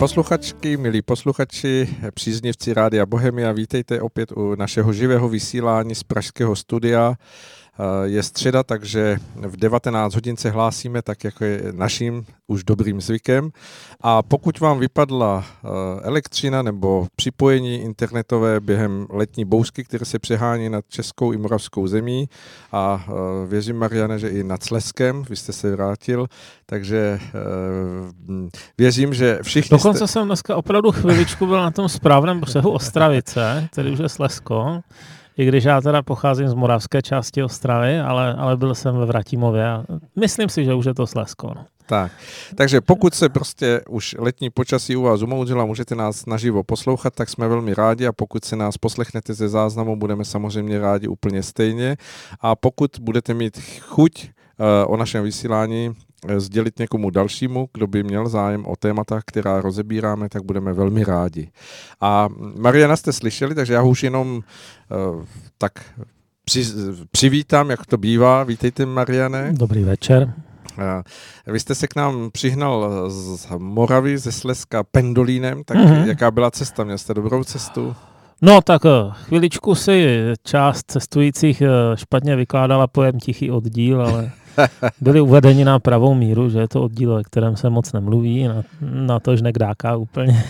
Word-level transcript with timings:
posluchačky, 0.00 0.76
milí 0.76 1.02
posluchači, 1.02 1.96
příznivci 2.14 2.74
Rádia 2.74 3.06
Bohemia, 3.06 3.52
vítejte 3.52 4.00
opět 4.00 4.32
u 4.32 4.54
našeho 4.54 4.92
živého 4.92 5.28
vysílání 5.28 5.94
z 5.94 6.02
Pražského 6.02 6.56
studia. 6.56 7.14
Eh, 7.80 8.08
je 8.08 8.22
středa, 8.22 8.62
takže 8.62 9.16
v 9.34 9.56
19 9.56 10.14
hodin 10.14 10.36
se 10.36 10.50
hlásíme, 10.50 11.02
tak 11.02 11.24
jako 11.24 11.44
je 11.44 11.62
naším 11.72 12.26
už 12.46 12.64
dobrým 12.64 13.00
zvykem. 13.00 13.50
A 14.00 14.22
pokud 14.22 14.60
vám 14.60 14.78
vypadla 14.78 15.44
eh, 15.44 15.68
elektřina 16.02 16.62
nebo 16.62 17.06
připojení 17.16 17.82
internetové 17.82 18.60
během 18.60 19.06
letní 19.10 19.44
bouřky, 19.44 19.84
které 19.84 20.04
se 20.04 20.18
přehání 20.18 20.68
nad 20.68 20.84
českou 20.88 21.32
i 21.32 21.36
moravskou 21.36 21.86
zemí 21.86 22.28
a 22.72 23.04
eh, 23.08 23.12
věřím, 23.46 23.76
Mariane, 23.76 24.18
že 24.18 24.28
i 24.28 24.44
nad 24.44 24.62
Sleskem, 24.62 25.24
vy 25.30 25.36
jste 25.36 25.52
se 25.52 25.70
vrátil, 25.70 26.26
takže 26.66 27.20
věřím, 28.78 29.14
že 29.14 29.38
všichni 29.42 29.78
Dokonce 29.78 29.98
jste... 29.98 30.06
jsem 30.06 30.26
dneska 30.26 30.56
opravdu 30.56 30.92
chviličku 30.92 31.46
byl 31.46 31.62
na 31.62 31.70
tom 31.70 31.88
správném 31.88 32.40
břehu 32.40 32.70
Ostravice, 32.70 33.68
který 33.72 33.90
už 33.90 33.98
je 33.98 34.08
Slesko 34.08 34.80
i 35.40 35.46
když 35.46 35.64
já 35.64 35.80
teda 35.80 36.02
pocházím 36.02 36.48
z 36.48 36.54
moravské 36.54 37.02
části 37.02 37.42
Ostravy, 37.42 38.00
ale, 38.00 38.34
ale 38.34 38.56
byl 38.56 38.74
jsem 38.74 38.96
ve 38.96 39.06
Vratimově 39.06 39.68
a 39.68 39.84
myslím 40.16 40.48
si, 40.48 40.64
že 40.64 40.74
už 40.74 40.84
je 40.84 40.94
to 40.94 41.06
Slesko. 41.06 41.52
No. 41.56 41.66
Tak, 41.86 42.12
takže 42.54 42.80
pokud 42.80 43.14
se 43.14 43.28
prostě 43.28 43.80
už 43.88 44.16
letní 44.18 44.50
počasí 44.50 44.96
u 44.96 45.02
vás 45.02 45.22
umoudřilo 45.22 45.66
můžete 45.66 45.94
nás 45.94 46.26
naživo 46.26 46.62
poslouchat, 46.62 47.14
tak 47.14 47.28
jsme 47.28 47.48
velmi 47.48 47.74
rádi 47.74 48.06
a 48.06 48.12
pokud 48.12 48.44
se 48.44 48.56
nás 48.56 48.78
poslechnete 48.78 49.34
ze 49.34 49.48
záznamu, 49.48 49.96
budeme 49.96 50.24
samozřejmě 50.24 50.78
rádi 50.78 51.08
úplně 51.08 51.42
stejně 51.42 51.96
a 52.40 52.56
pokud 52.56 52.90
budete 53.00 53.34
mít 53.34 53.60
chuť 53.80 54.24
uh, 54.24 54.94
o 54.94 54.96
našem 54.96 55.24
vysílání 55.24 55.90
Eh, 55.90 56.09
sdělit 56.36 56.78
někomu 56.78 57.10
dalšímu, 57.10 57.68
kdo 57.72 57.86
by 57.86 58.02
měl 58.02 58.28
zájem 58.28 58.66
o 58.66 58.76
témata, 58.76 59.20
která 59.26 59.60
rozebíráme, 59.60 60.28
tak 60.28 60.42
budeme 60.42 60.72
velmi 60.72 61.04
rádi. 61.04 61.50
A 62.00 62.28
Mariana 62.58 62.96
jste 62.96 63.12
slyšeli, 63.12 63.54
takže 63.54 63.74
já 63.74 63.82
už 63.82 64.02
jenom 64.02 64.36
uh, 64.36 65.24
tak 65.58 65.72
při, 66.44 66.64
přivítám, 67.10 67.70
jak 67.70 67.86
to 67.86 67.96
bývá. 67.96 68.44
Vítejte, 68.44 68.86
Mariane. 68.86 69.52
Dobrý 69.52 69.84
večer. 69.84 70.34
Vy 71.46 71.60
jste 71.60 71.74
se 71.74 71.88
k 71.88 71.96
nám 71.96 72.30
přihnal 72.32 73.04
z 73.10 73.46
Moravy, 73.58 74.18
ze 74.18 74.32
Slezska 74.32 74.82
pendolínem, 74.82 75.64
tak 75.64 75.76
mm-hmm. 75.76 76.06
jaká 76.06 76.30
byla 76.30 76.50
cesta? 76.50 76.84
Měl 76.84 76.98
jste 76.98 77.14
dobrou 77.14 77.44
cestu? 77.44 77.96
No 78.42 78.60
tak 78.60 78.82
eh, 78.86 78.90
chviličku 79.12 79.74
si 79.74 80.18
část 80.44 80.90
cestujících 80.90 81.62
špatně 81.94 82.36
vykládala 82.36 82.86
pojem 82.86 83.18
tichý 83.20 83.50
oddíl, 83.50 84.02
ale 84.02 84.30
byli 85.00 85.20
uvedeni 85.20 85.64
na 85.64 85.78
pravou 85.78 86.14
míru, 86.14 86.50
že 86.50 86.58
je 86.58 86.68
to 86.68 86.82
oddíl, 86.82 87.12
o 87.12 87.22
kterém 87.22 87.56
se 87.56 87.70
moc 87.70 87.92
nemluví, 87.92 88.48
na, 88.48 88.62
na 88.80 89.20
to, 89.20 89.36
že 89.36 89.42
nekdáká 89.42 89.96
úplně. 89.96 90.44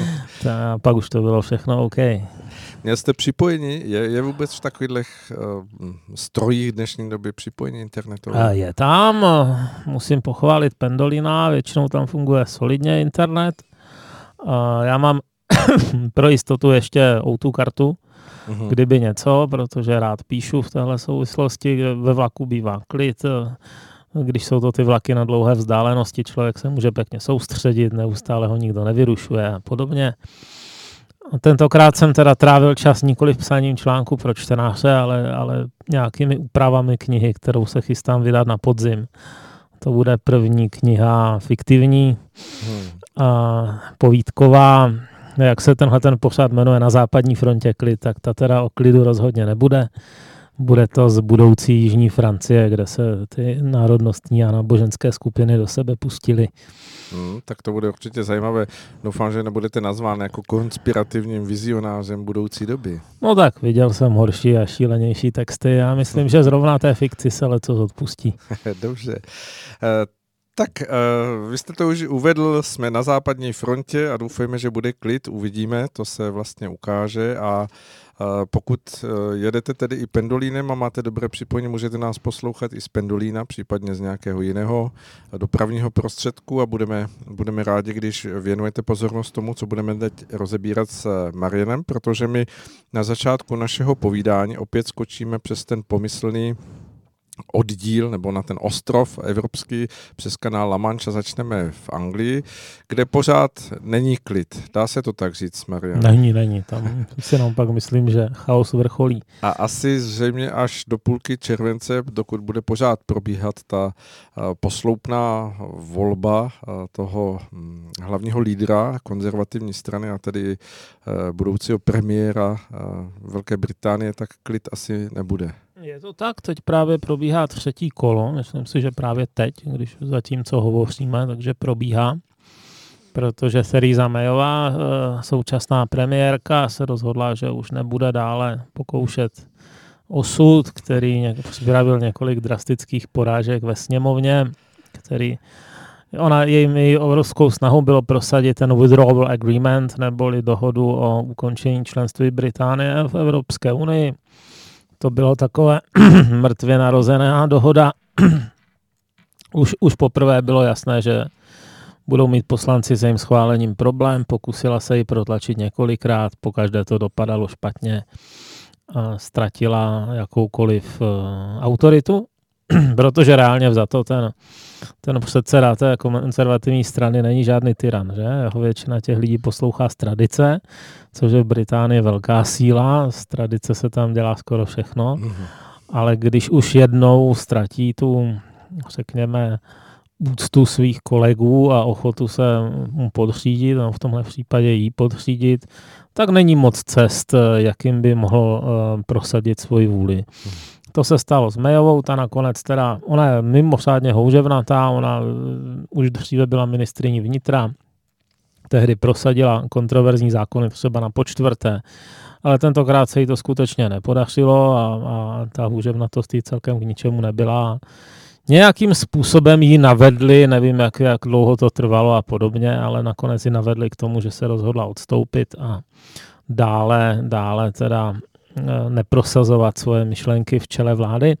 a 0.50 0.78
pak 0.78 0.96
už 0.96 1.08
to 1.08 1.22
bylo 1.22 1.42
všechno 1.42 1.84
OK. 1.84 1.96
Měl 2.84 2.96
jste 2.96 3.12
připojení? 3.12 3.90
Je, 3.90 3.98
je 3.98 4.22
vůbec 4.22 4.54
v 4.54 4.60
takových 4.60 5.32
uh, 5.38 5.64
strojích 6.14 6.72
dnešní 6.72 7.10
doby 7.10 7.32
připojení 7.32 7.80
internetu? 7.80 8.30
Je 8.50 8.74
tam, 8.74 9.26
musím 9.86 10.22
pochválit 10.22 10.74
Pendolina, 10.78 11.50
většinou 11.50 11.88
tam 11.88 12.06
funguje 12.06 12.46
solidně 12.46 13.00
internet. 13.00 13.62
Uh, 14.44 14.52
já 14.82 14.98
mám 14.98 15.20
pro 16.14 16.28
jistotu 16.28 16.70
ještě 16.70 17.20
o 17.22 17.52
kartu, 17.52 17.96
mm-hmm. 18.48 18.68
kdyby 18.68 19.00
něco, 19.00 19.46
protože 19.50 20.00
rád 20.00 20.22
píšu 20.22 20.62
v 20.62 20.70
téhle 20.70 20.98
souvislosti. 20.98 21.94
Ve 21.94 22.12
vlaku 22.12 22.46
bývá 22.46 22.80
klid, 22.88 23.22
když 24.22 24.44
jsou 24.44 24.60
to 24.60 24.72
ty 24.72 24.82
vlaky 24.82 25.14
na 25.14 25.24
dlouhé 25.24 25.54
vzdálenosti, 25.54 26.24
člověk 26.24 26.58
se 26.58 26.68
může 26.68 26.90
pěkně 26.90 27.20
soustředit, 27.20 27.92
neustále 27.92 28.46
ho 28.46 28.56
nikdo 28.56 28.84
nevyrušuje 28.84 29.52
a 29.52 29.60
podobně. 29.60 30.14
Tentokrát 31.40 31.96
jsem 31.96 32.12
teda 32.12 32.34
trávil 32.34 32.74
čas 32.74 33.02
nikoli 33.02 33.34
v 33.34 33.36
psaním 33.36 33.76
článku 33.76 34.16
pro 34.16 34.34
čtenáře, 34.34 34.92
ale, 34.94 35.32
ale 35.32 35.66
nějakými 35.90 36.38
úpravami 36.38 36.98
knihy, 36.98 37.34
kterou 37.34 37.66
se 37.66 37.80
chystám 37.80 38.22
vydat 38.22 38.46
na 38.46 38.58
podzim. 38.58 39.06
To 39.78 39.92
bude 39.92 40.16
první 40.24 40.70
kniha 40.70 41.38
fiktivní, 41.38 42.16
hmm. 42.66 42.82
a 43.26 43.64
povídková, 43.98 44.92
jak 45.38 45.60
se 45.60 45.74
tenhle 45.74 46.00
ten 46.00 46.16
pořád 46.20 46.52
jmenuje 46.52 46.80
na 46.80 46.90
západní 46.90 47.34
frontě 47.34 47.74
klid, 47.74 48.00
tak 48.00 48.20
ta 48.20 48.34
teda 48.34 48.62
o 48.62 48.70
klidu 48.74 49.04
rozhodně 49.04 49.46
nebude. 49.46 49.88
Bude 50.58 50.86
to 50.86 51.10
z 51.10 51.20
budoucí 51.20 51.82
Jižní 51.82 52.08
Francie, 52.08 52.70
kde 52.70 52.86
se 52.86 53.02
ty 53.28 53.58
národnostní 53.62 54.44
a 54.44 54.50
náboženské 54.50 55.12
skupiny 55.12 55.56
do 55.56 55.66
sebe 55.66 55.96
pustily. 55.98 56.48
Hmm, 57.12 57.40
tak 57.44 57.62
to 57.62 57.72
bude 57.72 57.88
určitě 57.88 58.22
zajímavé. 58.22 58.66
Doufám, 59.04 59.32
že 59.32 59.42
nebudete 59.42 59.80
nazván 59.80 60.20
jako 60.20 60.42
konspirativním 60.48 61.44
vizionářem 61.44 62.24
budoucí 62.24 62.66
doby. 62.66 63.00
No 63.22 63.34
tak, 63.34 63.62
viděl 63.62 63.92
jsem 63.92 64.12
horší 64.12 64.56
a 64.56 64.66
šílenější 64.66 65.30
texty. 65.32 65.70
Já 65.70 65.94
myslím, 65.94 66.28
že 66.28 66.42
zrovna 66.42 66.78
té 66.78 66.94
fikci 66.94 67.30
se 67.30 67.46
letos 67.46 67.78
odpustí. 67.78 68.34
Dobře. 68.82 69.18
Tak 70.58 70.70
uh, 70.80 71.50
vy 71.50 71.58
jste 71.58 71.72
to 71.72 71.88
už 71.88 72.02
uvedl, 72.02 72.62
jsme 72.62 72.90
na 72.90 73.02
západní 73.02 73.52
frontě 73.52 74.10
a 74.10 74.16
doufejme, 74.16 74.58
že 74.58 74.70
bude 74.70 74.92
klid, 74.92 75.28
uvidíme, 75.28 75.86
to 75.92 76.04
se 76.04 76.30
vlastně 76.30 76.68
ukáže 76.68 77.36
a 77.36 77.66
uh, 78.20 78.26
pokud 78.50 78.80
uh, 79.04 79.34
jedete 79.34 79.74
tedy 79.74 79.96
i 79.96 80.06
pendolínem 80.06 80.70
a 80.70 80.74
máte 80.74 81.02
dobré 81.02 81.28
připojení, 81.28 81.68
můžete 81.68 81.98
nás 81.98 82.18
poslouchat 82.18 82.72
i 82.72 82.80
z 82.80 82.88
pendolína, 82.88 83.44
případně 83.44 83.94
z 83.94 84.00
nějakého 84.00 84.42
jiného 84.42 84.92
dopravního 85.36 85.90
prostředku 85.90 86.60
a 86.60 86.66
budeme, 86.66 87.06
budeme 87.26 87.64
rádi, 87.64 87.92
když 87.92 88.26
věnujete 88.40 88.82
pozornost 88.82 89.30
tomu, 89.30 89.54
co 89.54 89.66
budeme 89.66 89.94
teď 89.94 90.12
rozebírat 90.32 90.90
s 90.90 91.30
Marienem, 91.34 91.84
protože 91.84 92.28
my 92.28 92.46
na 92.92 93.02
začátku 93.02 93.56
našeho 93.56 93.94
povídání 93.94 94.58
opět 94.58 94.88
skočíme 94.88 95.38
přes 95.38 95.64
ten 95.64 95.82
pomyslný 95.86 96.56
oddíl 97.52 98.10
nebo 98.10 98.32
na 98.32 98.42
ten 98.42 98.58
ostrov 98.60 99.18
evropský 99.22 99.86
přes 100.16 100.36
kanál 100.36 100.68
La 100.68 100.76
Mancha 100.76 101.10
začneme 101.10 101.70
v 101.70 101.90
Anglii, 101.92 102.42
kde 102.88 103.04
pořád 103.04 103.50
není 103.80 104.16
klid. 104.16 104.62
Dá 104.74 104.86
se 104.86 105.02
to 105.02 105.12
tak 105.12 105.34
říct, 105.34 105.66
Maria? 105.66 105.96
Není, 105.96 106.32
není. 106.32 106.62
Tam 106.62 107.06
si 107.18 107.38
nám 107.38 107.54
pak 107.54 107.70
myslím, 107.70 108.10
že 108.10 108.28
chaos 108.32 108.72
vrcholí. 108.72 109.22
A 109.42 109.48
asi 109.50 110.00
zřejmě 110.00 110.50
až 110.50 110.84
do 110.88 110.98
půlky 110.98 111.38
července, 111.38 112.02
dokud 112.10 112.40
bude 112.40 112.60
pořád 112.60 113.00
probíhat 113.06 113.54
ta 113.66 113.92
posloupná 114.60 115.56
volba 115.74 116.52
toho 116.92 117.38
hm, 117.52 117.90
hlavního 118.02 118.40
lídra 118.40 118.98
konzervativní 119.02 119.72
strany 119.72 120.10
a 120.10 120.18
tedy 120.18 120.56
budoucího 121.32 121.78
premiéra 121.78 122.56
Velké 123.20 123.56
Británie, 123.56 124.12
tak 124.12 124.28
klid 124.42 124.68
asi 124.72 125.08
nebude. 125.14 125.52
Je 125.86 126.00
to 126.00 126.12
tak, 126.12 126.40
teď 126.40 126.58
právě 126.64 126.98
probíhá 126.98 127.46
třetí 127.46 127.88
kolo, 127.88 128.32
myslím 128.32 128.66
si, 128.66 128.80
že 128.80 128.90
právě 128.90 129.26
teď, 129.34 129.54
když 129.64 129.96
zatím 130.00 130.44
co 130.44 130.60
hovoříme, 130.60 131.26
takže 131.26 131.54
probíhá, 131.54 132.18
protože 133.12 133.62
Theresa 133.62 134.08
Mayová, 134.08 134.70
eh, 134.70 135.22
současná 135.22 135.86
premiérka, 135.86 136.68
se 136.68 136.86
rozhodla, 136.86 137.34
že 137.34 137.50
už 137.50 137.70
nebude 137.70 138.12
dále 138.12 138.62
pokoušet 138.72 139.46
osud, 140.08 140.70
který 140.70 141.34
připravil 141.50 141.98
několik 141.98 142.40
drastických 142.40 143.08
porážek 143.08 143.62
ve 143.62 143.76
sněmovně, 143.76 144.46
který 144.92 145.38
Ona, 146.18 146.44
jejím 146.44 146.76
její 146.76 146.98
obrovskou 146.98 147.50
snahou 147.50 147.82
bylo 147.82 148.02
prosadit 148.02 148.54
ten 148.54 148.80
withdrawal 148.80 149.28
agreement, 149.28 149.98
neboli 149.98 150.42
dohodu 150.42 150.86
o 150.88 151.22
ukončení 151.22 151.84
členství 151.84 152.30
Británie 152.30 152.94
v 153.08 153.14
Evropské 153.14 153.72
unii 153.72 154.14
to 154.98 155.10
bylo 155.10 155.36
takové 155.36 155.80
mrtvě 156.30 156.78
narozená 156.78 157.46
dohoda. 157.46 157.92
už, 159.54 159.74
už 159.80 159.94
poprvé 159.94 160.42
bylo 160.42 160.62
jasné, 160.62 161.02
že 161.02 161.24
budou 162.06 162.26
mít 162.26 162.44
poslanci 162.46 162.96
s 162.96 163.02
jejím 163.02 163.18
schválením 163.18 163.74
problém. 163.74 164.24
Pokusila 164.26 164.80
se 164.80 164.96
ji 164.96 165.04
protlačit 165.04 165.58
několikrát, 165.58 166.32
pokaždé 166.40 166.84
to 166.84 166.98
dopadalo 166.98 167.48
špatně. 167.48 168.02
A 168.94 169.18
ztratila 169.18 170.08
jakoukoliv 170.12 171.00
uh, 171.00 171.08
autoritu, 171.64 172.26
protože 172.96 173.36
reálně 173.36 173.74
za 173.74 173.86
to 173.86 174.04
ten, 174.04 174.30
ten 175.00 175.20
předseda 175.20 175.76
té 175.76 175.96
konzervativní 175.96 176.84
strany 176.84 177.22
není 177.22 177.44
žádný 177.44 177.74
tyran, 177.74 178.12
že? 178.14 178.22
Jeho 178.22 178.60
většina 178.60 179.00
těch 179.00 179.18
lidí 179.18 179.38
poslouchá 179.38 179.88
z 179.88 179.94
tradice, 179.94 180.60
což 181.12 181.32
je 181.32 181.42
v 181.42 181.46
Británii 181.46 182.00
velká 182.00 182.44
síla, 182.44 183.10
z 183.10 183.26
tradice 183.26 183.74
se 183.74 183.90
tam 183.90 184.12
dělá 184.12 184.36
skoro 184.36 184.64
všechno, 184.64 185.16
mm-hmm. 185.16 185.46
ale 185.88 186.16
když 186.16 186.50
už 186.50 186.74
jednou 186.74 187.34
ztratí 187.34 187.94
tu, 187.94 188.34
řekněme, 188.88 189.58
úctu 190.18 190.66
svých 190.66 191.00
kolegů 191.00 191.72
a 191.72 191.84
ochotu 191.84 192.28
se 192.28 192.42
mu 192.90 193.10
podřídit, 193.10 193.74
no 193.74 193.92
v 193.92 193.98
tomhle 193.98 194.22
případě 194.22 194.72
jí 194.72 194.90
podřídit, 194.90 195.66
tak 196.12 196.30
není 196.30 196.56
moc 196.56 196.82
cest, 196.82 197.34
jakým 197.56 198.02
by 198.02 198.14
mohl 198.14 198.62
uh, 198.62 199.02
prosadit 199.06 199.60
svoji 199.60 199.86
vůli. 199.86 200.16
Mm-hmm. 200.16 200.75
To 200.96 201.04
se 201.04 201.18
stalo 201.18 201.50
s 201.50 201.56
Mayovou, 201.56 202.02
ta 202.02 202.16
nakonec 202.16 202.62
teda, 202.62 202.98
ona 203.04 203.26
je 203.26 203.42
mimořádně 203.42 204.12
houževnatá, 204.12 204.88
ona 204.88 205.20
uh, 205.20 205.26
už 205.90 206.10
dříve 206.10 206.46
byla 206.46 206.66
ministriní 206.66 207.20
vnitra, 207.20 207.70
tehdy 208.68 208.96
prosadila 208.96 209.64
kontroverzní 209.70 210.30
zákony 210.30 210.68
třeba 210.68 211.00
na 211.00 211.10
počtvrté, 211.10 211.80
ale 212.42 212.58
tentokrát 212.58 213.10
se 213.10 213.20
jí 213.20 213.26
to 213.26 213.36
skutečně 213.36 213.88
nepodařilo 213.88 214.76
a, 214.76 214.94
a 214.94 215.46
ta 215.52 215.66
hůřevnatost 215.66 216.34
jí 216.34 216.42
celkem 216.42 216.78
k 216.78 216.82
ničemu 216.82 217.20
nebyla. 217.20 217.78
Nějakým 218.48 218.94
způsobem 218.94 219.62
ji 219.62 219.78
navedli, 219.78 220.46
nevím, 220.46 220.78
jak, 220.78 221.00
jak 221.00 221.20
dlouho 221.24 221.56
to 221.56 221.70
trvalo 221.70 222.14
a 222.14 222.22
podobně, 222.22 222.78
ale 222.78 223.02
nakonec 223.02 223.44
ji 223.44 223.50
navedli 223.50 223.90
k 223.90 223.96
tomu, 223.96 224.20
že 224.20 224.30
se 224.30 224.46
rozhodla 224.46 224.84
odstoupit 224.84 225.54
a 225.58 225.80
dále, 226.48 227.18
dále 227.22 227.72
teda 227.72 228.14
eh, 228.16 228.35
neprosazovat 228.88 229.78
svoje 229.78 230.04
myšlenky 230.04 230.58
v 230.58 230.68
čele 230.68 230.94
vlády 230.94 231.34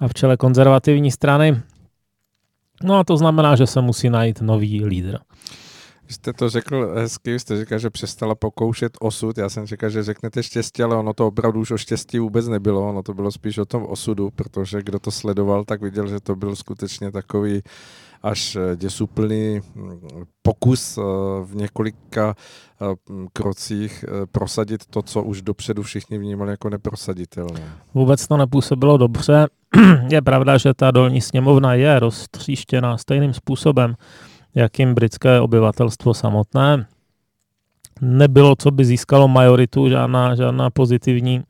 a 0.00 0.08
v 0.08 0.14
čele 0.14 0.36
konzervativní 0.36 1.10
strany. 1.10 1.62
No 2.82 2.98
a 2.98 3.04
to 3.04 3.16
znamená, 3.16 3.56
že 3.56 3.66
se 3.66 3.80
musí 3.80 4.10
najít 4.10 4.40
nový 4.40 4.84
lídr. 4.84 5.18
Vy 6.08 6.14
jste 6.14 6.32
to 6.32 6.50
řekl 6.50 6.92
hezky, 6.94 7.38
jste 7.38 7.58
říkal, 7.58 7.78
že 7.78 7.90
přestala 7.90 8.34
pokoušet 8.34 8.92
osud. 9.00 9.38
Já 9.38 9.48
jsem 9.48 9.66
říkal, 9.66 9.90
že 9.90 10.02
řeknete 10.02 10.42
štěstí, 10.42 10.82
ale 10.82 10.96
ono 10.96 11.14
to 11.14 11.26
opravdu 11.26 11.60
už 11.60 11.70
o 11.70 11.78
štěstí 11.78 12.18
vůbec 12.18 12.48
nebylo. 12.48 12.88
Ono 12.88 13.02
to 13.02 13.14
bylo 13.14 13.32
spíš 13.32 13.58
o 13.58 13.64
tom 13.64 13.86
osudu, 13.86 14.30
protože 14.30 14.82
kdo 14.82 14.98
to 14.98 15.10
sledoval, 15.10 15.64
tak 15.64 15.82
viděl, 15.82 16.08
že 16.08 16.20
to 16.20 16.36
byl 16.36 16.56
skutečně 16.56 17.12
takový 17.12 17.62
až 18.22 18.56
eh, 18.56 18.76
děsuplný 18.76 19.60
hm, 19.60 20.00
pokus 20.42 20.98
eh, 20.98 21.02
v 21.44 21.50
několika 21.54 22.34
eh, 22.82 22.94
hm, 23.10 23.26
krocích 23.32 24.04
prosadit 24.32 24.86
to, 24.86 25.02
co 25.02 25.22
už 25.22 25.42
dopředu 25.42 25.82
všichni 25.82 26.18
vnímali 26.18 26.50
jako 26.50 26.70
neprosaditelné. 26.70 27.72
Vůbec 27.94 28.26
to 28.26 28.36
nepůsobilo 28.36 28.96
dobře. 28.96 29.46
Je 30.10 30.22
pravda, 30.22 30.58
že 30.58 30.74
ta 30.74 30.90
dolní 30.90 31.20
sněmovna 31.20 31.74
je 31.74 31.98
roztříštěná 31.98 32.96
stejným 32.98 33.34
způsobem, 33.34 33.94
jakým 34.54 34.94
britské 34.94 35.40
obyvatelstvo 35.40 36.14
samotné. 36.14 36.86
Nebylo, 38.00 38.56
co 38.56 38.70
by 38.70 38.84
získalo 38.84 39.28
majoritu, 39.28 39.88
žádná, 39.88 40.34
žádná 40.34 40.70
pozitivní 40.70 41.42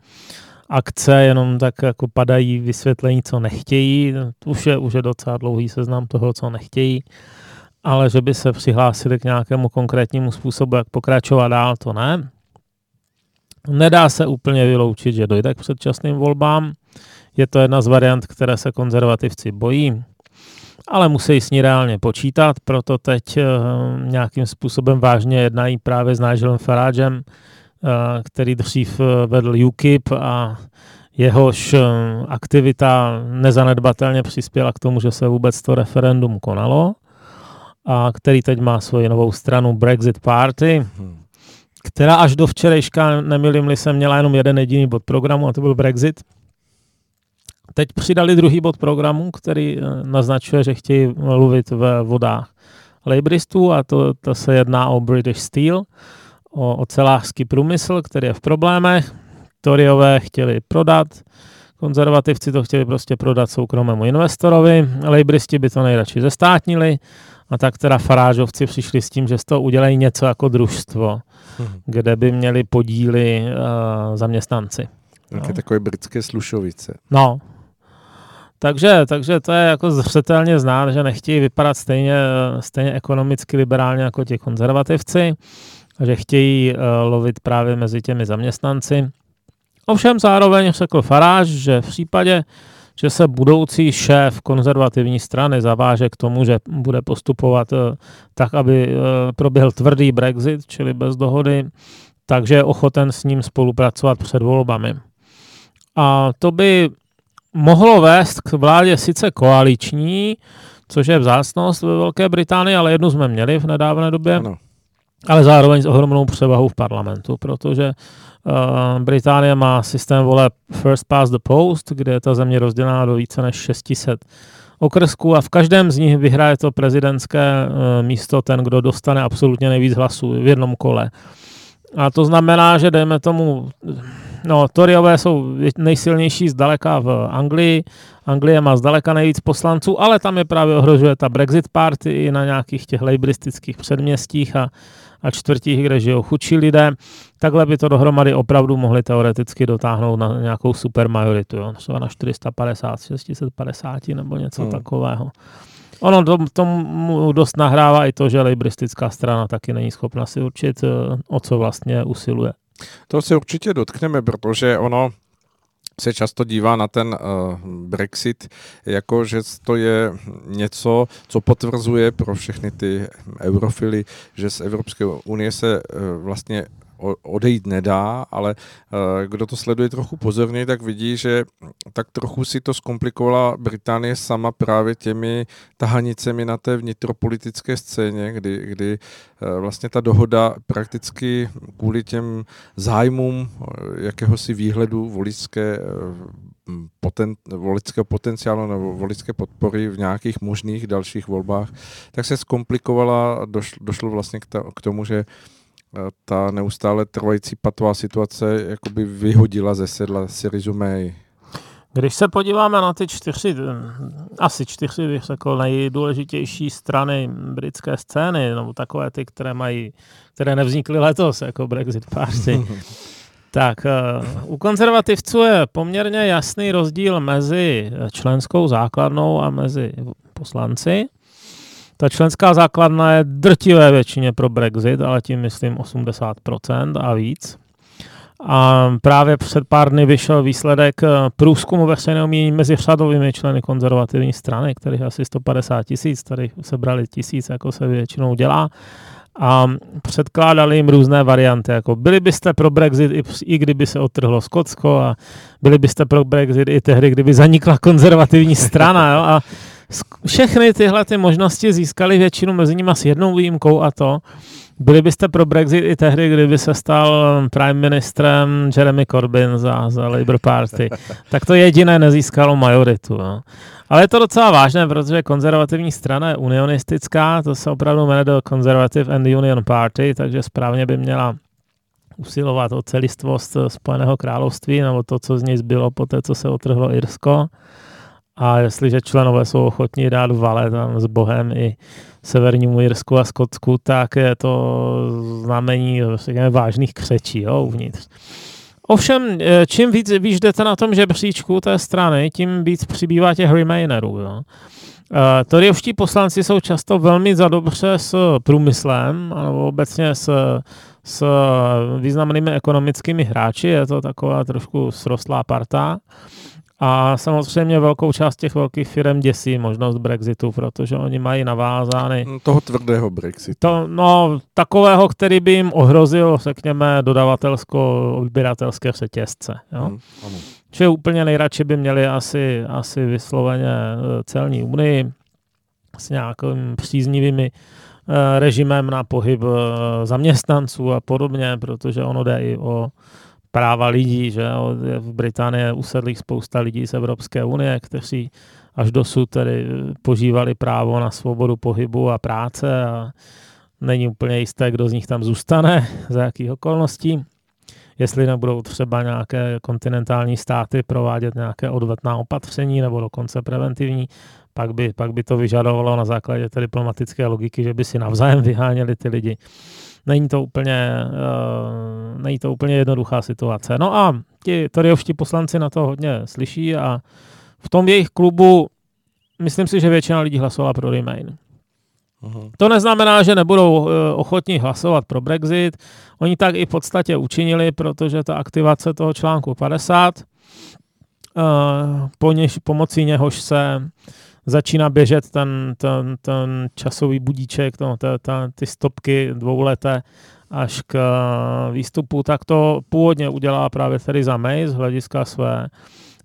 akce, 0.71 1.23
jenom 1.23 1.59
tak 1.59 1.75
jako 1.83 2.07
padají 2.13 2.59
vysvětlení, 2.59 3.23
co 3.23 3.41
nechtějí. 3.41 4.15
Už 4.47 4.67
je, 4.67 4.79
už 4.79 4.95
je 4.95 5.03
docela 5.03 5.37
dlouhý 5.37 5.69
seznam 5.69 6.07
toho, 6.07 6.33
co 6.33 6.51
nechtějí, 6.51 7.05
ale 7.85 8.11
že 8.11 8.23
by 8.23 8.35
se 8.35 8.53
přihlásili 8.53 9.19
k 9.19 9.25
nějakému 9.25 9.69
konkrétnímu 9.69 10.33
způsobu, 10.33 10.77
jak 10.77 10.91
pokračovat 10.91 11.49
dál, 11.49 11.75
to 11.77 11.93
ne. 11.93 12.31
Nedá 13.69 14.09
se 14.09 14.27
úplně 14.27 14.67
vyloučit, 14.67 15.15
že 15.15 15.27
dojde 15.27 15.55
k 15.55 15.59
předčasným 15.59 16.17
volbám. 16.17 16.73
Je 17.37 17.47
to 17.47 17.59
jedna 17.59 17.83
z 17.83 17.87
variant, 17.87 18.27
které 18.27 18.57
se 18.57 18.73
konzervativci 18.73 19.53
bojí 19.53 20.05
ale 20.91 21.09
musí 21.09 21.41
s 21.41 21.51
ní 21.51 21.63
reálně 21.63 21.99
počítat, 21.99 22.57
proto 22.65 22.99
teď 22.99 23.37
eh, 23.37 23.45
nějakým 24.05 24.47
způsobem 24.47 25.01
vážně 25.01 25.41
jednají 25.41 25.79
právě 25.79 26.15
s 26.15 26.21
Nigelem 26.21 26.59
Faragem, 26.59 27.23
který 28.25 28.55
dřív 28.55 29.01
eh, 29.01 29.27
vedl 29.27 29.65
UKIP 29.67 30.13
a 30.13 30.59
jehož 31.17 31.75
aktivita 32.29 33.23
nezanedbatelně 33.31 34.23
přispěla 34.23 34.73
k 34.73 34.79
tomu, 34.79 35.01
že 35.01 35.11
se 35.11 35.29
vůbec 35.29 35.63
to 35.63 35.75
referendum 35.75 36.41
konalo 36.41 36.95
a 37.87 38.11
který 38.15 38.43
teď 38.43 38.61
má 38.61 38.81
svoji 38.81 39.09
novou 39.09 39.33
stranu 39.33 39.73
Brexit 39.73 40.21
Party, 40.21 40.87
která 41.85 42.15
až 42.15 42.37
do 42.37 42.47
včerejška, 42.47 43.21
nemilím 43.21 43.77
se, 43.77 43.93
měla 43.93 44.17
jenom 44.17 44.35
jeden 44.35 44.59
jediný 44.59 44.87
bod 44.87 45.03
programu 45.05 45.49
a 45.49 45.53
to 45.53 45.61
byl 45.61 45.75
Brexit. 45.75 46.21
Teď 47.75 47.89
přidali 47.93 48.37
druhý 48.37 48.61
bod 48.61 48.77
programu, 48.77 49.31
který 49.31 49.79
eh, 49.79 49.83
naznačuje, 50.05 50.65
že 50.65 50.75
chtějí 50.75 51.15
mluvit 51.17 51.71
ve 51.71 52.03
vodách 52.03 52.51
laboristů 53.07 53.73
a 53.73 53.83
to, 53.83 54.15
to 54.15 54.35
se 54.35 54.55
jedná 54.55 54.89
o 54.89 55.01
British 55.01 55.41
Steel, 55.41 55.83
o 56.51 56.77
ocelářský 56.77 57.45
průmysl, 57.45 58.03
který 58.03 58.27
je 58.27 58.33
v 58.33 58.41
problémech. 58.41 59.15
Toriové 59.61 60.21
chtěli 60.21 60.61
prodat, 60.69 61.07
konzervativci 61.77 62.53
to 62.53 62.63
chtěli 62.63 62.85
prostě 62.85 63.17
prodat 63.17 63.51
soukromému 63.51 64.05
investorovi, 64.05 64.89
laboristi 65.05 65.59
by 65.59 65.71
to 65.71 65.83
nejradši 65.83 66.21
zestátnili 66.21 66.99
a 67.51 67.59
tak 67.59 67.79
teda 67.79 67.99
farážovci 67.99 68.67
přišli 68.67 69.03
s 69.03 69.11
tím, 69.11 69.29
že 69.29 69.39
z 69.39 69.45
toho 69.45 69.61
udělají 69.61 69.97
něco 69.97 70.27
jako 70.27 70.49
družstvo, 70.49 71.21
hmm. 71.59 71.69
kde 71.87 72.17
by 72.17 72.33
měli 72.33 72.65
podíly 72.65 73.45
uh, 73.45 74.17
zaměstnanci. 74.17 74.89
Nějaké 75.31 75.49
no. 75.49 75.55
takové 75.55 75.81
britské 75.81 76.23
slušovice. 76.23 76.95
No, 77.11 77.39
takže, 78.59 79.05
takže 79.09 79.41
to 79.41 79.53
je 79.53 79.67
jako 79.67 79.91
zřetelně 79.91 80.59
znát, 80.59 80.91
že 80.91 81.03
nechtějí 81.03 81.41
vypadat 81.41 81.75
stejně, 81.75 82.15
stejně 82.61 82.93
ekonomicky 82.93 83.57
liberálně 83.57 84.03
jako 84.03 84.25
ti 84.25 84.39
konzervativci, 84.39 85.35
že 86.01 86.17
chtějí 86.17 86.75
uh, 86.75 86.81
lovit 87.11 87.41
právě 87.41 87.77
mezi 87.77 88.03
těmi 88.03 88.27
zaměstnanci. 88.27 89.09
Ovšem 89.87 90.19
zároveň 90.19 90.73
řekl 90.73 91.03
Faráž, 91.03 91.49
že 91.49 91.81
v 91.81 91.87
případě, 91.87 92.45
že 93.01 93.11
se 93.11 93.29
budoucí 93.29 93.93
šéf 93.93 94.41
konzervativní 94.41 95.21
strany 95.21 95.61
zaváže 95.61 96.09
k 96.09 96.17
tomu, 96.17 96.45
že 96.45 96.59
bude 96.69 97.03
postupovat 97.03 97.73
uh, 97.73 97.79
tak, 98.35 98.55
aby 98.55 98.89
uh, 98.89 99.03
proběhl 99.37 99.73
tvrdý 99.73 100.13
Brexit, 100.13 100.67
čili 100.67 100.95
bez 100.95 101.17
dohody, 101.17 101.65
takže 102.27 102.55
je 102.55 102.65
ochoten 102.65 103.13
s 103.13 103.25
ním 103.25 103.43
spolupracovat 103.43 104.19
před 104.19 104.43
volbami. 104.43 104.95
A 105.97 106.31
to 106.39 106.51
by 106.51 106.91
mohlo 107.55 108.01
vést 108.01 108.41
k 108.41 108.53
vládě 108.53 108.97
sice 108.97 109.31
koaliční, 109.31 110.37
což 110.89 111.07
je 111.07 111.19
vzácnost 111.19 111.83
ve 111.83 111.97
Velké 111.97 112.29
Británii, 112.29 112.77
ale 112.77 112.93
jednu 112.93 113.11
jsme 113.11 113.29
měli 113.29 113.59
v 113.59 113.65
nedávné 113.65 114.11
době, 114.11 114.37
ano. 114.37 114.57
Ale 115.27 115.45
zároveň 115.45 115.83
s 115.83 115.87
ohromnou 115.87 116.25
převahou 116.25 116.69
v 116.69 116.75
parlamentu, 116.75 117.37
protože 117.37 117.93
uh, 118.45 119.03
Británie 119.05 119.55
má 119.55 119.83
systém 119.83 120.25
vole 120.25 120.51
First 120.73 121.05
Past 121.09 121.33
the 121.33 121.39
Post, 121.43 121.93
kde 121.93 122.13
je 122.13 122.21
ta 122.21 122.35
země 122.35 122.59
rozdělená 122.59 123.07
do 123.07 123.15
více 123.15 123.43
než 123.43 123.57
600 123.57 124.25
okrsků 124.79 125.37
a 125.37 125.41
v 125.41 125.49
každém 125.49 125.91
z 125.91 125.99
nich 125.99 126.19
vyhraje 126.19 126.57
to 126.57 126.73
prezidentské 126.73 127.69
uh, 127.69 128.07
místo 128.07 128.43
ten, 128.43 128.61
kdo 128.61 128.81
dostane 128.81 129.23
absolutně 129.23 129.69
nejvíc 129.69 129.95
hlasů 129.95 130.31
v 130.31 130.47
jednom 130.47 130.77
kole. 130.77 131.11
A 131.97 132.11
to 132.11 132.25
znamená, 132.25 132.79
že 132.79 132.91
dejme 132.91 133.21
tomu 133.21 133.69
No, 134.45 134.69
Toryové 134.73 135.19
jsou 135.19 135.57
nejsilnější 135.79 136.49
zdaleka 136.49 136.99
v 136.99 137.29
Anglii. 137.31 137.85
Anglie 138.27 138.61
má 138.61 138.77
zdaleka 138.77 139.15
nejvíc 139.15 139.41
poslanců, 139.41 140.01
ale 140.01 140.19
tam 140.19 140.39
je 140.39 140.45
právě 140.45 140.77
ohrožuje 140.77 141.17
ta 141.17 141.29
Brexit 141.29 141.69
party 141.69 142.25
i 142.25 142.33
na 142.33 142.45
nějakých 142.45 142.87
těch 142.87 143.03
lejbristických 143.03 143.77
předměstích 143.77 144.57
a, 144.57 144.69
a 145.23 145.31
čtvrtích, 145.31 145.83
kde 145.83 146.01
žijou 146.01 146.23
chudší 146.23 146.57
lidé. 146.57 146.93
Takhle 147.39 147.67
by 147.67 147.77
to 147.77 147.89
dohromady 147.89 148.35
opravdu 148.35 148.77
mohli 148.77 149.03
teoreticky 149.03 149.67
dotáhnout 149.67 150.17
na 150.17 150.41
nějakou 150.41 150.75
super 150.75 151.09
majoritu, 151.09 151.57
jo? 151.57 151.73
třeba 151.73 151.99
na 151.99 152.09
450, 152.09 153.01
650 153.03 154.09
nebo 154.09 154.37
něco 154.37 154.63
hmm. 154.63 154.71
takového. 154.71 155.31
Ono 156.01 156.25
to, 156.25 156.39
tomu 156.53 157.33
dost 157.33 157.57
nahrává 157.57 158.07
i 158.07 158.13
to, 158.13 158.29
že 158.29 158.43
lejbristická 158.43 159.11
strana 159.11 159.49
taky 159.49 159.73
není 159.73 159.91
schopna 159.91 160.27
si 160.27 160.41
určit, 160.41 160.85
eh, 160.85 160.89
o 161.29 161.41
co 161.41 161.59
vlastně 161.59 162.05
usiluje. 162.05 162.53
To 163.09 163.23
se 163.23 163.37
určitě 163.37 163.75
dotkneme, 163.75 164.23
protože 164.23 164.79
ono 164.79 165.11
se 166.01 166.15
často 166.15 166.45
dívá 166.45 166.77
na 166.77 166.89
ten 166.89 167.09
uh, 167.09 167.59
Brexit 167.89 168.49
jako, 168.87 169.25
že 169.25 169.41
to 169.65 169.77
je 169.77 170.13
něco, 170.47 171.09
co 171.29 171.41
potvrzuje 171.41 172.13
pro 172.13 172.35
všechny 172.35 172.71
ty 172.71 173.07
eurofily, 173.41 174.05
že 174.35 174.51
z 174.51 174.61
Evropské 174.61 175.05
unie 175.05 175.53
se 175.53 175.83
uh, 175.83 176.25
vlastně 176.25 176.67
odejít 177.23 177.67
nedá, 177.67 178.27
ale 178.31 178.55
eh, 178.55 179.27
kdo 179.27 179.47
to 179.47 179.57
sleduje 179.57 179.89
trochu 179.89 180.17
pozorněji, 180.17 180.67
tak 180.67 180.83
vidí, 180.83 181.17
že 181.17 181.45
tak 181.93 182.11
trochu 182.11 182.45
si 182.45 182.61
to 182.61 182.75
zkomplikovala 182.75 183.57
Británie 183.57 184.17
sama 184.17 184.53
právě 184.53 184.95
těmi 184.95 185.47
tahanicemi 185.77 186.45
na 186.45 186.57
té 186.57 186.77
vnitropolitické 186.77 187.77
scéně, 187.77 188.33
kdy, 188.33 188.67
kdy 188.67 188.99
eh, 188.99 189.61
vlastně 189.61 189.89
ta 189.89 190.01
dohoda 190.01 190.55
prakticky 190.67 191.51
kvůli 191.77 192.05
těm 192.05 192.45
zájmům 192.77 193.49
eh, 193.51 193.65
jakéhosi 194.05 194.55
výhledu 194.55 195.09
voličské 195.09 195.79
poten, 197.01 197.35
volického 197.49 198.05
potenciálu 198.05 198.67
nebo 198.67 198.93
volické 198.93 199.33
podpory 199.33 199.89
v 199.89 199.99
nějakých 199.99 200.41
možných 200.41 200.87
dalších 200.87 201.29
volbách, 201.29 201.73
tak 202.13 202.25
se 202.25 202.37
zkomplikovala, 202.37 203.45
došlo, 203.45 203.79
došlo 203.81 204.11
vlastně 204.11 204.41
k, 204.41 204.47
ta, 204.47 204.63
k 204.77 204.81
tomu, 204.81 205.05
že 205.05 205.25
ta 206.25 206.51
neustále 206.51 207.07
trvající 207.07 207.57
patová 207.57 207.95
situace 207.95 208.65
jakoby 208.69 209.05
vyhodila 209.05 209.75
ze 209.75 209.87
sedla 209.87 210.29
Syrizu 210.29 210.75
May. 210.75 211.15
Když 211.93 212.15
se 212.15 212.29
podíváme 212.29 212.81
na 212.81 212.95
ty 212.95 213.07
čtyři, 213.07 213.57
asi 214.39 214.67
čtyři, 214.67 215.07
bych 215.07 215.23
řekl, 215.23 215.57
nejdůležitější 215.57 216.71
strany 216.71 217.29
britské 217.33 217.97
scény, 217.97 218.55
nebo 218.55 218.73
takové 218.73 219.11
ty, 219.11 219.25
které 219.25 219.55
mají, 219.55 219.93
které 220.35 220.57
nevznikly 220.57 220.99
letos, 220.99 221.43
jako 221.43 221.69
Brexit 221.69 222.07
Party, 222.11 222.67
tak 223.51 223.87
eh, 223.87 223.91
u 224.45 224.57
konzervativců 224.57 225.39
je 225.39 225.67
poměrně 225.73 226.27
jasný 226.27 226.73
rozdíl 226.73 227.21
mezi 227.21 227.93
členskou 228.13 228.69
základnou 228.69 229.41
a 229.41 229.51
mezi 229.51 229.93
poslanci. 230.35 231.09
Ta 232.01 232.09
členská 232.09 232.55
základna 232.55 233.13
je 233.13 233.25
drtivé 233.25 233.93
většině 233.93 234.33
pro 234.33 234.49
Brexit, 234.49 235.01
ale 235.01 235.21
tím 235.21 235.41
myslím 235.41 235.77
80% 235.77 236.93
a 237.01 237.15
víc. 237.15 237.59
A 238.47 238.91
právě 239.03 239.37
před 239.37 239.65
pár 239.69 239.91
dny 239.91 240.07
vyšel 240.07 240.43
výsledek 240.43 241.03
eh, 241.03 241.09
průzkumu 241.37 241.87
veřejného 241.87 242.29
mínění 242.29 242.53
mezi 242.53 242.77
řadovými 242.77 243.33
členy 243.33 243.63
konzervativní 243.63 244.33
strany, 244.33 244.75
kterých 244.75 245.03
asi 245.03 245.25
150 245.25 245.83
tisíc, 245.83 246.23
tady 246.23 246.51
sebrali 246.63 247.07
tisíc, 247.07 247.49
jako 247.49 247.73
se 247.73 247.87
většinou 247.87 248.35
dělá. 248.35 248.71
A 249.41 249.67
předkládali 250.03 250.77
jim 250.77 250.89
různé 250.89 251.23
varianty, 251.23 251.73
jako 251.73 251.97
byli 251.97 252.21
byste 252.21 252.55
pro 252.55 252.71
Brexit 252.71 253.11
i, 253.13 253.23
i 253.45 253.59
kdyby 253.59 253.87
se 253.87 254.01
otrhlo 254.01 254.41
Skotsko 254.41 254.99
a 254.99 255.17
byli 255.63 255.79
byste 255.79 256.07
pro 256.07 256.25
Brexit 256.25 256.69
i 256.69 256.81
tehdy, 256.81 257.11
kdyby 257.11 257.35
zanikla 257.35 257.79
konzervativní 257.79 258.57
strana. 258.57 259.13
Jo? 259.13 259.21
A 259.21 259.41
všechny 260.27 260.73
tyhle 260.73 261.05
ty 261.05 261.17
možnosti 261.17 261.73
získali 261.73 262.19
většinu 262.19 262.53
mezi 262.53 262.75
nimi 262.75 262.91
s 262.95 263.05
jednou 263.05 263.37
výjimkou 263.37 263.83
a 263.83 263.91
to, 263.91 264.19
byli 264.79 265.03
byste 265.03 265.29
pro 265.29 265.47
Brexit 265.47 265.85
i 265.85 265.97
tehdy, 265.97 266.33
kdyby 266.33 266.59
se 266.59 266.75
stal 266.75 267.43
prime 267.51 267.75
ministrem 267.75 268.71
Jeremy 268.77 269.07
Corbyn 269.07 269.59
za, 269.59 269.91
za 269.91 270.09
Labour 270.09 270.39
Party. 270.41 270.91
tak 271.31 271.45
to 271.45 271.55
jediné 271.55 271.99
nezískalo 271.99 272.57
majoritu. 272.57 273.17
No. 273.17 273.41
Ale 273.89 274.03
je 274.03 274.09
to 274.09 274.19
docela 274.19 274.51
vážné, 274.51 274.87
protože 274.87 275.23
konzervativní 275.23 275.93
strana 275.93 276.29
je 276.29 276.37
unionistická, 276.37 277.43
to 277.43 277.55
se 277.55 277.71
opravdu 277.71 278.07
jmenuje 278.07 278.25
do 278.25 278.41
Conservative 278.49 279.15
and 279.15 279.27
Union 279.27 279.65
Party, 279.65 280.15
takže 280.15 280.43
správně 280.43 280.87
by 280.87 280.97
měla 280.97 281.35
usilovat 282.17 282.73
o 282.73 282.83
celistvost 282.83 283.57
Spojeného 283.69 284.17
království, 284.17 284.81
nebo 284.81 285.03
to, 285.03 285.19
co 285.19 285.39
z 285.39 285.43
něj 285.43 285.57
zbylo 285.57 285.91
po 285.91 286.07
té, 286.07 286.23
co 286.23 286.35
se 286.35 286.49
otrhlo 286.49 286.95
Irsko. 286.95 287.47
A 288.43 288.59
jestliže 288.59 289.01
členové 289.01 289.45
jsou 289.45 289.65
ochotní 289.67 290.11
dát 290.11 290.31
vale 290.31 290.71
tam 290.71 291.01
s 291.01 291.07
Bohem 291.07 291.53
i 291.53 291.77
severnímu 292.23 292.81
Jirsku 292.81 293.19
a 293.19 293.25
Skotsku, 293.25 293.77
tak 293.83 294.17
je 294.17 294.37
to 294.37 295.07
znamení 295.43 296.01
řekněme, 296.15 296.51
vážných 296.51 296.95
křečí 296.95 297.43
jo, 297.43 297.63
uvnitř. 297.63 298.09
Ovšem, 298.89 299.39
eh, 299.41 299.67
čím 299.67 299.91
víc 299.93 300.13
víš 300.19 300.41
jdete 300.41 300.65
na 300.65 300.77
tom 300.77 300.95
žebříčku 300.95 301.61
té 301.61 301.79
strany, 301.79 302.31
tím 302.31 302.65
víc 302.65 302.85
přibývá 302.85 303.35
těch 303.35 303.51
remainerů. 303.51 304.19
Jo. 304.19 304.41
Uh, 305.13 305.19
Toryovští 305.47 305.93
poslanci 305.93 306.45
jsou 306.45 306.61
často 306.61 306.99
velmi 306.99 307.37
zadobře 307.37 307.99
s 307.99 308.39
průmyslem, 308.43 309.35
nebo 309.45 309.69
obecně 309.69 310.15
s, 310.15 310.31
s 311.05 311.27
významnými 311.99 312.51
ekonomickými 312.51 313.25
hráči, 313.25 313.69
je 313.69 313.87
to 313.87 314.01
taková 314.01 314.45
trošku 314.45 314.91
srostlá 314.91 315.45
parta. 315.45 315.99
A 316.83 317.17
samozřejmě 317.17 317.81
velkou 317.81 318.13
část 318.13 318.37
těch 318.37 318.55
velkých 318.55 318.89
firm 318.89 319.21
děsí 319.21 319.59
možnost 319.59 319.99
Brexitu, 319.99 320.53
protože 320.53 320.97
oni 320.97 321.19
mají 321.19 321.45
navázány... 321.45 322.25
No, 322.29 322.41
toho 322.41 322.61
tvrdého 322.61 323.11
Brexitu. 323.11 323.59
To, 323.59 323.87
no, 323.87 324.39
takového, 324.55 325.09
který 325.09 325.41
by 325.41 325.53
jim 325.53 325.73
ohrozil, 325.75 326.39
řekněme, 326.39 327.03
dodavatelsko-odběratelské 327.03 328.93
řetězce. 328.93 329.55
Jo? 329.73 329.85
Hmm, 329.85 329.99
ano. 330.27 330.39
Čili 330.71 330.89
úplně 330.89 331.25
nejradši 331.25 331.65
by 331.65 331.77
měli 331.77 332.07
asi, 332.07 332.65
asi 332.69 333.07
vysloveně 333.07 333.69
eh, 333.69 334.23
celní 334.27 334.63
unii 334.63 335.13
s 335.99 336.11
nějakým 336.11 336.77
příznivými 336.77 337.51
eh, 338.09 338.39
režimem 338.41 338.91
na 338.91 339.05
pohyb 339.05 339.43
eh, 339.43 340.07
zaměstnanců 340.07 340.93
a 340.93 341.01
podobně, 341.01 341.57
protože 341.61 342.05
ono 342.05 342.25
jde 342.25 342.43
i 342.43 342.57
o 342.57 342.89
práva 343.51 343.89
lidí, 343.89 344.31
že 344.31 344.45
v 344.99 345.13
Británii 345.13 345.73
usedlých 345.73 346.19
spousta 346.19 346.61
lidí 346.61 346.87
z 346.87 346.95
Evropské 346.95 347.45
unie, 347.45 347.81
kteří 347.83 348.31
až 348.75 348.93
dosud 348.93 349.31
tedy 349.31 349.67
požívali 350.03 350.55
právo 350.55 351.01
na 351.01 351.11
svobodu 351.11 351.57
pohybu 351.57 352.11
a 352.11 352.19
práce 352.19 352.85
a 352.85 353.11
není 353.81 354.09
úplně 354.09 354.39
jisté, 354.39 354.71
kdo 354.71 354.89
z 354.89 354.93
nich 354.93 355.07
tam 355.07 355.25
zůstane, 355.25 355.87
za 356.09 356.23
jakých 356.23 356.53
okolností. 356.53 357.25
Jestli 357.99 358.27
nebudou 358.27 358.63
třeba 358.63 359.03
nějaké 359.03 359.59
kontinentální 359.63 360.37
státy 360.37 360.83
provádět 360.83 361.35
nějaké 361.35 361.71
odvetná 361.71 362.17
opatření 362.17 362.81
nebo 362.81 363.01
dokonce 363.01 363.43
preventivní, 363.43 364.09
pak 364.55 364.75
by, 364.75 364.93
pak 364.97 365.13
by 365.13 365.23
to 365.23 365.37
vyžadovalo 365.37 365.97
na 365.97 366.05
základě 366.05 366.49
té 366.49 366.61
diplomatické 366.61 367.27
logiky, 367.27 367.63
že 367.63 367.75
by 367.75 367.85
si 367.85 367.99
navzájem 367.99 368.43
vyháněli 368.43 368.97
ty 368.97 369.09
lidi 369.09 369.37
není 370.07 370.29
to 370.29 370.43
úplně, 370.43 371.05
uh, 371.07 372.23
není 372.23 372.39
to 372.39 372.53
úplně 372.53 372.75
jednoduchá 372.75 373.23
situace. 373.23 373.77
No 373.79 373.95
a 373.95 374.23
ti 374.45 374.69
Toryovští 374.69 375.15
poslanci 375.15 375.59
na 375.59 375.71
to 375.71 375.81
hodně 375.81 376.21
slyší 376.25 376.77
a 376.77 377.01
v 377.59 377.69
tom 377.69 377.89
jejich 377.89 378.09
klubu 378.09 378.69
myslím 379.41 379.67
si, 379.67 379.81
že 379.81 379.89
většina 379.89 380.21
lidí 380.21 380.39
hlasovala 380.39 380.73
pro 380.73 380.91
Remain. 380.91 381.37
Uhum. 382.23 382.51
To 382.59 382.69
neznamená, 382.69 383.23
že 383.23 383.35
nebudou 383.35 383.81
uh, 383.81 383.91
ochotní 384.15 384.59
hlasovat 384.59 385.05
pro 385.05 385.21
Brexit. 385.21 385.77
Oni 386.19 386.37
tak 386.37 386.55
i 386.55 386.67
v 386.67 386.69
podstatě 386.69 387.17
učinili, 387.17 387.73
protože 387.73 388.25
ta 388.25 388.35
aktivace 388.35 388.95
toho 388.95 389.13
článku 389.13 389.55
50, 389.55 390.19
uh, 390.19 391.43
eh, 391.43 392.09
po 392.19 392.33
něž, 392.33 392.59
pomocí 392.59 393.05
něhož 393.05 393.41
se 393.41 393.91
začíná 394.51 394.91
běžet 394.91 395.31
ten, 395.31 395.75
ten, 395.77 396.17
ten 396.23 396.69
časový 396.75 397.21
budíček, 397.21 397.77
to, 397.77 397.97
ta, 397.97 398.19
ta, 398.19 398.49
ty 398.55 398.67
stopky 398.67 399.31
dvouleté 399.33 400.03
až 400.51 400.83
k 400.87 400.95
eh, 400.95 401.73
výstupu, 401.73 402.23
tak 402.23 402.45
to 402.45 402.81
původně 402.89 403.29
udělá 403.29 403.69
právě 403.69 403.99
Theresa 403.99 404.37
May 404.37 404.67
z 404.67 404.75
hlediska 404.75 405.25
své 405.25 405.69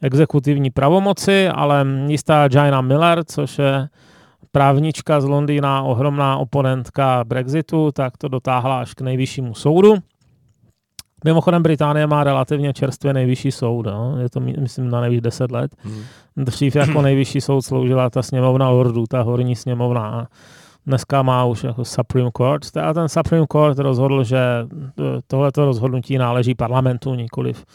exekutivní 0.02 0.70
pravomoci, 0.70 1.48
ale 1.48 1.86
jistá 2.08 2.48
Jaina 2.52 2.82
Miller, 2.82 3.24
což 3.24 3.60
je 3.60 3.90
právnička 4.52 5.22
z 5.22 5.26
Londýna, 5.26 5.82
ohromná 5.82 6.38
oponentka 6.38 7.24
Brexitu, 7.24 7.92
tak 7.92 8.18
to 8.18 8.28
dotáhla 8.28 8.80
až 8.80 8.94
k 8.94 9.02
nejvyššímu 9.02 9.54
soudu. 9.54 9.96
Mimochodem 11.26 11.64
Británie 11.64 12.08
má 12.08 12.24
relativně 12.24 12.74
čerstvě 12.74 13.14
nejvyšší 13.14 13.52
soud, 13.52 13.86
no? 13.86 14.18
je 14.20 14.30
to 14.30 14.40
myslím 14.40 14.90
na 14.90 15.02
nejvíc 15.02 15.22
10 15.22 15.52
let. 15.52 15.76
Hmm. 15.78 16.02
Dřív 16.38 16.76
jako 16.76 17.02
nejvyšší 17.02 17.42
soud 17.42 17.62
sloužila 17.62 18.10
ta 18.10 18.22
sněmovna 18.22 18.70
lordů, 18.70 19.04
ta 19.10 19.22
horní 19.22 19.56
sněmovna 19.56 20.10
a 20.10 20.28
dneska 20.86 21.22
má 21.22 21.46
už 21.46 21.64
jako 21.64 21.86
Supreme 21.86 22.30
Court. 22.38 22.78
A 22.78 22.94
ten 22.94 23.10
Supreme 23.10 23.46
Court 23.52 23.80
rozhodl, 23.80 24.24
že 24.24 24.38
e, 24.38 24.66
tohleto 25.28 25.66
rozhodnutí 25.66 26.18
náleží 26.18 26.56
parlamentu, 26.56 27.16
nikoliv 27.16 27.66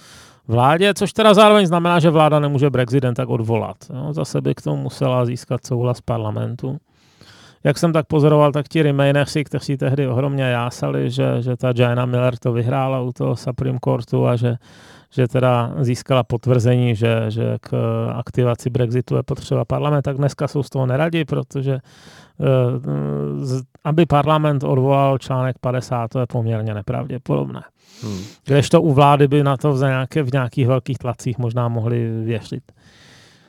vládě, 0.49 0.95
což 0.95 1.13
teda 1.13 1.35
zároveň 1.35 1.67
znamená, 1.67 2.01
že 2.01 2.11
vláda 2.11 2.41
nemůže 2.41 2.71
Brexit 2.71 3.05
tak 3.15 3.29
odvolat. 3.29 3.77
No, 3.93 4.13
zase 4.13 4.41
by 4.41 4.55
k 4.55 4.63
tomu 4.63 4.83
musela 4.83 5.27
získat 5.27 5.67
souhlas 5.67 6.01
parlamentu 6.01 6.79
jak 7.65 7.79
jsem 7.79 7.93
tak 7.93 8.07
pozoroval, 8.07 8.53
tak 8.53 8.69
ti 8.69 8.83
Remainersi, 8.83 9.45
kteří 9.45 9.77
tehdy 9.77 10.09
ohromně 10.09 10.45
jásali, 10.45 11.11
že, 11.11 11.43
že 11.43 11.57
ta 11.57 11.73
Jaina 11.77 12.07
Miller 12.07 12.37
to 12.37 12.53
vyhrála 12.53 13.01
u 13.01 13.13
toho 13.13 13.37
Supreme 13.37 13.79
Courtu 13.85 14.27
a 14.27 14.37
že, 14.37 14.57
že 15.13 15.29
teda 15.29 15.73
získala 15.81 16.23
potvrzení, 16.23 16.97
že, 16.97 17.25
že 17.29 17.57
k 17.61 17.71
aktivaci 18.15 18.71
Brexitu 18.71 19.17
je 19.17 19.23
potřeba 19.23 19.65
parlament, 19.65 20.03
tak 20.03 20.17
dneska 20.17 20.49
jsou 20.49 20.63
z 20.63 20.71
toho 20.71 20.87
neradi, 20.87 21.25
protože 21.25 21.73
eh, 21.75 23.63
aby 23.85 24.07
parlament 24.07 24.65
odvolal 24.65 25.19
článek 25.19 25.57
50, 25.61 26.09
to 26.09 26.21
je 26.21 26.27
poměrně 26.27 26.75
nepravděpodobné. 26.75 27.63
Hmm. 28.03 28.19
Kdežto 28.45 28.83
u 28.83 28.93
vlády 28.93 29.29
by 29.29 29.43
na 29.43 29.57
to 29.57 29.73
v, 29.73 29.81
nějaké, 29.81 30.23
v 30.23 30.33
nějakých 30.33 30.67
velkých 30.67 30.99
tlacích 30.99 31.39
možná 31.39 31.69
mohli 31.69 32.11
věřit. 32.25 32.73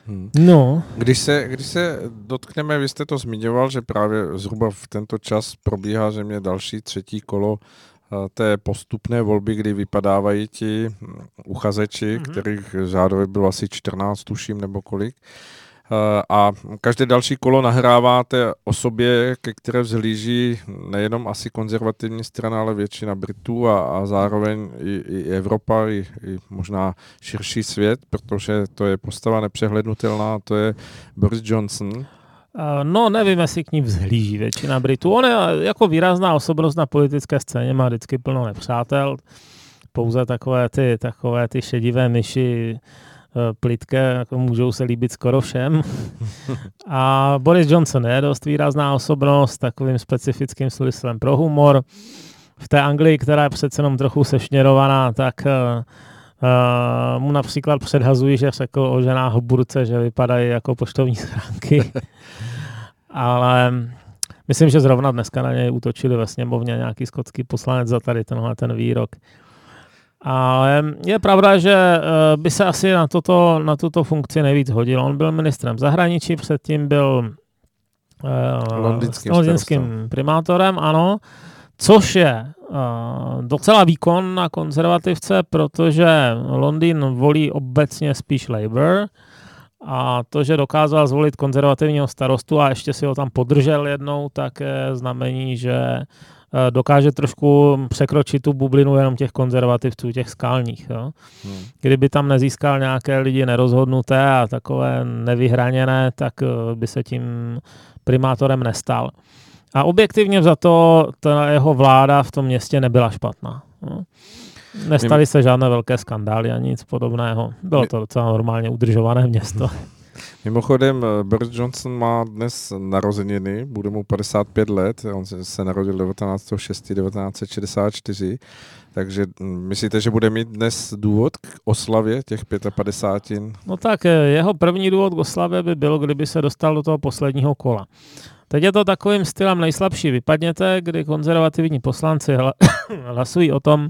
Hmm. 0.06 0.30
No. 0.38 0.82
Když 0.96 1.18
se, 1.18 1.48
když 1.48 1.66
se 1.66 2.00
dotkneme, 2.10 2.78
vy 2.78 2.88
jste 2.88 3.06
to 3.06 3.18
zmiňoval, 3.18 3.70
že 3.70 3.82
právě 3.82 4.38
zhruba 4.38 4.70
v 4.70 4.88
tento 4.88 5.18
čas 5.18 5.56
probíhá, 5.62 6.10
že 6.10 6.24
mě 6.24 6.40
další 6.40 6.82
třetí 6.82 7.20
kolo 7.20 7.58
eh, 7.58 8.16
té 8.34 8.56
postupné 8.56 9.22
volby, 9.22 9.54
kdy 9.54 9.72
vypadávají 9.72 10.48
ti 10.48 10.88
hm, 10.88 11.26
uchazeči, 11.46 12.18
mm-hmm. 12.18 12.30
kterých 12.30 12.74
řádově 12.84 13.26
bylo 13.26 13.48
asi 13.48 13.68
14, 13.70 14.24
tuším, 14.24 14.60
nebo 14.60 14.82
kolik. 14.82 15.16
Eh, 15.20 15.61
a 16.28 16.52
každé 16.80 17.06
další 17.06 17.36
kolo 17.36 17.62
nahráváte 17.62 18.52
osobě, 18.64 19.36
ke 19.40 19.52
které 19.54 19.80
vzhlíží 19.82 20.58
nejenom 20.90 21.28
asi 21.28 21.50
konzervativní 21.50 22.24
strana, 22.24 22.60
ale 22.60 22.74
většina 22.74 23.14
Britů 23.14 23.68
a, 23.68 23.98
a 23.98 24.06
zároveň 24.06 24.70
i, 24.78 25.02
i 25.08 25.22
Evropa, 25.30 25.88
i, 25.88 26.06
i 26.26 26.38
možná 26.50 26.94
širší 27.20 27.62
svět, 27.62 28.00
protože 28.10 28.64
to 28.74 28.86
je 28.86 28.96
postava 28.96 29.40
nepřehlednutelná, 29.40 30.38
to 30.44 30.56
je 30.56 30.74
Boris 31.16 31.40
Johnson. 31.44 32.06
Eh, 32.58 32.84
no, 32.84 33.10
nevím, 33.10 33.38
jestli 33.38 33.64
k 33.64 33.72
ní 33.72 33.80
vzhlíží 33.80 34.38
většina 34.38 34.80
Britů. 34.80 35.12
On 35.12 35.24
je 35.24 35.64
jako 35.64 35.88
výrazná 35.88 36.34
osobnost 36.34 36.76
na 36.76 36.86
politické 36.86 37.40
scéně, 37.40 37.74
má 37.74 37.88
vždycky 37.88 38.18
plno 38.18 38.46
nepřátel. 38.46 39.16
Pouze 39.92 40.26
takové 40.26 40.68
ty, 40.68 40.98
takové 40.98 41.48
ty 41.48 41.62
šedivé 41.62 42.08
myši, 42.08 42.76
Eh, 42.76 43.11
plitké, 43.60 44.14
jako 44.18 44.38
můžou 44.38 44.72
se 44.72 44.84
líbit 44.84 45.12
skoro 45.12 45.40
všem. 45.40 45.82
A 46.88 47.34
Boris 47.38 47.70
Johnson 47.70 48.06
je 48.06 48.20
dost 48.20 48.44
výrazná 48.44 48.94
osobnost, 48.94 49.58
takovým 49.58 49.98
specifickým 49.98 50.70
smyslem 50.70 51.18
pro 51.18 51.36
humor. 51.36 51.82
V 52.58 52.68
té 52.68 52.80
Anglii, 52.80 53.18
která 53.18 53.42
je 53.44 53.50
přece 53.50 53.80
jenom 53.80 53.96
trochu 53.96 54.24
sešněrovaná, 54.24 55.12
tak 55.12 55.34
uh, 55.46 57.22
mu 57.22 57.32
například 57.32 57.78
předhazují, 57.78 58.36
že 58.36 58.50
řekl 58.50 58.80
o 58.80 59.02
ženách 59.02 59.36
burce, 59.36 59.86
že 59.86 59.98
vypadají 59.98 60.50
jako 60.50 60.74
poštovní 60.74 61.16
schránky. 61.16 61.92
Ale 63.10 63.72
myslím, 64.48 64.68
že 64.68 64.80
zrovna 64.80 65.10
dneska 65.10 65.42
na 65.42 65.52
něj 65.52 65.70
útočili 65.70 66.16
ve 66.16 66.26
sněmovně 66.26 66.76
nějaký 66.76 67.06
skotský 67.06 67.44
poslanec 67.44 67.88
za 67.88 68.00
tady 68.00 68.24
tenhle 68.24 68.56
ten 68.56 68.74
výrok. 68.74 69.10
Ale 70.22 70.82
je 71.06 71.18
pravda, 71.18 71.58
že 71.58 71.74
eh, 71.74 72.00
by 72.36 72.50
se 72.50 72.64
asi 72.64 72.92
na, 72.92 73.08
toto, 73.08 73.58
na 73.58 73.76
tuto 73.76 74.04
funkci 74.04 74.42
nejvíc 74.42 74.70
hodil. 74.70 75.00
On 75.00 75.16
byl 75.16 75.32
ministrem 75.32 75.78
zahraničí, 75.78 76.36
předtím 76.36 76.88
byl 76.88 77.34
londýnským, 78.76 79.32
londýnským 79.32 80.06
primátorem, 80.08 80.78
ano, 80.78 81.18
což 81.78 82.14
je 82.14 82.52
uh, 82.68 82.76
docela 83.42 83.84
výkon 83.84 84.34
na 84.34 84.48
konzervativce, 84.48 85.42
protože 85.50 86.06
Londýn 86.46 87.00
volí 87.00 87.50
obecně 87.50 88.14
spíš 88.14 88.48
Labour. 88.48 89.06
A 89.86 90.22
to, 90.28 90.44
že 90.44 90.56
dokázal 90.56 91.06
zvolit 91.06 91.36
konzervativního 91.36 92.08
starostu 92.08 92.60
a 92.60 92.68
ještě 92.68 92.92
si 92.92 93.06
ho 93.06 93.14
tam 93.14 93.30
podržel 93.32 93.86
jednou, 93.86 94.28
tak 94.32 94.60
je 94.60 94.90
znamení, 94.92 95.56
že 95.56 96.02
dokáže 96.70 97.12
trošku 97.12 97.78
překročit 97.88 98.42
tu 98.42 98.52
bublinu 98.52 98.96
jenom 98.96 99.16
těch 99.16 99.30
konzervativců, 99.30 100.12
těch 100.12 100.30
skalních. 100.30 100.86
Jo. 100.90 101.10
Hmm. 101.44 101.58
Kdyby 101.80 102.08
tam 102.08 102.28
nezískal 102.28 102.78
nějaké 102.78 103.18
lidi 103.18 103.46
nerozhodnuté 103.46 104.30
a 104.30 104.46
takové 104.46 105.04
nevyhraněné, 105.04 106.10
tak 106.14 106.34
by 106.74 106.86
se 106.86 107.02
tím 107.02 107.22
primátorem 108.04 108.62
nestal. 108.62 109.10
A 109.74 109.84
objektivně 109.84 110.42
za 110.42 110.56
to 110.56 111.08
ta 111.20 111.48
jeho 111.48 111.74
vláda 111.74 112.22
v 112.22 112.30
tom 112.30 112.44
městě 112.44 112.80
nebyla 112.80 113.10
špatná. 113.10 113.62
No. 113.82 114.02
Nestaly 114.88 115.26
se 115.26 115.42
žádné 115.42 115.68
velké 115.68 115.98
skandály 115.98 116.50
ani 116.50 116.68
nic 116.68 116.84
podobného. 116.84 117.54
Bylo 117.62 117.86
to 117.86 117.98
docela 118.00 118.24
normálně 118.24 118.70
udržované 118.70 119.26
město. 119.26 119.68
Mimochodem, 120.44 121.04
eh, 121.04 121.24
Boris 121.24 121.48
Johnson 121.52 121.98
má 121.98 122.24
dnes 122.24 122.72
narozeniny, 122.78 123.64
bude 123.64 123.90
mu 123.90 124.04
55 124.04 124.70
let, 124.70 125.04
on 125.14 125.26
se 125.26 125.64
narodil 125.64 125.98
1964, 125.98 128.38
takže 128.94 129.26
hm, 129.40 129.68
myslíte, 129.68 130.00
že 130.00 130.10
bude 130.10 130.30
mít 130.30 130.48
dnes 130.48 130.94
důvod 130.96 131.36
k 131.36 131.48
oslavě 131.64 132.22
těch 132.22 132.40
55? 132.74 133.42
No 133.66 133.76
tak 133.76 134.06
eh, 134.06 134.08
jeho 134.08 134.54
první 134.54 134.90
důvod 134.90 135.14
k 135.14 135.18
oslavě 135.18 135.62
by 135.62 135.74
byl, 135.74 135.98
kdyby 135.98 136.26
se 136.26 136.42
dostal 136.42 136.74
do 136.74 136.82
toho 136.82 136.98
posledního 136.98 137.54
kola. 137.54 137.86
Teď 138.48 138.62
je 138.62 138.72
to 138.72 138.84
takovým 138.84 139.24
stylem 139.24 139.60
nejslabší 139.60 140.10
vypadněte, 140.10 140.80
kdy 140.80 141.04
konzervativní 141.04 141.80
poslanci 141.80 142.36
hlasují 143.04 143.52
o 143.52 143.60
tom, 143.60 143.88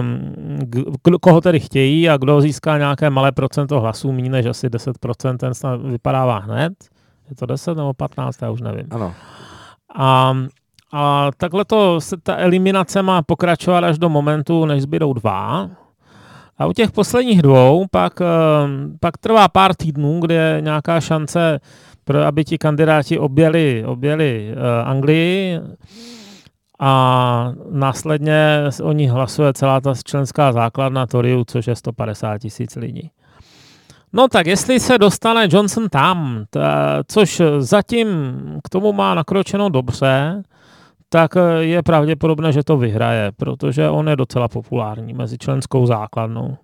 um, 0.00 1.18
koho 1.20 1.40
tedy 1.40 1.60
chtějí 1.60 2.08
a 2.08 2.16
kdo 2.16 2.40
získá 2.40 2.78
nějaké 2.78 3.10
malé 3.10 3.32
procento 3.32 3.80
hlasů, 3.80 4.12
méně 4.12 4.30
než 4.30 4.46
asi 4.46 4.68
10%, 4.68 5.36
ten 5.36 5.54
snad 5.54 5.80
vypadává 5.82 6.38
hned. 6.38 6.72
Je 7.30 7.36
to 7.36 7.46
10 7.46 7.76
nebo 7.76 7.94
15, 7.94 8.42
já 8.42 8.50
už 8.50 8.60
nevím. 8.60 8.86
Ano. 8.90 9.14
A, 9.94 10.36
a 10.92 11.30
takhle 11.36 11.64
to, 11.64 12.00
se 12.00 12.16
ta 12.22 12.36
eliminace 12.36 13.02
má 13.02 13.22
pokračovat 13.22 13.84
až 13.84 13.98
do 13.98 14.08
momentu, 14.08 14.64
než 14.64 14.82
zbydou 14.82 15.12
dva. 15.12 15.70
A 16.58 16.66
u 16.66 16.72
těch 16.72 16.90
posledních 16.90 17.42
dvou 17.42 17.86
pak, 17.90 18.20
ehm, 18.20 18.96
pak 19.00 19.18
trvá 19.18 19.48
pár 19.48 19.74
týdnů, 19.74 20.20
kde 20.20 20.34
je 20.34 20.60
nějaká 20.60 21.00
šance, 21.00 21.60
pro, 22.04 22.22
aby 22.22 22.44
ti 22.44 22.58
kandidáti 22.58 23.18
objeli, 23.18 23.84
objeli 23.86 24.54
uh, 24.54 24.88
Anglii 24.88 25.60
a 26.84 27.52
následně 27.70 28.64
o 28.82 28.92
ní 28.92 29.08
hlasuje 29.08 29.52
celá 29.52 29.80
ta 29.80 29.94
členská 30.04 30.52
základna 30.52 31.06
Toriu, 31.06 31.44
což 31.44 31.66
je 31.66 31.76
150 31.76 32.38
tisíc 32.38 32.76
lidí. 32.76 33.10
No 34.12 34.28
tak 34.28 34.46
jestli 34.46 34.80
se 34.80 34.98
dostane 34.98 35.48
Johnson 35.50 35.88
tam, 35.88 36.44
ta, 36.50 36.98
což 37.08 37.42
zatím 37.58 38.08
k 38.64 38.68
tomu 38.68 38.92
má 38.92 39.14
nakročeno 39.14 39.68
dobře, 39.68 40.42
tak 41.08 41.30
je 41.58 41.82
pravděpodobné, 41.82 42.52
že 42.52 42.64
to 42.64 42.76
vyhraje, 42.76 43.32
protože 43.36 43.88
on 43.88 44.08
je 44.08 44.16
docela 44.16 44.48
populární 44.48 45.14
mezi 45.14 45.38
členskou 45.38 45.86
základnou. 45.86 46.56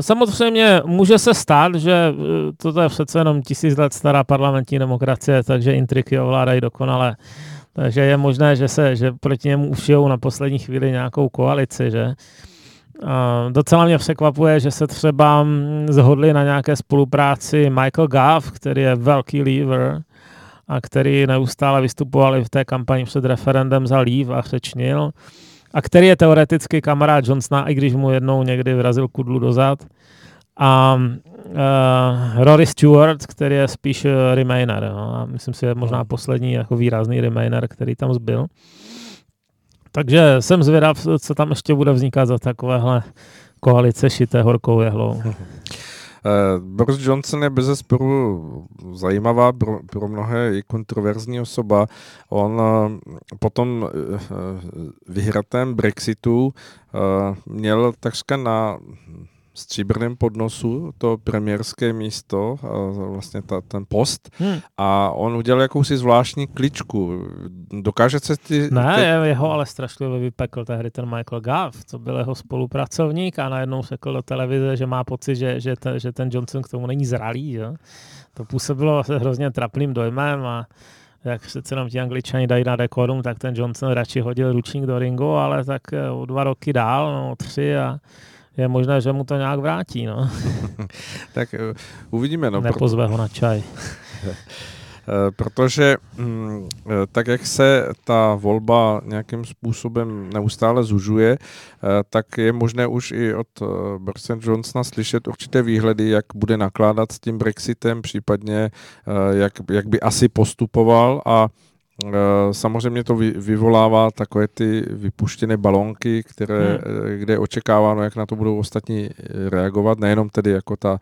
Samozřejmě 0.00 0.82
může 0.86 1.18
se 1.18 1.34
stát, 1.34 1.74
že 1.74 1.92
e, 1.92 2.12
toto 2.56 2.80
je 2.80 2.88
přece 2.88 3.18
jenom 3.18 3.42
tisíc 3.42 3.76
let 3.76 3.92
stará 3.92 4.24
parlamentní 4.24 4.78
demokracie, 4.78 5.42
takže 5.42 5.72
intriky 5.72 6.18
ovládají 6.18 6.60
dokonale. 6.60 7.16
Takže 7.72 8.00
je 8.00 8.16
možné, 8.16 8.56
že 8.56 8.68
se 8.68 8.96
že 8.96 9.12
proti 9.20 9.48
němu 9.48 9.68
ušijou 9.68 10.08
na 10.08 10.18
poslední 10.18 10.58
chvíli 10.58 10.90
nějakou 10.90 11.28
koalici, 11.28 11.90
že? 11.90 12.14
A 13.04 13.46
docela 13.52 13.84
mě 13.84 13.98
překvapuje, 13.98 14.60
že 14.60 14.70
se 14.70 14.86
třeba 14.86 15.46
zhodli 15.88 16.32
na 16.32 16.44
nějaké 16.44 16.76
spolupráci 16.76 17.70
Michael 17.70 18.08
Goff, 18.08 18.50
který 18.50 18.82
je 18.82 18.94
velký 18.94 19.42
lever 19.42 20.02
a 20.68 20.80
který 20.80 21.26
neustále 21.26 21.80
vystupoval 21.80 22.44
v 22.44 22.50
té 22.50 22.64
kampani 22.64 23.04
před 23.04 23.24
referendem 23.24 23.86
za 23.86 24.00
Leave 24.00 24.34
a 24.34 24.40
řečnil 24.42 25.10
a 25.74 25.82
který 25.82 26.06
je 26.06 26.16
teoreticky 26.16 26.80
kamarád 26.80 27.28
Johnsona, 27.28 27.68
i 27.68 27.74
když 27.74 27.94
mu 27.94 28.10
jednou 28.10 28.42
někdy 28.42 28.74
vrazil 28.74 29.08
kudlu 29.08 29.38
dozad. 29.38 29.78
A 30.58 31.00
uh, 31.50 32.44
Rory 32.44 32.66
Stewart, 32.66 33.26
který 33.26 33.54
je 33.54 33.68
spíš 33.68 34.04
uh, 34.04 34.10
Remainer. 34.34 34.90
No. 34.92 35.16
A 35.16 35.24
myslím 35.24 35.54
si, 35.54 35.60
že 35.60 35.66
je 35.66 35.74
možná 35.74 36.04
poslední 36.04 36.52
jako 36.52 36.76
výrazný 36.76 37.20
Remainer, 37.20 37.68
který 37.68 37.96
tam 37.96 38.14
zbyl. 38.14 38.46
Takže 39.92 40.36
jsem 40.40 40.62
zvědav, 40.62 41.06
co 41.18 41.34
tam 41.34 41.50
ještě 41.50 41.74
bude 41.74 41.92
vznikat 41.92 42.26
za 42.26 42.38
takovéhle 42.38 43.02
koalice 43.60 44.10
šité 44.10 44.42
horkou 44.42 44.80
jehlou. 44.80 45.10
Uh, 45.10 45.22
Boris 46.76 47.06
Johnson 47.06 47.42
je 47.42 47.50
bez 47.50 47.78
sporu 47.78 48.64
zajímavá, 48.92 49.52
pro, 49.52 49.80
pro 49.90 50.08
mnohé 50.08 50.56
i 50.56 50.62
kontroverzní 50.62 51.40
osoba. 51.40 51.86
On 52.28 52.60
potom 53.38 53.88
uh, 53.94 54.20
vyhratém 55.08 55.74
Brexitu 55.74 56.52
měl 57.46 57.92
takřka 58.00 58.36
na 58.36 58.78
stříbrném 59.54 60.16
podnosu 60.16 60.90
to 60.98 61.18
premiérské 61.24 61.92
místo, 61.92 62.56
vlastně 63.10 63.42
ta, 63.42 63.60
ten 63.60 63.84
post 63.88 64.30
hmm. 64.38 64.58
a 64.76 65.10
on 65.10 65.36
udělal 65.36 65.62
jakousi 65.62 65.96
zvláštní 65.96 66.46
kličku. 66.46 67.26
Dokáže 67.80 68.20
se 68.20 68.36
ty... 68.36 68.68
Ne, 68.70 68.94
ty... 68.96 69.28
jeho 69.28 69.52
ale 69.52 69.66
strašlivě 69.66 70.18
vypekl 70.18 70.64
tehdy 70.64 70.90
ten 70.90 71.04
Michael 71.04 71.40
Goff, 71.40 71.84
co 71.84 71.98
byl 71.98 72.16
jeho 72.16 72.34
spolupracovník 72.34 73.38
a 73.38 73.48
najednou 73.48 73.82
řekl 73.82 74.12
do 74.12 74.22
televize, 74.22 74.76
že 74.76 74.86
má 74.86 75.04
pocit, 75.04 75.36
že, 75.36 75.60
že, 75.60 75.76
ten, 75.76 76.00
že 76.00 76.12
ten 76.12 76.28
Johnson 76.32 76.62
k 76.62 76.68
tomu 76.68 76.86
není 76.86 77.06
zralý. 77.06 77.52
Že? 77.52 77.66
To 78.34 78.44
působilo 78.44 79.02
hrozně 79.08 79.50
trapným 79.50 79.94
dojmem 79.94 80.46
a 80.46 80.66
jak 81.24 81.44
se 81.44 81.62
jenom 81.70 81.88
ti 81.88 82.00
angličani 82.00 82.46
dají 82.46 82.64
na 82.64 82.76
dekorum, 82.76 83.22
tak 83.22 83.38
ten 83.38 83.54
Johnson 83.56 83.92
radši 83.92 84.20
hodil 84.20 84.52
ručník 84.52 84.84
do 84.84 84.98
ringu, 84.98 85.32
ale 85.32 85.64
tak 85.64 85.92
eh, 85.92 86.10
o 86.10 86.26
dva 86.26 86.44
roky 86.44 86.72
dál, 86.72 87.12
no, 87.12 87.36
tři 87.36 87.76
a 87.76 87.98
je 88.56 88.68
možné, 88.68 89.00
že 89.00 89.12
mu 89.12 89.24
to 89.24 89.36
nějak 89.36 89.60
vrátí. 89.60 90.06
No. 90.06 90.30
tak 91.34 91.54
uh, 91.54 91.76
uvidíme. 92.10 92.50
No, 92.50 92.60
Nepozve 92.60 93.06
ho 93.06 93.16
na 93.16 93.28
čaj. 93.28 93.62
Eh, 95.08 95.30
protože 95.30 95.96
mm, 96.18 96.68
eh, 96.86 96.90
tak, 97.12 97.26
jak 97.26 97.46
se 97.46 97.88
ta 98.04 98.34
volba 98.34 99.00
nějakým 99.04 99.44
způsobem 99.44 100.30
neustále 100.34 100.84
zužuje, 100.84 101.38
tak 102.10 102.38
je 102.38 102.52
možné 102.52 102.86
už 102.86 103.10
i 103.10 103.34
od 103.34 103.46
Borise 103.98 104.38
Johnsona 104.40 104.84
slyšet 104.84 105.28
určité 105.28 105.62
výhledy, 105.62 106.08
jak 106.08 106.24
bude 106.34 106.56
nakládat 106.56 107.12
s 107.12 107.20
tím 107.20 107.38
Brexitem, 107.38 108.02
případně 108.02 108.70
jak, 109.30 109.52
jak 109.70 109.86
by 109.86 110.00
asi 110.00 110.28
postupoval 110.28 111.22
a 111.26 111.48
Eh, 111.48 111.69
samozřejmě 112.52 113.04
to 113.04 113.16
vyvolává 113.16 114.10
takové 114.10 114.48
ty 114.48 114.84
vypuštěné 114.90 115.56
balonky, 115.56 116.22
které, 116.22 116.68
hmm. 116.68 116.78
Eh, 117.14 117.18
kde 117.18 117.34
je 117.34 117.38
očekáváno, 117.38 118.02
jak 118.02 118.16
na 118.16 118.26
to 118.26 118.36
budou 118.36 118.58
ostatní 118.58 119.08
eh, 119.10 119.50
reagovat, 119.50 119.98
nejenom 119.98 120.28
tedy 120.28 120.50
jako 120.50 120.76
ta 120.76 120.98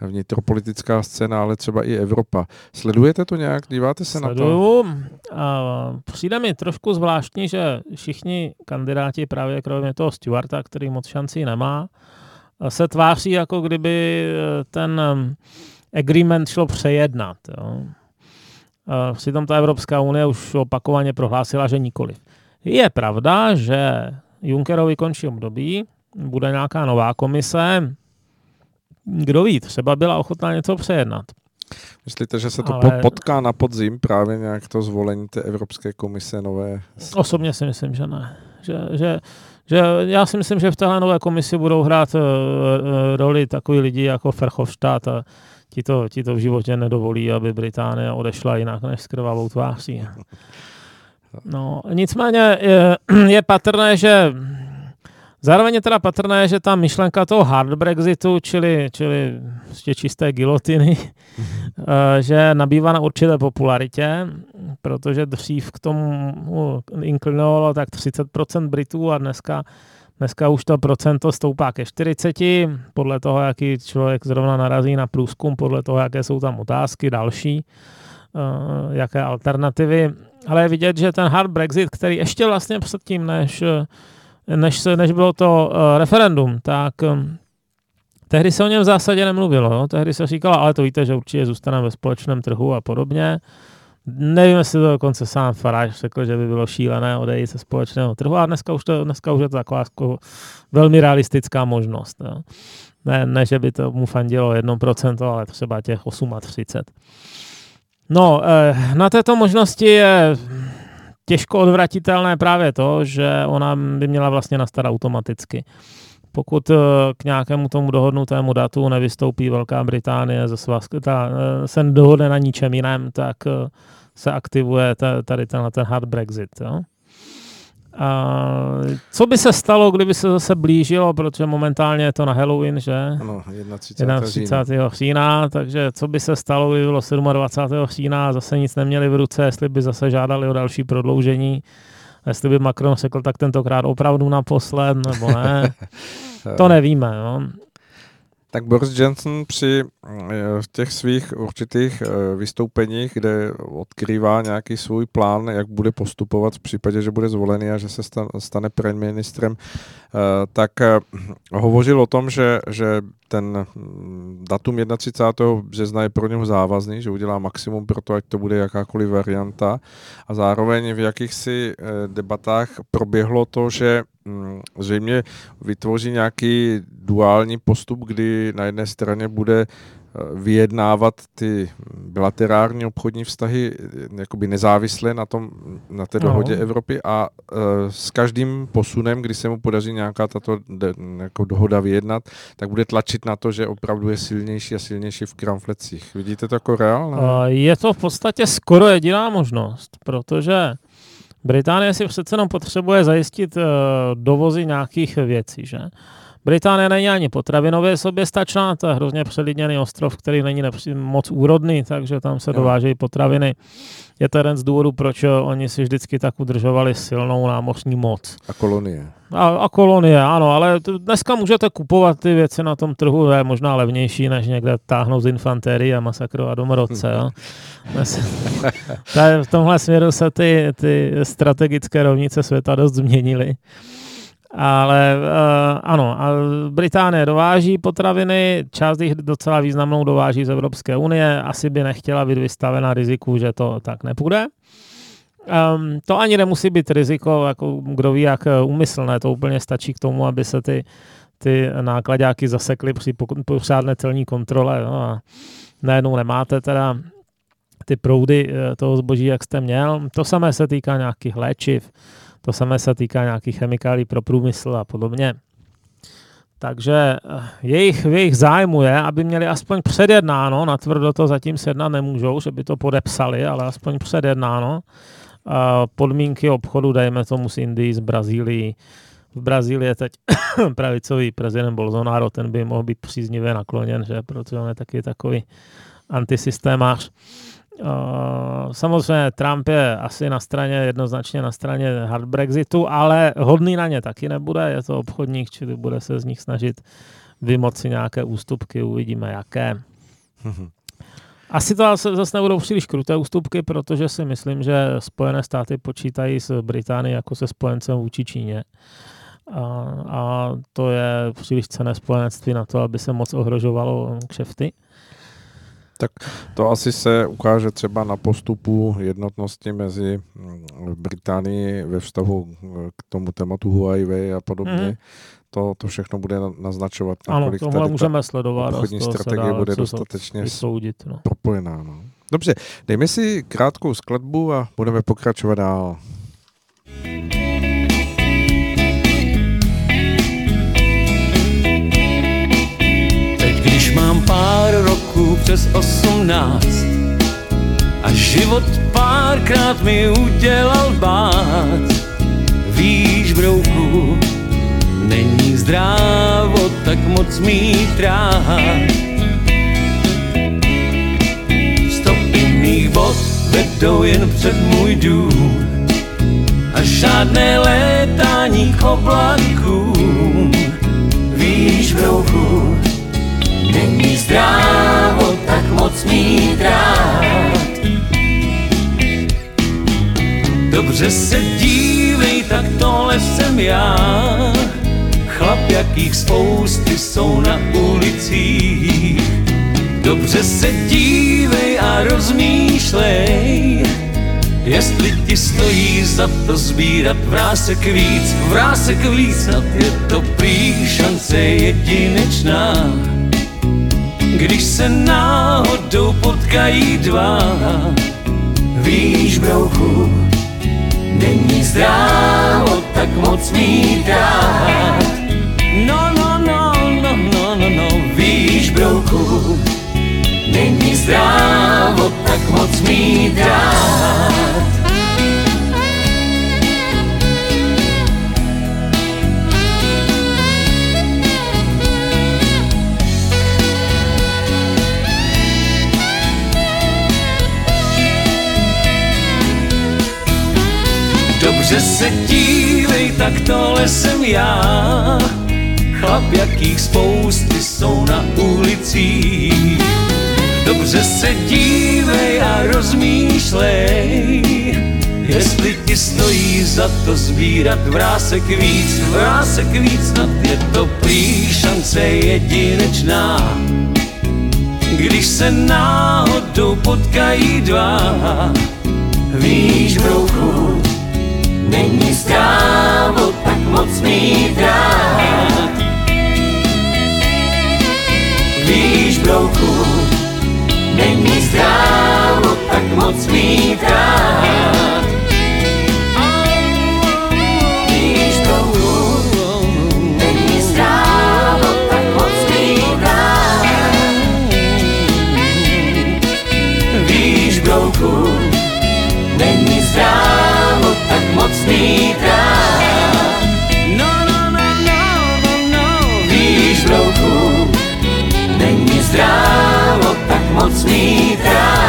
vnitropolitická 0.00 1.02
scéna, 1.02 1.42
ale 1.42 1.56
třeba 1.56 1.82
i 1.82 1.94
Evropa. 1.94 2.46
Sledujete 2.74 3.24
to 3.24 3.36
nějak? 3.36 3.64
Díváte 3.68 4.04
se 4.04 4.18
Sleduju. 4.18 4.82
na 4.82 4.92
to? 4.92 5.40
A 5.40 6.00
přijde 6.04 6.38
mi 6.38 6.54
trošku 6.54 6.94
zvláštní, 6.94 7.48
že 7.48 7.80
všichni 7.94 8.54
kandidáti 8.64 9.26
právě 9.26 9.62
kromě 9.62 9.94
toho 9.94 10.10
Stewarta, 10.10 10.62
který 10.62 10.90
moc 10.90 11.06
šancí 11.06 11.44
nemá, 11.44 11.88
se 12.68 12.88
tváří, 12.88 13.30
jako 13.30 13.60
kdyby 13.60 14.26
ten 14.70 15.00
agreement 15.94 16.48
šlo 16.48 16.66
přejednat. 16.66 17.36
Jo. 17.58 17.82
Přitom 19.12 19.46
ta 19.46 19.56
Evropská 19.56 20.00
unie 20.00 20.26
už 20.26 20.54
opakovaně 20.54 21.12
prohlásila, 21.12 21.66
že 21.66 21.78
nikoliv. 21.78 22.20
Je 22.64 22.90
pravda, 22.90 23.54
že 23.54 24.10
Junckerovi 24.42 24.96
končí 24.96 25.28
období, 25.28 25.84
bude 26.16 26.50
nějaká 26.50 26.86
nová 26.86 27.14
komise, 27.14 27.94
kdo 29.04 29.42
ví, 29.42 29.60
třeba 29.60 29.96
byla 29.96 30.18
ochotná 30.18 30.54
něco 30.54 30.76
přejednat. 30.76 31.24
Myslíte, 32.04 32.38
že 32.38 32.50
se 32.50 32.62
to 32.62 32.74
Ale... 32.74 32.98
potká 33.02 33.40
na 33.40 33.52
podzim 33.52 33.98
právě 34.00 34.38
nějak 34.38 34.68
to 34.68 34.82
zvolení 34.82 35.28
té 35.28 35.42
Evropské 35.42 35.92
komise 35.92 36.42
nové? 36.42 36.80
Osobně 37.14 37.52
si 37.52 37.66
myslím, 37.66 37.94
že 37.94 38.06
ne. 38.06 38.36
Že, 38.62 38.78
že, 38.92 39.20
že 39.66 39.82
já 40.00 40.26
si 40.26 40.36
myslím, 40.36 40.60
že 40.60 40.70
v 40.70 40.76
téhle 40.76 41.00
nové 41.00 41.18
komisi 41.18 41.58
budou 41.58 41.82
hrát 41.82 42.14
uh, 42.14 42.20
uh, 42.20 42.26
roli 43.16 43.46
takový 43.46 43.80
lidi 43.80 44.02
jako 44.02 44.32
Ferhofstadt 44.32 45.08
a 45.08 45.24
ti 45.76 45.82
to, 45.82 46.08
ti 46.08 46.24
to 46.24 46.34
v 46.34 46.38
životě 46.38 46.76
nedovolí, 46.76 47.32
aby 47.32 47.52
Británie 47.52 48.12
odešla 48.12 48.56
jinak 48.56 48.82
než 48.82 49.00
s 49.00 49.06
krvavou 49.06 49.48
tváří. 49.48 50.02
No, 51.44 51.82
nicméně 51.92 52.58
je, 52.60 52.96
je 53.26 53.42
patrné, 53.42 53.96
že 53.96 54.32
zároveň 55.40 55.74
je 55.74 55.80
teda 55.80 55.98
patrné, 55.98 56.48
že 56.48 56.60
ta 56.60 56.76
myšlenka 56.76 57.26
toho 57.26 57.44
hard 57.44 57.76
Brexitu, 57.76 58.40
čili, 58.40 58.88
čili 58.92 59.40
ještě 59.68 59.94
čisté 59.94 60.32
gilotiny, 60.32 60.96
eh, 60.98 62.22
že 62.22 62.54
nabývá 62.54 62.92
na 62.92 63.00
určité 63.00 63.38
popularitě, 63.38 64.26
protože 64.82 65.26
dřív 65.26 65.70
k 65.70 65.78
tomu 65.78 66.34
inklinovalo 67.02 67.74
tak 67.74 67.90
30% 67.90 68.68
Britů 68.68 69.12
a 69.12 69.18
dneska 69.18 69.62
Dneska 70.18 70.48
už 70.48 70.64
to 70.64 70.78
procento 70.78 71.32
stoupá 71.32 71.72
ke 71.72 71.84
40, 71.84 72.36
podle 72.94 73.20
toho, 73.20 73.40
jaký 73.40 73.78
člověk 73.78 74.26
zrovna 74.26 74.56
narazí 74.56 74.96
na 74.96 75.06
průzkum, 75.06 75.56
podle 75.56 75.82
toho, 75.82 75.98
jaké 75.98 76.22
jsou 76.22 76.40
tam 76.40 76.60
otázky 76.60 77.10
další, 77.10 77.64
uh, 78.32 78.96
jaké 78.96 79.22
alternativy. 79.22 80.12
Ale 80.46 80.62
je 80.62 80.68
vidět, 80.68 80.96
že 80.96 81.12
ten 81.12 81.28
hard 81.28 81.50
Brexit, 81.50 81.90
který 81.90 82.16
ještě 82.16 82.46
vlastně 82.46 82.80
předtím, 82.80 83.26
než, 83.26 83.64
než, 84.56 84.84
než 84.96 85.12
bylo 85.12 85.32
to 85.32 85.70
uh, 85.72 85.98
referendum, 85.98 86.58
tak 86.62 86.94
tehdy 88.28 88.52
se 88.52 88.64
o 88.64 88.68
něm 88.68 88.82
v 88.82 88.84
zásadě 88.84 89.24
nemluvilo. 89.24 89.70
No? 89.70 89.88
Tehdy 89.88 90.14
se 90.14 90.26
říkalo, 90.26 90.60
ale 90.60 90.74
to 90.74 90.82
víte, 90.82 91.04
že 91.04 91.14
určitě 91.14 91.46
zůstaneme 91.46 91.82
ve 91.82 91.90
společném 91.90 92.42
trhu 92.42 92.74
a 92.74 92.80
podobně. 92.80 93.38
Nevím, 94.06 94.56
jestli 94.56 94.80
to 94.80 94.90
dokonce 94.90 95.26
sám 95.26 95.54
Farage 95.54 95.92
řekl, 95.92 96.24
že 96.24 96.36
by 96.36 96.46
bylo 96.46 96.66
šílené 96.66 97.18
odejít 97.18 97.46
ze 97.46 97.58
společného 97.58 98.14
trhu 98.14 98.36
a 98.36 98.46
dneska 98.46 98.72
už, 98.72 98.84
to, 98.84 99.04
dneska 99.04 99.32
už 99.32 99.40
je 99.40 99.48
to 99.48 99.56
taková 99.56 99.80
jako 99.80 100.18
velmi 100.72 101.00
realistická 101.00 101.64
možnost. 101.64 102.16
Jo. 102.24 102.40
Ne, 103.04 103.26
ne, 103.26 103.46
že 103.46 103.58
by 103.58 103.72
to 103.72 103.92
mu 103.92 104.06
fandilo 104.06 104.54
1%, 104.54 105.26
ale 105.26 105.46
třeba 105.46 105.80
těch 105.80 106.00
38. 106.40 106.94
No, 108.08 108.40
eh, 108.44 108.94
na 108.94 109.10
této 109.10 109.36
možnosti 109.36 109.84
je 109.84 110.36
těžko 111.26 111.58
odvratitelné 111.58 112.36
právě 112.36 112.72
to, 112.72 113.04
že 113.04 113.30
ona 113.46 113.76
by 113.76 114.08
měla 114.08 114.30
vlastně 114.30 114.58
nastat 114.58 114.86
automaticky. 114.86 115.64
Pokud 116.36 116.70
eh, 116.70 116.76
k 117.16 117.24
nějakému 117.24 117.68
tomu 117.68 117.90
dohodnutému 117.90 118.52
datu 118.52 118.88
nevystoupí 118.88 119.50
Velká 119.50 119.84
Británie 119.84 120.48
ze 120.48 120.56
svazku, 120.56 121.00
ta, 121.00 121.28
eh, 121.28 121.68
se 121.68 121.82
dohodne 121.82 122.28
na 122.28 122.38
ničem 122.38 122.74
jiném, 122.74 123.10
tak 123.12 123.36
se 124.14 124.32
aktivuje 124.32 124.94
tady 125.24 125.46
tenhle 125.46 125.70
ten 125.70 125.84
hard 125.84 126.08
Brexit. 126.08 126.48
Jo? 126.60 126.80
A 127.98 128.38
co 129.12 129.26
by 129.26 129.38
se 129.38 129.52
stalo, 129.52 129.90
kdyby 129.90 130.14
se 130.14 130.30
zase 130.30 130.54
blížilo, 130.54 131.14
protože 131.14 131.46
momentálně 131.46 132.04
je 132.04 132.12
to 132.12 132.24
na 132.24 132.32
Halloween, 132.32 132.80
že? 132.80 132.94
Ano, 133.20 133.42
31. 133.78 134.20
31. 134.20 134.88
října, 134.88 135.48
takže 135.48 135.92
co 135.92 136.08
by 136.08 136.20
se 136.20 136.36
stalo, 136.36 136.72
kdyby 136.72 136.86
bylo 136.86 137.32
27. 137.32 137.86
října 137.86 138.28
a 138.28 138.32
zase 138.32 138.58
nic 138.58 138.76
neměli 138.76 139.08
v 139.08 139.16
ruce, 139.16 139.44
jestli 139.44 139.68
by 139.68 139.82
zase 139.82 140.10
žádali 140.10 140.48
o 140.48 140.52
další 140.52 140.84
prodloužení, 140.84 141.62
jestli 142.26 142.48
by 142.48 142.58
Macron 142.58 142.94
řekl 142.94 143.22
tak 143.22 143.38
tentokrát 143.38 143.84
opravdu 143.84 144.28
naposled, 144.28 144.96
nebo 145.06 145.30
ne, 145.30 145.74
to 146.56 146.68
nevíme. 146.68 147.12
Jo. 147.16 147.42
Tak 148.50 148.64
Boris 148.64 148.98
Johnson 148.98 149.44
při 149.46 149.84
eh, 150.06 150.10
těch 150.72 150.92
svých 150.92 151.32
určitých 151.36 152.02
eh, 152.02 152.36
vystoupeních, 152.36 153.14
kde 153.14 153.52
odkrývá 153.52 154.42
nějaký 154.42 154.76
svůj 154.76 155.06
plán, 155.06 155.48
jak 155.48 155.68
bude 155.68 155.92
postupovat 155.92 156.54
v 156.54 156.58
případě, 156.58 157.02
že 157.02 157.10
bude 157.10 157.28
zvolený 157.28 157.70
a 157.70 157.78
že 157.78 157.88
se 157.88 158.02
stane 158.38 158.68
ministrem, 158.92 159.56
eh, 159.56 160.18
tak 160.52 160.70
hovořil 161.52 162.00
o 162.00 162.06
tom, 162.06 162.30
že, 162.30 162.60
že 162.70 163.00
ten 163.28 163.66
mm, 163.74 164.44
datum 164.50 164.76
31. 164.96 165.62
března 165.62 166.02
je 166.02 166.08
pro 166.08 166.28
něho 166.28 166.46
závazný, 166.46 167.02
že 167.02 167.10
udělá 167.10 167.38
maximum 167.38 167.86
pro 167.86 168.00
to, 168.00 168.14
ať 168.14 168.24
to 168.28 168.38
bude 168.38 168.56
jakákoliv 168.56 169.08
varianta. 169.08 169.80
A 170.28 170.34
zároveň 170.34 170.94
v 170.94 170.98
jakýchsi 170.98 171.74
debatách 172.06 172.68
proběhlo 172.90 173.44
to, 173.44 173.70
že 173.70 174.02
mm, 174.02 174.15
zřejmě 174.78 175.22
vytvoří 175.60 176.10
nějaký 176.10 176.80
duální 177.02 177.58
postup, 177.58 178.04
kdy 178.04 178.52
na 178.56 178.64
jedné 178.64 178.86
straně 178.86 179.28
bude 179.28 179.60
eh, 179.60 180.20
vyjednávat 180.34 181.14
ty 181.34 181.70
bilaterární 181.96 182.86
obchodní 182.86 183.24
vztahy 183.24 183.72
eh, 183.78 184.20
jakoby 184.20 184.46
nezávisle 184.48 185.14
na, 185.14 185.26
tom, 185.26 185.50
na 185.90 186.06
té 186.06 186.18
dohodě 186.18 186.56
no. 186.56 186.62
Evropy 186.62 187.00
a 187.04 187.28
uh, 187.52 187.58
s 187.88 188.10
každým 188.10 188.68
posunem, 188.72 189.22
kdy 189.22 189.34
se 189.34 189.48
mu 189.48 189.60
podaří 189.60 189.92
nějaká 189.92 190.28
tato 190.28 190.58
de, 190.68 190.92
jako 191.22 191.44
dohoda 191.44 191.80
vyjednat, 191.80 192.22
tak 192.56 192.68
bude 192.68 192.84
tlačit 192.84 193.24
na 193.24 193.36
to, 193.36 193.52
že 193.52 193.66
opravdu 193.66 194.08
je 194.08 194.16
silnější 194.16 194.74
a 194.74 194.78
silnější 194.78 195.26
v 195.26 195.34
kramflecích. 195.34 196.14
Vidíte 196.14 196.48
to 196.48 196.54
jako 196.54 196.76
reálné? 196.76 197.18
Je 197.46 197.76
to 197.76 197.92
v 197.92 197.96
podstatě 197.96 198.46
skoro 198.46 198.88
jediná 198.88 199.30
možnost, 199.30 199.96
protože 200.04 200.74
Británie 201.46 201.94
si 201.94 202.06
přece 202.06 202.34
jenom 202.34 202.48
potřebuje 202.48 203.04
zajistit 203.04 203.56
uh, 203.56 203.62
dovozy 204.14 204.66
nějakých 204.66 205.16
věcí, 205.16 205.66
že? 205.66 205.78
Británie 206.46 206.88
není 206.88 207.08
ani 207.08 207.28
potravinově 207.28 207.96
soběstačná, 207.96 208.76
to 208.76 208.86
je 208.86 208.94
hrozně 208.94 209.24
přelidněný 209.24 209.78
ostrov, 209.78 210.16
který 210.16 210.42
není 210.42 210.62
moc 210.94 211.30
úrodný, 211.30 211.84
takže 211.84 212.20
tam 212.20 212.40
se 212.40 212.52
dovážejí 212.52 212.94
potraviny. 212.94 213.54
Je 214.20 214.28
to 214.28 214.38
jeden 214.38 214.56
z 214.56 214.64
důvodů, 214.64 214.92
proč 214.92 215.24
oni 215.42 215.68
si 215.68 215.82
vždycky 215.82 216.18
tak 216.18 216.40
udržovali 216.40 216.94
silnou 216.94 217.46
námořní 217.46 217.96
moc. 217.96 218.36
A 218.48 218.52
kolonie. 218.52 219.06
A, 219.32 219.48
a 219.48 219.68
kolonie, 219.68 220.22
ano, 220.22 220.50
ale 220.50 220.80
dneska 220.98 221.34
můžete 221.34 221.70
kupovat 221.70 222.20
ty 222.20 222.34
věci 222.34 222.62
na 222.62 222.76
tom 222.76 222.94
trhu, 222.94 223.30
je 223.30 223.44
možná 223.44 223.76
levnější, 223.76 224.28
než 224.28 224.46
někde 224.46 224.76
táhnout 224.86 225.22
z 225.22 225.26
infantérii 225.26 225.94
a 225.94 226.00
masakrovat 226.00 226.58
domorodce. 226.58 227.12
Jo. 227.12 227.30
v 229.42 229.50
tomhle 229.50 229.78
směru 229.78 230.12
se 230.12 230.30
ty, 230.30 230.72
ty 230.74 231.12
strategické 231.22 232.02
rovnice 232.02 232.42
světa 232.42 232.74
dost 232.74 232.94
změnily. 232.94 233.54
Ale 234.58 235.16
uh, 235.16 235.80
ano, 235.82 236.18
Británie 236.70 237.26
dováží 237.26 237.78
potraviny, 237.78 238.64
část 238.70 239.00
jich 239.00 239.14
docela 239.14 239.60
významnou 239.60 240.04
dováží 240.04 240.44
z 240.44 240.50
Evropské 240.50 240.96
unie, 240.96 241.42
asi 241.42 241.70
by 241.70 241.82
nechtěla 241.82 242.24
být 242.24 242.38
vystavena 242.38 242.94
riziku, 242.94 243.38
že 243.38 243.52
to 243.52 243.80
tak 243.80 244.04
nepůjde. 244.04 244.46
Um, 245.76 245.98
to 246.06 246.18
ani 246.18 246.36
nemusí 246.36 246.70
být 246.70 246.90
riziko, 246.90 247.46
jako 247.46 247.80
kdo 247.84 248.12
ví, 248.12 248.22
jak 248.22 248.40
úmyslné, 248.64 249.20
to 249.20 249.32
úplně 249.32 249.60
stačí 249.60 249.94
k 249.94 249.98
tomu, 249.98 250.26
aby 250.26 250.44
se 250.44 250.62
ty, 250.62 250.84
ty 251.38 251.70
nákladáky 251.80 252.48
zasekly 252.48 252.92
při 252.92 253.12
pořádné 253.44 253.96
celní 253.96 254.24
kontrole. 254.24 254.84
No 254.84 255.02
a 255.02 255.20
najednou 255.82 256.16
nemáte 256.16 256.60
teda 256.60 256.96
ty 257.84 257.96
proudy 257.96 258.48
eh, 258.50 258.76
toho 258.76 258.96
zboží, 258.96 259.24
jak 259.24 259.44
jste 259.44 259.60
měl. 259.60 260.08
To 260.14 260.24
samé 260.24 260.52
se 260.52 260.68
týká 260.68 260.96
nějakých 260.96 261.36
léčiv, 261.36 261.90
to 262.46 262.52
samé 262.52 262.78
se 262.78 262.94
týká 262.94 263.24
nějakých 263.24 263.58
chemikálí 263.58 264.04
pro 264.04 264.22
průmysl 264.22 264.76
a 264.76 264.84
podobně. 264.84 265.34
Takže 266.58 267.16
eh, 267.16 267.42
jejich, 267.62 268.04
jejich 268.04 268.36
zájmu 268.36 268.82
je, 268.82 268.98
aby 268.98 269.24
měli 269.24 269.46
aspoň 269.46 269.82
předjednáno, 269.82 270.64
natvrdo 270.64 271.12
to 271.12 271.26
zatím 271.26 271.58
se 271.58 271.70
jednat 271.70 271.88
nemůžou, 271.88 272.40
že 272.40 272.50
by 272.50 272.64
to 272.64 272.76
podepsali, 272.76 273.46
ale 273.46 273.64
aspoň 273.64 273.98
předjednáno. 273.98 274.80
Podmínky 275.94 276.50
obchodu, 276.50 276.92
dejme 276.92 277.24
tomu 277.24 277.48
s 277.48 277.58
Indií, 277.58 277.94
s 277.94 277.98
Brazílií. 277.98 278.76
V 279.34 279.42
Brazílii 279.42 279.88
je 279.88 279.94
teď 279.94 280.12
pravicový 280.74 281.32
prezident 281.32 281.74
Bolsonaro, 281.74 282.30
ten 282.30 282.50
by 282.50 282.64
mohl 282.64 282.82
být 282.82 282.98
příznivě 282.98 283.54
nakloněn, 283.54 284.04
že? 284.04 284.22
protože 284.22 284.58
on 284.58 284.68
je 284.68 284.74
taky 284.74 285.02
takový 285.02 285.44
antisystémář. 286.10 287.10
Samozřejmě 288.72 289.30
Trump 289.30 289.68
je 289.68 289.96
asi 289.96 290.30
na 290.30 290.40
straně, 290.40 290.74
jednoznačně 290.74 291.42
na 291.42 291.52
straně 291.52 292.04
hard 292.04 292.24
Brexitu, 292.24 292.88
ale 292.88 293.34
hodný 293.38 293.76
na 293.76 293.88
ně 293.88 294.02
taky 294.02 294.28
nebude, 294.28 294.70
je 294.70 294.82
to 294.82 294.98
obchodník, 294.98 295.50
čili 295.50 295.76
bude 295.76 296.00
se 296.00 296.20
z 296.20 296.24
nich 296.24 296.40
snažit 296.40 296.80
vymoci 297.42 297.88
nějaké 297.88 298.24
ústupky, 298.24 298.82
uvidíme 298.82 299.32
jaké. 299.32 299.74
Asi 301.50 301.74
to 301.74 301.96
zase 301.96 302.36
nebudou 302.36 302.58
příliš 302.58 302.86
kruté 302.86 303.16
ústupky, 303.16 303.62
protože 303.62 304.08
si 304.08 304.24
myslím, 304.24 304.62
že 304.62 304.94
Spojené 304.98 305.42
státy 305.42 305.78
počítají 305.78 306.40
s 306.40 306.62
Británií 306.62 307.14
jako 307.14 307.34
se 307.34 307.46
spojencem 307.46 307.96
vůči 307.96 308.24
Číně. 308.24 308.64
A, 309.52 309.60
a 310.08 310.52
to 310.72 310.90
je 310.90 311.32
příliš 311.32 311.68
cené 311.68 311.94
spojenectví 311.94 312.54
na 312.54 312.66
to, 312.66 312.78
aby 312.78 312.98
se 312.98 313.12
moc 313.12 313.34
ohrožovalo 313.34 314.18
kšefty. 314.28 314.72
Tak 315.98 316.10
to 316.54 316.70
asi 316.70 316.92
se 316.92 317.26
ukáže 317.26 317.70
třeba 317.70 318.04
na 318.04 318.16
postupu 318.16 318.96
jednotnosti 318.98 319.72
mezi 319.72 320.20
mm, 320.34 320.66
Británií 320.94 321.82
ve 321.82 322.00
vztahu 322.00 322.50
k 322.96 323.02
tomu 323.08 323.32
tématu 323.32 323.70
Huawei 323.70 324.32
a 324.32 324.40
podobně. 324.40 324.88
Mm. 324.88 324.94
To, 325.50 325.74
to 325.78 325.86
všechno 325.86 326.18
bude 326.18 326.36
naznačovat, 326.58 327.18
nakolik 327.28 327.62
ano, 327.62 327.72
tady 327.72 327.90
můžeme 327.90 328.22
sledovat 328.22 328.74
obchodní 328.74 329.00
strategie 329.00 329.52
bude 329.52 329.76
dostatečně 329.76 330.42
vysoudit, 330.42 330.96
no. 331.06 331.20
propojená. 331.22 331.82
No. 331.82 332.00
Dobře, 332.32 332.54
dejme 332.88 333.08
si 333.08 333.44
krátkou 333.48 333.94
skladbu 333.94 334.52
a 334.52 334.68
budeme 334.76 335.02
pokračovat 335.02 335.54
dál. 335.54 335.96
Teď, 343.38 343.56
když 343.60 343.94
mám 343.94 344.26
pár 344.26 344.74
roků 344.74 344.95
přes 345.44 345.68
osmnáct 345.72 346.84
a 348.02 348.12
život 348.12 348.64
párkrát 348.92 349.82
mi 349.82 350.08
udělal 350.08 350.92
bát. 350.98 351.80
Víš, 352.70 353.32
brouku, 353.32 354.18
není 355.08 355.56
zdrávo 355.56 356.68
tak 356.84 356.98
moc 356.98 357.38
mít 357.38 358.00
rád. 358.00 358.92
Stopy 361.90 362.46
mých 362.60 362.88
bot 362.88 363.16
vedou 363.50 364.02
jen 364.02 364.30
před 364.36 364.56
můj 364.62 364.96
dům 364.96 365.68
a 366.74 366.82
žádné 366.82 367.58
létání 367.58 368.74
k 368.78 368.84
oblakům. 368.84 370.52
Víš, 371.34 371.92
brouku, 371.92 372.76
není 373.72 374.16
zdrávo 374.16 375.38
tak 375.46 375.64
moc 375.70 376.04
mít 376.04 376.60
rád. 376.60 377.56
Dobře 380.70 381.10
se 381.10 381.40
dívej, 381.40 382.42
tak 382.48 382.64
tohle 382.78 383.20
jsem 383.20 383.60
já. 383.60 383.96
Chlap, 385.26 385.70
jakých 385.70 386.14
spousty 386.14 386.98
jsou 386.98 387.40
na 387.40 387.58
ulicích. 387.72 389.22
Dobře 390.02 390.42
se 390.42 390.72
dívej 390.88 391.78
a 391.80 392.04
rozmýšlej, 392.04 393.82
jestli 394.64 395.12
ti 395.26 395.36
stojí 395.36 396.04
za 396.04 396.30
to 396.46 396.56
sbírat 396.56 397.16
vrásek 397.24 397.84
víc, 397.84 398.36
vrásek 398.48 399.04
víc, 399.04 399.36
snad 399.36 399.64
je 399.74 399.90
to 400.08 400.22
prý 400.36 400.88
šance 400.88 401.38
jedinečná. 401.38 402.92
Když 404.36 404.62
se 404.62 404.88
náhodou 404.88 406.12
potkají 406.12 406.98
dva, 406.98 407.38
víš, 408.76 409.38
brouchu, 409.38 410.12
není 411.12 411.64
zdrávo 411.64 412.82
tak 412.94 413.08
moc 413.16 413.52
mít 413.52 414.08
rád. 414.08 415.04
No, 415.86 416.10
no, 416.16 416.38
no, 416.38 416.72
no, 417.02 417.16
no, 417.16 417.54
no, 417.54 417.70
no, 417.76 417.88
víš, 418.14 418.70
brouchu, 418.70 419.58
není 420.52 420.96
zdrávo 420.96 422.12
tak 422.26 422.50
moc 422.50 422.80
mít 422.80 423.38
rád. 423.38 424.55
Dobře 441.66 441.80
se 441.80 442.10
dívej, 442.10 443.12
tak 443.18 443.40
tohle 443.40 443.88
jsem 443.88 444.24
já. 444.24 445.18
Chlap, 446.00 446.32
jakých 446.32 446.80
spousty 446.80 447.62
jsou 447.62 448.04
na 448.04 448.24
ulicích. 448.36 449.78
Dobře 450.66 451.04
se 451.04 451.34
dívej 451.48 452.42
a 452.42 452.62
rozmýšlej, 452.72 454.42
jestli 455.22 455.78
ti 455.84 455.96
stojí 455.96 456.64
za 456.64 456.90
to 457.04 457.16
sbírat 457.16 457.86
vrásek 457.86 458.46
víc, 458.46 459.00
vrásek 459.10 459.66
víc, 459.66 460.08
snad 460.08 460.30
je 460.42 460.58
to 460.72 460.86
prý 460.86 461.54
šance 461.54 462.00
jedinečná. 462.00 463.58
Když 464.96 465.26
se 465.26 465.50
náhodou 465.50 466.76
potkají 466.76 467.60
dva, 467.60 468.14
víš, 469.34 469.98
brouchu, 469.98 470.85
Není 471.66 472.14
strávo 472.14 473.32
tak 473.44 473.58
moc 473.58 474.00
mít 474.00 474.58
rád. 474.58 475.70
Víš, 478.66 479.18
brouku, 479.18 479.86
není 480.94 481.40
strávo 481.40 482.56
tak 482.70 482.82
moc 482.94 483.26
mít 483.26 483.82
rád. 483.82 485.15
Mít 510.86 511.38
rád. 511.44 511.86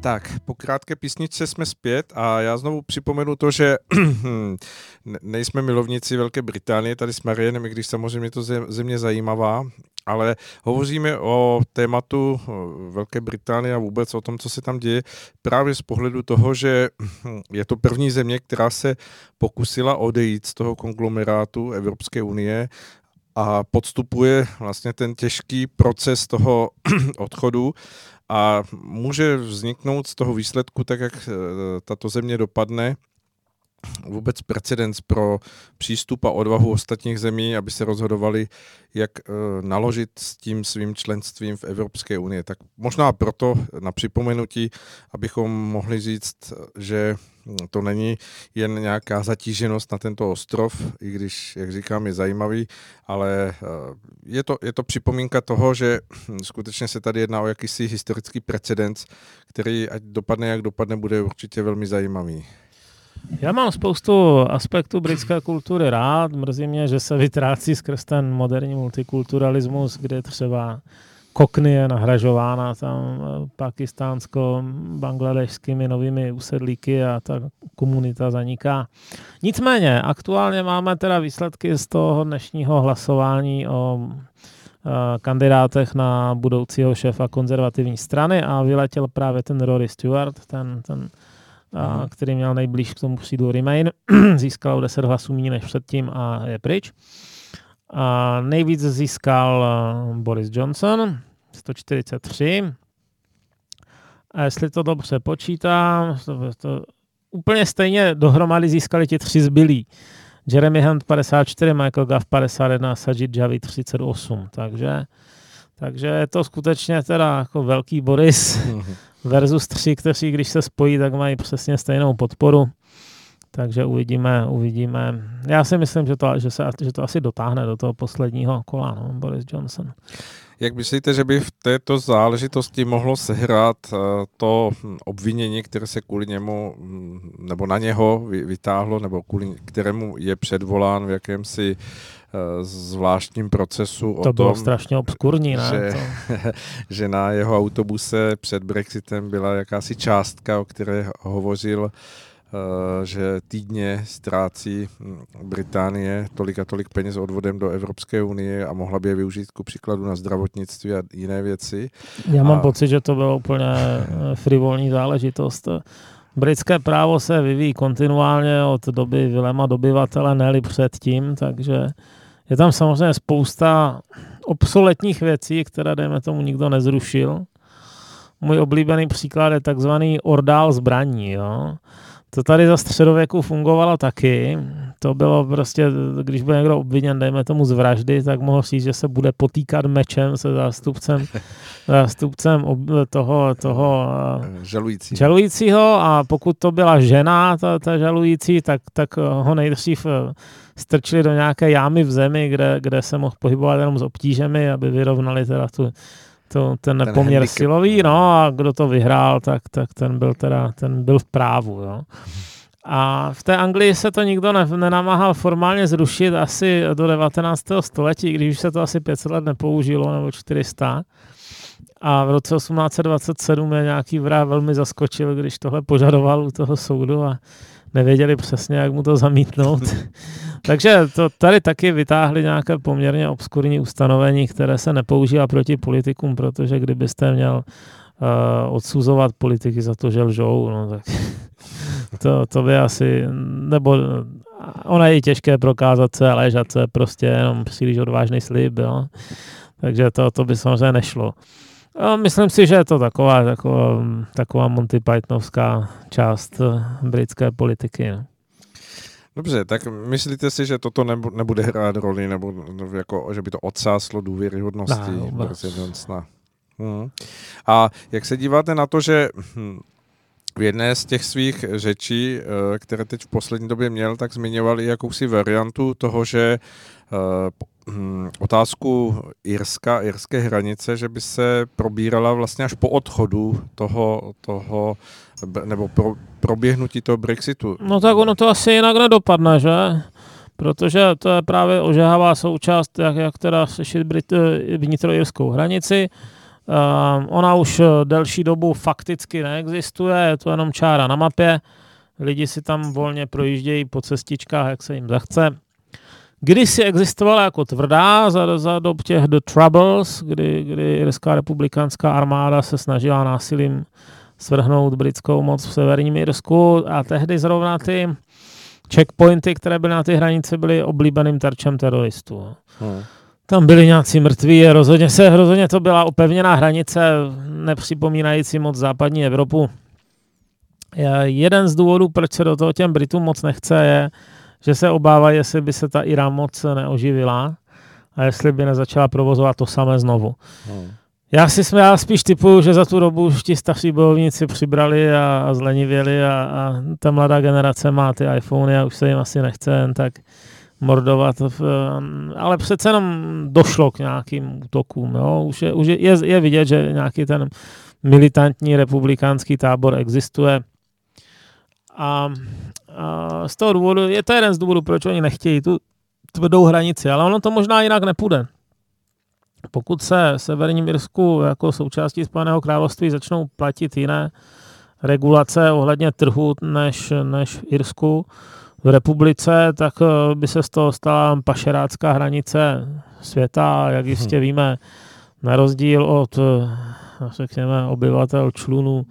Tak, 0.00 0.32
po 0.44 0.54
krátké 0.54 0.96
písničce 0.96 1.46
jsme 1.46 1.66
zpět 1.66 2.12
a 2.16 2.40
já 2.40 2.56
znovu 2.56 2.82
připomenu 2.82 3.36
to, 3.36 3.50
že 3.50 3.76
ne- 5.04 5.18
nejsme 5.22 5.62
milovníci 5.62 6.16
Velké 6.16 6.42
Británie 6.42 6.96
tady 6.96 7.12
s 7.12 7.22
Marienem, 7.22 7.66
i 7.66 7.68
když 7.68 7.86
samozřejmě 7.86 8.30
to 8.30 8.42
zem- 8.42 8.66
země 8.68 8.98
zajímavá, 8.98 9.64
ale 10.06 10.36
hovoříme 10.64 11.18
o 11.18 11.60
tématu 11.72 12.40
eh, 12.42 12.50
Velké 12.90 13.20
Británie 13.20 13.74
a 13.74 13.78
vůbec 13.78 14.14
o 14.14 14.20
tom, 14.20 14.38
co 14.38 14.48
se 14.48 14.62
tam 14.62 14.78
děje, 14.78 15.02
právě 15.42 15.74
z 15.74 15.82
pohledu 15.82 16.22
toho, 16.22 16.54
že 16.54 16.88
je 17.52 17.64
to 17.64 17.76
první 17.76 18.10
země, 18.10 18.38
která 18.38 18.70
se 18.70 18.96
pokusila 19.38 19.96
odejít 19.96 20.46
z 20.46 20.54
toho 20.54 20.76
konglomerátu 20.76 21.72
Evropské 21.72 22.22
unie 22.22 22.68
a 23.34 23.64
podstupuje 23.64 24.46
vlastně 24.58 24.92
ten 24.92 25.14
těžký 25.14 25.66
proces 25.66 26.26
toho 26.26 26.70
odchodu. 27.18 27.74
A 28.28 28.62
může 28.82 29.36
vzniknout 29.36 30.06
z 30.06 30.14
toho 30.14 30.34
výsledku, 30.34 30.84
tak 30.84 31.00
jak 31.00 31.28
eh, 31.28 31.32
tato 31.84 32.08
země 32.08 32.38
dopadne, 32.38 32.96
vůbec 34.06 34.42
precedens 34.42 35.00
pro 35.00 35.38
přístup 35.78 36.24
a 36.24 36.30
odvahu 36.30 36.72
ostatních 36.72 37.20
zemí, 37.20 37.56
aby 37.56 37.70
se 37.70 37.84
rozhodovali, 37.84 38.48
jak 38.94 39.10
eh, 39.18 39.32
naložit 39.60 40.10
s 40.18 40.36
tím 40.36 40.64
svým 40.64 40.94
členstvím 40.94 41.56
v 41.56 41.64
Evropské 41.64 42.18
unii. 42.18 42.42
Tak 42.42 42.58
možná 42.76 43.12
proto 43.12 43.54
na 43.80 43.92
připomenutí, 43.92 44.70
abychom 45.12 45.50
mohli 45.50 46.00
říct, 46.00 46.52
že 46.78 47.16
to 47.70 47.82
není 47.82 48.18
jen 48.54 48.74
nějaká 48.82 49.22
zatíženost 49.22 49.92
na 49.92 49.98
tento 49.98 50.30
ostrov, 50.30 50.92
i 51.00 51.10
když, 51.10 51.56
jak 51.56 51.72
říkám, 51.72 52.06
je 52.06 52.12
zajímavý, 52.12 52.68
ale 53.06 53.54
eh, 53.62 53.66
je 54.26 54.44
to, 54.44 54.58
je 54.62 54.72
to 54.72 54.82
připomínka 54.82 55.40
toho, 55.40 55.74
že 55.74 56.00
skutečně 56.42 56.88
se 56.88 57.00
tady 57.00 57.20
jedná 57.20 57.40
o 57.40 57.46
jakýsi 57.46 57.86
historický 57.86 58.40
precedens, 58.40 59.04
který, 59.48 59.90
ať 59.90 60.02
dopadne, 60.02 60.48
jak 60.48 60.62
dopadne, 60.62 60.96
bude 60.96 61.22
určitě 61.22 61.62
velmi 61.62 61.86
zajímavý. 61.86 62.46
Já 63.40 63.52
mám 63.52 63.72
spoustu 63.72 64.46
aspektů 64.50 65.00
britské 65.00 65.40
kultury 65.40 65.90
rád. 65.90 66.32
Mrzí 66.32 66.66
mě, 66.66 66.88
že 66.88 67.00
se 67.00 67.16
vytrácí 67.16 67.74
skrz 67.74 68.04
ten 68.04 68.30
moderní 68.30 68.74
multikulturalismus, 68.74 69.98
kde 69.98 70.22
třeba 70.22 70.80
Kokny 71.36 71.72
je 71.72 71.88
nahražována 71.88 72.74
tam 72.74 73.20
eh, 73.20 73.24
pakistánsko-bangladešskými 73.56 75.88
novými 75.88 76.32
usedlíky 76.32 77.04
a 77.04 77.20
ta 77.20 77.40
komunita 77.74 78.30
zaniká. 78.30 78.86
Nicméně, 79.42 80.02
aktuálně 80.02 80.62
máme 80.62 80.96
teda 80.96 81.18
výsledky 81.18 81.78
z 81.78 81.86
toho 81.86 82.24
dnešního 82.24 82.80
hlasování 82.80 83.68
o 83.68 84.00
uh, 84.00 84.12
kandidátech 85.22 85.94
na 85.94 86.34
budoucího 86.34 86.94
šéfa 86.94 87.28
konzervativní 87.28 87.96
strany 87.96 88.42
a 88.42 88.62
vyletěl 88.62 89.08
právě 89.08 89.42
ten 89.42 89.60
Rory 89.60 89.88
Stewart, 89.88 90.46
ten, 90.46 90.82
ten 90.86 91.08
a, 91.76 92.06
který 92.10 92.34
měl 92.34 92.54
nejblíž 92.54 92.94
k 92.94 93.00
tomu 93.00 93.16
přídu 93.16 93.52
Remain, 93.52 93.90
získal 94.36 94.78
o 94.78 94.80
10 94.80 95.04
hlasů 95.04 95.32
méně 95.32 95.50
než 95.50 95.64
předtím 95.64 96.10
a 96.12 96.42
je 96.46 96.58
pryč. 96.58 96.92
A 97.90 98.40
nejvíc 98.40 98.80
získal 98.80 99.64
Boris 100.14 100.48
Johnson, 100.52 101.18
143. 101.52 102.72
A 104.30 104.42
jestli 104.42 104.70
to 104.70 104.82
dobře 104.82 105.20
počítám, 105.20 106.18
to, 106.24 106.40
to, 106.56 106.84
úplně 107.30 107.66
stejně 107.66 108.14
dohromady 108.14 108.68
získali 108.68 109.06
ti 109.06 109.18
tři 109.18 109.40
zbylí. 109.40 109.86
Jeremy 110.46 110.82
Hunt 110.82 111.04
54, 111.04 111.74
Michael 111.74 112.06
Goff 112.06 112.26
51 112.26 112.96
Sajid 112.96 113.36
Javi 113.36 113.60
38. 113.60 114.48
Takže, 114.50 115.04
takže 115.78 116.06
je 116.06 116.26
to 116.26 116.44
skutečně 116.44 117.02
teda 117.02 117.38
jako 117.38 117.62
velký 117.62 118.00
Boris 118.00 118.58
versus 119.24 119.68
tři, 119.68 119.96
kteří 119.96 120.30
když 120.30 120.48
se 120.48 120.62
spojí, 120.62 120.98
tak 120.98 121.14
mají 121.14 121.36
přesně 121.36 121.78
stejnou 121.78 122.14
podporu. 122.14 122.68
takže 123.50 123.84
uvidíme, 123.84 124.46
uvidíme. 124.46 125.22
Já 125.46 125.64
si 125.64 125.78
myslím, 125.78 126.06
že 126.06 126.16
to, 126.16 126.38
že, 126.38 126.50
se, 126.50 126.64
že 126.82 126.92
to 126.92 127.02
asi 127.02 127.20
dotáhne 127.20 127.66
do 127.66 127.76
toho 127.76 127.94
posledního 127.94 128.62
kola, 128.64 128.94
no, 128.94 129.08
Boris 129.12 129.44
Johnson. 129.52 129.92
Jak 130.60 130.74
myslíte, 130.74 131.14
že 131.14 131.24
by 131.24 131.40
v 131.40 131.50
této 131.50 131.98
záležitosti 131.98 132.84
mohlo 132.84 133.16
sehrát 133.16 133.76
eh, 133.92 133.96
to 134.36 134.70
obvinění, 135.04 135.62
které 135.62 135.86
se 135.86 136.00
kvůli 136.00 136.26
němu 136.26 136.74
mm, 136.78 137.30
nebo 137.38 137.66
na 137.66 137.78
něho 137.78 138.26
vytáhlo, 138.26 138.98
nebo 138.98 139.22
kvůli 139.22 139.54
kterému 139.64 140.14
je 140.18 140.36
předvolán 140.36 141.06
v 141.06 141.10
jakémsi 141.10 141.76
zvláštním 142.60 143.50
procesu 143.50 144.14
to 144.22 144.30
o 144.30 144.32
bylo 144.32 144.48
tom, 144.48 144.60
strašně 144.60 144.96
obskurní, 144.96 145.56
ne? 145.56 145.70
Že, 145.70 145.92
že 146.90 147.08
na 147.08 147.30
jeho 147.30 147.58
autobuse 147.58 148.36
před 148.36 148.64
Brexitem 148.64 149.30
byla 149.30 149.54
jakási 149.54 149.96
částka, 149.96 150.60
o 150.60 150.64
které 150.64 151.10
hovořil 151.20 151.90
Eh, 152.56 153.06
že 153.06 153.40
týdně 153.48 154.02
ztrácí 154.04 154.88
hm, 155.00 155.16
Británie 155.42 156.26
tolik 156.34 156.58
a 156.58 156.64
tolik 156.64 156.88
peněz 156.88 157.16
odvodem 157.16 157.58
do 157.58 157.70
Evropské 157.70 158.22
unie 158.22 158.66
a 158.66 158.72
mohla 158.72 158.98
by 158.98 159.08
je 159.08 159.14
využít 159.14 159.50
ku 159.50 159.62
příkladu 159.62 160.04
na 160.04 160.16
zdravotnictví 160.16 160.92
a 160.92 161.02
jiné 161.12 161.42
věci. 161.42 161.90
Já 162.32 162.42
mám 162.42 162.58
a... 162.58 162.60
pocit, 162.60 162.88
že 162.88 163.00
to 163.00 163.14
bylo 163.14 163.36
úplně 163.36 163.66
eh, 163.66 164.06
frivolní 164.34 164.90
záležitost. 164.90 165.68
Britské 166.36 166.78
právo 166.78 167.20
se 167.20 167.42
vyvíjí 167.42 167.72
kontinuálně 167.72 168.64
od 168.64 168.86
doby 168.86 169.26
Vilema 169.26 169.66
dobyvatele, 169.66 170.34
ne 170.34 170.60
předtím, 170.60 171.34
takže 171.36 171.86
je 172.50 172.56
tam 172.56 172.72
samozřejmě 172.72 173.14
spousta 173.14 174.00
obsoletních 174.44 175.20
věcí, 175.20 175.64
které, 175.64 175.96
dejme 175.96 176.20
tomu, 176.20 176.42
nikdo 176.42 176.68
nezrušil. 176.68 177.44
Můj 178.40 178.60
oblíbený 178.60 179.06
příklad 179.06 179.52
je 179.52 179.60
takzvaný 179.60 180.20
ordál 180.20 180.72
zbraní. 180.72 181.32
Jo? 181.32 181.76
To 182.30 182.42
tady 182.42 182.66
za 182.66 182.76
středověku 182.76 183.42
fungovalo 183.42 183.96
taky. 183.96 184.58
To 184.98 185.14
bylo 185.14 185.44
prostě, 185.44 185.86
když 186.22 186.42
byl 186.42 186.54
někdo 186.54 186.78
obviněn, 186.78 187.18
dejme 187.18 187.44
tomu 187.44 187.64
z 187.64 187.70
vraždy, 187.70 188.22
tak 188.22 188.40
mohl 188.40 188.62
říct, 188.62 188.84
že 188.84 188.92
se 188.92 189.08
bude 189.08 189.32
potýkat 189.32 189.86
mečem 189.86 190.36
se 190.36 190.52
zástupcem, 190.52 191.24
zástupcem 191.88 192.64
toho, 193.10 193.54
toho 193.54 194.06
žalující. 194.62 195.16
žalujícího 195.16 195.94
a 196.00 196.24
pokud 196.24 196.58
to 196.58 196.72
byla 196.72 197.00
žena, 197.00 197.56
ta, 197.56 197.78
ta 197.78 197.98
žalující, 197.98 198.62
tak, 198.62 198.80
tak 198.92 199.16
ho 199.16 199.54
nejdřív 199.54 200.06
eh, 200.06 200.32
strčili 200.76 201.22
do 201.22 201.32
nějaké 201.32 201.70
jámy 201.70 202.04
v 202.04 202.10
zemi, 202.10 202.48
kde, 202.48 202.78
kde 202.80 203.02
se 203.02 203.18
mohl 203.18 203.36
pohybovat 203.38 203.80
jenom 203.80 203.98
s 203.98 204.02
obtížemi, 204.02 204.70
aby 204.70 204.90
vyrovnali 204.90 205.46
teda 205.46 205.66
tu, 205.76 205.90
to, 206.48 206.76
ten, 206.80 206.98
ten 206.98 207.14
poměr 207.14 207.40
handicap. 207.40 207.56
silový, 207.58 208.02
no 208.02 208.32
a 208.32 208.50
kdo 208.50 208.72
to 208.72 208.88
vyhrál, 208.88 209.40
tak, 209.40 209.62
tak 209.70 209.94
ten 209.94 210.18
byl 210.18 210.34
teda, 210.34 210.72
ten 210.72 211.04
byl 211.04 211.18
v 211.18 211.24
právu, 211.24 211.82
jo. 211.82 212.00
A 212.88 213.30
v 213.32 213.42
té 213.42 213.56
Anglii 213.56 213.94
se 213.94 214.10
to 214.10 214.22
nikdo 214.22 214.52
ne, 214.52 214.66
nenamáhal 214.76 215.34
formálně 215.34 215.86
zrušit 215.86 216.34
asi 216.34 216.84
do 216.94 217.06
19. 217.06 217.64
století, 217.80 218.32
když 218.32 218.58
se 218.58 218.70
to 218.70 218.80
asi 218.80 219.00
500 219.00 219.32
let 219.32 219.44
nepoužilo, 219.44 220.14
nebo 220.14 220.32
400. 220.32 221.02
A 222.00 222.24
v 222.24 222.30
roce 222.30 222.56
1827 222.56 223.72
je 223.72 223.82
nějaký 223.82 224.18
vrah 224.18 224.48
velmi 224.48 224.74
zaskočil, 224.74 225.34
když 225.34 225.58
tohle 225.58 225.82
požadoval 225.82 226.44
u 226.44 226.50
toho 226.50 226.76
soudu 226.76 227.22
a 227.24 227.38
nevěděli 227.94 228.36
přesně, 228.36 228.76
jak 228.76 228.92
mu 228.92 229.02
to 229.02 229.16
zamítnout. 229.16 229.82
Takže 230.66 231.00
to 231.14 231.28
tady 231.38 231.60
taky 231.60 231.92
vytáhli 231.92 232.42
nějaké 232.42 232.78
poměrně 232.78 233.28
obskurní 233.28 233.80
ustanovení, 233.80 234.48
které 234.48 234.78
se 234.78 234.92
nepoužívá 234.92 235.46
proti 235.46 235.76
politikům, 235.76 236.36
protože 236.36 236.80
kdybyste 236.80 237.32
měl 237.32 237.62
odsuzovat 238.70 239.32
politiky 239.38 239.82
za 239.82 239.94
to, 239.94 240.10
že 240.10 240.22
lžou, 240.22 240.70
no 240.70 240.88
tak 240.90 241.02
to, 242.22 242.46
to 242.46 242.62
by 242.62 242.76
asi, 242.76 243.24
nebo 243.68 243.96
ona 244.84 245.08
je 245.08 245.20
těžké 245.20 245.58
prokázat 245.58 246.16
se, 246.16 246.30
ale 246.30 246.50
že 246.50 246.64
to 246.72 246.80
je 246.80 246.86
prostě 246.86 247.26
jenom 247.26 247.64
příliš 247.64 247.98
odvážný 247.98 248.40
slib, 248.40 248.78
jo. 248.78 249.06
Takže 249.80 250.10
to, 250.10 250.30
to 250.30 250.44
by 250.44 250.56
samozřejmě 250.56 250.92
nešlo. 250.92 251.34
A 251.98 252.16
myslím 252.16 252.50
si, 252.50 252.66
že 252.66 252.74
je 252.74 252.84
to 252.84 252.98
taková, 252.98 253.44
taková, 253.44 254.04
taková 254.34 254.68
Monty 254.68 255.00
Pythonovská 255.00 255.88
část 256.10 256.60
eh, 256.60 256.84
britské 257.02 257.50
politiky. 257.50 258.10
No. 258.10 258.24
Dobře, 259.36 259.64
tak 259.64 259.86
myslíte 259.86 260.50
si, 260.50 260.66
že 260.66 260.78
toto 260.78 261.04
nebude 261.34 261.62
hrát 261.62 261.96
roli, 261.96 262.28
nebo 262.28 262.52
jako, 262.92 263.30
že 263.34 263.42
by 263.42 263.50
to 263.50 263.58
odsáslo 263.58 264.20
důvěryhodnosti 264.20 265.12
prezidentstva? 265.36 266.26
Hmm. 266.78 267.08
A 267.66 267.90
jak 268.12 268.24
se 268.24 268.36
díváte 268.36 268.74
na 268.74 268.86
to, 268.86 269.00
že 269.00 269.28
hm, 269.56 269.78
v 270.58 270.62
jedné 270.62 270.94
z 270.94 271.04
těch 271.04 271.24
svých 271.24 271.64
řečí, 271.72 272.38
eh, 272.38 272.78
které 272.78 273.04
teď 273.04 273.22
v 273.22 273.26
poslední 273.26 273.68
době 273.68 273.90
měl, 273.90 274.16
tak 274.16 274.32
zmiňoval 274.32 274.80
i 274.80 274.84
jakousi 274.84 275.26
variantu 275.26 275.94
toho, 275.94 276.24
že 276.24 276.58
eh, 277.12 277.50
hm, 277.90 278.30
otázku 278.38 279.22
Irska, 279.44 280.00
irské 280.00 280.40
hranice, 280.40 280.96
že 280.96 281.08
by 281.08 281.20
se 281.20 281.66
probírala 281.76 282.32
vlastně 282.32 282.64
až 282.64 282.74
po 282.74 282.88
odchodu 282.88 283.60
toho, 283.74 284.32
toho 284.40 284.96
nebo 285.64 285.88
pro, 285.88 286.14
proběhnutí 286.40 287.00
toho 287.00 287.16
Brexitu. 287.16 287.76
No 287.80 288.00
tak 288.00 288.16
ono 288.16 288.34
to 288.34 288.48
asi 288.48 288.70
jinak 288.70 288.96
nedopadne, 288.96 289.60
že? 289.60 290.02
Protože 290.56 291.14
to 291.18 291.28
je 291.28 291.42
právě 291.42 291.80
ožehavá 291.80 292.34
součást, 292.34 292.98
jak, 292.98 293.16
jak 293.16 293.38
teda 293.38 293.66
sešit 293.66 294.02
Brit, 294.02 294.32
eh, 294.32 294.78
vnitrojirskou 294.78 295.50
hranici. 295.50 296.08
Um, 296.66 297.26
ona 297.30 297.54
už 297.54 297.80
delší 298.04 298.44
dobu 298.44 298.72
fakticky 298.72 299.42
neexistuje, 299.42 300.16
je 300.16 300.36
to 300.36 300.50
jenom 300.50 300.72
čára 300.72 301.06
na 301.06 301.16
mapě. 301.16 301.60
Lidi 302.20 302.46
si 302.46 302.62
tam 302.62 302.92
volně 302.92 303.26
projíždějí 303.26 303.84
po 303.84 304.02
cestičkách, 304.02 304.68
jak 304.68 304.82
se 304.82 304.94
jim 304.94 305.08
zachce. 305.08 305.50
Kdysi 306.40 306.84
existovala 306.84 307.42
jako 307.44 307.64
tvrdá 307.64 308.30
za, 308.30 308.58
za 308.58 308.78
dob 308.78 309.02
těch 309.02 309.24
The 309.24 309.40
Troubles, 309.54 310.22
kdy, 310.22 310.64
kdy 310.64 310.96
Irská 310.96 311.34
republikánská 311.34 312.12
armáda 312.12 312.62
se 312.62 312.78
snažila 312.78 313.24
násilím 313.24 313.86
svrhnout 314.38 314.94
britskou 314.94 315.42
moc 315.42 315.66
v 315.66 315.72
severním 315.72 316.16
Irsku 316.16 316.84
a 316.88 317.04
tehdy 317.04 317.38
zrovna 317.38 317.78
ty 317.78 318.08
checkpointy, 318.94 319.54
které 319.54 319.78
byly 319.78 319.90
na 319.90 320.02
ty 320.02 320.16
hranice, 320.16 320.58
byly 320.58 320.82
oblíbeným 320.82 321.38
terčem 321.38 321.78
teroristů. 321.78 322.54
Hmm. 322.80 323.02
Tam 323.46 323.66
byli 323.66 323.86
nějací 323.86 324.20
mrtví, 324.20 324.66
rozhodně 324.66 325.10
se, 325.10 325.36
rozhodně 325.36 325.68
to 325.68 325.80
byla 325.80 326.04
opevněná 326.04 326.54
hranice, 326.54 327.00
nepřipomínající 327.48 328.58
moc 328.58 328.76
západní 328.76 329.26
Evropu. 329.26 329.70
Jeden 331.22 331.68
z 331.68 331.74
důvodů, 331.74 332.08
proč 332.08 332.32
se 332.32 332.44
do 332.44 332.56
toho 332.56 332.72
těm 332.72 332.92
Britům 332.92 333.22
moc 333.22 333.42
nechce, 333.42 333.84
je, 333.84 334.10
že 334.64 334.74
se 334.74 334.90
obávají, 334.90 335.36
jestli 335.36 335.60
by 335.60 335.72
se 335.72 335.88
ta 335.88 336.02
Irán 336.02 336.34
moc 336.34 336.66
neoživila 336.74 337.54
a 338.16 338.24
jestli 338.24 338.52
by 338.52 338.64
nezačala 338.64 339.08
provozovat 339.08 339.56
to 339.56 339.66
samé 339.66 339.98
znovu. 339.98 340.34
Hmm. 340.66 340.90
Já 341.32 341.48
si 341.48 341.76
já 341.76 341.96
spíš 341.96 342.22
typuju, 342.22 342.62
že 342.62 342.74
za 342.74 342.84
tu 342.84 343.00
dobu 343.00 343.26
už 343.26 343.42
ti 343.42 343.56
starší 343.56 343.92
bojovníci 343.92 344.46
přibrali 344.46 345.14
a, 345.14 345.44
a 345.48 345.54
zlenivěli 345.54 346.24
a, 346.24 346.32
a 346.32 346.74
ta 346.98 347.10
mladá 347.10 347.40
generace 347.40 347.90
má 347.90 348.12
ty 348.12 348.24
iPhony 348.36 348.78
a 348.78 348.84
už 348.84 348.96
se 348.96 349.08
jim 349.08 349.18
asi 349.18 349.42
nechce 349.42 349.70
jen 349.70 349.94
tak 349.94 350.12
mordovat. 350.80 351.36
V, 351.40 351.62
ale 352.36 352.56
přece 352.56 352.88
jenom 352.88 353.24
došlo 353.48 353.90
k 353.90 353.98
nějakým 353.98 354.60
útokům. 354.64 355.14
Jo? 355.14 355.44
Už, 355.46 355.62
je, 355.62 355.72
už 355.72 355.86
je, 355.86 356.16
je 356.24 356.40
vidět, 356.40 356.68
že 356.68 356.92
nějaký 356.92 357.26
ten 357.26 357.48
militantní 358.02 358.76
republikánský 358.76 359.56
tábor 359.56 359.94
existuje. 359.94 360.60
A, 361.96 362.32
a 362.96 363.48
z 363.48 363.56
toho 363.56 363.72
důvodu, 363.72 364.08
je 364.08 364.22
to 364.22 364.32
jeden 364.32 364.54
z 364.54 364.58
důvodů, 364.58 364.82
proč 364.82 365.06
oni 365.06 365.20
nechtějí 365.20 365.60
tu 365.60 365.78
tvrdou 366.32 366.64
hranici, 366.64 367.10
ale 367.10 367.24
ono 367.24 367.40
to 367.40 367.50
možná 367.50 367.82
jinak 367.82 368.04
nepůjde. 368.04 368.46
Pokud 369.70 370.02
se 370.02 370.32
Severním 370.36 370.88
Irsku 370.88 371.40
jako 371.46 371.72
součástí 371.72 372.24
Spojeného 372.24 372.60
království 372.60 373.10
začnou 373.10 373.46
platit 373.56 373.96
jiné 373.96 374.30
regulace 375.02 375.70
ohledně 375.70 376.12
trhu 376.12 376.54
než, 376.62 377.12
než 377.22 377.56
v 377.56 377.64
Irsku, 377.66 378.26
v 378.86 378.88
republice, 378.88 379.72
tak 379.76 379.94
eh, 380.02 380.34
by 380.34 380.48
se 380.48 380.62
z 380.62 380.70
toho 380.70 380.92
stala 380.92 381.40
pašerácká 381.44 382.12
hranice 382.12 382.88
světa, 383.20 383.90
jak 383.90 384.06
jistě 384.06 384.36
hmm. 384.36 384.42
víme, 384.42 384.76
na 385.42 385.56
rozdíl 385.56 386.04
od 386.04 386.38
eh, 386.38 386.68
řekněme, 387.30 387.86
obyvatel 387.86 388.50
člunu 388.50 389.06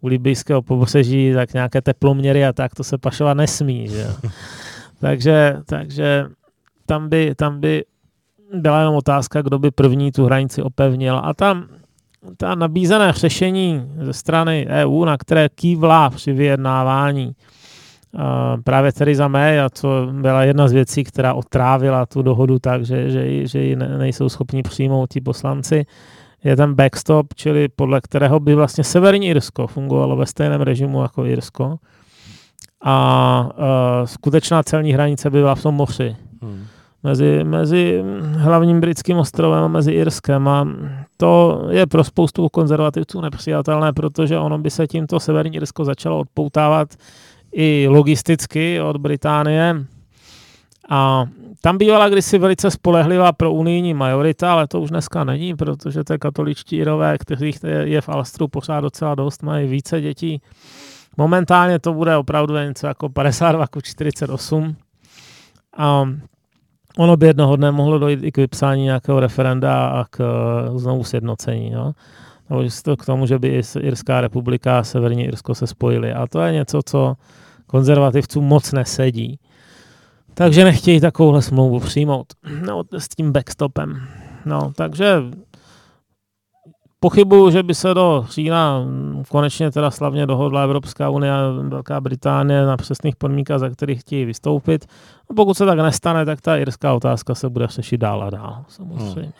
u 0.00 0.06
libijského 0.06 0.62
pobřeží, 0.62 1.32
tak 1.34 1.52
nějaké 1.52 1.82
teploměry 1.82 2.46
a 2.46 2.52
tak, 2.52 2.74
to 2.74 2.84
se 2.84 2.98
pašovat 2.98 3.34
nesmí. 3.34 3.88
Že? 3.88 4.06
takže, 5.00 5.56
takže 5.66 6.26
tam 6.86 7.08
by, 7.08 7.34
tam 7.34 7.60
by 7.60 7.84
byla 8.54 8.78
jenom 8.78 8.94
otázka, 8.94 9.42
kdo 9.42 9.58
by 9.58 9.70
první 9.70 10.12
tu 10.12 10.24
hranici 10.24 10.62
opevnil. 10.62 11.20
A 11.24 11.34
tam 11.34 11.66
ta 12.36 12.54
nabízené 12.54 13.12
řešení 13.12 13.92
ze 14.00 14.12
strany 14.12 14.66
EU, 14.68 15.04
na 15.04 15.18
které 15.18 15.48
kývla 15.48 16.10
při 16.10 16.32
vyjednávání 16.32 17.34
právě 18.64 18.92
Theresa 18.92 19.28
May, 19.28 19.60
a 19.60 19.68
to 19.68 20.08
byla 20.12 20.44
jedna 20.44 20.68
z 20.68 20.72
věcí, 20.72 21.04
která 21.04 21.34
otrávila 21.34 22.06
tu 22.06 22.22
dohodu 22.22 22.58
tak, 22.58 22.84
že, 22.84 23.10
že, 23.10 23.46
že 23.46 23.58
ji 23.58 23.76
nejsou 23.76 24.28
schopni 24.28 24.62
přijmout 24.62 25.10
ti 25.10 25.20
poslanci, 25.20 25.86
je 26.44 26.56
ten 26.56 26.74
backstop, 26.74 27.26
čili 27.34 27.68
podle 27.68 28.00
kterého 28.00 28.40
by 28.40 28.54
vlastně 28.54 28.84
Severní 28.84 29.28
Irsko 29.28 29.66
fungovalo 29.66 30.16
ve 30.16 30.26
stejném 30.26 30.60
režimu 30.60 31.02
jako 31.02 31.24
Irsko. 31.24 31.76
a 32.82 33.48
uh, 33.58 34.06
skutečná 34.06 34.62
celní 34.62 34.92
hranice 34.92 35.30
byla 35.30 35.54
v 35.54 35.62
tom 35.62 35.74
moři. 35.74 36.16
Hmm. 36.42 36.64
Mezi, 37.04 37.44
mezi 37.44 38.04
hlavním 38.36 38.80
britským 38.80 39.18
ostrovem 39.18 39.64
a 39.64 39.68
mezi 39.68 39.92
Irskem 39.92 40.48
a 40.48 40.68
to 41.16 41.62
je 41.70 41.86
pro 41.86 42.04
spoustu 42.04 42.48
konzervativců 42.48 43.20
nepřijatelné, 43.20 43.92
protože 43.92 44.38
ono 44.38 44.58
by 44.58 44.70
se 44.70 44.86
tímto 44.86 45.20
Severní 45.20 45.56
Irsko 45.56 45.84
začalo 45.84 46.18
odpoutávat 46.18 46.88
i 47.52 47.86
logisticky 47.88 48.80
od 48.80 48.96
Británie 48.96 49.76
a 50.88 51.24
tam 51.60 51.78
bývala 51.78 52.08
kdysi 52.08 52.38
velice 52.38 52.70
spolehlivá 52.70 53.32
pro 53.32 53.52
unijní 53.52 53.94
majorita, 53.94 54.52
ale 54.52 54.68
to 54.68 54.80
už 54.80 54.90
dneska 54.90 55.24
není, 55.24 55.56
protože 55.56 56.04
to 56.04 56.12
je 56.12 56.18
katoličtí 56.18 56.76
Irové, 56.76 57.18
kteří 57.18 57.52
je 57.82 58.00
v 58.00 58.08
Alstru 58.08 58.48
pořád 58.48 58.80
docela 58.80 59.14
dost, 59.14 59.42
mají 59.42 59.68
více 59.68 60.00
dětí. 60.00 60.42
Momentálně 61.16 61.78
to 61.78 61.92
bude 61.92 62.16
opravdu 62.16 62.54
něco 62.54 62.86
jako 62.86 63.08
52 63.08 63.66
k 63.66 63.82
48. 63.82 64.76
A 65.76 66.08
ono 66.98 67.16
by 67.16 67.26
jednoho 67.26 67.56
dne 67.56 67.70
mohlo 67.70 67.98
dojít 67.98 68.20
i 68.22 68.32
k 68.32 68.36
vypsání 68.36 68.82
nějakého 68.82 69.20
referenda 69.20 69.86
a 69.86 70.04
k 70.04 70.20
eh, 70.20 70.78
znovu 70.78 71.04
sjednocení. 71.04 71.70
Jo? 71.72 71.92
Nebo 72.52 72.68
to 72.84 72.96
k 72.96 73.06
tomu, 73.06 73.26
že 73.26 73.38
by 73.38 73.62
Irská 73.80 74.20
republika 74.20 74.78
a 74.78 74.82
Severní 74.82 75.24
Irsko 75.24 75.54
se 75.54 75.66
spojily. 75.66 76.12
A 76.12 76.26
to 76.26 76.40
je 76.40 76.52
něco, 76.52 76.80
co 76.86 77.14
konzervativcům 77.66 78.44
moc 78.44 78.72
nesedí. 78.72 79.38
Takže 80.34 80.64
nechtějí 80.64 81.00
takovouhle 81.00 81.42
smlouvu 81.42 81.80
přijmout. 81.80 82.26
No, 82.66 82.82
s 82.92 83.08
tím 83.08 83.32
backstopem. 83.32 84.00
No, 84.44 84.72
takže 84.76 85.22
pochybuju, 87.00 87.50
že 87.50 87.62
by 87.62 87.74
se 87.74 87.94
do 87.94 88.24
října 88.30 88.84
konečně 89.28 89.70
teda 89.70 89.90
slavně 89.90 90.26
dohodla 90.26 90.62
Evropská 90.62 91.10
unie 91.10 91.32
a 91.32 91.50
Velká 91.68 92.00
Británie 92.00 92.66
na 92.66 92.76
přesných 92.76 93.16
podmínkách, 93.16 93.58
za 93.58 93.68
kterých 93.70 94.00
chtějí 94.00 94.24
vystoupit. 94.24 94.86
A 95.30 95.34
pokud 95.34 95.54
se 95.54 95.66
tak 95.66 95.78
nestane, 95.78 96.24
tak 96.24 96.40
ta 96.40 96.56
irská 96.56 96.92
otázka 96.94 97.34
se 97.34 97.48
bude 97.48 97.66
řešit 97.66 97.96
dál 97.96 98.22
a 98.22 98.30
dál, 98.30 98.64
samozřejmě. 98.68 99.22
Hmm. 99.22 99.32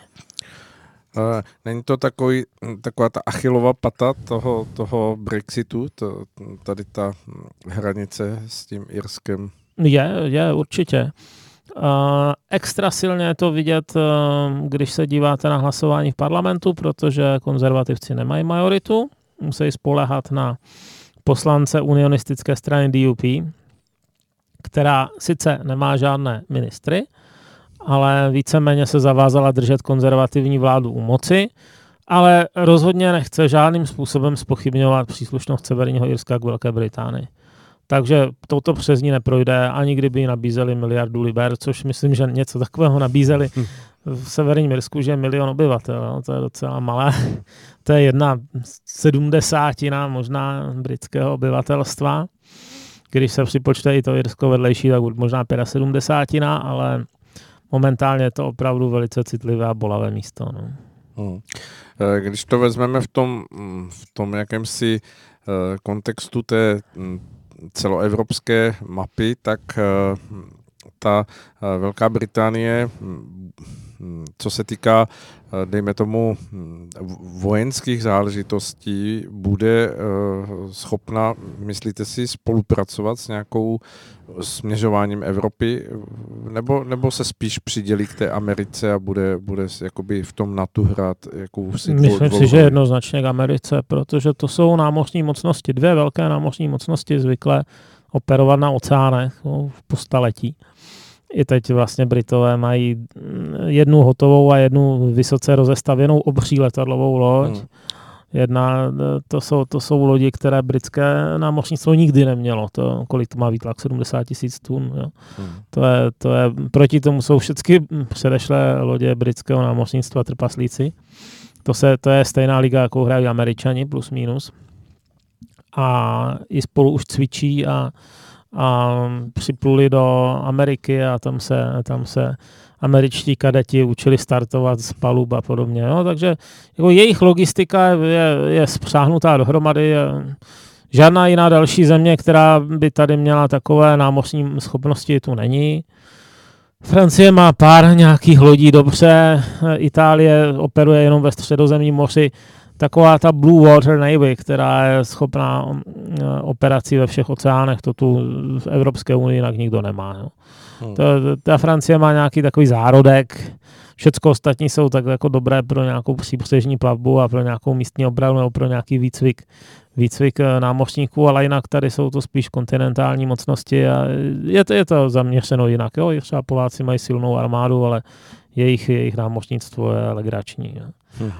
Není 1.65 1.83
to 1.83 1.97
takový, 1.97 2.45
taková 2.81 3.09
ta 3.09 3.21
achilová 3.27 3.73
pata 3.73 4.13
toho, 4.25 4.67
toho 4.75 5.17
Brexitu, 5.21 5.87
to, 5.95 6.25
tady 6.63 6.85
ta 6.85 7.13
hranice 7.67 8.43
s 8.47 8.67
tím 8.67 8.87
Irskem? 8.89 9.51
Je, 9.79 10.13
je, 10.25 10.53
určitě. 10.53 11.11
Uh, 11.77 11.83
extra 12.51 12.91
silně 12.91 13.25
je 13.25 13.35
to 13.35 13.53
vidět, 13.53 13.93
uh, 13.97 14.69
když 14.69 14.93
se 14.93 15.07
díváte 15.07 15.49
na 15.49 15.57
hlasování 15.57 16.13
v 16.13 16.15
parlamentu, 16.15 16.75
protože 16.75 17.25
konzervativci 17.43 18.15
nemají 18.15 18.45
majoritu, 18.45 19.11
musí 19.41 19.73
spolehat 19.73 20.31
na 20.31 20.59
poslance 21.25 21.81
unionistické 21.81 22.57
strany 22.57 22.89
DUP, 22.89 23.21
která 24.63 25.09
sice 25.19 25.59
nemá 25.63 25.97
žádné 25.97 26.43
ministry, 26.49 27.03
ale 27.87 28.31
víceméně 28.31 28.87
se 28.87 29.01
zavázala 29.01 29.53
držet 29.53 29.83
konzervativní 29.83 30.59
vládu 30.59 30.93
u 30.93 31.01
moci, 31.01 31.49
ale 32.09 32.49
rozhodně 32.57 33.13
nechce 33.13 33.49
žádným 33.49 33.87
způsobem 33.87 34.37
spochybňovat 34.37 35.09
příslušnost 35.09 35.67
Severního 35.67 36.07
Irska 36.07 36.39
k 36.39 36.45
Velké 36.45 36.73
Británii. 36.73 37.29
Takže 37.87 38.29
touto 38.47 38.75
přes 38.75 39.03
ní 39.03 39.11
neprojde, 39.11 39.69
ani 39.69 39.95
kdyby 39.95 40.21
jí 40.21 40.27
nabízeli 40.27 40.75
miliardu 40.75 41.23
liber, 41.23 41.57
což 41.57 41.85
myslím, 41.85 42.15
že 42.15 42.27
něco 42.27 42.59
takového 42.59 42.99
nabízeli 42.99 43.49
v 44.05 44.29
severním 44.31 44.73
Irsku, 44.73 45.01
že 45.01 45.11
je 45.11 45.17
milion 45.17 45.49
obyvatel, 45.49 46.05
no, 46.05 46.23
to 46.23 46.33
je 46.33 46.41
docela 46.41 46.81
malé. 46.81 47.13
to 47.83 47.93
je 47.93 48.03
jedna 48.03 48.39
sedmdesátina 48.87 50.09
možná 50.09 50.75
britského 50.77 51.35
obyvatelstva. 51.35 52.27
Když 53.11 53.33
se 53.33 53.45
připočte 53.45 53.97
i 53.97 54.03
to 54.03 54.15
Irsko 54.15 54.49
vedlejší, 54.49 54.89
tak 54.89 55.03
možná 55.03 55.45
75, 55.65 56.45
ale 56.45 57.05
momentálně 57.73 58.25
je 58.25 58.31
to 58.31 58.49
opravdu 58.49 58.91
velice 58.91 59.25
citlivé 59.25 59.67
a 59.67 59.75
bolavé 59.75 60.11
místo. 60.11 60.45
No. 60.53 60.73
Hmm. 61.17 61.41
Eh, 62.01 62.21
když 62.21 62.45
to 62.45 62.59
vezmeme 62.59 63.01
v 63.01 63.09
tom, 63.09 63.45
mm, 63.51 63.91
v 63.91 64.07
tom 64.13 64.35
jakémsi 64.35 65.01
eh, 65.01 65.77
kontextu 65.83 66.43
té 66.43 66.81
mm, 66.97 67.21
celoevropské 67.73 68.75
mapy, 68.87 69.37
tak 69.43 69.61
eh, 69.79 69.83
ta 70.99 71.27
Velká 71.79 72.09
Británie, 72.09 72.91
mm, 73.01 73.51
co 74.39 74.51
se 74.51 74.65
týká 74.65 75.09
dejme 75.65 75.95
tomu, 75.95 76.37
vojenských 77.41 78.03
záležitostí 78.03 79.27
bude 79.31 79.91
eh, 79.91 79.97
schopna, 80.71 81.35
myslíte 81.59 82.05
si, 82.05 82.29
spolupracovat 82.29 83.19
s 83.19 83.29
nějakou 83.29 83.79
směřováním 84.41 85.23
Evropy, 85.23 85.89
nebo, 86.51 86.85
nebo 86.85 87.11
se 87.11 87.25
spíš 87.25 87.59
přidělí 87.59 88.07
k 88.07 88.15
té 88.15 88.31
Americe 88.31 88.93
a 88.93 88.99
bude, 88.99 89.39
bude 89.39 89.67
jakoby 89.83 90.23
v 90.23 90.33
tom 90.33 90.57
NATO 90.57 90.83
hrát 90.83 91.17
jakousi 91.37 91.95
Myslím 91.95 92.31
si, 92.31 92.47
že 92.47 92.57
jednoznačně 92.57 93.23
k 93.23 93.25
Americe, 93.25 93.83
protože 93.89 94.33
to 94.33 94.49
jsou 94.49 94.77
námořní 94.77 95.23
mocnosti, 95.23 95.73
dvě 95.73 95.95
velké 95.95 96.29
námořní 96.29 96.69
mocnosti 96.69 97.21
zvykle 97.21 97.65
operovat 98.13 98.61
na 98.61 98.71
oceánech 98.71 99.45
no, 99.45 99.71
po 99.87 99.97
staletí 99.97 100.57
i 101.33 101.45
teď 101.45 101.73
vlastně 101.73 102.07
Britové 102.07 102.57
mají 102.57 102.95
mm, 102.95 103.55
jednu 103.67 104.03
hotovou 104.03 104.53
a 104.53 104.57
jednu 104.57 105.13
vysoce 105.13 105.57
rozestavěnou 105.57 106.19
obří 106.19 106.61
letadlovou 106.61 107.19
loď. 107.19 107.51
Hmm. 107.51 107.67
Jedna, 108.33 108.93
to 109.29 109.41
jsou, 109.41 109.65
to 109.65 109.81
jsou 109.81 110.05
lodi, 110.05 110.31
které 110.31 110.63
britské 110.63 111.15
námořnictvo 111.39 111.95
nikdy 111.95 112.25
nemělo. 112.25 112.69
To, 112.73 113.05
kolik 113.09 113.29
to 113.29 113.39
má 113.39 113.51
výtlak? 113.51 113.81
70 113.81 114.25
tisíc 114.25 114.61
tun. 114.61 114.93
Jo. 114.97 115.07
Hmm. 115.39 115.49
To, 115.71 115.85
je, 115.85 116.11
to 116.19 116.35
je, 116.35 116.51
proti 116.71 117.01
tomu 117.01 117.23
jsou 117.23 117.39
všechny 117.39 117.81
předešlé 118.09 118.83
lodě 118.83 119.15
britského 119.15 119.63
námořnictva 119.63 120.25
trpaslíci. 120.25 120.93
To, 121.63 121.75
se, 121.75 121.97
to 122.01 122.11
je 122.11 122.25
stejná 122.25 122.59
liga, 122.59 122.83
jakou 122.83 123.05
hrají 123.05 123.27
američani, 123.27 123.87
plus 123.87 124.11
minus. 124.11 124.53
A 125.77 126.39
i 126.49 126.63
spolu 126.63 126.91
už 126.91 127.05
cvičí 127.05 127.67
a 127.67 127.91
a 128.57 128.99
připluli 129.33 129.91
do 129.91 130.37
Ameriky 130.45 131.05
a 131.05 131.19
tam 131.19 131.41
se, 131.41 131.65
tam 131.85 132.07
se 132.07 132.35
američtí 132.81 133.37
kadeti 133.37 133.83
učili 133.85 134.19
startovat 134.19 134.81
z 134.81 134.93
palub 134.93 135.33
a 135.33 135.43
podobně. 135.43 135.83
Jo? 135.83 136.05
Takže 136.05 136.35
jako 136.79 136.91
jejich 136.91 137.23
logistika 137.23 137.87
je, 137.89 138.37
je 138.49 138.67
spřáhnutá 138.67 139.37
dohromady. 139.37 139.95
Žádná 140.91 141.27
jiná 141.27 141.49
další 141.49 141.85
země, 141.85 142.17
která 142.17 142.61
by 142.61 142.91
tady 142.91 143.17
měla 143.17 143.49
takové 143.49 143.97
námořní 143.97 144.61
schopnosti, 144.61 145.21
tu 145.21 145.35
není. 145.35 145.85
Francie 146.83 147.33
má 147.33 147.53
pár 147.53 147.97
nějakých 147.97 148.41
lodí 148.41 148.71
dobře, 148.71 149.45
Itálie 149.77 150.53
operuje 150.59 151.03
jenom 151.03 151.23
ve 151.23 151.33
středozemním 151.33 151.95
moři 151.95 152.31
taková 152.83 153.19
ta 153.19 153.33
Blue 153.33 153.71
Water 153.71 153.99
Navy, 153.99 154.37
která 154.37 154.87
je 154.87 155.05
schopná 155.05 155.67
mm, 155.67 155.83
operací 156.43 156.97
ve 156.97 157.07
všech 157.07 157.31
oceánech, 157.31 157.81
to 157.81 157.95
tu 157.95 158.21
v 158.59 158.67
Evropské 158.67 159.15
unii 159.15 159.39
jinak 159.39 159.57
nikdo 159.57 159.83
nemá. 159.83 160.17
Jo. 160.19 160.29
Hmm. 160.81 160.95
To, 160.95 161.03
ta 161.43 161.59
Francie 161.59 161.99
má 161.99 162.13
nějaký 162.13 162.43
takový 162.43 162.67
zárodek, 162.67 163.53
Všecko 163.97 164.31
ostatní 164.31 164.69
jsou 164.69 164.89
tak 164.89 165.07
jako 165.07 165.29
dobré 165.29 165.63
pro 165.63 165.85
nějakou 165.85 166.15
příbřežní 166.15 166.77
plavbu 166.77 167.21
a 167.21 167.29
pro 167.29 167.43
nějakou 167.43 167.75
místní 167.75 168.07
obranu 168.07 168.39
nebo 168.39 168.51
pro 168.51 168.67
nějaký 168.67 168.99
výcvik, 168.99 169.43
výcvik 169.97 170.41
eh, 170.41 170.61
námořníků, 170.61 171.29
ale 171.29 171.43
jinak 171.43 171.69
tady 171.69 171.91
jsou 171.91 172.11
to 172.11 172.23
spíš 172.23 172.49
kontinentální 172.49 173.27
mocnosti 173.27 173.89
a 173.89 174.07
je 174.45 174.65
to, 174.65 174.75
je 174.75 174.85
to 174.85 175.11
zaměřeno 175.11 175.67
jinak. 175.67 175.97
Jo? 175.97 176.13
Třeba 176.21 176.43
Poláci 176.43 176.83
mají 176.83 176.99
silnou 176.99 177.37
armádu, 177.37 177.85
ale 177.85 178.03
jejich, 178.57 178.89
jejich 178.89 179.17
námořnictvo 179.17 179.93
je 179.93 180.13
legrační. 180.13 180.75
Jo? 180.79 180.87
Hmm. 181.19 181.33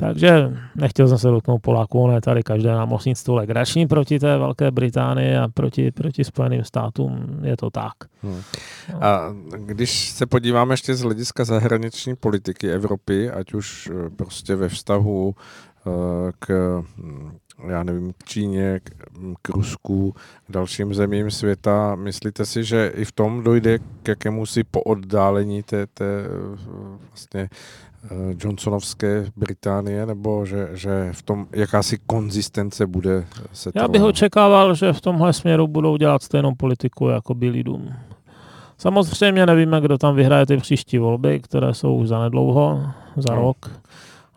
Takže 0.00 0.52
nechtěl 0.76 1.08
jsem 1.08 1.18
se 1.18 1.28
dotknout 1.28 1.62
Poláků, 1.62 2.00
ono 2.00 2.14
je 2.14 2.20
tady 2.20 2.42
každé 2.42 2.72
námořnictvo 2.72 3.34
legrační 3.34 3.86
proti 3.86 4.18
té 4.18 4.38
Velké 4.38 4.70
Británii 4.70 5.36
a 5.36 5.48
proti, 5.48 5.90
proti 5.90 6.24
Spojeným 6.24 6.64
státům, 6.64 7.40
je 7.42 7.56
to 7.56 7.70
tak. 7.70 7.92
Hmm. 8.22 8.42
A 9.00 9.20
když 9.56 10.10
se 10.10 10.26
podíváme 10.26 10.72
ještě 10.72 10.94
z 10.94 11.00
hlediska 11.00 11.44
zahraniční 11.44 12.16
politiky 12.16 12.70
Evropy, 12.70 13.30
ať 13.30 13.54
už 13.54 13.90
eh, 13.92 14.10
prostě 14.10 14.56
ve 14.56 14.68
vztahu 14.68 15.34
uh, 15.86 15.92
k 16.38 16.82
hm, 16.98 17.30
já 17.68 17.82
nevím, 17.82 18.12
k 18.12 18.24
Číně, 18.24 18.80
k, 18.84 18.90
hm, 19.18 19.34
Rusku, 19.54 20.14
k 20.46 20.52
dalším 20.52 20.94
zemím 20.94 21.30
světa. 21.30 21.94
Myslíte 21.94 22.46
si, 22.46 22.64
že 22.64 22.92
i 22.94 23.04
v 23.04 23.12
tom 23.12 23.44
dojde 23.44 23.78
k 23.78 24.08
jakému 24.08 24.46
si 24.46 24.64
pooddálení 24.64 25.62
té, 25.62 25.86
té 25.86 26.04
eh, 26.04 26.56
vlastně 27.08 27.48
Eh, 27.52 27.87
Johnsonovské 28.40 29.26
Británie, 29.36 30.06
nebo 30.06 30.46
že, 30.46 30.68
že 30.72 31.08
v 31.12 31.22
tom 31.22 31.46
jakási 31.52 31.98
konzistence 32.06 32.86
bude 32.86 33.26
se 33.52 33.70
Já 33.74 33.88
bych 33.88 34.02
očekával, 34.02 34.74
že 34.74 34.92
v 34.92 35.00
tomhle 35.00 35.32
směru 35.32 35.66
budou 35.66 35.96
dělat 35.96 36.22
stejnou 36.22 36.54
politiku 36.54 37.08
jako 37.08 37.34
Bílý 37.34 37.62
dům. 37.62 37.94
Samozřejmě 38.78 39.46
nevíme, 39.46 39.80
kdo 39.80 39.98
tam 39.98 40.14
vyhraje 40.14 40.46
ty 40.46 40.56
příští 40.56 40.98
volby, 40.98 41.40
které 41.40 41.74
jsou 41.74 41.96
už 41.96 42.08
za 42.08 42.20
nedlouho, 42.20 42.82
za 43.16 43.34
no. 43.34 43.40
rok. 43.40 43.70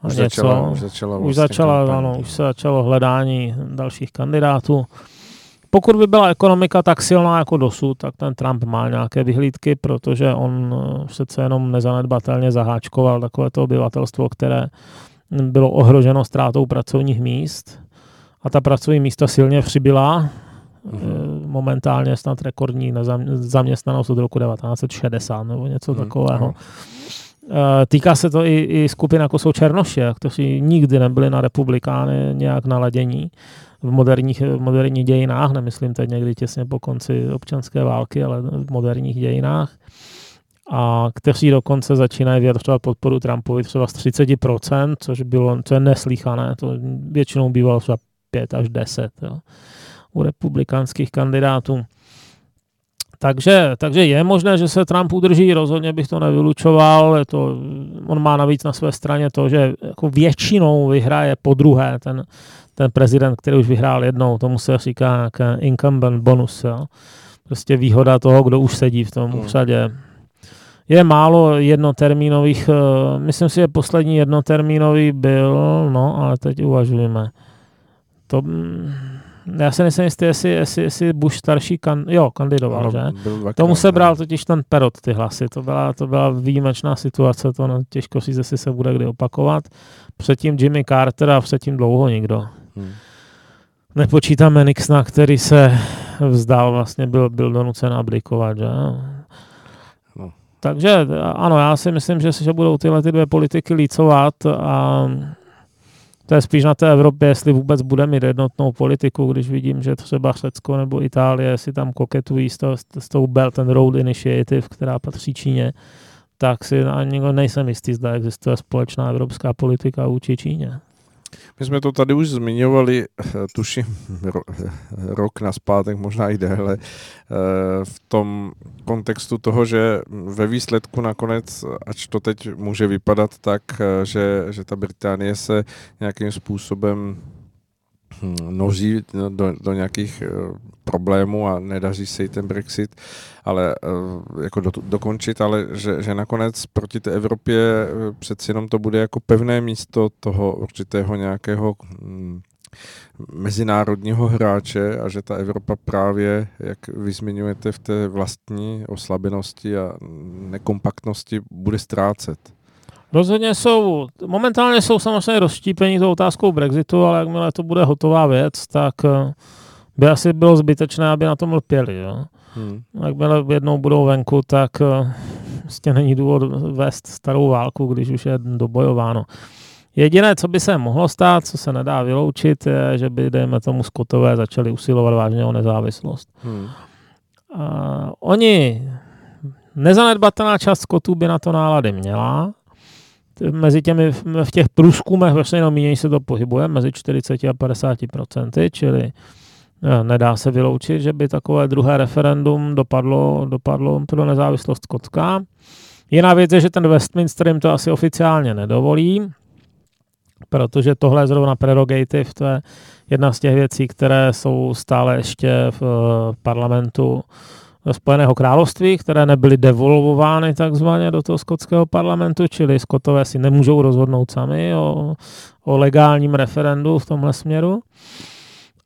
A 0.01 0.07
už 0.07 0.15
něco. 0.15 0.41
Začala, 0.41 0.69
už 0.69 0.79
začala, 0.79 1.17
už, 1.17 1.35
začala 1.35 1.97
ano, 1.97 2.17
už 2.19 2.31
se 2.31 2.43
začalo 2.43 2.83
hledání 2.83 3.55
dalších 3.65 4.11
kandidátů. 4.11 4.85
Pokud 5.71 5.95
by 5.95 6.07
byla 6.07 6.27
ekonomika 6.27 6.83
tak 6.83 7.01
silná 7.01 7.37
jako 7.37 7.57
dosud, 7.57 7.97
tak 7.97 8.17
ten 8.17 8.35
Trump 8.35 8.63
má 8.63 8.89
nějaké 8.89 9.23
vyhlídky, 9.23 9.75
protože 9.75 10.33
on 10.33 10.75
eh, 10.75 11.05
přece 11.05 11.41
jenom 11.41 11.71
nezanedbatelně 11.71 12.51
zaháčkoval 12.51 13.21
takové 13.21 13.49
to 13.51 13.63
obyvatelstvo, 13.63 14.29
které 14.29 14.67
bylo 15.41 15.71
ohroženo 15.71 16.25
ztrátou 16.25 16.65
pracovních 16.65 17.21
míst 17.21 17.79
a 18.43 18.49
ta 18.49 18.61
pracovní 18.61 18.99
místa 18.99 19.27
silně 19.27 19.61
přibyla. 19.61 20.29
Mm-hmm. 20.87 21.47
Momentálně 21.47 22.17
snad 22.17 22.41
rekordní 22.41 22.93
zaměstnanost 23.33 24.09
od 24.09 24.17
roku 24.17 24.39
1960 24.39 25.43
nebo 25.43 25.67
něco 25.67 25.93
mm-hmm. 25.93 25.97
takového. 25.97 26.53
Eh, 27.49 27.85
týká 27.85 28.15
se 28.15 28.29
to 28.29 28.45
i, 28.45 28.59
i 28.59 28.89
skupin, 28.89 29.21
jako 29.21 29.39
jsou 29.39 29.51
Černoši, 29.51 30.01
kteří 30.15 30.61
nikdy 30.61 30.99
nebyli 30.99 31.29
na 31.29 31.41
republikány 31.41 32.29
nějak 32.33 32.65
naladění 32.65 33.31
v 33.83 33.91
moderních, 33.91 34.41
v 34.41 34.59
moderních 34.59 35.05
dějinách, 35.05 35.51
nemyslím 35.51 35.93
teď 35.93 36.09
někdy 36.09 36.35
těsně 36.35 36.65
po 36.65 36.79
konci 36.79 37.29
občanské 37.33 37.83
války, 37.83 38.23
ale 38.23 38.41
v 38.41 38.71
moderních 38.71 39.15
dějinách 39.15 39.77
a 40.71 41.09
kteří 41.15 41.49
dokonce 41.49 41.95
začínají 41.95 42.41
vyjadřovat 42.41 42.81
podporu 42.81 43.19
Trumpovi 43.19 43.63
třeba 43.63 43.87
z 43.87 43.93
30%, 43.93 44.95
což 44.99 45.21
bylo, 45.21 45.61
co 45.65 45.73
je 45.73 45.79
neslíchané, 45.79 46.55
to 46.59 46.77
většinou 47.11 47.49
bývalo 47.49 47.79
třeba 47.79 47.97
5 48.31 48.53
až 48.53 48.69
10 48.69 49.11
jo, 49.21 49.37
u 50.13 50.23
republikánských 50.23 51.11
kandidátů. 51.11 51.85
Takže, 53.21 53.77
takže 53.77 54.05
je 54.05 54.23
možné, 54.23 54.57
že 54.57 54.67
se 54.67 54.85
Trump 54.85 55.13
udrží, 55.13 55.53
rozhodně 55.53 55.93
bych 55.93 56.07
to 56.07 56.19
nevylučoval. 56.19 57.17
Je 57.17 57.25
to, 57.25 57.57
on 58.07 58.19
má 58.21 58.37
navíc 58.37 58.63
na 58.63 58.73
své 58.73 58.91
straně 58.91 59.29
to, 59.29 59.49
že 59.49 59.73
jako 59.81 60.09
většinou 60.09 60.87
vyhraje 60.87 61.35
po 61.41 61.53
druhé 61.53 61.99
ten, 61.99 62.23
ten 62.75 62.91
prezident, 62.91 63.35
který 63.35 63.57
už 63.57 63.67
vyhrál 63.67 64.05
jednou. 64.05 64.37
Tomu 64.37 64.59
se 64.59 64.77
říká 64.77 65.29
incumbent 65.59 66.23
bonus. 66.23 66.63
Jo. 66.63 66.85
Prostě 67.47 67.77
výhoda 67.77 68.19
toho, 68.19 68.43
kdo 68.43 68.59
už 68.59 68.75
sedí 68.75 69.03
v 69.03 69.11
tom 69.11 69.39
úřadě. 69.39 69.85
Hmm. 69.85 69.97
Je 70.89 71.03
málo 71.03 71.57
jednotermínových, 71.57 72.69
eh, 72.69 73.19
myslím 73.19 73.49
si, 73.49 73.55
že 73.55 73.67
poslední 73.67 74.17
jednotermínový 74.17 75.11
byl, 75.11 75.53
no, 75.93 76.17
ale 76.17 76.37
teď 76.37 76.63
uvažujeme. 76.63 77.29
To, 78.27 78.41
mm, 78.41 78.93
já 79.45 79.71
se 79.71 79.83
nejsem 79.83 80.05
jistý, 80.05 80.25
jestli, 80.25 80.49
jestli, 80.49 80.83
jestli 80.83 81.13
Bush 81.13 81.35
starší 81.35 81.77
kan, 81.77 82.05
jo, 82.07 82.31
kandidoval, 82.31 82.83
no, 82.83 82.91
že? 82.91 83.01
Tomu 83.55 83.75
se 83.75 83.91
bral 83.91 84.15
totiž 84.15 84.45
ten 84.45 84.61
perot, 84.69 85.01
ty 85.01 85.13
hlasy. 85.13 85.45
To 85.51 85.61
byla, 85.61 85.93
to 85.93 86.07
byla 86.07 86.29
výjimečná 86.29 86.95
situace, 86.95 87.53
to 87.53 87.67
no, 87.67 87.79
těžko 87.89 88.19
říct, 88.19 88.37
jestli 88.37 88.57
se 88.57 88.71
bude 88.71 88.93
kdy 88.93 89.05
opakovat. 89.05 89.63
Předtím 90.17 90.57
Jimmy 90.59 90.83
Carter 90.83 91.29
a 91.29 91.41
předtím 91.41 91.77
dlouho 91.77 92.09
nikdo. 92.09 92.45
Hmm. 92.75 92.91
Nepočítáme 93.95 94.63
Nixona, 94.63 95.03
který 95.03 95.37
se 95.37 95.77
vzdal, 96.29 96.71
vlastně 96.71 97.07
byl, 97.07 97.29
byl 97.29 97.51
donucen 97.51 97.93
abdikovat, 97.93 98.57
že? 98.57 98.65
No. 100.15 100.31
Takže 100.59 101.07
ano, 101.35 101.59
já 101.59 101.77
si 101.77 101.91
myslím, 101.91 102.19
že, 102.19 102.31
že 102.31 102.53
budou 102.53 102.77
tyhle 102.77 103.01
ty 103.01 103.11
dvě 103.11 103.25
politiky 103.25 103.73
lícovat 103.73 104.45
a 104.45 105.07
to 106.31 106.35
je 106.35 106.41
spíš 106.41 106.63
na 106.63 106.75
té 106.75 106.91
Evropě, 106.91 107.27
jestli 107.27 107.53
vůbec 107.53 107.81
bude 107.81 108.07
mít 108.07 108.23
jednotnou 108.23 108.71
politiku, 108.71 109.31
když 109.31 109.49
vidím, 109.49 109.83
že 109.83 109.95
třeba 109.95 110.31
Řecko 110.31 110.77
nebo 110.77 111.03
Itálie 111.03 111.57
si 111.57 111.73
tam 111.73 111.93
koketují 111.93 112.49
s, 112.49 112.57
to, 112.57 112.77
s 112.99 113.09
tou 113.09 113.27
Belt 113.27 113.59
and 113.59 113.69
Road 113.69 113.95
Initiative, 113.95 114.61
která 114.61 114.99
patří 114.99 115.33
Číně, 115.33 115.73
tak 116.37 116.63
si 116.63 116.83
ani 116.83 117.19
nejsem 117.31 117.69
jistý, 117.69 117.93
zda 117.93 118.13
existuje 118.13 118.57
společná 118.57 119.09
evropská 119.09 119.53
politika 119.53 120.07
vůči 120.07 120.37
Číně. 120.37 120.79
My 121.59 121.65
jsme 121.65 121.81
to 121.81 121.91
tady 121.91 122.13
už 122.13 122.29
zmiňovali, 122.29 123.05
eh, 123.05 123.33
tuším, 123.55 123.97
eh, 124.27 124.31
rok 124.93 125.41
na 125.41 125.51
zpátek, 125.51 125.97
možná 125.97 126.29
i 126.29 126.37
déle, 126.37 126.77
eh, 126.77 127.85
v 127.85 127.99
tom 128.07 128.51
kontextu 128.85 129.37
toho, 129.37 129.65
že 129.65 130.01
ve 130.09 130.47
výsledku 130.47 131.01
nakonec, 131.01 131.65
ač 131.87 132.07
to 132.07 132.19
teď 132.19 132.55
může 132.55 132.87
vypadat 132.87 133.37
tak, 133.37 133.61
že, 134.03 134.45
že 134.49 134.65
ta 134.65 134.75
Británie 134.75 135.35
se 135.35 135.63
nějakým 135.99 136.31
způsobem 136.31 137.21
hm, 138.21 138.35
noží 138.49 139.01
do, 139.29 139.53
do 139.61 139.73
nějakých 139.73 140.23
problémů 140.83 141.47
a 141.47 141.59
nedaří 141.59 142.05
se 142.05 142.23
jí 142.23 142.29
ten 142.29 142.47
Brexit, 142.47 142.95
ale 143.45 143.75
uh, 143.75 144.43
jako 144.43 144.59
do, 144.59 144.71
dokončit, 144.81 145.41
ale 145.41 145.67
že, 145.71 146.03
že 146.03 146.15
nakonec 146.15 146.65
proti 146.65 146.99
té 146.99 147.11
Evropě 147.11 147.57
uh, 147.87 148.15
přeci 148.19 148.51
jenom 148.51 148.67
to 148.67 148.79
bude 148.79 148.99
jako 148.99 149.19
pevné 149.19 149.61
místo 149.61 150.09
toho 150.19 150.55
určitého 150.55 151.15
nějakého 151.15 151.75
um, 152.01 152.41
mezinárodního 153.33 154.27
hráče 154.27 154.99
a 154.99 155.09
že 155.09 155.21
ta 155.21 155.35
Evropa 155.35 155.75
právě, 155.75 156.47
jak 156.59 156.87
vy 156.87 157.11
zmiňujete, 157.11 157.71
v 157.71 157.79
té 157.79 158.07
vlastní 158.07 158.83
oslabenosti 158.87 159.77
a 159.77 159.97
nekompaktnosti 160.49 161.41
bude 161.51 161.79
ztrácet. 161.79 162.53
Rozhodně 163.13 163.55
jsou, 163.55 164.07
momentálně 164.25 164.81
jsou 164.81 164.99
samozřejmě 164.99 165.39
rozštípení 165.39 165.99
tou 165.99 166.11
otázkou 166.11 166.51
Brexitu, 166.51 167.03
ale 167.03 167.19
jakmile 167.19 167.51
to 167.51 167.63
bude 167.63 167.83
hotová 167.83 168.27
věc, 168.27 168.67
tak 168.67 168.93
uh, 169.03 169.31
by 169.97 170.07
asi 170.07 170.33
bylo 170.33 170.57
zbytečné, 170.57 171.09
aby 171.09 171.25
na 171.25 171.35
tom 171.35 171.53
lpěli. 171.53 171.99
Jo? 171.99 172.23
Hmm. 172.53 172.81
Jakmile 173.05 173.43
jednou 173.49 173.77
budou 173.77 174.05
venku, 174.05 174.41
tak 174.47 174.71
vlastně 175.63 175.93
není 175.93 176.15
důvod 176.15 176.43
vést 176.71 177.07
starou 177.07 177.47
válku, 177.47 177.85
když 177.85 178.09
už 178.09 178.25
je 178.25 178.33
dobojováno. 178.37 179.23
Jediné, 179.95 180.35
co 180.35 180.47
by 180.47 180.59
se 180.59 180.77
mohlo 180.77 181.07
stát, 181.07 181.45
co 181.45 181.57
se 181.57 181.73
nedá 181.73 182.03
vyloučit, 182.03 182.65
je, 182.65 182.97
že 182.97 183.09
by, 183.09 183.29
dejme 183.29 183.59
tomu, 183.59 183.83
Skotové 183.83 184.35
začali 184.35 184.71
usilovat 184.71 185.13
vážně 185.13 185.45
o 185.45 185.51
nezávislost. 185.51 186.29
Hmm. 186.43 186.67
A 187.55 188.11
oni, 188.19 188.89
nezanedbatelná 189.75 190.57
část 190.57 190.79
Skotů 190.79 191.15
by 191.15 191.27
na 191.27 191.39
to 191.39 191.51
nálady 191.51 191.91
měla, 191.91 192.53
mezi 193.51 193.81
těmi, 193.81 194.11
v 194.43 194.51
těch 194.51 194.69
průzkumech 194.69 195.33
vlastně 195.33 195.59
jenom 195.59 195.95
se 195.95 196.09
to 196.09 196.19
pohybuje, 196.19 196.67
mezi 196.67 196.91
40 196.91 197.43
a 197.43 197.53
50 197.53 197.97
procenty, 198.11 198.69
čili 198.73 199.11
Nedá 200.03 200.35
se 200.35 200.51
vyloučit, 200.51 201.01
že 201.01 201.13
by 201.13 201.27
takové 201.27 201.67
druhé 201.67 201.97
referendum 201.97 202.75
dopadlo, 202.75 203.45
dopadlo 203.49 204.01
pro 204.07 204.25
nezávislost 204.25 204.83
Skotska. 204.83 205.43
Jiná 206.11 206.33
věc 206.33 206.51
je, 206.51 206.61
že 206.61 206.69
ten 206.69 206.87
Westminster 206.87 207.47
jim 207.47 207.59
to 207.59 207.69
asi 207.69 207.91
oficiálně 207.91 208.53
nedovolí, 208.53 209.31
protože 210.49 210.95
tohle 210.95 211.23
je 211.23 211.27
zrovna 211.27 211.55
prerogative, 211.55 212.29
to 212.33 212.45
je 212.45 212.61
jedna 213.09 213.33
z 213.33 213.39
těch 213.39 213.55
věcí, 213.55 213.87
které 213.87 214.33
jsou 214.33 214.73
stále 214.73 215.15
ještě 215.15 215.51
v 215.69 215.81
parlamentu 216.43 217.23
Spojeného 217.91 218.35
království, 218.35 218.97
které 218.97 219.25
nebyly 219.25 219.57
devolvovány 219.57 220.53
takzvaně 220.53 221.11
do 221.11 221.21
toho 221.21 221.37
skotského 221.37 221.85
parlamentu, 221.85 222.47
čili 222.47 222.79
skotové 222.79 223.25
si 223.25 223.39
nemůžou 223.39 223.81
rozhodnout 223.81 224.31
sami 224.31 224.75
o, 224.75 225.13
o 225.63 225.77
legálním 225.77 226.33
referendu 226.33 226.99
v 226.99 227.05
tomhle 227.05 227.33
směru. 227.33 227.81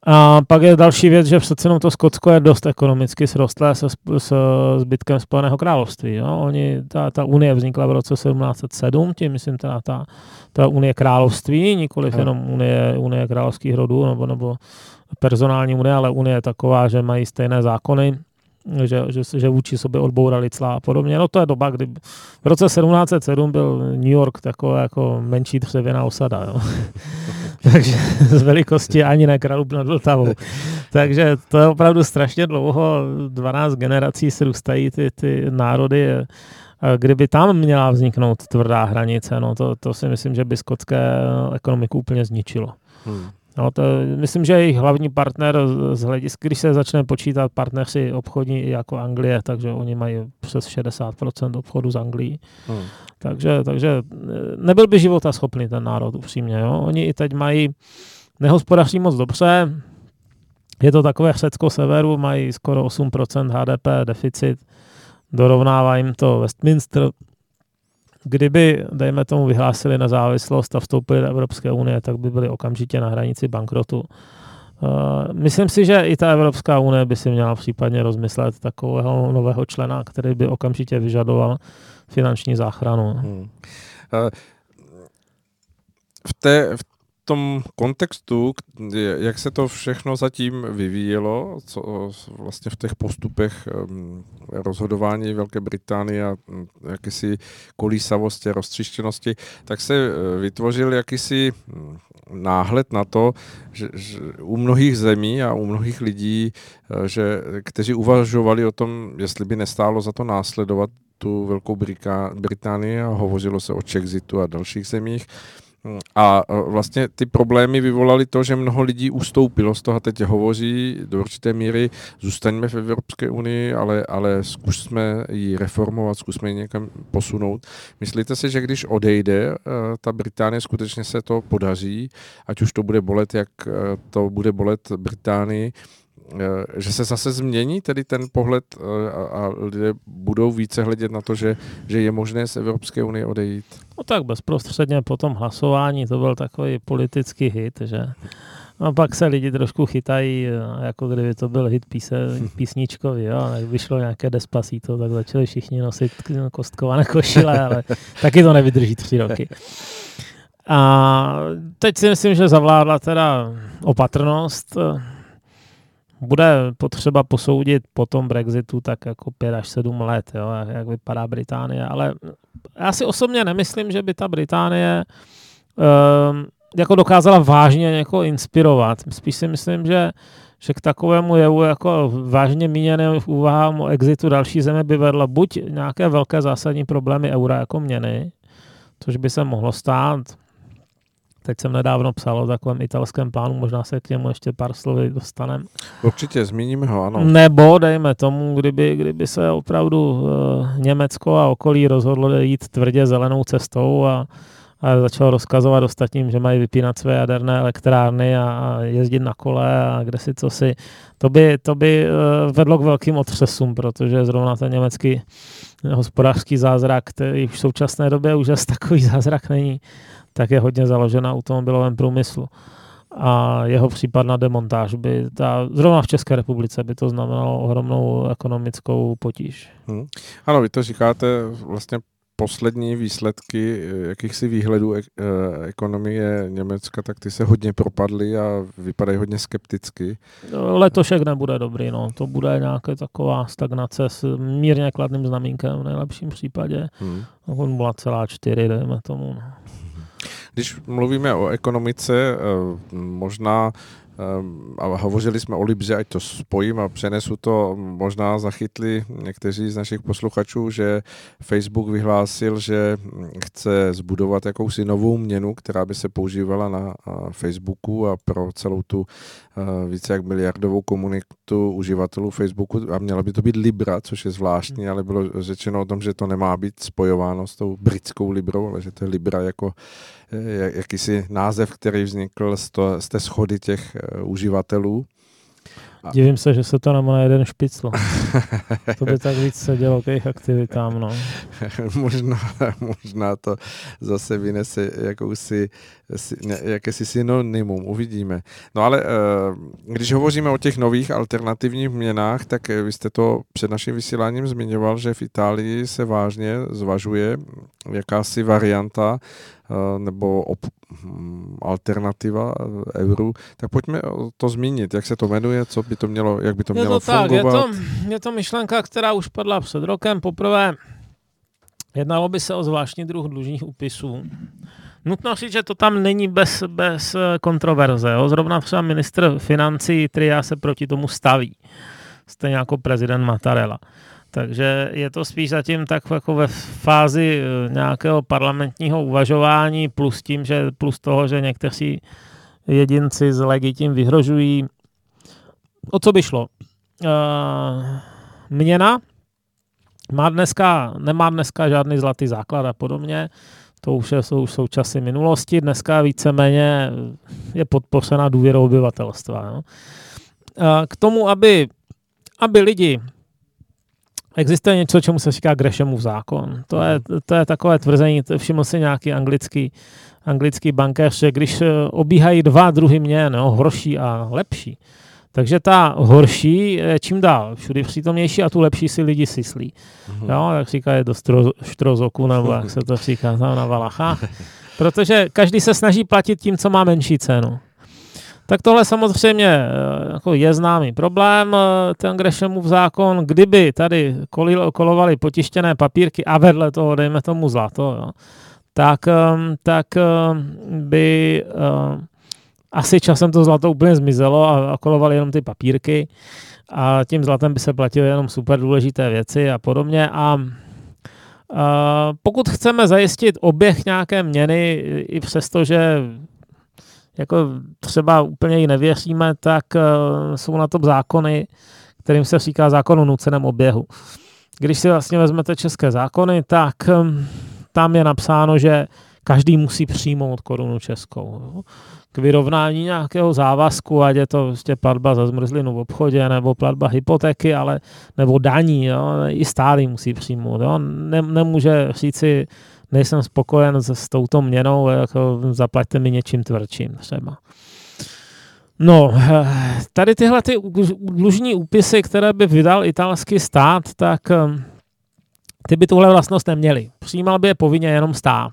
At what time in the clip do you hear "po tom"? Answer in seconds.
145.02-145.34, 167.94-168.28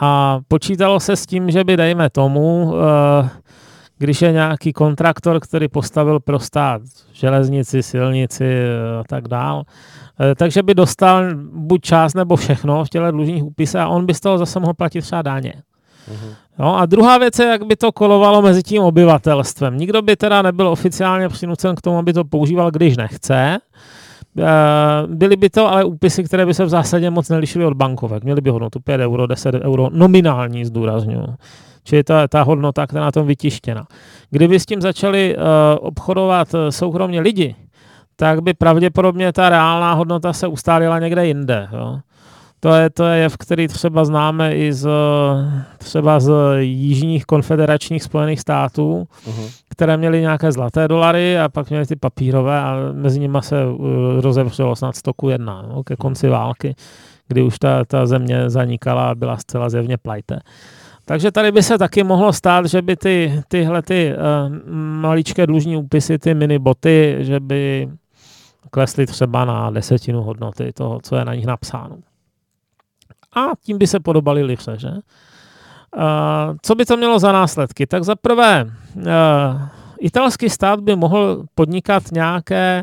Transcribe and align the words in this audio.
A 0.00 0.38
počítalo 0.48 1.00
se 1.00 1.16
s 1.16 1.26
tím, 1.26 1.50
že 1.50 1.64
by, 1.64 1.76
dejme 1.76 2.10
tomu, 2.10 2.74
eh, 2.74 3.28
když 3.98 4.22
je 4.22 4.32
nějaký 4.32 4.72
kontraktor, 4.72 5.40
který 5.40 5.68
postavil 5.68 6.20
pro 6.20 6.38
stát 6.38 6.82
železnici, 7.12 7.82
silnici 7.82 8.64
a 9.00 9.04
tak 9.08 9.28
dál, 9.28 9.62
eh, 9.66 10.09
takže 10.36 10.62
by 10.62 10.74
dostal 10.74 11.24
buď 11.52 11.80
část 11.80 12.14
nebo 12.14 12.36
všechno 12.36 12.84
v 12.84 12.88
těle 12.88 13.12
dlužních 13.12 13.44
úpisech 13.44 13.80
a 13.80 13.88
on 13.88 14.06
by 14.06 14.14
z 14.14 14.20
toho 14.20 14.38
zase 14.38 14.60
mohl 14.60 14.74
platit 14.74 15.02
třeba. 15.02 15.22
Uh-huh. 16.10 16.34
No 16.58 16.78
a 16.78 16.86
druhá 16.86 17.18
věc 17.18 17.38
je, 17.38 17.46
jak 17.46 17.66
by 17.66 17.76
to 17.76 17.92
kolovalo 17.92 18.42
mezi 18.42 18.62
tím 18.62 18.82
obyvatelstvem. 18.82 19.78
Nikdo 19.78 20.02
by 20.02 20.16
teda 20.16 20.42
nebyl 20.42 20.68
oficiálně 20.68 21.28
přinucen 21.28 21.76
k 21.76 21.80
tomu, 21.80 21.98
aby 21.98 22.12
to 22.12 22.24
používal, 22.24 22.70
když 22.70 22.96
nechce. 22.96 23.58
Eh, 24.38 24.44
byly 25.06 25.36
by 25.36 25.50
to 25.50 25.72
ale 25.72 25.84
úpisy, 25.84 26.24
které 26.24 26.46
by 26.46 26.54
se 26.54 26.64
v 26.64 26.68
zásadě 26.68 27.10
moc 27.10 27.28
nelišily 27.28 27.64
od 27.64 27.74
bankovek. 27.74 28.24
Měly 28.24 28.40
by 28.40 28.50
hodnotu 28.50 28.80
5 28.80 29.00
euro, 29.00 29.26
10 29.26 29.54
euro, 29.54 29.88
nominální 29.92 30.64
zdůrazňuji. 30.64 31.26
Čili 31.84 32.04
to 32.04 32.12
je 32.12 32.28
ta 32.28 32.42
hodnota, 32.42 32.86
která 32.86 33.04
na 33.04 33.12
tom 33.12 33.26
vytištěna. 33.26 33.86
Kdyby 34.30 34.60
s 34.60 34.66
tím 34.66 34.80
začali 34.80 35.36
uh, 35.36 35.42
obchodovat 35.80 36.54
eh, 36.54 36.72
soukromně 36.72 37.20
lidi, 37.20 37.56
tak 38.20 38.42
by 38.42 38.54
pravděpodobně 38.54 39.32
ta 39.32 39.48
reálná 39.48 39.92
hodnota 39.92 40.32
se 40.32 40.46
ustálila 40.46 40.98
někde 40.98 41.26
jinde. 41.26 41.68
Jo. 41.72 41.98
To 42.60 42.74
je, 42.74 42.90
to 42.90 43.04
je 43.04 43.18
jev, 43.18 43.36
který 43.36 43.68
třeba 43.68 44.04
známe 44.04 44.56
i 44.56 44.72
z, 44.72 44.88
třeba 45.78 46.20
z 46.20 46.32
jižních 46.60 47.24
konfederačních 47.24 48.02
spojených 48.02 48.40
států, 48.40 49.06
uh-huh. 49.26 49.50
které 49.68 49.96
měly 49.96 50.20
nějaké 50.20 50.52
zlaté 50.52 50.88
dolary 50.88 51.38
a 51.38 51.48
pak 51.48 51.70
měly 51.70 51.86
ty 51.86 51.96
papírové 51.96 52.60
a 52.60 52.76
mezi 52.92 53.20
nimi 53.20 53.38
se 53.40 53.66
uh, 53.66 53.86
rozevřelo 54.20 54.76
snad 54.76 54.96
stoku 54.96 55.28
jedna 55.28 55.62
no, 55.68 55.82
ke 55.84 55.96
konci 55.96 56.28
války, 56.28 56.74
kdy 57.28 57.42
už 57.42 57.58
ta, 57.58 57.84
ta 57.84 58.06
země 58.06 58.50
zanikala 58.50 59.10
a 59.10 59.14
byla 59.14 59.36
zcela 59.36 59.68
zjevně 59.68 59.96
plajte. 59.96 60.40
Takže 61.04 61.32
tady 61.32 61.52
by 61.52 61.62
se 61.62 61.78
taky 61.78 62.04
mohlo 62.04 62.32
stát, 62.32 62.66
že 62.66 62.82
by 62.82 62.96
ty, 62.96 63.42
tyhle 63.48 63.82
ty 63.82 64.12
uh, 64.12 64.56
maličké 65.00 65.46
dlužní 65.46 65.76
úpisy, 65.76 66.18
ty 66.18 66.34
mini 66.34 66.58
boty, 66.58 67.16
že 67.20 67.40
by 67.40 67.88
klesly 68.70 69.06
třeba 69.06 69.44
na 69.44 69.70
desetinu 69.70 70.22
hodnoty 70.22 70.72
toho, 70.72 71.00
co 71.02 71.16
je 71.16 71.24
na 71.24 71.34
nich 71.34 71.46
napsáno 71.46 71.96
a 73.36 73.46
tím 73.62 73.78
by 73.78 73.86
se 73.86 74.00
podobali 74.00 74.42
liře, 74.42 74.72
že? 74.76 74.90
Co 76.62 76.74
by 76.74 76.84
to 76.84 76.96
mělo 76.96 77.18
za 77.18 77.32
následky? 77.32 77.86
Tak 77.86 78.04
za 78.04 78.16
prvé, 78.16 78.64
uh, 78.96 79.02
italský 80.00 80.50
stát 80.50 80.80
by 80.80 80.96
mohl 80.96 81.44
podnikat 81.54 82.02
nějaké 82.12 82.82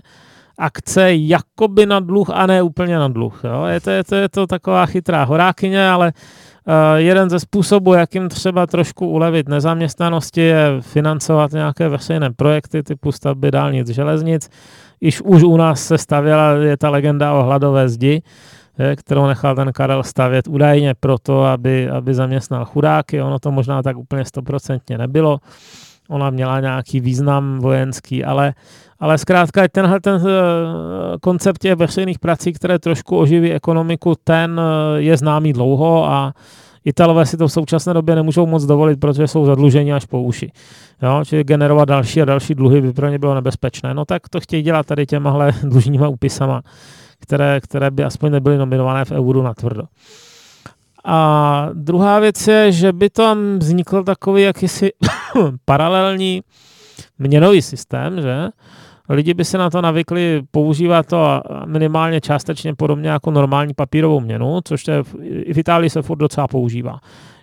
akce 0.58 1.14
jakoby 1.14 1.86
na 1.86 2.00
dluh 2.00 2.30
a 2.30 2.46
ne 2.46 2.62
úplně 2.62 3.00
na 3.00 3.08
dluh. 3.08 3.42
Jo? 3.44 3.66
Je, 3.66 3.82
to, 3.82 3.90
je, 3.90 4.04
to, 4.04 4.16
je 4.16 4.30
to 4.30 4.48
taková 4.48 4.86
chytrá 4.86 5.24
horákyně, 5.24 5.90
ale 5.90 6.14
uh, 6.68 6.74
jeden 6.96 7.30
ze 7.30 7.40
způsobů, 7.40 7.94
jakým 7.94 8.30
třeba 8.30 8.68
trošku 8.68 9.08
ulevit 9.08 9.50
nezaměstnanosti, 9.50 10.42
je 10.42 10.68
financovat 10.82 11.52
nějaké 11.52 11.90
veřejné 11.90 12.32
projekty 12.32 12.84
typu 12.84 13.12
stavby 13.12 13.52
dálnic, 13.52 13.90
železnic. 13.90 14.50
Iž 15.02 15.22
už 15.22 15.44
u 15.44 15.58
nás 15.58 15.88
se 15.88 15.98
stavěla, 15.98 16.52
je 16.52 16.78
ta 16.78 16.90
legenda 16.90 17.34
o 17.34 17.44
hladové 17.44 17.90
zdi, 17.90 18.22
kterou 18.96 19.28
nechal 19.28 19.56
ten 19.56 19.74
Karel 19.74 20.04
stavět 20.04 20.48
údajně 20.48 20.94
proto, 21.00 21.44
aby, 21.44 21.90
aby 21.90 22.14
zaměstnal 22.14 22.66
chudáky. 22.66 23.22
Ono 23.22 23.40
to 23.40 23.52
možná 23.52 23.84
tak 23.84 23.98
úplně 23.98 24.26
stoprocentně 24.26 24.98
nebylo. 24.98 25.40
Ona 26.10 26.30
měla 26.30 26.60
nějaký 26.60 27.00
význam 27.00 27.60
vojenský, 27.60 28.24
ale, 28.24 28.54
ale 29.00 29.18
zkrátka 29.18 29.68
tenhle 29.68 30.00
ten 30.00 30.16
eh, 30.16 31.18
koncept 31.22 31.58
těch 31.58 31.76
veřejných 31.76 32.20
prací, 32.20 32.54
které 32.54 32.80
trošku 32.80 33.18
oživí 33.18 33.54
ekonomiku, 33.54 34.14
ten 34.24 34.62
eh, 34.62 35.02
je 35.02 35.18
známý 35.18 35.54
dlouho 35.54 36.06
a 36.06 36.34
Italové 36.88 37.26
si 37.26 37.38
to 37.38 37.48
v 37.48 37.52
současné 37.52 37.94
době 37.94 38.16
nemůžou 38.16 38.46
moc 38.46 38.66
dovolit, 38.66 39.00
protože 39.00 39.28
jsou 39.28 39.46
zadluženi 39.46 39.94
až 39.94 40.06
po 40.06 40.22
uši. 40.22 40.52
Jo, 41.02 41.22
čili 41.26 41.44
generovat 41.44 41.90
další 41.90 42.22
a 42.22 42.26
další 42.26 42.56
dluhy 42.56 42.82
by 42.82 42.94
pro 42.94 43.10
ně 43.10 43.20
bylo 43.20 43.36
nebezpečné. 43.36 43.94
No 43.94 44.06
tak 44.06 44.30
to 44.30 44.40
chtějí 44.40 44.64
dělat 44.64 44.86
tady 44.86 45.06
těmahle 45.06 45.54
dlužníma 45.64 46.08
úpisama 46.08 46.62
které, 47.20 47.62
které 47.62 47.92
by 47.92 48.04
aspoň 48.04 48.32
nebyly 48.32 48.58
nominované 48.58 49.06
v 49.06 49.12
euru 49.12 49.42
na 49.42 49.54
tvrdo. 49.54 49.84
A 51.06 51.70
druhá 51.74 52.20
věc 52.20 52.48
je, 52.48 52.72
že 52.72 52.94
by 52.94 53.10
tam 53.10 53.60
vznikl 53.60 54.04
takový 54.04 54.44
jakýsi 54.44 54.92
paralelní 55.66 56.42
měnový 57.20 57.62
systém, 57.62 58.22
že 58.22 58.48
lidi 59.10 59.34
by 59.34 59.46
se 59.46 59.58
na 59.58 59.70
to 59.70 59.82
navykli 59.82 60.42
používat 60.52 61.06
to 61.06 61.42
minimálně 61.66 62.22
částečně 62.22 62.76
podobně 62.76 63.10
jako 63.10 63.32
normální 63.32 63.74
papírovou 63.74 64.20
měnu, 64.20 64.60
což 64.64 64.88
je, 64.88 65.04
i 65.24 65.54
v 65.54 65.58
Itálii 65.58 65.90
se 65.90 66.02
furt 66.02 66.18
docela 66.18 66.48
používá. 66.48 67.00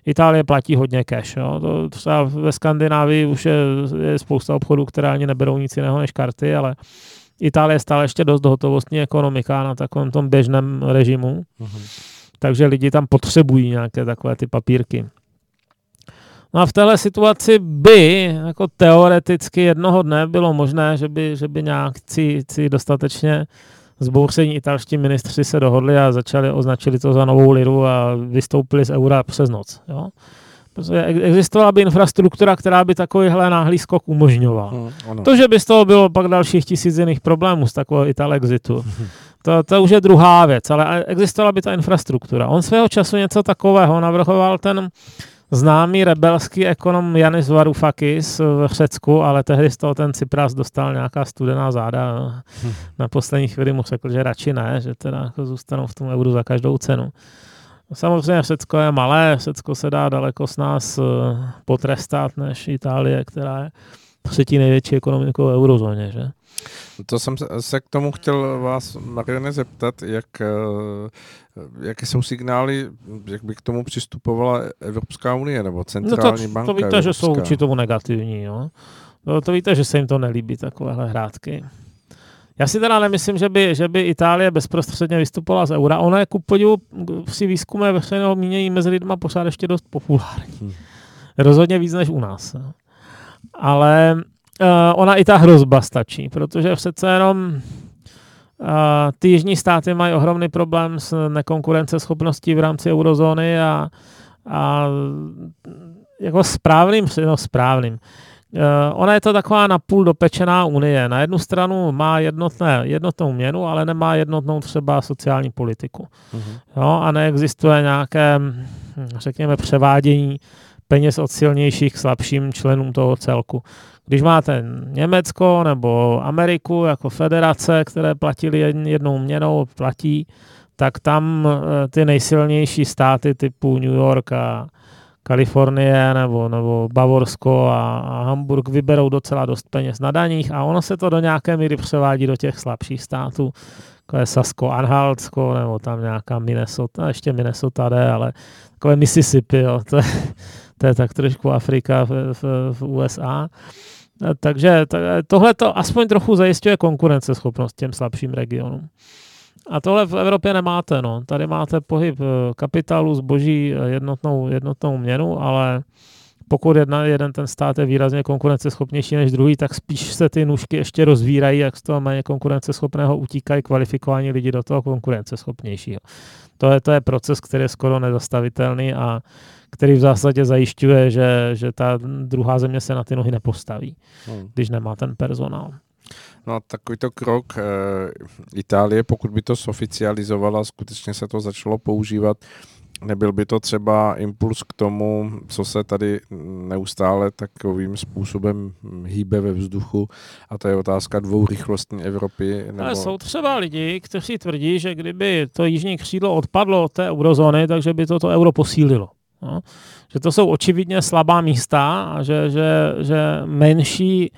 Itálie 0.07 0.45
platí 0.45 0.77
hodně 0.77 1.05
cash. 1.05 1.37
Jo. 1.37 1.61
To 1.61 1.89
třeba 1.89 2.23
ve 2.23 2.53
Skandinávii 2.53 3.27
už 3.27 3.47
je, 3.47 3.55
je 4.01 4.19
spousta 4.19 4.55
obchodů, 4.55 4.85
které 4.85 5.11
ani 5.11 5.27
neberou 5.27 5.59
nic 5.59 5.77
jiného 5.77 5.99
než 5.99 6.13
karty, 6.13 6.55
ale 6.55 6.75
Itálie 7.41 7.75
je 7.75 7.79
stále 7.79 8.05
ještě 8.05 8.25
dost 8.25 8.45
hotovostní 8.45 9.01
ekonomika 9.01 9.63
na 9.63 9.75
takovém 9.75 10.11
tom 10.11 10.29
běžném 10.29 10.83
režimu, 10.83 11.43
uh-huh. 11.61 12.03
takže 12.39 12.67
lidi 12.67 12.91
tam 12.91 13.07
potřebují 13.07 13.71
nějaké 13.71 14.05
takové 14.05 14.37
ty 14.37 14.47
papírky. 14.47 15.05
No 16.55 16.61
a 16.61 16.67
v 16.67 16.73
téhle 16.73 16.99
situaci 16.99 17.59
by 17.59 18.35
jako 18.47 18.67
teoreticky 18.77 19.61
jednoho 19.61 20.03
dne 20.03 20.27
bylo 20.27 20.55
možné, 20.55 20.97
že 20.97 21.09
by, 21.09 21.37
že 21.37 21.49
by 21.49 21.63
nějakci 21.63 22.43
dostatečně 22.69 23.47
zbouření 24.01 24.55
italští 24.55 24.99
ministři 24.99 25.45
se 25.45 25.61
dohodli 25.61 25.99
a 25.99 26.13
začali, 26.13 26.51
označili 26.51 26.99
to 26.99 27.13
za 27.13 27.25
novou 27.25 27.51
liru 27.51 27.87
a 27.87 28.15
vystoupili 28.15 28.85
z 28.85 28.91
eura 28.91 29.23
přes 29.23 29.51
noc. 29.51 29.81
Jo? 29.89 30.09
Protože 30.75 31.05
existovala 31.05 31.73
by 31.73 31.83
infrastruktura, 31.83 32.57
která 32.57 32.85
by 32.85 32.95
takovýhle 32.95 33.51
náhlý 33.51 33.79
skok 33.79 34.03
umožňovala. 34.07 34.71
Hmm, 34.71 35.25
to, 35.25 35.37
že 35.37 35.49
by 35.49 35.61
z 35.61 35.65
toho 35.65 35.85
bylo 35.85 36.11
pak 36.11 36.29
dalších 36.29 36.65
tisíc 36.65 36.99
jiných 36.99 37.21
problémů 37.21 37.67
z 37.67 37.73
takového 37.73 38.09
Italexitu, 38.09 38.85
to, 39.43 39.63
to 39.63 39.83
už 39.83 39.91
je 39.91 40.01
druhá 40.01 40.47
věc, 40.47 40.71
ale 40.71 41.05
existovala 41.05 41.53
by 41.53 41.63
ta 41.63 41.73
infrastruktura. 41.73 42.49
On 42.49 42.63
svého 42.63 42.89
času 42.89 43.17
něco 43.17 43.43
takového 43.43 44.01
navrhoval 44.01 44.59
ten 44.59 44.89
známý 45.51 46.05
rebelský 46.05 46.67
ekonom 46.67 47.17
Janis 47.17 47.49
Varoufakis 47.49 48.39
v 48.39 48.69
Řecku, 48.73 49.23
ale 49.23 49.43
tehdy 49.43 49.71
z 49.71 49.77
toho 49.77 49.95
ten 49.95 50.13
Cypras 50.13 50.55
dostal 50.55 50.93
nějaká 50.93 51.25
studená 51.25 51.73
záda. 51.73 52.35
Hm. 52.63 52.73
Na 52.99 53.09
poslední 53.09 53.49
chvíli 53.49 53.73
mu 53.73 53.83
řekl, 53.83 54.11
že 54.11 54.23
radši 54.23 54.53
ne, 54.53 54.81
že 54.81 54.95
teda 54.95 55.19
jako 55.19 55.47
zůstanou 55.47 55.87
v 55.87 55.95
tom 55.95 56.09
euru 56.09 56.33
za 56.33 56.43
každou 56.43 56.79
cenu. 56.79 57.13
Samozřejmě 57.93 58.43
Řecko 58.43 58.79
je 58.79 58.93
malé, 58.93 59.37
Řecko 59.41 59.75
se 59.75 59.91
dá 59.91 60.09
daleko 60.09 60.47
s 60.47 60.57
nás 60.57 60.99
eh, 60.99 61.03
potrestat 61.65 62.37
než 62.37 62.69
Itálie, 62.69 63.25
která 63.25 63.65
je 63.65 63.71
třetí 64.23 64.59
největší 64.59 64.97
ekonomikou 64.97 65.45
v 65.45 65.55
eurozóně. 65.55 66.11
Že? 66.11 66.31
To 67.07 67.19
jsem 67.19 67.37
se 67.61 67.81
k 67.81 67.89
tomu 67.91 68.13
chtěl 68.13 68.61
vás, 68.61 68.97
Mariane, 68.97 69.53
zeptat, 69.53 70.03
jak, 70.03 70.41
eh, 70.41 70.47
jaké 71.81 72.07
jsou 72.07 72.23
signály, 72.23 72.91
jak 73.27 73.45
by 73.45 73.55
k 73.55 73.61
tomu 73.61 73.85
přistupovala 73.85 74.61
Evropská 74.81 75.35
unie 75.35 75.63
nebo 75.63 75.85
centrální 75.85 76.43
no 76.43 76.49
to, 76.49 76.55
banka 76.55 76.67
To 76.67 76.75
víte, 76.75 76.87
Evropská. 76.87 77.01
že 77.01 77.13
jsou 77.13 77.31
určitě 77.31 77.57
tomu 77.57 77.75
negativní. 77.75 78.43
Jo? 78.43 78.69
No, 79.27 79.41
to 79.41 79.53
víte, 79.53 79.75
že 79.75 79.85
se 79.85 79.99
jim 79.99 80.07
to 80.07 80.19
nelíbí, 80.19 80.57
takovéhle 80.57 81.09
hrátky. 81.09 81.65
Já 82.59 82.67
si 82.67 82.81
teda 82.81 82.99
nemyslím, 82.99 83.39
že 83.39 83.49
by, 83.49 83.75
že 83.75 83.89
by 83.89 84.01
Itálie 84.01 84.51
bezprostředně 84.51 85.19
vystupovala 85.19 85.67
z 85.67 85.71
eura. 85.71 85.99
Ona 85.99 86.19
je 86.21 86.27
ku 86.27 86.39
podivu 86.39 86.77
při 87.25 87.47
výzkumu 87.47 87.85
veřejného 87.85 88.37
mínění 88.37 88.71
mezi 88.71 88.91
lidma 88.91 89.17
pořád 89.17 89.45
ještě 89.45 89.69
dost 89.69 89.85
populární. 89.91 90.59
Hmm. 90.61 90.73
Rozhodně 91.39 91.79
víc 91.79 91.93
než 91.93 92.09
u 92.09 92.21
nás. 92.21 92.57
Ale 93.55 94.17
uh, 94.61 94.67
ona 94.95 95.15
i 95.15 95.25
ta 95.25 95.37
hrozba 95.37 95.81
stačí, 95.81 96.29
protože 96.29 96.75
přece 96.75 97.09
jenom 97.09 97.55
uh, 98.59 98.69
ty 99.19 99.29
jižní 99.29 99.57
státy 99.57 99.95
mají 99.95 100.15
ohromný 100.15 100.49
problém 100.49 101.01
s 101.01 101.29
nekonkurenceschopností 101.29 102.55
v 102.55 102.61
rámci 102.61 102.93
eurozóny 102.93 103.61
a, 103.61 103.89
a 104.47 104.87
jako 106.21 106.45
správným, 106.45 107.07
no 107.27 107.37
správným, 107.37 107.99
Eh, 108.55 108.93
ona 108.93 109.15
je 109.15 109.21
to 109.21 109.33
taková 109.33 109.67
napůl 109.67 110.05
dopečená 110.05 110.65
unie. 110.65 111.09
Na 111.09 111.21
jednu 111.21 111.39
stranu 111.39 111.93
má 111.93 112.19
jednotné, 112.19 112.81
jednotnou 112.83 113.33
měnu, 113.33 113.67
ale 113.67 113.85
nemá 113.85 114.15
jednotnou 114.15 114.61
třeba 114.61 115.03
sociální 115.03 115.51
politiku. 115.51 116.07
Uh-huh. 116.35 116.61
Jo, 116.77 117.01
a 117.03 117.13
neexistuje 117.13 117.83
nějaké, 117.83 118.39
hm, 118.39 118.65
řekněme, 119.19 119.57
převádění 119.57 120.37
peněz 120.89 121.19
od 121.19 121.31
silnějších 121.31 121.95
k 121.95 121.97
slabším 121.97 122.53
členům 122.53 122.93
toho 122.93 123.17
celku. 123.17 123.63
Když 124.07 124.23
máte 124.23 124.65
Německo 124.87 125.63
nebo 125.65 126.21
Ameriku 126.25 126.85
jako 126.85 127.11
federace, 127.11 127.85
které 127.85 128.15
platili 128.15 128.59
jednou 128.85 129.19
měnou, 129.19 129.67
platí, 129.77 130.27
tak 130.77 130.99
tam 130.99 131.49
eh, 131.49 131.89
ty 131.89 132.05
nejsilnější 132.05 132.85
státy 132.85 133.35
typu 133.35 133.79
New 133.79 133.95
York 133.95 134.33
a 134.33 134.67
Kalifornie 135.23 136.15
nebo, 136.15 136.49
nebo 136.49 136.89
Bavorsko 136.93 137.67
a, 137.67 137.99
a 137.99 138.25
Hamburg 138.25 138.69
vyberou 138.69 139.09
docela 139.09 139.47
dost 139.47 139.69
peněz 139.71 140.01
na 140.01 140.11
daních 140.11 140.53
a 140.53 140.65
ono 140.65 140.83
se 140.83 140.97
to 140.97 141.11
do 141.11 141.19
nějaké 141.19 141.57
míry 141.57 141.77
převádí 141.77 142.27
do 142.27 142.37
těch 142.37 142.59
slabších 142.59 143.03
států, 143.03 143.53
jako 144.01 144.17
je 144.17 144.27
Sasko, 144.27 144.71
Anhaltsko 144.71 145.55
nebo 145.55 145.79
tam 145.79 146.01
nějaká 146.01 146.39
Minnesota, 146.39 147.09
ještě 147.09 147.33
Minnesota 147.33 147.89
jde, 147.89 148.11
ale 148.11 148.33
takové 148.73 148.97
Mississippi, 148.97 149.59
jo, 149.59 149.81
to, 149.91 149.97
je, 149.97 150.03
to 150.79 150.87
je 150.87 150.95
tak 150.95 151.15
trošku 151.15 151.53
Afrika 151.53 152.05
v, 152.05 152.11
v, 152.33 152.45
v 152.73 152.83
USA. 152.83 153.49
Takže 154.41 154.87
tohle 155.27 155.55
to 155.55 155.79
aspoň 155.79 156.09
trochu 156.09 156.37
zajišťuje 156.37 156.77
konkurenceschopnost 156.77 157.77
těm 157.77 157.93
slabším 157.93 158.35
regionům. 158.35 158.89
A 159.71 159.81
tohle 159.81 160.07
v 160.07 160.17
Evropě 160.17 160.55
nemáte. 160.55 161.03
No. 161.03 161.23
Tady 161.27 161.47
máte 161.47 161.81
pohyb 161.81 162.21
eh, 162.21 162.25
kapitálu, 162.57 163.15
zboží, 163.15 163.75
eh, 163.75 163.91
jednotnou, 163.91 164.49
jednotnou 164.49 164.99
měnu, 164.99 165.43
ale 165.43 165.83
pokud 166.49 166.77
jedna, 166.77 167.05
jeden 167.05 167.33
ten 167.33 167.47
stát 167.47 167.79
je 167.79 167.87
výrazně 167.87 168.23
konkurenceschopnější 168.23 169.17
než 169.17 169.33
druhý, 169.33 169.57
tak 169.57 169.75
spíš 169.75 170.13
se 170.13 170.29
ty 170.29 170.45
nůžky 170.45 170.77
ještě 170.77 171.05
rozvírají, 171.05 171.59
jak 171.59 171.77
z 171.77 171.83
toho 171.83 172.01
méně 172.01 172.23
konkurenceschopného 172.23 173.17
utíkají 173.17 173.63
kvalifikovaní 173.63 174.33
lidi 174.33 174.53
do 174.53 174.63
toho 174.63 174.83
konkurenceschopnějšího. 174.83 176.01
To 176.59 176.71
je, 176.71 176.81
to 176.81 176.93
je 176.93 177.01
proces, 177.01 177.41
který 177.41 177.63
je 177.63 177.69
skoro 177.69 177.99
nezastavitelný 177.99 178.95
a 178.95 179.21
který 179.75 179.93
v 179.93 180.01
zásadě 180.01 180.45
zajišťuje, 180.45 181.11
že, 181.11 181.51
že 181.53 181.73
ta 181.73 181.99
druhá 182.23 182.59
země 182.59 182.81
se 182.81 182.95
na 182.95 183.05
ty 183.05 183.17
nohy 183.17 183.31
nepostaví, 183.31 183.97
hmm. 184.27 184.51
když 184.55 184.71
nemá 184.71 184.97
ten 184.97 185.17
personál. 185.17 185.71
No 186.47 186.55
a 186.55 186.61
takovýto 186.61 187.11
krok 187.11 187.59
e, 187.59 187.63
Itálie, 188.55 189.03
pokud 189.03 189.31
by 189.31 189.43
to 189.43 189.57
soficializovala, 189.57 190.65
skutečně 190.65 191.15
se 191.15 191.29
to 191.29 191.41
začalo 191.41 191.79
používat, 191.79 192.37
nebyl 193.05 193.33
by 193.33 193.47
to 193.47 193.61
třeba 193.61 194.15
impuls 194.15 194.63
k 194.63 194.73
tomu, 194.73 195.31
co 195.49 195.65
se 195.65 195.85
tady 195.85 196.21
neustále 196.69 197.31
takovým 197.31 197.97
způsobem 197.97 198.73
hýbe 199.05 199.41
ve 199.41 199.53
vzduchu 199.53 200.09
a 200.49 200.59
to 200.59 200.69
je 200.69 200.77
otázka 200.77 201.21
dvourychlostní 201.21 202.03
Evropy? 202.03 202.65
Nebo... 202.67 202.83
Ale 202.83 202.97
jsou 202.97 203.19
třeba 203.19 203.57
lidi, 203.57 204.01
kteří 204.01 204.39
tvrdí, 204.39 204.79
že 204.79 204.95
kdyby 204.95 205.47
to 205.53 205.65
jižní 205.65 205.97
křídlo 205.97 206.35
odpadlo 206.35 206.85
od 206.85 206.93
té 206.93 207.11
eurozóny, 207.11 207.67
takže 207.67 207.95
by 207.95 208.07
to 208.07 208.19
to 208.19 208.29
euro 208.29 208.53
posílilo. 208.53 209.09
No? 209.43 209.61
Že 210.13 210.21
to 210.21 210.33
jsou 210.33 210.49
očividně 210.49 211.03
slabá 211.03 211.41
místa 211.41 212.03
a 212.03 212.23
že, 212.23 212.51
že, 212.51 212.95
že 213.01 213.17
menší 213.45 214.31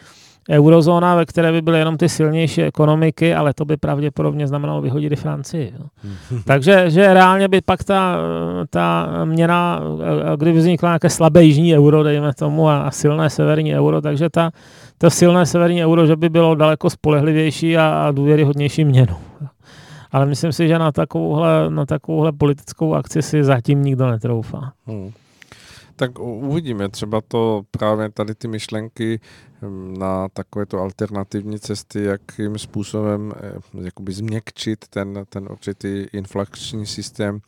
eurozóna, 0.51 1.14
ve 1.14 1.26
které 1.26 1.53
by 1.53 1.62
byly 1.62 1.78
jenom 1.78 1.97
ty 1.97 2.09
silnější 2.09 2.62
ekonomiky, 2.62 3.34
ale 3.34 3.55
to 3.55 3.64
by 3.64 3.76
pravděpodobně 3.76 4.47
znamenalo 4.47 4.80
vyhodit 4.80 5.12
i 5.12 5.16
Francii. 5.16 5.72
Jo. 5.78 5.86
Takže 6.44 6.90
že 6.90 7.14
reálně 7.14 7.49
by 7.49 7.61
pak 7.61 7.84
ta, 7.84 8.18
ta 8.70 9.11
měna, 9.24 9.80
kdyby 10.36 10.59
vznikla 10.59 10.88
nějaké 10.88 11.11
slabé 11.11 11.44
jižní 11.44 11.76
euro, 11.76 12.03
dejme 12.03 12.34
tomu, 12.34 12.68
a, 12.68 12.82
a 12.82 12.90
silné 12.90 13.30
severní 13.30 13.74
euro, 13.74 14.01
takže 14.01 14.30
ta, 14.30 14.51
to 14.99 15.11
silné 15.11 15.47
severní 15.47 15.84
euro, 15.84 16.07
že 16.07 16.16
by 16.16 16.28
bylo 16.28 16.55
daleko 16.55 16.90
spolehlivější 16.90 17.76
a, 17.76 17.88
a 17.88 18.11
důvěryhodnější 18.11 18.84
měnu. 18.84 19.16
Ale 20.17 20.27
myslím 20.27 20.53
si, 20.53 20.69
že 20.69 20.79
na 20.79 20.93
takovouhle, 20.93 21.71
na 21.71 21.87
takovouhle 21.87 22.33
politickou 22.33 22.95
akci 22.95 23.23
si 23.23 23.45
zatím 23.45 23.83
nikdo 23.83 24.11
netroufá. 24.11 24.73
Hmm. 24.87 25.12
Tak 25.97 26.19
uvidíme, 26.19 26.89
třeba 26.89 27.21
to 27.29 27.62
právě 27.71 28.11
tady 28.11 28.35
ty 28.35 28.49
myšlenky 28.49 29.21
hm, 29.62 29.95
na 29.99 30.29
takovéto 30.29 30.79
alternativní 30.79 31.61
cesty, 31.61 32.05
jakým 32.05 32.59
způsobem 32.59 33.33
eh, 33.37 33.83
jakoby 33.85 34.12
změkčit 34.12 34.89
ten, 34.91 35.25
ten 35.29 35.49
určitý 35.51 36.07
inflační 36.12 36.87
systém 36.87 37.41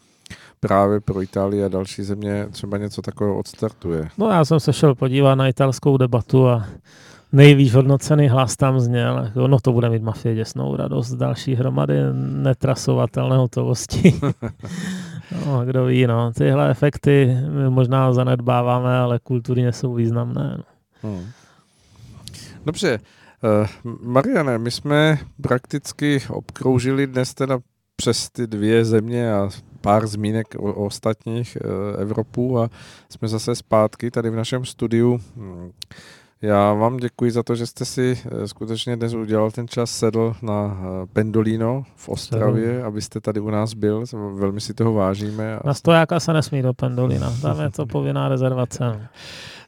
právě 0.60 1.00
pro 1.00 1.22
Itálii 1.22 1.64
a 1.64 1.68
další 1.68 2.02
země 2.02 2.46
třeba 2.50 2.78
něco 2.78 3.02
takového 3.02 3.38
odstartuje. 3.38 4.08
No 4.18 4.30
já 4.30 4.44
jsem 4.44 4.60
se 4.60 4.72
šel 4.72 4.94
podívat 4.94 5.34
na 5.34 5.48
italskou 5.48 5.96
debatu 5.96 6.48
a 6.48 6.66
nejvíc 7.32 7.72
hodnocený 7.72 8.28
hlas 8.28 8.56
tam 8.56 8.80
zněl, 8.80 9.30
no 9.46 9.60
to 9.60 9.72
bude 9.72 9.90
mít 9.90 10.02
mafie 10.02 10.34
děsnou 10.34 10.76
radost 10.76 11.14
další 11.14 11.54
hromady 11.54 11.94
netrasovatelné 12.12 13.36
hotovosti. 13.36 14.20
no, 15.46 15.66
kdo 15.66 15.84
ví, 15.84 16.06
no. 16.06 16.32
Tyhle 16.32 16.70
efekty 16.70 17.36
možná 17.68 18.12
zanedbáváme, 18.12 18.98
ale 18.98 19.18
kulturně 19.18 19.72
jsou 19.72 19.94
významné. 19.94 20.56
No. 20.58 20.64
Hmm. 21.02 21.26
Dobře, 22.66 22.98
uh, 23.84 23.92
Mariane, 24.02 24.58
my 24.58 24.70
jsme 24.70 25.18
prakticky 25.40 26.22
obkroužili 26.28 27.06
dnes 27.06 27.34
teda 27.34 27.58
přes 27.96 28.30
ty 28.30 28.46
dvě 28.46 28.84
země 28.84 29.32
a 29.32 29.48
pár 29.80 30.06
zmínek 30.06 30.54
o, 30.58 30.62
o 30.62 30.84
ostatních 30.84 31.58
uh, 31.64 32.02
Evropu 32.02 32.58
a 32.58 32.70
jsme 33.08 33.28
zase 33.28 33.54
zpátky 33.54 34.10
tady 34.10 34.30
v 34.30 34.36
našem 34.36 34.64
studiu. 34.64 35.20
Já 36.42 36.72
vám 36.72 36.96
děkuji 36.96 37.30
za 37.30 37.42
to, 37.42 37.54
že 37.54 37.66
jste 37.66 37.84
si 37.84 38.18
eh, 38.26 38.48
skutečně 38.48 38.96
dnes 38.96 39.14
udělal 39.14 39.50
ten 39.50 39.68
čas, 39.68 39.90
sedl 39.90 40.34
na 40.42 40.78
eh, 40.80 41.06
Pendolino 41.12 41.84
v 41.96 42.08
Ostravě, 42.08 42.84
abyste 42.84 43.20
tady 43.20 43.40
u 43.40 43.50
nás 43.50 43.74
byl. 43.74 44.04
Velmi 44.34 44.60
si 44.60 44.74
toho 44.74 44.92
vážíme. 44.92 45.58
Na 45.64 45.74
stojáka 45.74 46.20
se 46.20 46.32
nesmí 46.32 46.62
do 46.62 46.74
Pendolina, 46.74 47.32
tam 47.42 47.60
je 47.60 47.70
to 47.70 47.86
povinná 47.86 48.28
rezervace 48.28 49.08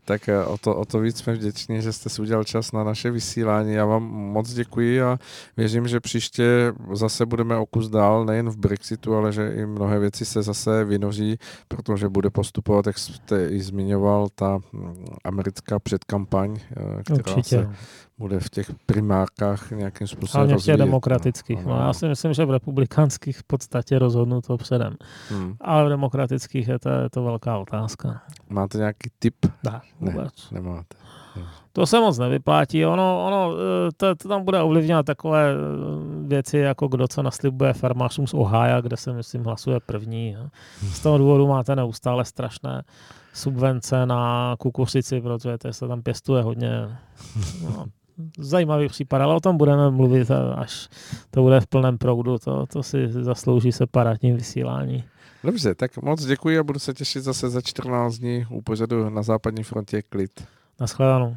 tak 0.04 0.28
eh, 0.28 0.44
o 0.44 0.58
to, 0.58 0.76
o 0.76 0.84
to 0.84 1.00
víc 1.00 1.16
jsme 1.16 1.32
vděční, 1.32 1.82
že 1.82 1.92
jste 1.92 2.08
si 2.08 2.22
udělal 2.22 2.44
čas 2.44 2.72
na 2.72 2.84
naše 2.84 3.10
vysílání. 3.10 3.72
Já 3.72 3.86
vám 3.86 4.02
moc 4.02 4.52
děkuji 4.52 5.02
a 5.02 5.18
věřím, 5.56 5.88
že 5.88 6.00
příště 6.00 6.72
zase 6.92 7.26
budeme 7.26 7.56
o 7.56 7.66
kus 7.66 7.88
dál, 7.88 8.24
nejen 8.24 8.50
v 8.50 8.56
Brexitu, 8.56 9.14
ale 9.14 9.32
že 9.32 9.52
i 9.54 9.66
mnohé 9.66 9.98
věci 9.98 10.24
se 10.24 10.42
zase 10.42 10.84
vynoří, 10.84 11.38
protože 11.68 12.08
bude 12.08 12.30
postupovat, 12.30 12.86
jak 12.86 12.98
jste 12.98 13.48
i 13.48 13.60
zmiňoval, 13.60 14.28
ta 14.34 14.58
mm, 14.72 15.04
americká 15.24 15.78
předkampaň, 15.78 16.56
eh, 16.58 17.02
která 17.02 17.18
Určitě. 17.18 17.56
se 17.56 17.70
bude 18.20 18.40
v 18.40 18.50
těch 18.50 18.70
primárkách 18.86 19.70
nějakým 19.70 20.06
způsobem 20.06 20.46
Hlavně 20.46 20.62
v 20.62 20.64
těch 20.64 20.76
demokratických. 20.76 21.64
No, 21.64 21.76
no, 21.76 21.80
já 21.80 21.92
si 21.92 22.08
myslím, 22.08 22.32
že 22.32 22.44
v 22.44 22.50
republikánských 22.50 23.38
v 23.38 23.42
podstatě 23.42 23.98
rozhodnuto 23.98 24.56
předem. 24.56 24.94
Hmm. 25.28 25.54
Ale 25.60 25.84
v 25.84 25.88
demokratických 25.88 26.68
je 26.68 26.78
to, 26.78 26.88
je 26.88 27.10
to 27.10 27.22
velká 27.22 27.58
otázka. 27.58 28.22
Máte 28.48 28.78
nějaký 28.78 29.10
tip? 29.18 29.34
Ne, 29.64 29.80
vůbec. 30.00 30.50
Ne, 30.50 30.60
nemáte. 30.60 30.96
To 31.72 31.86
se 31.86 32.00
moc 32.00 32.18
nevyplatí. 32.18 32.86
Ono, 32.86 33.26
ono 33.26 33.54
eh, 33.54 33.90
to, 33.96 34.14
to 34.14 34.28
tam 34.28 34.44
bude 34.44 34.62
ovlivňovat 34.62 35.06
takové 35.06 35.50
eh, 35.50 35.56
věci, 36.28 36.58
jako 36.58 36.88
kdo 36.88 37.08
co 37.08 37.22
naslibuje 37.22 37.72
farmářům 37.72 38.26
z 38.26 38.34
Ohája, 38.34 38.80
kde 38.80 38.96
se, 38.96 39.12
myslím, 39.12 39.44
hlasuje 39.44 39.80
první. 39.80 40.36
Z 40.82 41.00
toho 41.00 41.18
důvodu 41.18 41.46
máte 41.46 41.76
neustále 41.76 42.24
strašné 42.24 42.82
subvence 43.32 44.06
na 44.06 44.54
kukuřici, 44.58 45.20
protože 45.20 45.58
to 45.58 45.72
se 45.72 45.88
tam 45.88 46.02
pěstuje 46.02 46.42
hodně 46.42 46.98
no, 47.62 47.86
zajímavý 48.38 48.88
případ, 48.88 49.20
ale 49.22 49.34
o 49.34 49.40
tom 49.40 49.56
budeme 49.56 49.90
mluvit, 49.90 50.30
až 50.54 50.88
to 51.30 51.42
bude 51.42 51.60
v 51.60 51.66
plném 51.66 51.98
proudu. 51.98 52.38
To, 52.38 52.66
to 52.66 52.82
si 52.82 53.08
zaslouží 53.08 53.72
separátní 53.72 54.32
vysílání. 54.32 55.04
Dobře, 55.44 55.74
tak 55.74 56.02
moc 56.02 56.24
děkuji 56.24 56.58
a 56.58 56.62
budu 56.62 56.78
se 56.78 56.94
těšit 56.94 57.22
zase 57.22 57.50
za 57.50 57.60
14 57.60 58.18
dní 58.18 58.46
u 58.50 58.62
pořadu 58.62 59.10
na 59.10 59.22
západní 59.22 59.62
frontě 59.62 60.02
klid. 60.02 60.44
Naschledanou. 60.80 61.36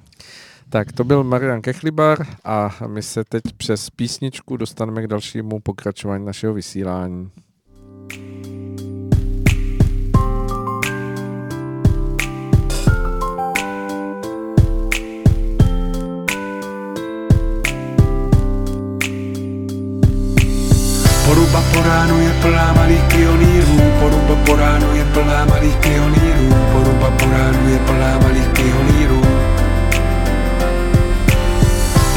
Tak 0.70 0.92
to 0.92 1.04
byl 1.04 1.24
Marian 1.24 1.62
Kechlibar 1.62 2.28
a 2.44 2.76
my 2.88 3.02
se 3.02 3.24
teď 3.24 3.44
přes 3.58 3.90
písničku 3.90 4.58
dostaneme 4.58 5.04
k 5.04 5.08
dalšímu 5.08 5.60
pokračování 5.60 6.26
našeho 6.26 6.54
vysílání. 6.54 7.32
Poruba 21.94 22.10
po 22.10 22.10
ránu 22.10 22.18
je 22.26 22.34
plná 22.42 22.74
malých 22.74 23.04
pionýrů, 23.06 23.78
poruba 24.00 24.36
po 24.46 24.56
ránu 24.56 24.96
je 24.98 25.06
plná 25.14 25.46
malých 25.46 25.76
pionýrů, 25.76 26.50
poruba 26.74 27.12
po 27.12 27.26
ránu 27.26 27.70
je 27.70 27.80
plná 27.80 28.20
malých 28.20 28.50
pionýrů. 28.50 29.22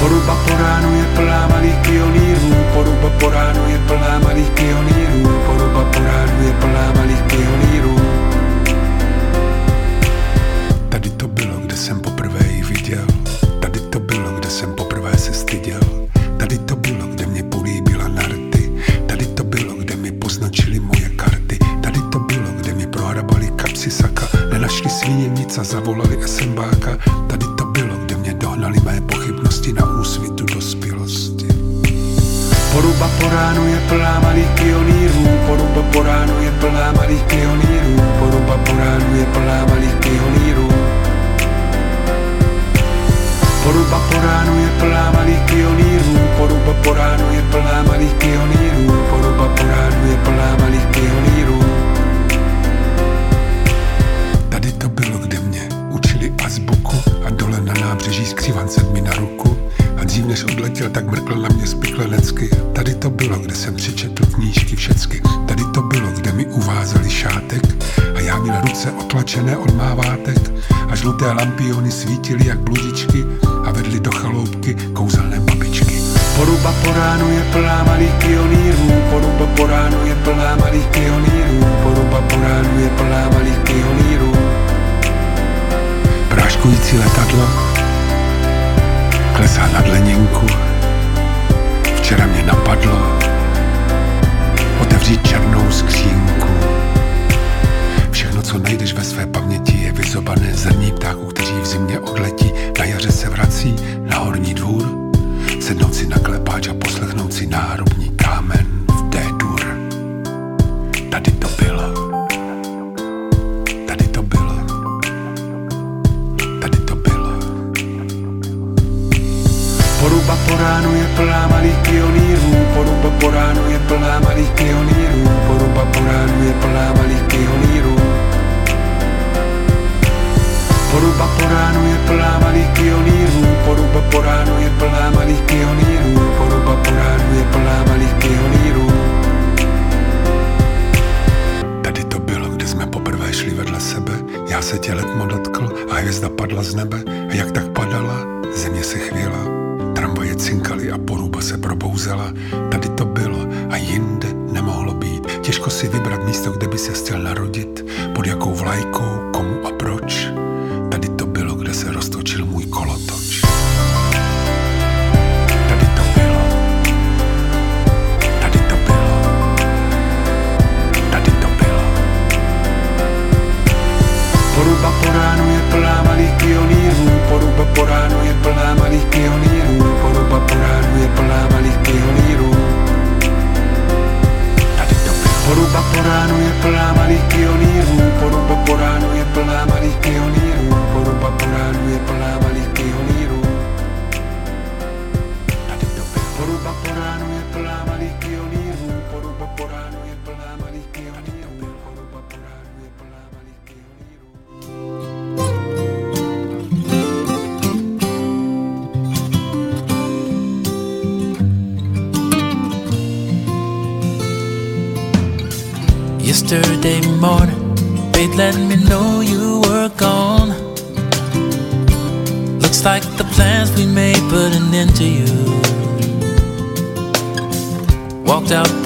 Poruba 0.01 0.35
po 0.49 0.53
ránu 0.57 0.91
je 0.97 1.05
plná 1.17 1.49
malých 1.53 1.77
pionýrů, 1.77 2.51
poruba 2.75 3.11
po 3.21 3.31
ránu 3.31 3.63
je 3.69 3.79
plná 3.79 4.19
malých 4.19 4.51
pionýrů, 4.51 5.23
poruba 5.47 5.85
po 5.85 6.01
ránu 6.01 6.47
je 6.47 6.53
plná 6.53 6.93
malých 6.97 7.23
pionýrů. 7.23 7.97
Tady 10.89 11.11
to 11.11 11.29
bylo, 11.29 11.57
kde 11.61 11.77
jsem 11.77 12.01
poprvé 12.01 12.47
ji 12.49 12.63
viděl, 12.63 13.07
tady 13.61 13.81
to 13.81 14.01
bylo, 14.01 14.31
kde 14.41 14.51
jsem 14.51 14.75
poprvé 14.75 15.19
se 15.19 15.33
styděl, 15.33 15.81
poznačili 20.37 20.81
moje 20.81 21.09
karty, 21.17 21.59
tady 21.81 22.01
to 22.13 22.19
bylo, 22.19 22.51
kde 22.61 22.75
mi 22.75 22.87
prohrabali 22.87 23.51
kapsy 23.57 23.91
saka, 23.91 24.29
nenašli 24.53 24.91
svíně 24.91 25.29
nic 25.29 25.59
a 25.59 25.65
zavolali 25.65 26.29
SMBáka, 26.29 26.99
tady 27.27 27.47
to 27.59 27.65
bylo, 27.65 27.97
kde 27.97 28.17
mě 28.17 28.35
dohnali 28.35 28.81
mé 28.85 29.01
pochybnosti 29.01 29.73
na 29.73 30.01
úsvitu 30.01 30.45
dospělosti. 30.45 31.49
Poruba 32.73 33.11
po 33.21 33.29
ránu 33.29 33.67
je 33.67 33.81
plná 33.89 34.21
malých 34.21 34.51
pionýrů, 34.61 35.25
poruba 35.47 35.83
po 35.93 36.03
ránu 36.03 36.43
je 36.43 36.51
plná 36.61 36.93
malých 36.93 37.23
pionýrů, 37.23 37.97
poruba 38.19 38.57
po 38.57 38.73
ránu 38.77 39.17
je 39.17 39.27
plná 39.27 39.67
malých 39.67 39.95
pionýrů. 39.95 40.96
Poruba 43.67 43.99
po 43.99 44.19
ránu 44.23 44.63
je 44.63 44.71
plná 44.79 45.11
malých 45.11 45.41
pionýrů, 45.51 46.15
poruba 46.37 46.73
po 46.85 46.95
ránu 46.95 47.35
je 47.35 47.43
plná 47.51 47.83
malých 47.83 48.15
pionýrů, 48.15 48.95
poruba 49.11 49.49
po 49.49 49.63
ránu 49.63 50.11
je 50.11 50.17
plná 50.17 50.57
malých 50.61 50.87
pionýrů. 50.87 51.61
Tady 54.49 54.73
to 54.73 54.89
bylo, 54.89 55.19
kde 55.19 55.41
mě 55.41 55.69
učili 55.91 56.33
azbuku 56.45 56.97
a 57.27 57.31
dole 57.31 57.61
na 57.61 57.75
nábřeží 57.75 58.27
skřívan 58.27 58.69
mi 58.93 59.01
na 59.01 59.13
ruku 59.13 59.59
a 59.97 60.05
dřív 60.05 60.27
než 60.27 60.45
odletěl, 60.45 60.91
tak 60.91 61.11
mrkl 61.11 61.35
na 61.35 61.49
mě 61.49 61.67
spiklenecky. 61.67 62.51
Tady 62.73 62.95
to 62.95 63.11
bylo, 63.11 63.39
kde 63.39 63.55
jsem 63.55 63.75
přečetl 63.75 64.27
knížky 64.27 64.77
všecky. 64.77 65.23
Tady 65.47 65.63
to 65.75 65.83
bylo, 65.83 66.11
kde 66.11 66.33
mi 66.33 66.47
uvázali 66.47 67.11
šátek 67.11 67.63
a 68.15 68.21
já 68.21 68.39
měl 68.39 68.61
ruce 68.61 68.91
otlačené 68.91 69.57
od 69.57 69.75
mávátek 69.75 70.53
a 70.89 70.95
žluté 70.97 71.33
lampiony 71.33 71.91
svítily 71.91 72.47
jak 72.47 72.59
bludičky 72.59 73.25
a 73.67 73.73
vedly 73.73 74.01
do 74.01 74.11
chaloupky 74.11 74.75
kouzelné 74.93 75.41
babičky. 75.41 75.99
Poruba 76.37 76.73
po 76.85 76.93
ránu 76.93 77.31
je 77.31 77.43
plná 77.53 77.85
malých 77.85 78.15
pionýrů, 78.15 78.93
poruba 79.11 79.47
po 79.57 79.67
ránu 79.67 80.07
je 80.07 80.15
plná 80.15 80.57
malých 80.57 80.87
pionýrů, 80.87 81.67
poruba 81.83 82.21
po 82.21 82.37
ránu 82.37 82.81
je 82.81 82.89
plná 82.89 83.29
malých 83.35 83.59
pionýrů. 83.59 84.33
Práškující 86.29 86.99
letadlo 86.99 87.49
klesá 89.37 89.69
nad 89.73 89.89
leninku. 89.89 90.47
Včera 91.97 92.27
mě 92.27 92.43
napadlo 92.43 93.19
otevřít 94.81 95.29
černou 95.29 95.71
skřínku. 95.71 96.76
Co 98.47 98.59
najdeš 98.59 98.95
ve 98.95 99.05
své 99.05 99.27
paměti, 99.27 99.79
je 99.83 99.93
vyzobané 99.93 100.55
zrní 100.55 100.93
ptáků, 100.93 101.27
kteří 101.27 101.53
v 101.63 101.67
zimě 101.67 101.99
odletí, 101.99 102.53
na 102.79 102.85
jaře 102.85 103.13
se 103.13 103.29
vrací 103.29 103.77
na 104.01 104.19
horní 104.19 104.55
dvůr, 104.55 104.85
sednout 105.61 105.95
si 105.95 106.07
na 106.07 106.19
klepáč 106.19 106.69
a 106.69 106.75
poslechnout 106.75 107.33
si 107.35 107.47
náhrobní 107.47 108.11
kámen 108.17 108.67
v 108.89 109.09
D-dur. 109.09 109.61
Tady 111.11 111.31
to 111.31 111.49
bylo. 111.63 111.83
Tady 113.87 114.05
to 114.09 114.23
bylo. 114.23 114.57
Tady 116.61 116.79
to 116.79 116.95
bylo. 116.97 117.31
Poruba 120.01 120.39
po 120.49 120.57
ránu 120.57 120.95
je 120.95 121.07
plná 121.17 121.49
malých 121.49 121.77
pionýrů, 121.77 122.67
poruba 122.75 123.11
po 123.21 123.31
ránu 123.31 123.71
je 123.71 123.79
plná 123.79 124.21
malých 124.21 124.51
pionýrů, 124.51 125.31
poruba 125.47 125.85
po 125.85 126.01
ránu 126.01 126.45
je 126.45 126.53
plná 126.53 126.93
malých 126.93 127.23
pionýrů. 127.23 128.06
Poruba 130.97 131.29
po 131.37 131.45
ránu 131.45 131.87
je 131.93 131.99
plná 132.09 132.39
malých 132.41 132.69
pionýrů, 132.73 133.45
poruba 133.65 134.01
po 134.11 134.21
ránu 134.21 134.61
je 134.61 134.71
plná 134.81 135.11
malých 135.11 135.41
pionýrů, 135.41 136.33
poruba 136.39 136.77
po 136.77 136.91
ránu 136.91 137.39
je 137.39 137.45
plná 137.53 137.85
malých 137.89 138.15
pionýrů. 138.15 138.87
Tady 141.85 142.05
to 142.05 142.19
bylo, 142.19 142.49
kde 142.49 142.69
jsme 142.69 142.87
poprvé 142.87 143.33
šli 143.33 143.51
vedle 143.51 143.81
sebe, 143.81 144.13
já 144.49 144.63
se 144.63 144.79
tě 144.79 144.95
letmo 144.95 145.27
dotkl 145.27 145.69
a 145.91 145.95
hvězda 145.95 146.29
padla 146.29 146.63
z 146.63 146.75
nebe 146.75 147.05
a 147.31 147.35
jak 147.35 147.53
tak 147.53 147.69
padala, 147.69 148.17
země 148.57 148.85
se 148.85 148.99
chvěla, 148.99 149.45
tramvaje 149.95 150.35
cinkaly 150.37 150.91
a 150.91 150.99
poruba 150.99 151.41
se 151.41 151.59
probouzela. 151.59 152.33
Tady 152.71 152.89
to 152.89 153.05
bylo 153.05 153.39
a 153.71 153.77
jinde 153.77 154.29
nemohlo 154.53 154.95
být. 154.95 155.27
Těžko 155.41 155.71
si 155.71 155.89
vybrat 155.89 156.25
místo, 156.25 156.51
kde 156.51 156.69
by 156.69 156.79
se 156.79 156.93
chtěl 156.93 157.23
narodit, 157.23 157.85
pod 158.15 158.27
jakou 158.27 158.55
vlajkou, 158.55 159.16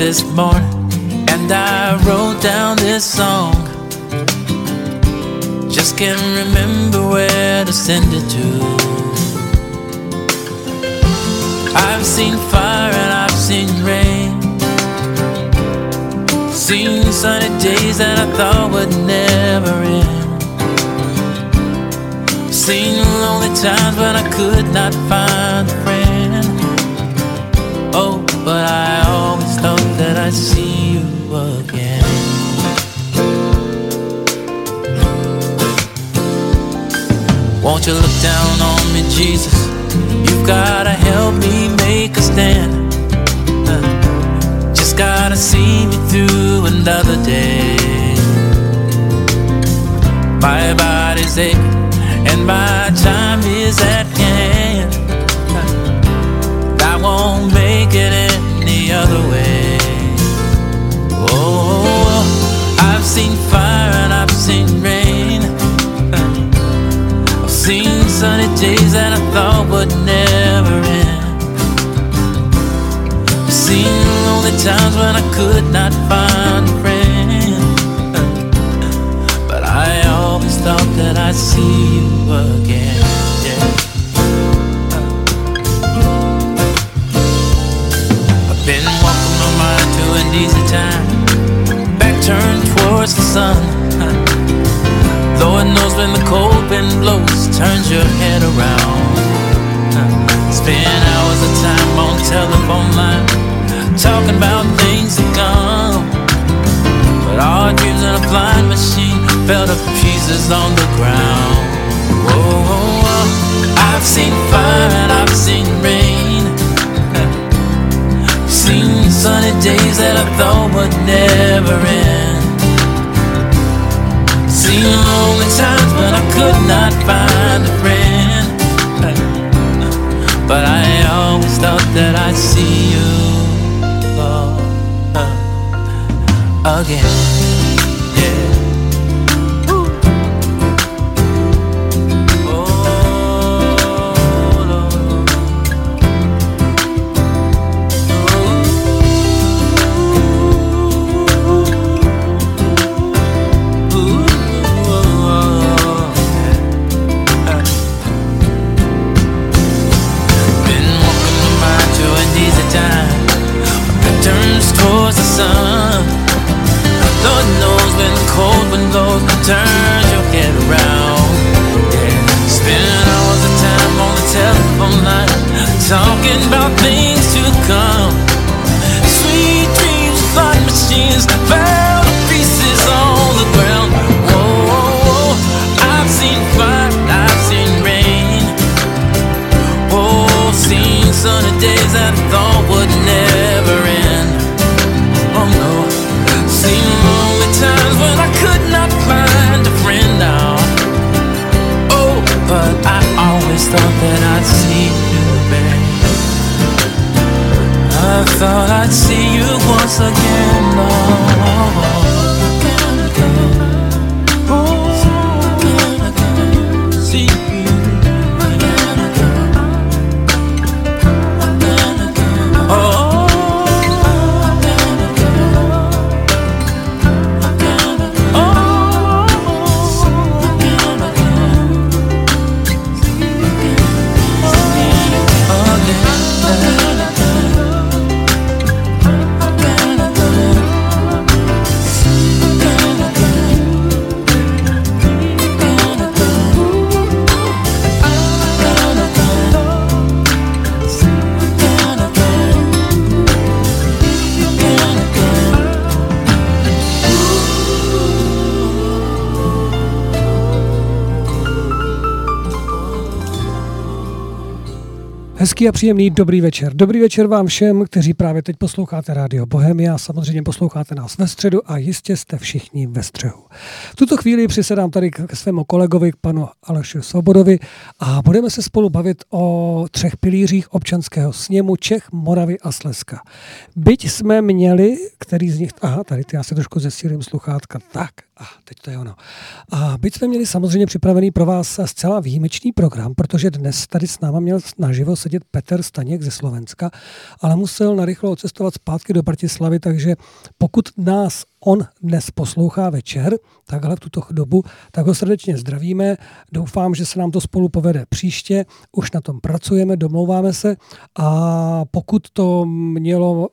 this 0.00 0.24
morning 0.32 0.64
and 1.28 1.52
I 1.52 1.94
wrote 2.06 2.40
down 2.42 2.78
this 2.78 3.04
song. 3.04 3.52
Just 5.70 5.98
can't 5.98 6.18
remember 6.40 7.06
where 7.06 7.66
to 7.66 7.72
send 7.72 8.06
it 8.10 8.26
to. 8.36 8.46
I've 11.76 12.06
seen 12.06 12.34
fire 12.48 12.94
and 12.94 13.12
I've 13.12 13.38
seen 13.48 13.68
rain. 13.84 14.40
Seen 16.50 17.02
sunny 17.12 17.50
days 17.60 17.98
that 17.98 18.16
I 18.24 18.26
thought 18.38 18.70
would 18.72 18.96
never 19.06 19.82
end. 20.00 20.42
Seen 22.50 22.96
lonely 23.20 23.54
times 23.54 23.98
when 23.98 24.16
I 24.16 24.24
could 24.32 24.66
not 24.72 24.94
find 25.10 25.68
a 25.68 25.76
friend. 25.84 26.46
Oh, 27.92 28.24
but 28.46 28.64
I 28.66 28.99
that 30.00 30.16
I'd 30.16 30.32
see 30.32 30.92
you 30.94 31.04
again. 31.58 32.02
Won't 37.62 37.86
you 37.86 37.92
look 37.92 38.16
down 38.22 38.54
on 38.72 38.82
me, 38.94 39.02
Jesus? 39.18 39.56
You've 40.26 40.46
gotta 40.46 40.94
help 41.08 41.34
me 41.46 41.68
make 41.84 42.16
a 42.16 42.22
stand. 42.22 42.72
Just 44.74 44.96
gotta 44.96 45.36
see 45.36 45.86
me 45.90 45.96
through 46.10 46.64
another 46.72 47.16
day. 47.22 47.76
My 50.40 50.72
body's 50.84 51.36
aching 51.36 51.76
and 52.30 52.46
my 52.46 52.90
time 53.04 53.40
is 53.40 53.78
at 53.82 54.06
hand. 54.22 54.92
I 56.92 56.96
won't 56.96 57.52
make 57.52 57.92
it 57.92 58.19
days 68.60 68.92
that 68.92 69.14
I 69.14 69.20
thought 69.32 69.64
would 69.72 69.88
never 70.04 70.76
end. 70.84 71.40
I've 73.48 73.50
seen 73.50 73.88
lonely 74.26 74.52
times 74.60 74.94
when 75.00 75.16
I 75.16 75.24
could 75.32 75.64
not 75.72 75.92
find 76.10 76.68
a 76.68 76.74
friend. 76.84 77.56
But 79.48 79.64
I 79.64 80.04
always 80.12 80.58
thought 80.60 80.90
that 81.00 81.16
I'd 81.16 81.34
see 81.34 81.72
you 81.96 82.04
again. 82.36 83.00
I've 88.50 88.62
been 88.68 88.84
walking 89.00 89.40
on 89.40 89.52
my 89.56 89.72
mind 89.72 89.88
to 89.96 90.04
an 90.20 90.28
easy 90.36 90.64
time, 90.68 91.06
back 91.98 92.16
turned 92.22 92.64
towards 92.76 93.16
the 93.16 93.24
sun. 93.24 93.56
Lord 95.40 95.64
knows 95.72 95.94
when 95.96 96.12
the 96.12 96.22
cold 96.28 96.59
wind 96.80 97.00
blows, 97.00 97.58
turns 97.58 97.90
your 97.90 98.04
head 98.20 98.42
around. 98.42 99.16
Spend 100.52 101.02
hours 101.12 101.40
of 101.46 101.52
time 101.60 101.98
on 102.06 102.14
telephone 102.24 102.90
line, 102.96 103.26
talking 103.96 104.36
about 104.36 104.64
things 104.80 105.16
to 105.16 105.24
come. 105.36 106.04
But 107.24 107.38
our 107.38 107.72
dreams 107.74 108.02
in 108.02 108.14
a 108.14 108.22
flying 108.30 108.68
machine 108.68 109.20
fell 109.46 109.66
to 109.66 109.76
pieces 110.00 110.50
on 110.50 110.70
the 110.80 110.88
ground. 110.96 111.56
Whoa, 112.26 113.24
I've 113.88 114.04
seen 114.04 114.32
fire 114.50 114.90
and 115.02 115.12
I've 115.12 115.36
seen 115.36 115.66
rain. 115.84 116.42
Seen 118.48 119.10
sunny 119.10 119.52
days 119.62 119.98
that 119.98 120.16
I 120.16 120.26
thought 120.38 120.70
would 120.74 120.94
never 121.06 121.74
end. 121.86 122.19
Seen 124.70 124.84
lonely 124.84 125.46
times 125.58 125.92
when 125.98 126.14
I 126.14 126.22
could 126.30 126.60
not 126.68 126.92
find 127.02 127.64
a 127.66 127.74
friend. 127.82 128.46
But 130.46 130.64
I 130.64 131.08
always 131.10 131.58
thought 131.58 131.84
that 131.94 132.14
I'd 132.14 132.36
see 132.36 132.92
you 132.94 133.10
again. 136.78 137.49
turn 169.50 169.79
see 208.90 209.34
you 209.36 209.46
once 209.68 210.00
again. 210.00 210.79
Hezký 265.60 265.68
a 265.68 265.72
příjemný 265.72 266.10
dobrý 266.10 266.40
večer. 266.40 266.74
Dobrý 266.74 267.00
večer 267.00 267.26
vám 267.26 267.46
všem, 267.46 267.84
kteří 267.84 268.14
právě 268.14 268.42
teď 268.42 268.56
posloucháte 268.56 269.14
Rádio 269.14 269.46
Bohemia. 269.46 269.98
Samozřejmě 269.98 270.42
posloucháte 270.42 270.94
nás 270.94 271.18
ve 271.18 271.28
středu 271.28 271.70
a 271.70 271.76
jistě 271.76 272.16
jste 272.16 272.38
všichni 272.38 272.86
ve 272.86 273.02
střehu. 273.02 273.42
V 273.92 273.96
tuto 273.96 274.16
chvíli 274.16 274.48
přisedám 274.48 274.90
tady 274.90 275.10
k 275.10 275.36
svému 275.36 275.64
kolegovi, 275.64 276.12
k 276.12 276.16
panu 276.16 276.48
Aleši 276.62 276.98
Svobodovi 277.02 277.58
a 277.98 278.22
budeme 278.22 278.50
se 278.50 278.62
spolu 278.62 278.90
bavit 278.90 279.24
o 279.30 279.86
třech 279.90 280.16
pilířích 280.16 280.74
občanského 280.74 281.32
sněmu 281.32 281.76
Čech, 281.76 282.12
Moravy 282.12 282.58
a 282.60 282.72
Slezska. 282.72 283.22
Byť 283.76 284.10
jsme 284.10 284.42
měli, 284.42 284.96
který 285.18 285.50
z 285.50 285.58
nich, 285.58 285.70
aha, 285.82 286.04
tady 286.04 286.24
ty 286.24 286.36
já 286.36 286.42
se 286.42 286.54
trošku 286.54 286.80
zesílím 286.80 287.22
sluchátka, 287.22 287.78
tak, 287.92 288.10
a 288.40 288.44
teď 288.64 288.78
to 288.82 288.90
je 288.90 288.98
ono. 288.98 289.14
A 289.72 289.98
byť 289.98 290.14
jsme 290.14 290.28
měli 290.28 290.46
samozřejmě 290.46 290.86
připravený 290.86 291.30
pro 291.30 291.46
vás 291.46 291.80
zcela 291.84 292.20
výjimečný 292.20 292.72
program, 292.72 293.14
protože 293.14 293.50
dnes 293.50 293.86
tady 293.86 294.06
s 294.06 294.20
náma 294.20 294.40
měl 294.40 294.58
naživo 294.78 295.16
sedět 295.16 295.42
Petr 295.50 295.82
Staněk 295.82 296.22
ze 296.22 296.30
Slovenska, 296.30 296.90
ale 297.40 297.56
musel 297.56 297.96
narychlo 297.96 298.30
odcestovat 298.30 298.74
zpátky 298.74 299.12
do 299.12 299.22
Bratislavy, 299.22 299.80
takže 299.80 300.16
pokud 300.58 300.88
nás 300.96 301.44
on 301.64 301.86
dnes 302.02 302.30
poslouchá 302.30 302.90
večer, 302.90 303.38
takhle 303.66 303.96
v 303.96 304.00
tuto 304.00 304.22
dobu, 304.30 304.62
tak 304.92 305.06
ho 305.06 305.14
srdečně 305.14 305.56
zdravíme. 305.56 306.16
Doufám, 306.52 306.94
že 306.94 307.06
se 307.06 307.18
nám 307.18 307.30
to 307.30 307.40
spolu 307.40 307.68
povede 307.68 308.04
příště. 308.08 308.64
Už 308.96 309.12
na 309.12 309.20
tom 309.20 309.40
pracujeme, 309.40 309.96
domlouváme 309.96 310.52
se 310.52 310.76
a 311.18 311.84
pokud 311.90 312.30
to 312.32 312.64
mělo, 312.66 313.48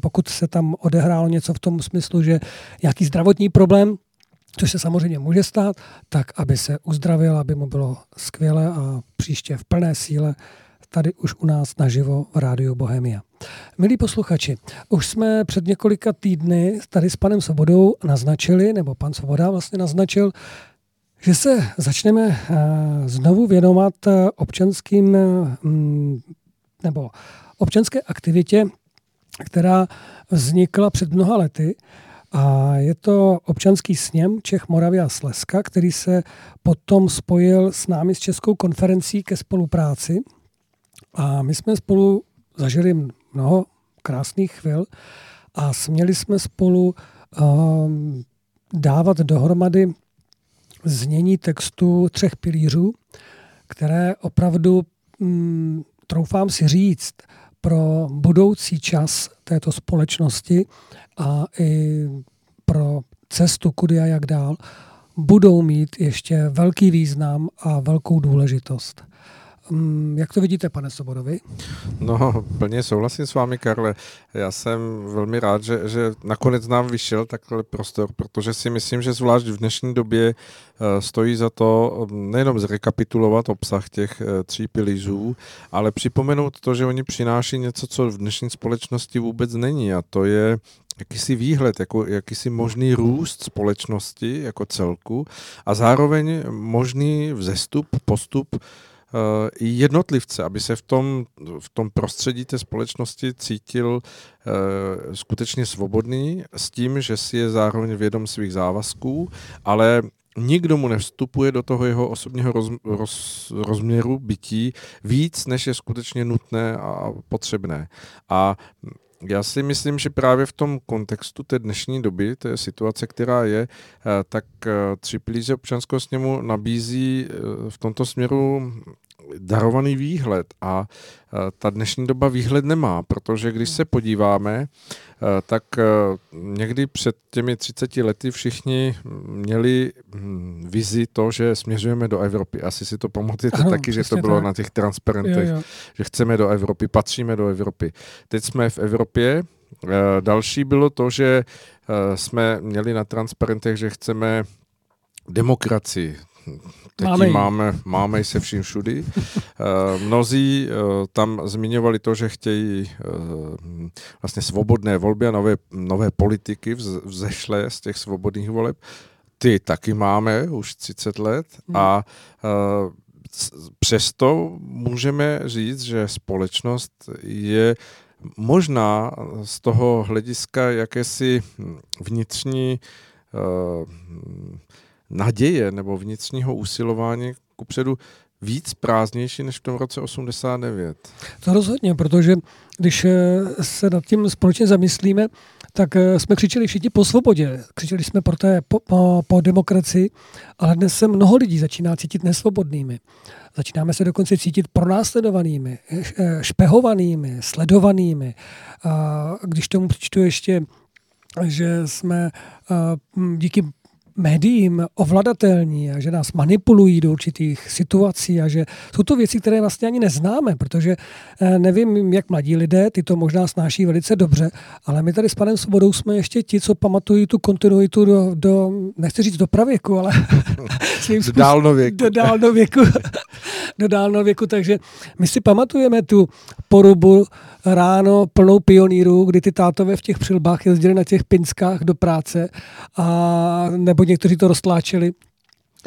pokud 0.00 0.28
se 0.28 0.48
tam 0.48 0.74
odehrálo 0.80 1.28
něco 1.28 1.54
v 1.54 1.58
tom 1.58 1.82
smyslu, 1.82 2.22
že 2.22 2.40
nějaký 2.82 3.04
zdravotní 3.04 3.48
problém, 3.48 3.96
což 4.58 4.70
se 4.70 4.78
samozřejmě 4.78 5.18
může 5.18 5.42
stát, 5.42 5.76
tak 6.08 6.26
aby 6.36 6.56
se 6.56 6.78
uzdravil, 6.84 7.38
aby 7.38 7.54
mu 7.54 7.66
bylo 7.66 7.96
skvěle 8.16 8.66
a 8.66 9.00
příště 9.16 9.56
v 9.56 9.64
plné 9.64 9.94
síle 9.94 10.34
tady 10.88 11.14
už 11.14 11.34
u 11.34 11.46
nás 11.46 11.76
naživo 11.78 12.26
v 12.34 12.36
Rádiu 12.36 12.74
Bohemia. 12.74 13.20
Milí 13.78 13.96
posluchači, 13.96 14.56
už 14.88 15.06
jsme 15.06 15.44
před 15.44 15.66
několika 15.66 16.12
týdny 16.12 16.80
tady 16.90 17.10
s 17.10 17.16
panem 17.16 17.40
Svobodou 17.40 17.94
naznačili, 18.04 18.72
nebo 18.72 18.94
pan 18.94 19.12
Svoboda 19.12 19.50
vlastně 19.50 19.78
naznačil, 19.78 20.32
že 21.20 21.34
se 21.34 21.68
začneme 21.76 22.22
eh, 22.28 22.54
znovu 23.08 23.46
věnovat 23.46 24.06
eh, 24.06 24.30
občanským 24.36 25.16
mm, 25.62 26.18
nebo 26.82 27.10
občanské 27.58 28.00
aktivitě, 28.00 28.64
která 29.44 29.86
vznikla 30.30 30.90
před 30.90 31.12
mnoha 31.12 31.36
lety 31.36 31.76
a 32.36 32.76
je 32.76 32.94
to 32.94 33.38
občanský 33.44 33.96
sněm 33.96 34.38
Čech, 34.42 34.68
Moravy 34.68 35.00
a 35.00 35.08
Slezska, 35.08 35.62
který 35.62 35.92
se 35.92 36.22
potom 36.62 37.08
spojil 37.08 37.72
s 37.72 37.86
námi 37.86 38.14
s 38.14 38.18
Českou 38.18 38.54
konferencí 38.54 39.22
ke 39.22 39.36
spolupráci. 39.36 40.20
A 41.14 41.42
my 41.42 41.54
jsme 41.54 41.76
spolu 41.76 42.24
zažili 42.56 42.94
mnoho 43.34 43.66
krásných 44.02 44.52
chvil 44.52 44.84
a 45.54 45.72
směli 45.72 46.14
jsme 46.14 46.38
spolu 46.38 46.94
um, 47.40 48.24
dávat 48.72 49.16
dohromady 49.16 49.94
znění 50.84 51.38
textu 51.38 52.08
třech 52.10 52.36
pilířů, 52.36 52.92
které 53.68 54.16
opravdu, 54.16 54.82
um, 55.18 55.84
troufám 56.06 56.50
si 56.50 56.68
říct, 56.68 57.14
pro 57.60 58.08
budoucí 58.10 58.80
čas 58.80 59.30
této 59.44 59.72
společnosti 59.72 60.66
a 61.16 61.44
i 61.58 62.02
pro 62.64 63.00
cestu 63.28 63.72
kudy 63.72 64.00
a 64.00 64.06
jak 64.06 64.26
dál, 64.26 64.56
budou 65.16 65.62
mít 65.62 66.00
ještě 66.00 66.48
velký 66.48 66.90
význam 66.90 67.48
a 67.58 67.80
velkou 67.80 68.20
důležitost. 68.20 69.02
Mm, 69.70 70.18
jak 70.18 70.32
to 70.32 70.40
vidíte, 70.40 70.68
pane 70.68 70.90
Sobodovi? 70.90 71.40
No, 72.00 72.44
plně 72.58 72.82
souhlasím 72.82 73.26
s 73.26 73.34
vámi, 73.34 73.58
Karle. 73.58 73.94
Já 74.34 74.50
jsem 74.50 74.80
velmi 75.14 75.40
rád, 75.40 75.62
že, 75.62 75.88
že 75.88 76.12
nakonec 76.24 76.68
nám 76.68 76.86
vyšel 76.86 77.26
takhle 77.26 77.62
prostor, 77.62 78.08
protože 78.16 78.54
si 78.54 78.70
myslím, 78.70 79.02
že 79.02 79.12
zvlášť 79.12 79.46
v 79.46 79.56
dnešní 79.56 79.94
době 79.94 80.34
eh, 80.34 81.02
stojí 81.02 81.36
za 81.36 81.50
to 81.50 82.06
mm, 82.10 82.30
nejenom 82.30 82.60
zrekapitulovat 82.60 83.48
obsah 83.48 83.88
těch 83.88 84.20
eh, 84.20 84.44
tří 84.44 84.68
pilířů, 84.68 85.36
ale 85.72 85.92
připomenout 85.92 86.60
to, 86.60 86.74
že 86.74 86.86
oni 86.86 87.02
přináší 87.02 87.58
něco, 87.58 87.86
co 87.86 88.10
v 88.10 88.18
dnešní 88.18 88.50
společnosti 88.50 89.18
vůbec 89.18 89.54
není 89.54 89.94
a 89.94 90.02
to 90.10 90.24
je 90.24 90.58
jakýsi 90.98 91.34
výhled, 91.34 91.80
jako, 91.80 92.06
jakýsi 92.06 92.50
možný 92.50 92.94
růst 92.94 93.44
společnosti 93.44 94.42
jako 94.42 94.66
celku 94.66 95.24
a 95.66 95.74
zároveň 95.74 96.42
možný 96.50 97.32
vzestup, 97.32 97.86
postup 98.04 98.56
Eh, 99.14 99.50
i 99.60 99.68
jednotlivce, 99.68 100.44
aby 100.44 100.60
se 100.60 100.76
v 100.76 100.82
tom, 100.82 101.26
v 101.58 101.68
tom 101.68 101.90
prostředí 101.90 102.44
té 102.44 102.58
společnosti 102.58 103.34
cítil 103.34 104.00
eh, 104.02 105.16
skutečně 105.16 105.66
svobodný 105.66 106.44
s 106.56 106.70
tím, 106.70 107.00
že 107.00 107.16
si 107.16 107.36
je 107.36 107.50
zároveň 107.50 107.94
vědom 107.94 108.26
svých 108.26 108.52
závazků, 108.52 109.28
ale 109.64 110.02
nikdo 110.36 110.76
mu 110.76 110.88
nevstupuje 110.88 111.52
do 111.52 111.62
toho 111.62 111.84
jeho 111.84 112.08
osobního 112.08 112.52
roz, 112.52 112.70
roz, 112.84 113.52
rozměru 113.56 114.18
bytí 114.18 114.72
víc, 115.04 115.46
než 115.46 115.66
je 115.66 115.74
skutečně 115.74 116.24
nutné 116.24 116.76
a 116.76 117.12
potřebné. 117.28 117.88
A 118.28 118.56
já 119.22 119.42
si 119.42 119.62
myslím, 119.62 119.98
že 119.98 120.10
právě 120.10 120.46
v 120.46 120.52
tom 120.52 120.80
kontextu 120.86 121.42
té 121.42 121.58
dnešní 121.58 122.02
doby, 122.02 122.36
té 122.36 122.56
situace, 122.56 123.06
která 123.06 123.44
je, 123.44 123.68
eh, 123.68 124.24
tak 124.28 124.44
tři 125.00 125.18
pilíře 125.18 125.54
občanského 125.54 126.00
sněmu 126.00 126.42
nabízí 126.42 127.28
v 127.68 127.78
tomto 127.78 128.06
směru 128.06 128.72
darovaný 129.38 129.96
výhled 129.96 130.54
a 130.60 130.86
ta 131.58 131.70
dnešní 131.70 132.06
doba 132.06 132.28
výhled 132.28 132.64
nemá, 132.64 133.02
protože 133.02 133.52
když 133.52 133.68
se 133.68 133.84
podíváme, 133.84 134.66
tak 135.46 135.62
někdy 136.32 136.86
před 136.86 137.16
těmi 137.30 137.56
30 137.56 137.96
lety 137.96 138.30
všichni 138.30 138.96
měli 139.26 139.92
hm, 140.14 140.68
vizi 140.70 141.06
to, 141.12 141.30
že 141.30 141.56
směřujeme 141.56 142.08
do 142.08 142.20
Evropy. 142.20 142.62
Asi 142.62 142.86
si 142.86 142.98
to 142.98 143.08
pamatujete 143.08 143.58
ano, 143.58 143.70
taky, 143.70 143.92
že 143.92 144.04
to 144.04 144.16
bylo 144.16 144.34
tak. 144.34 144.44
na 144.44 144.52
těch 144.52 144.70
transparentech, 144.70 145.48
jo, 145.48 145.54
jo. 145.54 145.62
že 145.94 146.04
chceme 146.04 146.36
do 146.36 146.48
Evropy, 146.48 146.88
patříme 146.88 147.36
do 147.36 147.48
Evropy. 147.48 147.92
Teď 148.28 148.44
jsme 148.44 148.70
v 148.70 148.78
Evropě, 148.78 149.42
Další 150.20 150.64
bylo 150.64 150.90
to, 150.90 151.10
že 151.10 151.44
jsme 152.14 152.60
měli 152.60 152.94
na 152.94 153.04
transparentech, 153.04 153.76
že 153.76 153.90
chceme 153.90 154.44
demokracii. 155.28 156.16
Teď 156.98 157.08
máme, 157.08 157.26
máme, 157.26 157.78
máme 157.84 158.24
se 158.24 158.40
vším 158.40 158.62
všudy. 158.62 159.04
Uh, 159.04 160.02
mnozí 160.06 160.68
uh, 160.68 161.06
tam 161.12 161.40
zmiňovali 161.44 161.98
to, 161.98 162.14
že 162.14 162.28
chtějí 162.28 162.90
uh, 163.08 163.88
vlastně 164.22 164.42
svobodné 164.42 164.98
volby 164.98 165.26
a 165.26 165.30
nové, 165.30 165.56
nové 165.70 166.10
politiky 166.10 166.74
vz, 166.74 166.86
vzešlé 167.04 167.70
z 167.70 167.80
těch 167.80 167.96
svobodných 167.98 168.50
voleb. 168.50 168.76
Ty 169.38 169.60
taky 169.60 169.94
máme 169.94 170.42
už 170.42 170.74
30 170.74 171.18
let 171.18 171.46
hmm. 171.68 171.76
a 171.76 172.04
přesto 173.78 174.56
můžeme 174.60 175.40
říct, 175.44 175.80
že 175.80 176.08
společnost 176.08 177.10
je 177.22 177.76
možná 178.36 179.10
z 179.42 179.60
toho 179.60 180.04
hlediska 180.08 180.70
jakési 180.70 181.42
vnitřní 182.00 182.80
naděje 185.10 185.72
nebo 185.72 185.96
vnitřního 185.96 186.54
usilování 186.54 187.32
kupředu 187.56 187.98
víc 188.42 188.74
prázdnější 188.74 189.42
než 189.42 189.58
v 189.58 189.62
tom 189.62 189.76
roce 189.76 190.00
89. 190.00 190.96
To 191.44 191.52
rozhodně, 191.52 191.94
protože 191.94 192.36
když 192.78 193.04
eh, 193.04 193.40
se 193.60 193.90
nad 193.90 194.06
tím 194.06 194.30
společně 194.30 194.66
zamyslíme, 194.66 195.26
tak 195.72 195.96
eh, 195.96 196.20
jsme 196.20 196.36
křičeli 196.36 196.66
všichni 196.66 196.90
po 196.90 197.04
svobodě, 197.04 197.64
křičeli 197.74 198.04
jsme 198.04 198.20
pro 198.20 198.36
té, 198.36 198.60
po, 198.68 198.80
po, 198.80 199.22
po 199.26 199.40
demokracii, 199.40 200.10
ale 200.58 200.76
dnes 200.76 200.98
se 200.98 201.08
mnoho 201.08 201.36
lidí 201.36 201.58
začíná 201.58 201.96
cítit 201.96 202.24
nesvobodnými. 202.24 203.00
Začínáme 203.56 203.94
se 203.94 204.04
dokonce 204.04 204.36
cítit 204.36 204.68
pronásledovanými, 204.68 205.78
eh, 205.90 206.38
špehovanými, 206.40 207.36
sledovanými. 207.40 208.34
A 208.84 209.34
když 209.42 209.68
tomu 209.68 209.88
přičtu 209.88 210.20
ještě 210.20 210.62
že 211.42 211.88
jsme 211.88 212.30
díky 213.36 213.64
médiím 214.16 214.86
ovladatelní 214.94 215.90
a 215.90 216.00
že 216.00 216.10
nás 216.10 216.32
manipulují 216.32 217.00
do 217.00 217.12
určitých 217.12 217.70
situací 217.70 218.40
a 218.40 218.48
že 218.48 218.64
jsou 218.94 219.02
to 219.02 219.16
věci, 219.16 219.40
které 219.40 219.60
vlastně 219.60 219.88
ani 219.88 220.00
neznáme, 220.00 220.56
protože 220.56 220.96
eh, 221.40 221.58
nevím, 221.58 222.12
jak 222.12 222.30
mladí 222.30 222.56
lidé, 222.56 222.90
ty 222.90 223.02
to 223.02 223.16
možná 223.16 223.46
snáší 223.46 223.86
velice 223.86 224.16
dobře, 224.16 224.50
ale 224.86 225.02
my 225.02 225.12
tady 225.12 225.28
s 225.28 225.34
panem 225.34 225.56
Svobodou 225.56 225.92
jsme 225.92 226.16
ještě 226.16 226.42
ti, 226.42 226.60
co 226.60 226.74
pamatují 226.74 227.26
tu 227.26 227.38
kontinuitu 227.38 228.04
do, 228.04 228.30
do 228.34 228.70
nechci 228.96 229.22
říct 229.22 229.36
do 229.36 229.46
pravěku, 229.46 229.98
ale 229.98 230.12
svým 231.00 231.22
způsob, 231.22 231.34
do 231.34 231.40
dálnověku. 231.40 231.96
Do 231.96 232.10
dálnověku. 232.10 232.80
do 233.78 233.88
dálnověku, 233.88 234.46
takže 234.46 234.78
my 235.18 235.26
si 235.26 235.40
pamatujeme 235.40 236.02
tu 236.02 236.28
porubu 236.68 237.26
ráno 237.66 238.26
plnou 238.26 238.60
pionýrů, 238.60 239.24
kdy 239.24 239.40
ty 239.40 239.52
tátové 239.52 239.96
v 239.96 240.02
těch 240.02 240.18
přilbách 240.18 240.66
jezdili 240.66 240.94
na 240.94 241.04
těch 241.04 241.24
pinskách 241.24 241.80
do 241.80 241.94
práce 241.94 242.48
a 242.96 243.68
nebo 243.76 244.04
někteří 244.04 244.36
to 244.36 244.48
roztláčeli 244.48 245.12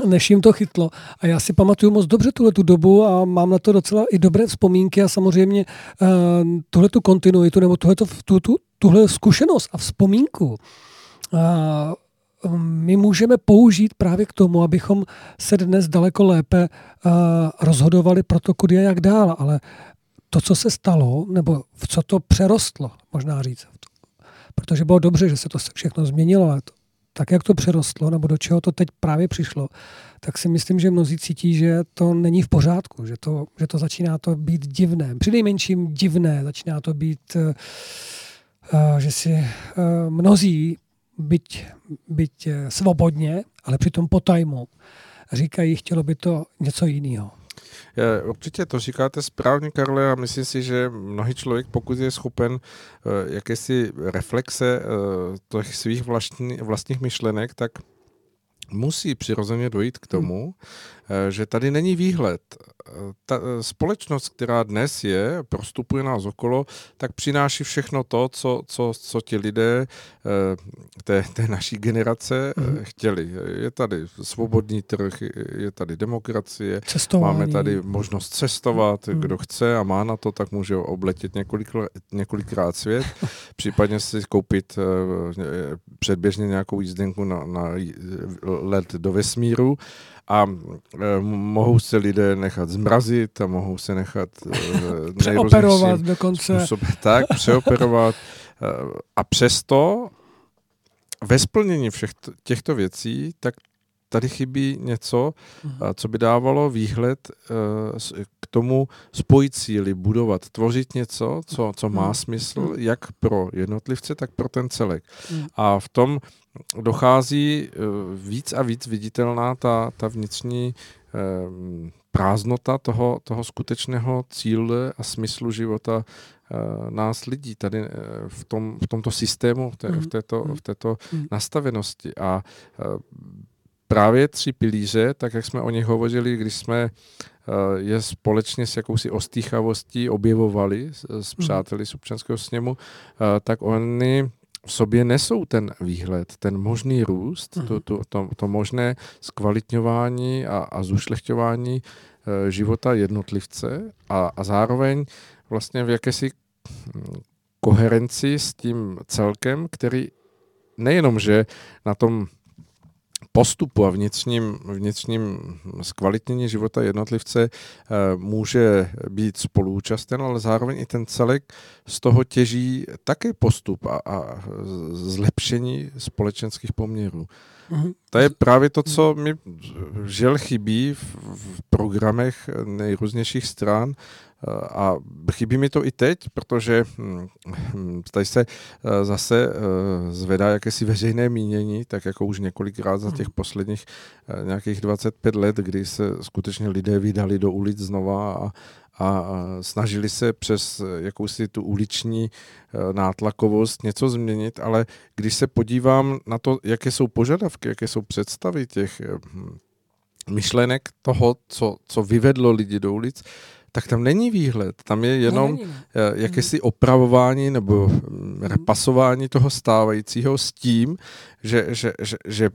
než 0.05 0.29
jim 0.29 0.41
to 0.41 0.53
chytlo. 0.53 0.89
A 1.19 1.27
já 1.27 1.39
si 1.39 1.53
pamatuju 1.53 1.91
moc 1.91 2.05
dobře 2.05 2.31
tuhle 2.31 2.51
tu 2.51 2.63
dobu 2.63 3.05
a 3.05 3.25
mám 3.25 3.49
na 3.49 3.59
to 3.59 3.71
docela 3.71 4.05
i 4.11 4.19
dobré 4.19 4.47
vzpomínky 4.47 5.01
a 5.01 5.07
samozřejmě 5.07 5.65
uh, 6.01 6.07
tuhle 6.69 6.89
tu 6.89 7.01
kontinuitu 7.01 7.59
nebo 7.59 7.77
tuhle, 7.77 7.95
tu, 7.95 8.39
tu, 8.39 8.55
tuhle 8.79 9.07
zkušenost 9.07 9.69
a 9.71 9.77
vzpomínku 9.77 10.55
uh, 11.33 11.39
my 12.57 12.97
můžeme 12.97 13.37
použít 13.37 13.93
právě 13.93 14.25
k 14.25 14.33
tomu, 14.33 14.63
abychom 14.63 15.03
se 15.41 15.57
dnes 15.57 15.87
daleko 15.87 16.23
lépe 16.23 16.69
uh, 16.69 17.11
rozhodovali 17.61 18.23
pro 18.23 18.39
to, 18.39 18.53
kudy 18.53 18.77
a 18.77 18.81
jak 18.81 18.99
dál. 18.99 19.35
Ale 19.39 19.59
to, 20.29 20.41
co 20.41 20.55
se 20.55 20.71
stalo, 20.71 21.25
nebo 21.31 21.63
v 21.73 21.87
co 21.87 22.01
to 22.01 22.19
přerostlo, 22.19 22.91
možná 23.13 23.41
říct, 23.41 23.67
protože 24.55 24.85
bylo 24.85 24.99
dobře, 24.99 25.29
že 25.29 25.37
se 25.37 25.49
to 25.49 25.57
všechno 25.73 26.05
změnilo, 26.05 26.49
ale 26.49 26.61
to, 26.61 26.73
tak 27.13 27.31
jak 27.31 27.43
to 27.43 27.53
přerostlo, 27.53 28.09
nebo 28.09 28.27
do 28.27 28.37
čeho 28.37 28.61
to 28.61 28.71
teď 28.71 28.87
právě 28.99 29.27
přišlo, 29.27 29.67
tak 30.19 30.37
si 30.37 30.49
myslím, 30.49 30.79
že 30.79 30.91
mnozí 30.91 31.17
cítí, 31.17 31.53
že 31.53 31.79
to 31.93 32.13
není 32.13 32.41
v 32.41 32.47
pořádku, 32.47 33.05
že 33.05 33.13
to, 33.19 33.45
že 33.59 33.67
to 33.67 33.77
začíná 33.77 34.17
to 34.17 34.35
být 34.35 34.67
divné. 34.67 35.15
Přinejmenším 35.15 35.93
divné, 35.93 36.43
začíná 36.43 36.81
to 36.81 36.93
být, 36.93 37.35
uh, 37.35 38.97
že 38.97 39.11
si 39.11 39.33
uh, 39.33 39.43
mnozí, 40.09 40.77
byť, 41.17 41.65
byť 42.07 42.47
svobodně, 42.69 43.43
ale 43.63 43.77
přitom 43.77 44.07
po 44.07 44.19
tajmu, 44.19 44.67
říkají, 45.31 45.75
chtělo 45.75 46.03
by 46.03 46.15
to 46.15 46.43
něco 46.59 46.85
jiného. 46.85 47.31
Určitě 48.25 48.65
to 48.65 48.79
říkáte 48.79 49.21
správně, 49.21 49.71
Karle, 49.71 50.11
a 50.11 50.15
myslím 50.15 50.45
si, 50.45 50.63
že 50.63 50.89
mnohý 50.89 51.33
člověk, 51.35 51.67
pokud 51.71 51.99
je 51.99 52.11
schopen 52.11 52.51
uh, 52.51 52.59
jakési 53.27 53.91
reflexe 54.11 54.81
uh, 55.51 55.61
těch 55.61 55.75
svých 55.75 56.03
vlastní, 56.03 56.57
vlastních 56.57 57.01
myšlenek, 57.01 57.53
tak 57.53 57.71
musí 58.71 59.15
přirozeně 59.15 59.69
dojít 59.69 59.97
k 59.97 60.07
tomu, 60.07 60.53
Eh, 60.53 60.98
že 61.29 61.45
tady 61.45 61.71
není 61.71 61.95
výhled. 61.95 62.41
Eh, 62.89 62.91
ta 63.25 63.35
eh, 63.35 63.63
společnost, 63.63 64.29
která 64.29 64.63
dnes 64.63 65.03
je, 65.03 65.43
prostupuje 65.49 66.03
nás 66.03 66.25
okolo, 66.25 66.65
tak 66.97 67.13
přináší 67.13 67.63
všechno 67.63 68.03
to, 68.03 68.29
co, 68.29 68.61
co, 68.65 68.91
co 68.99 69.21
ti 69.21 69.37
lidé 69.37 69.87
té, 71.03 71.23
té 71.33 71.47
naší 71.47 71.77
generace 71.77 72.53
mm. 72.57 72.79
chtěli. 72.81 73.31
Je 73.61 73.71
tady 73.71 74.07
svobodný 74.21 74.81
trh, 74.81 75.21
je 75.57 75.71
tady 75.71 75.97
demokracie, 75.97 76.81
Cestování. 76.85 77.37
máme 77.37 77.51
tady 77.51 77.81
možnost 77.81 78.33
cestovat, 78.33 79.07
mm. 79.07 79.19
kdo 79.19 79.37
chce 79.37 79.77
a 79.77 79.83
má 79.83 80.03
na 80.03 80.17
to, 80.17 80.31
tak 80.31 80.51
může 80.51 80.75
obletět 80.75 81.35
několik, 81.35 81.69
několikrát 82.11 82.75
svět, 82.75 83.05
případně 83.55 83.99
si 83.99 84.21
koupit 84.29 84.79
předběžně 85.99 86.47
nějakou 86.47 86.81
jízdenku 86.81 87.23
na, 87.23 87.43
na 87.45 87.69
let 88.43 88.93
do 88.93 89.11
vesmíru 89.11 89.77
a 90.29 90.45
e, 90.99 91.19
mohou 91.21 91.79
se 91.79 91.97
lidé 91.97 92.35
nechat 92.35 92.69
zmrazit 92.69 93.41
a 93.41 93.47
mohou 93.47 93.77
se 93.77 93.95
nechat 93.95 94.29
e, 95.09 95.13
přeoperovat 95.13 96.01
dokonce. 96.01 96.59
Způsob, 96.59 96.79
tak, 97.03 97.25
přeoperovat. 97.35 98.15
E, 98.15 98.67
a 99.15 99.23
přesto 99.23 100.09
ve 101.23 101.39
splnění 101.39 101.89
všech 101.89 102.11
těchto 102.43 102.75
věcí, 102.75 103.31
tak 103.39 103.55
tady 104.09 104.29
chybí 104.29 104.77
něco, 104.81 105.33
mhm. 105.63 105.77
co 105.93 106.07
by 106.07 106.17
dávalo 106.17 106.69
výhled 106.69 107.31
k 108.39 108.47
tomu 108.49 108.87
spojit 109.13 109.55
síly, 109.55 109.93
budovat, 109.93 110.49
tvořit 110.49 110.95
něco, 110.95 111.41
co, 111.45 111.71
co 111.75 111.89
má 111.89 112.05
mhm. 112.05 112.13
smysl, 112.13 112.61
mhm. 112.61 112.73
jak 112.77 113.11
pro 113.19 113.49
jednotlivce, 113.53 114.15
tak 114.15 114.31
pro 114.31 114.49
ten 114.49 114.69
celek. 114.69 115.03
A 115.55 115.79
v 115.79 115.89
tom 115.89 116.19
dochází 116.81 117.69
eh, 117.71 117.77
víc 118.15 118.53
a 118.53 118.61
víc 118.61 118.87
viditelná 118.87 119.55
ta, 119.55 119.91
ta 119.97 120.07
vnitřní 120.07 120.75
eh, 120.75 121.19
prázdnota 122.11 122.77
toho, 122.77 123.19
toho 123.23 123.43
skutečného 123.43 124.25
cíle 124.29 124.93
a 124.97 125.03
smyslu 125.03 125.51
života 125.51 126.05
eh, 126.05 126.57
nás 126.91 127.25
lidí 127.25 127.55
tady 127.55 127.83
v, 128.27 128.45
tom, 128.45 128.79
v 128.83 128.87
tomto 128.87 129.11
systému, 129.11 129.71
v, 129.71 129.77
té, 129.77 129.87
v 129.87 130.07
této, 130.07 130.43
v 130.43 130.61
této 130.61 130.97
nastavenosti. 131.31 132.11
A 132.15 132.43
právě 133.87 134.27
tři 134.27 134.53
pilíře, 134.53 135.13
tak 135.13 135.33
jak 135.33 135.45
jsme 135.45 135.61
o 135.61 135.69
nich 135.69 135.85
hovořili, 135.85 136.37
když 136.37 136.55
jsme 136.55 136.89
je 137.77 138.01
společně 138.01 138.67
s 138.67 138.77
jakousi 138.77 139.11
ostýchavostí 139.11 140.09
objevovali 140.09 140.89
s, 140.91 141.05
s 141.21 141.35
přáteli 141.35 141.85
z 141.85 141.95
občanského 141.95 142.37
sněmu, 142.37 142.77
tak 143.43 143.61
oni 143.61 144.31
v 144.65 144.71
sobě 144.71 145.05
nesou 145.05 145.45
ten 145.45 145.71
výhled, 145.81 146.33
ten 146.39 146.57
možný 146.57 147.03
růst, 147.03 147.57
mm-hmm. 147.57 147.67
to, 147.67 147.79
to, 147.79 148.01
to, 148.09 148.29
to 148.35 148.47
možné 148.47 148.95
zkvalitňování 149.21 150.45
a, 150.45 150.57
a 150.57 150.83
zušlechťování 150.83 151.81
e, 152.47 152.51
života 152.51 152.93
jednotlivce 152.93 153.93
a, 154.09 154.31
a 154.37 154.43
zároveň 154.43 155.05
vlastně 155.49 155.83
v 155.83 155.89
jakési 155.89 156.29
hm, 156.95 157.21
koherenci 157.61 158.39
s 158.39 158.53
tím 158.53 158.99
celkem, 159.07 159.67
který 159.71 160.07
nejenom, 160.77 161.19
že 161.19 161.45
na 161.85 161.95
tom 161.95 162.27
postupu 163.31 163.85
a 163.85 163.89
vnitřním, 163.89 164.59
vnitřním 164.65 165.39
zkvalitnění 165.81 166.49
života 166.49 166.81
jednotlivce 166.81 167.43
eh, 167.43 168.15
může 168.15 168.91
být 169.09 169.37
spoluúčasten, 169.37 170.21
ale 170.21 170.39
zároveň 170.39 170.79
i 170.79 170.85
ten 170.85 171.05
celek 171.05 171.53
z 171.87 171.99
toho 171.99 172.23
těží 172.23 172.85
také 173.03 173.33
postup 173.33 173.85
a, 173.85 173.99
a 174.05 174.43
zlepšení 174.91 175.91
společenských 175.97 176.73
poměrů. 176.73 177.27
Mhm. 177.69 177.91
To 178.09 178.19
je 178.19 178.29
právě 178.29 178.69
to, 178.69 178.83
co 178.83 179.15
mi 179.15 179.33
žel 180.05 180.37
chybí 180.37 180.93
v, 180.93 181.15
v 181.35 181.61
programech 181.69 182.49
nejrůznějších 182.65 183.45
stran 183.45 183.93
a 184.47 184.95
chybí 185.31 185.57
mi 185.57 185.69
to 185.69 185.85
i 185.85 185.91
teď, 185.91 186.19
protože 186.33 186.83
hm, 186.97 187.27
hm, 187.47 188.01
tady 188.11 188.25
se 188.25 188.45
eh, 188.45 189.05
zase 189.05 189.49
eh, 189.49 190.11
zvedá 190.11 190.49
jakési 190.49 190.85
veřejné 190.85 191.29
mínění, 191.29 191.85
tak 191.85 192.05
jako 192.05 192.25
už 192.25 192.39
několikrát 192.39 192.97
za 192.97 193.11
těch 193.11 193.29
posledních 193.29 193.85
eh, 194.27 194.45
nějakých 194.45 194.81
25 194.81 195.35
let, 195.35 195.55
kdy 195.55 195.85
se 195.85 196.03
skutečně 196.21 196.69
lidé 196.69 196.99
vydali 196.99 197.39
do 197.39 197.51
ulic 197.51 197.79
znova 197.79 198.33
a, 198.33 198.51
a 199.03 199.25
snažili 199.61 200.09
se 200.09 200.33
přes 200.33 200.81
jakousi 200.97 201.47
tu 201.47 201.63
uliční 201.63 202.31
nátlakovost 202.91 203.83
něco 203.83 204.09
změnit, 204.09 204.59
ale 204.59 204.85
když 205.15 205.33
se 205.33 205.47
podívám 205.47 206.19
na 206.27 206.37
to, 206.37 206.57
jaké 206.63 206.91
jsou 206.91 207.07
požadavky, 207.07 207.69
jaké 207.69 207.87
jsou 207.87 208.01
představy 208.01 208.67
těch 208.67 209.01
hm, 209.33 209.57
myšlenek 210.29 210.89
toho, 211.01 211.35
co, 211.47 211.77
co 211.87 212.03
vyvedlo 212.03 212.51
lidi 212.51 212.79
do 212.79 212.93
ulic, 212.93 213.23
tak 213.71 213.87
tam 213.87 214.03
není 214.03 214.31
výhled. 214.31 214.75
Tam 214.83 215.03
je 215.03 215.17
jenom 215.17 215.51
není, 215.55 215.73
eh, 215.95 216.21
jakési 216.21 216.61
opravování 216.61 217.51
nebo 217.51 217.87
mm, 217.87 218.39
repasování 218.43 219.29
toho 219.29 219.49
stávajícího 219.49 220.37
s 220.37 220.51
tím, 220.51 220.97
že, 221.43 221.65
že, 221.69 221.93
že, 222.01 222.17
že 222.27 222.49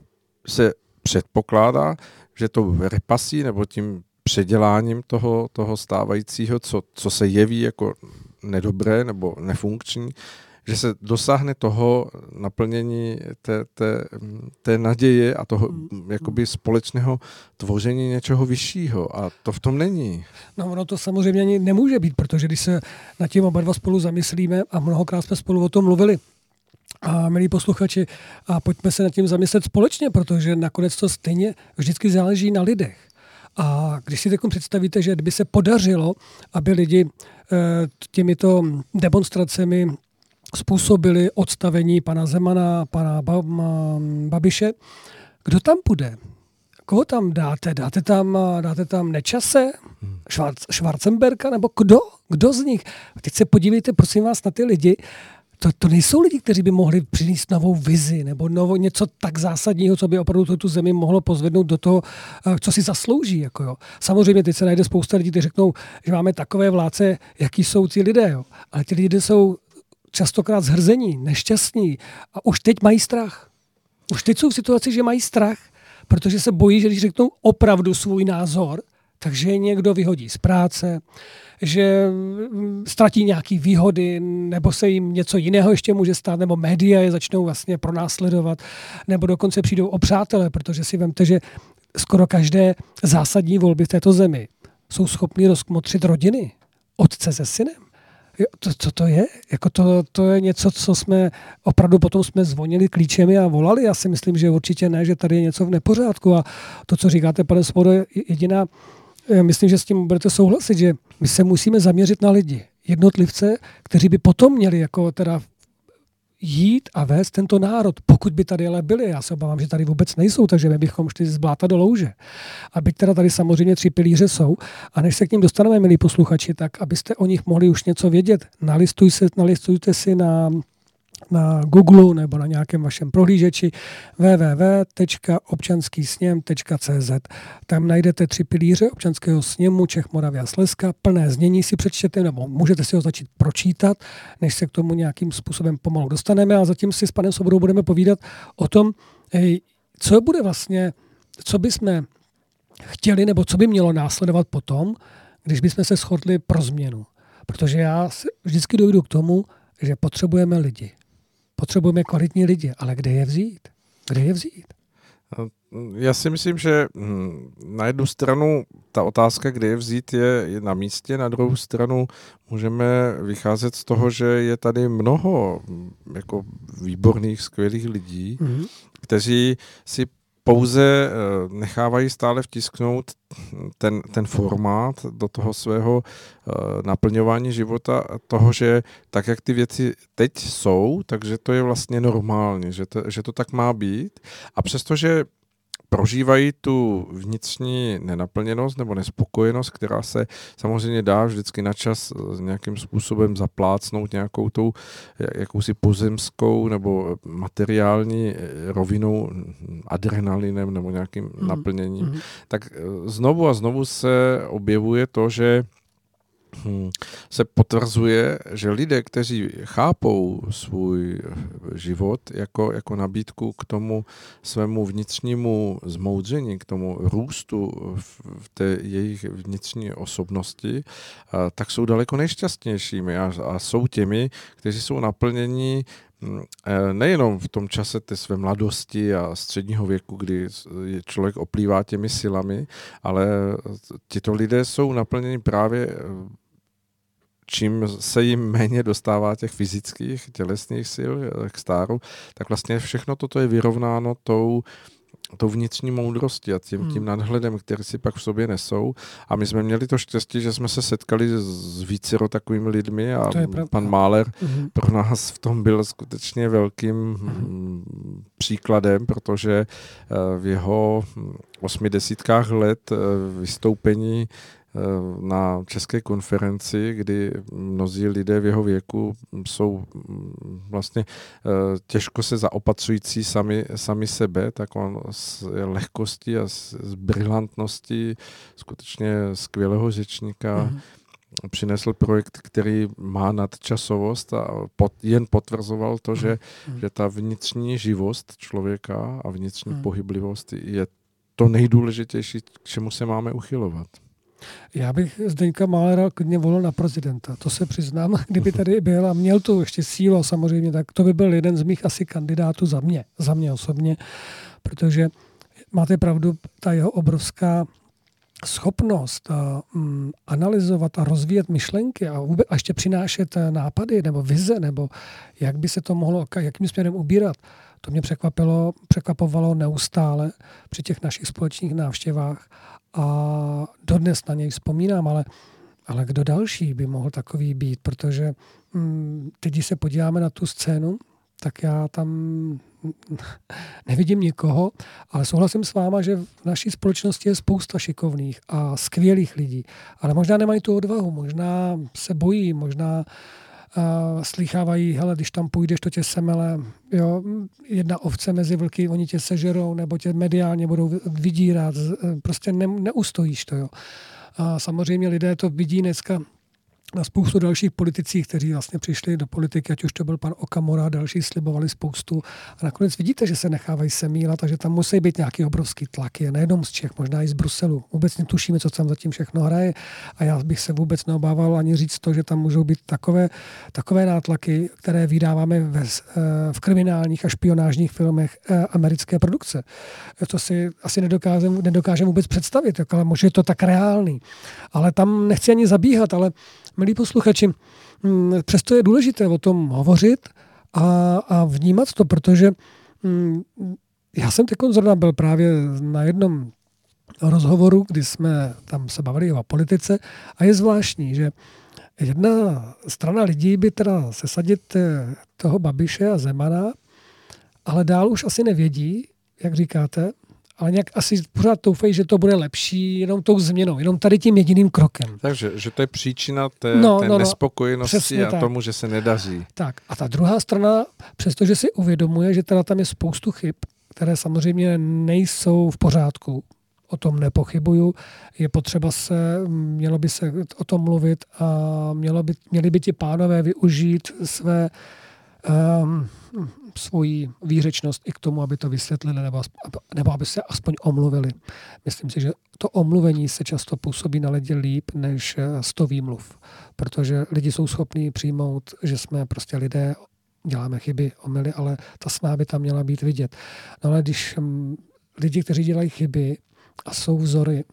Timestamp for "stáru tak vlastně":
251.57-252.79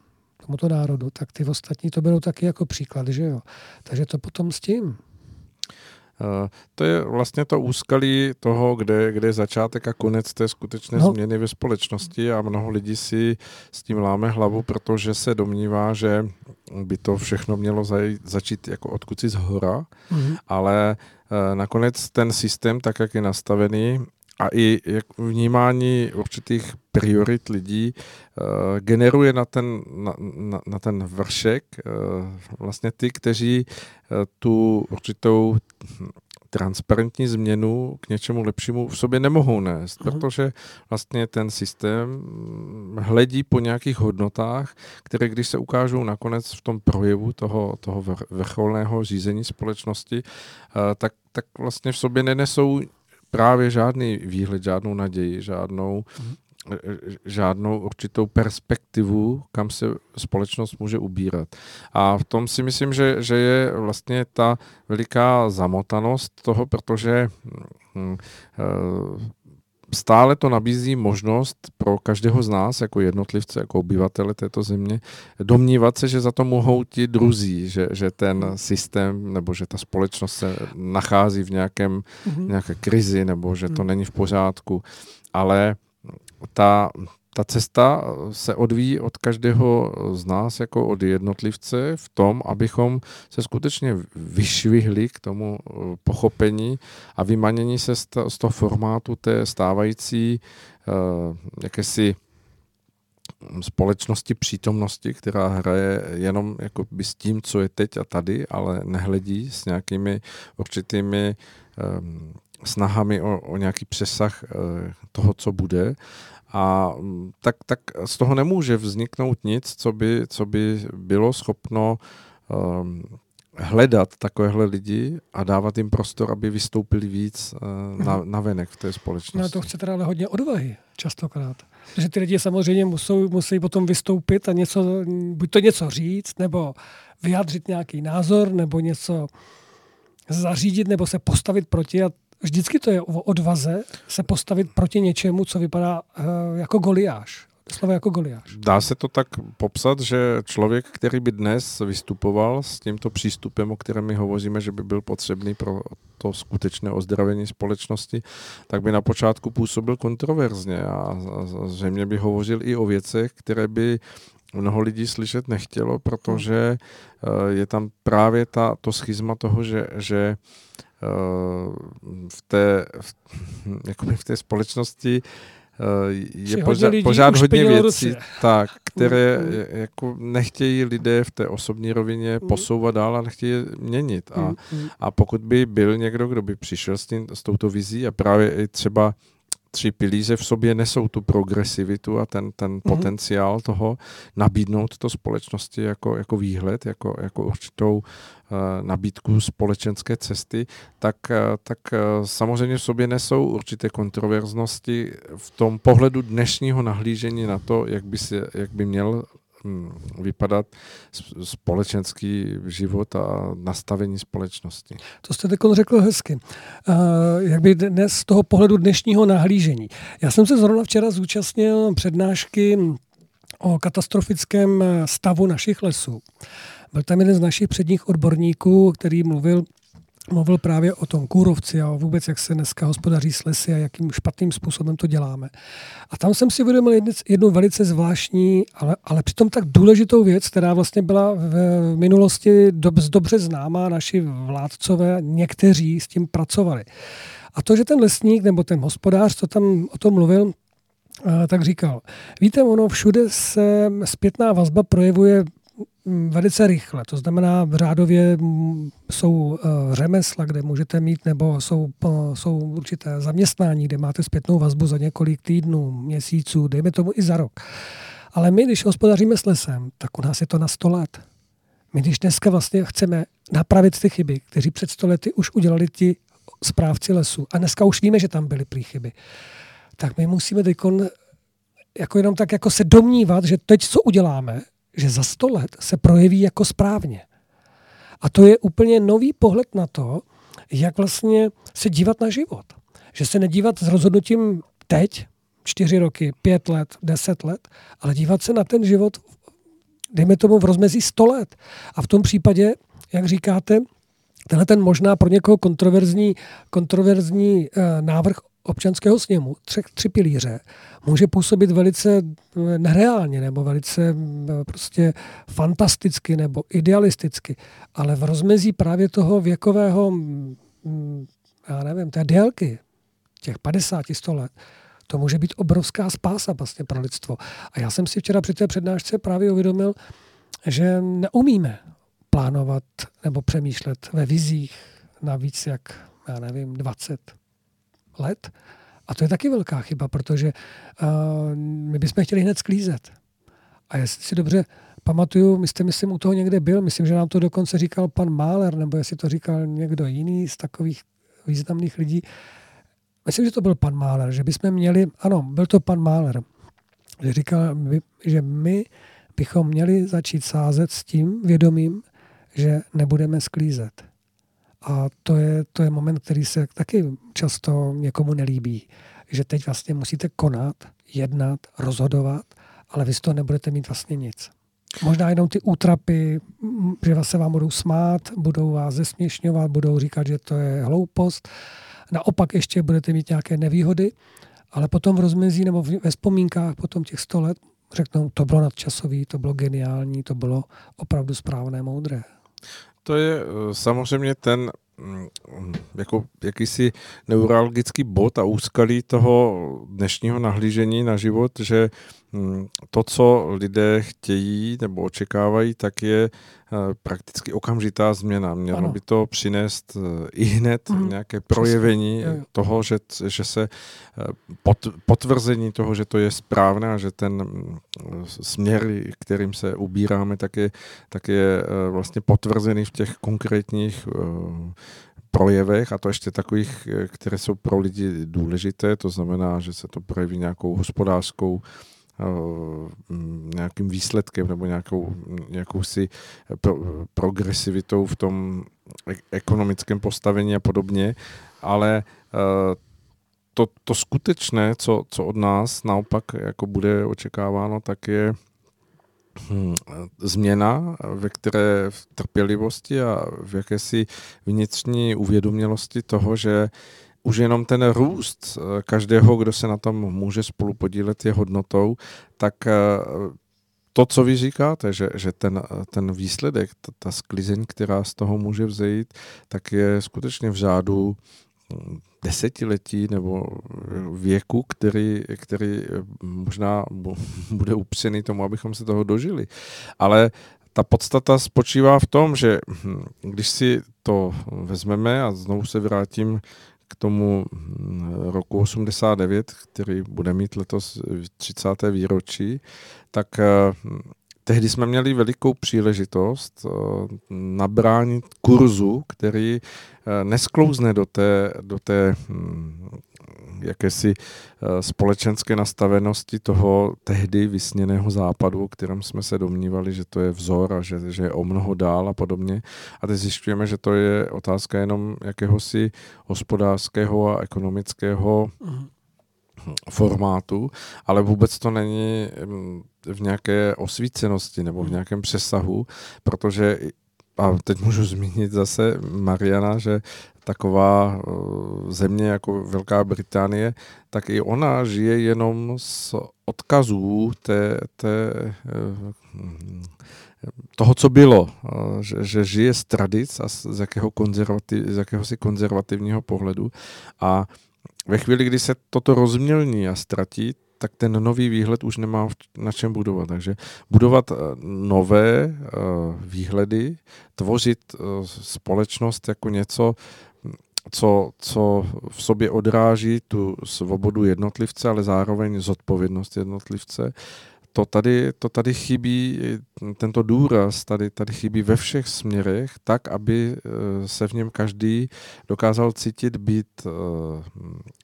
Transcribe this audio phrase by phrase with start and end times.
[0.46, 3.42] tomuto národu, tak ty ostatní to berou taky jako příklad, že jo.
[3.82, 4.96] Takže to potom s tím.
[6.22, 10.98] Eh, To je vlastně to úskalí toho, kde, kde je začátek a konec té skutečné
[10.98, 11.12] No.
[11.12, 13.36] změny ve společnosti a mnoho lidí si
[13.72, 16.26] s tím láme hlavu, protože se domnívá, že
[16.84, 20.36] by to všechno mělo zajít, začít jako odkud si z hora, Mhm.
[20.48, 20.96] ale
[21.30, 24.00] eh, nakonec ten systém, tak jak je nastavený,
[24.42, 28.42] a i jak vnímání určitých priorit lidí eh,
[28.80, 31.90] generuje na ten, na, na, na ten vršek eh,
[32.58, 35.56] vlastně ty, kteří eh, tu určitou
[36.50, 40.10] transparentní změnu k něčemu lepšímu v sobě nemohou nést, Mhm.
[40.20, 40.52] protože
[40.90, 42.22] vlastně ten systém
[42.98, 48.24] hledí po nějakých hodnotách, které když se ukážou nakonec v tom projevu toho, toho vr-
[48.30, 50.22] vrcholného řízení společnosti,
[50.96, 52.80] tak, tak vlastně v sobě nenesou
[53.32, 56.04] právě žádný výhled, žádnou naději, žádnou,
[56.72, 56.78] eh,
[57.24, 59.86] žádnou určitou perspektivu, kam se
[60.16, 61.48] společnost může ubírat.
[61.92, 67.28] A v tom si myslím, že, že je vlastně ta veliká zamotanost toho, protože
[67.94, 68.16] hm,
[68.58, 69.32] eh,
[69.94, 75.00] stále to nabízí možnost pro každého z nás, jako jednotlivce, jako obyvatele této země,
[75.40, 79.78] domnívat se, že za to mohou ti druzí, že, že ten systém nebo že ta
[79.78, 82.48] společnost se nachází v nějakém, Mhm.
[82.48, 83.86] nějaké krizi nebo že to Hmm.
[83.86, 84.82] není v pořádku.
[85.32, 85.76] Ale
[86.52, 86.90] ta,
[87.34, 93.00] ta cesta se odvíjí od každého z nás, jako od jednotlivce, v tom, abychom
[93.30, 95.72] se skutečně vyšvihli k tomu eh,
[96.04, 96.78] pochopení
[97.16, 100.40] a vymanění se z to- z toho formátu té stávající
[100.86, 102.16] uh, jakési
[103.60, 108.80] společnosti přítomnosti, která hraje jenom jako by s tím, co je teď a tady, ale
[108.84, 110.20] nehledí s nějakými
[110.56, 111.36] určitými
[111.98, 112.34] um,
[112.64, 114.44] snahami o, o nějaký přesah
[115.12, 115.94] toho, co bude.
[116.52, 121.98] A mm, tak, tak z toho nemůže vzniknout nic, co by, co by bylo schopno
[122.80, 123.02] um,
[123.56, 128.76] hledat takovéhle lidi a dávat jim prostor, aby vystoupili víc uh, na, na venek v
[128.76, 129.52] té No společnosti.
[129.52, 131.56] to chce teda ale hodně odvahy, častokrát.
[131.94, 134.84] Protože ty lidi samozřejmě musou, musí potom vystoupit a něco,
[135.32, 136.74] buď to něco říct, nebo
[137.22, 139.26] vyjádřit nějaký názor, nebo něco
[140.28, 142.02] zařídit, nebo se postavit proti.
[142.02, 142.10] A
[142.42, 146.24] vždycky to je o odvaze se postavit proti něčemu, co vypadá uh,
[146.58, 147.46] jako goliáš.
[147.68, 148.56] Doslova jako goliáš.
[148.56, 153.76] Dá se to tak popsat, že člověk, který by dnes vystupoval s tímto přístupem, o
[153.76, 155.80] kterém my hovoříme, že by byl potřebný pro
[156.18, 158.22] to skutečné ozdravení společnosti,
[158.66, 161.18] tak by na počátku působil kontroverzně a,
[161.66, 163.98] zřejmě by hovořil i o věcech, které by
[164.54, 170.36] mnoho lidí slyšet nechtělo, protože eh, je tam právě ta, to schizma toho, že, že
[170.36, 170.91] eh,
[172.28, 173.14] v té, v,
[173.88, 175.84] jakoby v té společnosti eh,
[176.34, 182.48] je pořád, pořád hodně věcí, tak, které jako nechtějí lidé v té osobní rovině Mm.
[182.48, 184.30] posouvat dál a nechtějí je měnit.
[184.34, 184.88] A, Mm, mm.
[185.00, 188.54] a pokud by byl někdo, kdo by přišel s, tím, s touto vizí a právě
[188.62, 189.14] i třeba
[189.74, 193.98] tři pilíře v sobě nesou tu progresivitu a ten, ten potenciál toho
[194.36, 200.66] nabídnout to společnosti jako, jako výhled, jako, jako určitou uh, nabídku společenské cesty,
[200.98, 207.46] tak, uh, tak uh, samozřejmě v sobě nesou určité kontroverznosti v tom pohledu dnešního nahlížení
[207.46, 209.24] na to, jak by, se, jak by měl
[210.20, 210.66] vypadat
[211.12, 214.96] s- společenský život a nastavení společnosti.
[215.20, 216.34] To jste teď řekl hezky.
[216.88, 216.94] Uh,
[217.38, 219.88] jak by dnes z toho pohledu dnešního nahlížení.
[220.22, 222.78] Já jsem se zrovna včera zúčastnil přednášky
[223.58, 226.20] o katastrofickém stavu našich lesů.
[226.92, 229.64] Byl tam jeden z našich předních odborníků, který mluvil
[230.30, 234.10] mluvil právě o tom kůrovci a vůbec, jak se dneska hospodaří s lesy a jakým
[234.10, 235.48] špatným způsobem to děláme.
[236.10, 240.74] A tam jsem si uvědomil jednu, velice zvláštní, ale, ale přitom tak důležitou věc, která
[240.74, 241.54] vlastně byla v
[241.96, 246.84] minulosti dob, dobře známá, naši vládcové, někteří s tím pracovali.
[247.54, 250.52] A to, že ten lesník nebo ten hospodář, co tam o tom mluvil,
[251.26, 252.00] eh, tak říkal,
[252.40, 255.44] víte, ono všude se zpětná vazba projevuje
[256.06, 257.02] velice rychle.
[257.08, 262.58] To znamená, v řádově mm, jsou eh, řemesla, kde můžete mít, nebo jsou, eh, jsou
[262.58, 267.52] určité zaměstnání, kde máte zpětnou vazbu za několik týdnů, měsíců, dejme tomu i za rok.
[268.32, 271.20] Ale my, když hospodaříme s lesem, tak u nás je to na 100 let.
[271.94, 276.16] My, když dneska vlastně chceme napravit ty chyby, kteří před 100 lety už udělali ti
[276.64, 279.12] správci lesu, a dneska už víme, že tam byly prý chyby,
[279.96, 280.76] tak my musíme teď
[281.98, 284.62] jako jenom tak jako se domnívat, že teď co uděláme,
[284.96, 287.20] že za sto let se projeví jako správně.
[288.20, 290.20] A to je úplně nový pohled na to,
[290.72, 292.64] jak vlastně se dívat na život.
[293.12, 295.26] Že se nedívat s rozhodnutím teď,
[295.64, 297.68] čtyři roky, pět let, deset let,
[298.00, 299.16] ale dívat se na ten život,
[300.12, 301.56] dejme tomu v rozmezí sto let.
[301.94, 302.74] A v tom případě,
[303.12, 303.80] jak říkáte,
[304.48, 306.34] tenhle ten možná pro někoho kontroverzní,
[306.70, 310.60] kontroverzní eh, návrh občanského sněmu, tři, tři pilíře,
[311.06, 315.12] může působit velice eh, nereálně nebo velice eh, prostě
[315.50, 317.56] fantasticky nebo idealisticky,
[317.94, 320.56] ale v rozmezí právě toho věkového, mm,
[321.68, 322.78] já nevím, té délky,
[323.40, 324.52] těch 50, 100 let,
[325.06, 327.36] to může být obrovská spása vlastně pro lidstvo.
[327.72, 329.94] A já jsem si včera při té přednášce právě uvědomil,
[330.66, 331.78] že neumíme
[332.30, 332.84] plánovat
[333.24, 334.74] nebo přemýšlet ve vizích
[335.22, 335.80] na víc jak,
[336.28, 337.41] já nevím, 20
[338.18, 338.50] let.
[339.08, 340.52] A to je taky velká chyba, protože
[341.02, 341.08] uh,
[341.56, 343.12] my bychom chtěli hned sklízet.
[343.90, 344.64] A jestli si dobře
[345.04, 348.30] pamatuju, my jste, myslím, u toho někde byl, myslím, že nám to dokonce říkal pan
[348.30, 351.02] Máler, nebo jestli to říkal někdo jiný z takových
[351.46, 352.22] významných lidí.
[353.26, 356.42] Myslím, že to byl pan Máler, že bychom měli, ano, byl to pan Máler,
[357.22, 357.76] že říkal,
[358.24, 358.84] že my
[359.36, 362.02] bychom měli začít sázet s tím vědomím,
[362.54, 364.11] že nebudeme sklízet.
[364.82, 367.04] A to je, to je moment, který se taky
[367.34, 368.88] často někomu nelíbí.
[369.30, 370.76] Že teď vlastně musíte konat,
[371.14, 372.42] jednat, rozhodovat,
[372.90, 374.50] ale vy z toho nebudete mít vlastně nic.
[375.02, 376.40] Možná jenom ty útrapy,
[377.04, 381.48] že se vám budou smát, budou vás zesměšňovat, budou říkat, že to je hloupost.
[382.12, 384.12] Naopak ještě budete mít nějaké nevýhody,
[384.72, 387.58] ale potom v rozmezí nebo ve vzpomínkách potom těch sto let
[387.94, 390.64] řeknou, to bylo nadčasový, to bylo geniální, to bylo
[390.96, 392.22] opravdu správné, moudré.
[393.02, 395.28] To je eh, samozřejmě ten mm,
[395.94, 396.92] jako jakýsi
[397.28, 402.21] neuralgický bod a úskalí toho dnešního nahlížení na život, že mm,
[402.90, 406.30] to, co lidé chtějí nebo očekávají, tak je
[406.72, 408.54] Eh, prakticky okamžitá změna.
[408.54, 408.88] Mělo ano.
[408.88, 411.08] by to přinést eh, i hned mm.
[411.08, 412.44] nějaké projevení Přesně.
[412.52, 414.24] toho, že, že se eh,
[414.62, 417.78] pot, potvrzení toho, že to je správné a že ten mm,
[418.26, 418.86] směr,
[419.18, 420.70] kterým se ubíráme, tak je,
[421.08, 424.08] tak je vlastně potvrzený v těch konkrétních
[425.30, 430.00] projevech, a to ještě takových, které jsou pro lidi důležité, to znamená, že se to
[430.00, 432.01] projeví nějakou hospodářskou Eh,
[433.54, 435.14] nějakým výsledkem nebo nějakou,
[435.48, 436.08] nějakou si
[436.60, 436.76] pro,
[437.14, 438.64] progresivitou v tom
[439.32, 441.14] ekonomickém postavení a podobně,
[441.62, 442.02] ale
[442.34, 442.74] eh,
[443.54, 448.32] to, to skutečné, co, co od nás naopak jako bude očekáváno, tak je
[449.50, 449.74] hm,
[450.18, 454.06] změna, ve které v trpělivosti a v jakési
[454.46, 456.70] vnitřní uvědomělosti toho, že
[457.22, 461.96] už jenom ten růst eh, každého, kdo se na tom může spolu podílet, je hodnotou,
[462.36, 462.72] tak eh,
[463.92, 468.38] to, co vy říkáte, že, že ten, ten výsledek, ta, ta sklizeň, která z toho
[468.38, 469.14] může vzejít,
[469.48, 471.16] tak je skutečně v řádu
[471.72, 473.44] hm, desetiletí nebo
[474.12, 475.82] věku, který, který
[476.22, 476.84] možná
[477.50, 479.46] bude upřený tomu, abychom se toho dožili.
[479.98, 480.30] Ale
[480.72, 486.40] ta podstata spočívá v tom, že hm, když si to vezmeme a znovu se vrátím
[486.92, 491.02] k tomu hm, roku 89, který bude mít letos
[491.36, 491.68] 30.
[491.90, 492.60] výročí,
[493.10, 493.72] tak eh,
[494.44, 496.70] tehdy jsme měli velikou příležitost eh,
[497.30, 502.90] nabránit kurzu, který eh, nesklouzne do té, do té hm,
[503.60, 510.20] jakési eh, společenské nastavenosti toho tehdy vysněného západu, o kterém jsme se domnívali, že to
[510.20, 512.62] je vzor a že, že je o mnoho dál a podobně.
[513.00, 515.90] A teď zjišťujeme, že to je otázka jenom jakéhosi
[516.26, 518.50] hospodářského a ekonomického
[519.90, 520.70] formátu,
[521.06, 524.92] ale vůbec to není mm, v nějaké osvícenosti nebo v Hmm.
[524.92, 525.86] nějakém přesahu,
[526.22, 526.78] protože
[527.38, 530.00] a teď můžu zmínit zase Mariana, že
[530.44, 531.32] taková eh,
[531.92, 533.74] země jako Velká Británie,
[534.10, 536.14] tak i ona žije jenom z
[536.44, 539.12] odkazů té, té, eh,
[540.76, 541.68] toho, co bylo, eh,
[542.00, 546.70] že, že žije z tradic a z, jakého konzervativ, z jakéhosi konzervativního pohledu
[547.20, 547.46] a
[548.06, 552.28] ve chvíli, kdy se toto rozmělní a ztratí, tak ten nový výhled už nemá
[552.58, 553.28] na čem budovat.
[553.28, 553.54] Takže
[553.90, 554.32] budovat
[554.62, 555.54] nové
[556.20, 556.96] výhledy,
[557.34, 557.78] tvořit
[558.24, 559.94] společnost jako něco,
[560.94, 567.12] co, co v sobě odráží tu svobodu jednotlivce, ale zároveň zodpovědnost jednotlivce,
[567.72, 569.40] to tady, to tady chybí,
[569.96, 575.08] tento důraz tady, tady chybí ve všech směrech, tak, aby eh, se v něm každý
[575.48, 576.90] dokázal cítit být eh,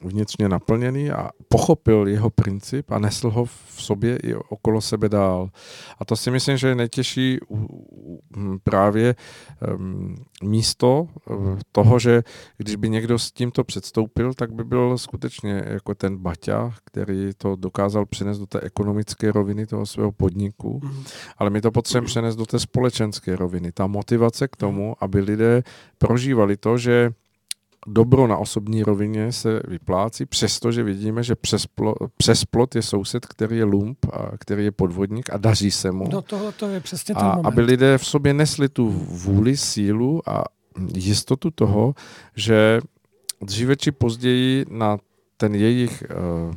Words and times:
vnitřně 0.02 0.48
naplněný 0.48 1.10
a 1.10 1.30
pochopil 1.48 2.08
jeho 2.08 2.30
princip 2.30 2.90
a 2.90 2.98
nesl 2.98 3.30
ho 3.30 3.44
v 3.44 3.74
sobě 3.76 4.16
i 4.16 4.34
okolo 4.34 4.80
sebe 4.80 5.08
dál. 5.08 5.50
A 5.98 6.04
to 6.04 6.16
si 6.16 6.30
myslím, 6.30 6.56
že 6.56 6.68
je 6.68 6.74
nejtěžší 6.74 7.38
právě 8.64 9.14
em, 9.62 10.14
místo 10.42 11.08
eh, 11.30 11.34
toho, 11.72 11.98
že 11.98 12.22
když 12.56 12.76
by 12.76 12.90
někdo 12.90 13.18
s 13.18 13.32
tímto 13.32 13.64
předstoupil, 13.64 14.34
tak 14.34 14.52
by 14.52 14.64
byl 14.64 14.98
skutečně 14.98 15.62
jako 15.66 15.94
ten 15.94 16.16
Baťa, 16.16 16.74
který 16.84 17.30
to 17.36 17.56
dokázal 17.56 18.06
přenést 18.06 18.38
do 18.38 18.46
té 18.46 18.60
ekonomické 18.60 19.32
roviny 19.32 19.66
toho 19.66 19.86
svého 19.86 20.12
podniku, 20.12 20.80
Mhm. 20.84 21.04
ale 21.38 21.50
my 21.50 21.60
to 21.60 21.70
potřebujeme 21.70 22.06
přenést 22.06 22.36
do 22.36 22.46
té 22.46 22.58
společenské 22.58 23.36
roviny. 23.36 23.72
Ta 23.72 23.86
motivace 23.86 24.48
k 24.48 24.56
tomu, 24.56 24.94
aby 25.00 25.20
lidé 25.20 25.62
prožívali 25.98 26.56
to, 26.56 26.78
že 26.78 27.10
dobro 27.88 28.26
na 28.26 28.36
osobní 28.36 28.82
rovině 28.82 29.32
se 29.32 29.60
vyplácí, 29.68 30.26
přestože 30.26 30.82
vidíme, 30.82 31.22
že 31.22 31.34
přes, 31.34 31.66
plo, 31.66 31.94
přes 32.16 32.44
plot 32.44 32.74
je 32.74 32.82
soused, 32.82 33.26
který 33.26 33.56
je 33.56 33.64
lump 33.64 33.98
a 34.12 34.38
který 34.38 34.64
je 34.64 34.70
podvodník 34.70 35.30
a 35.30 35.36
daří 35.36 35.70
se 35.70 35.92
mu. 35.92 36.04
No 36.10 36.22
tohle 36.22 36.52
to 36.52 36.66
je 36.68 36.80
přesně 36.80 37.14
ten 37.14 37.24
a 37.24 37.36
moment. 37.36 37.46
aby 37.46 37.60
lidé 37.62 37.98
v 37.98 38.06
sobě 38.06 38.34
nesli 38.34 38.68
tu 38.68 38.90
vůli, 39.08 39.56
sílu 39.56 40.28
a 40.28 40.44
jistotu 40.94 41.50
toho, 41.50 41.94
že 42.36 42.80
dříve 43.42 43.76
či 43.76 43.92
později 43.92 44.66
na 44.70 44.98
ten 45.36 45.54
jejich 45.54 46.02
uh, 46.48 46.54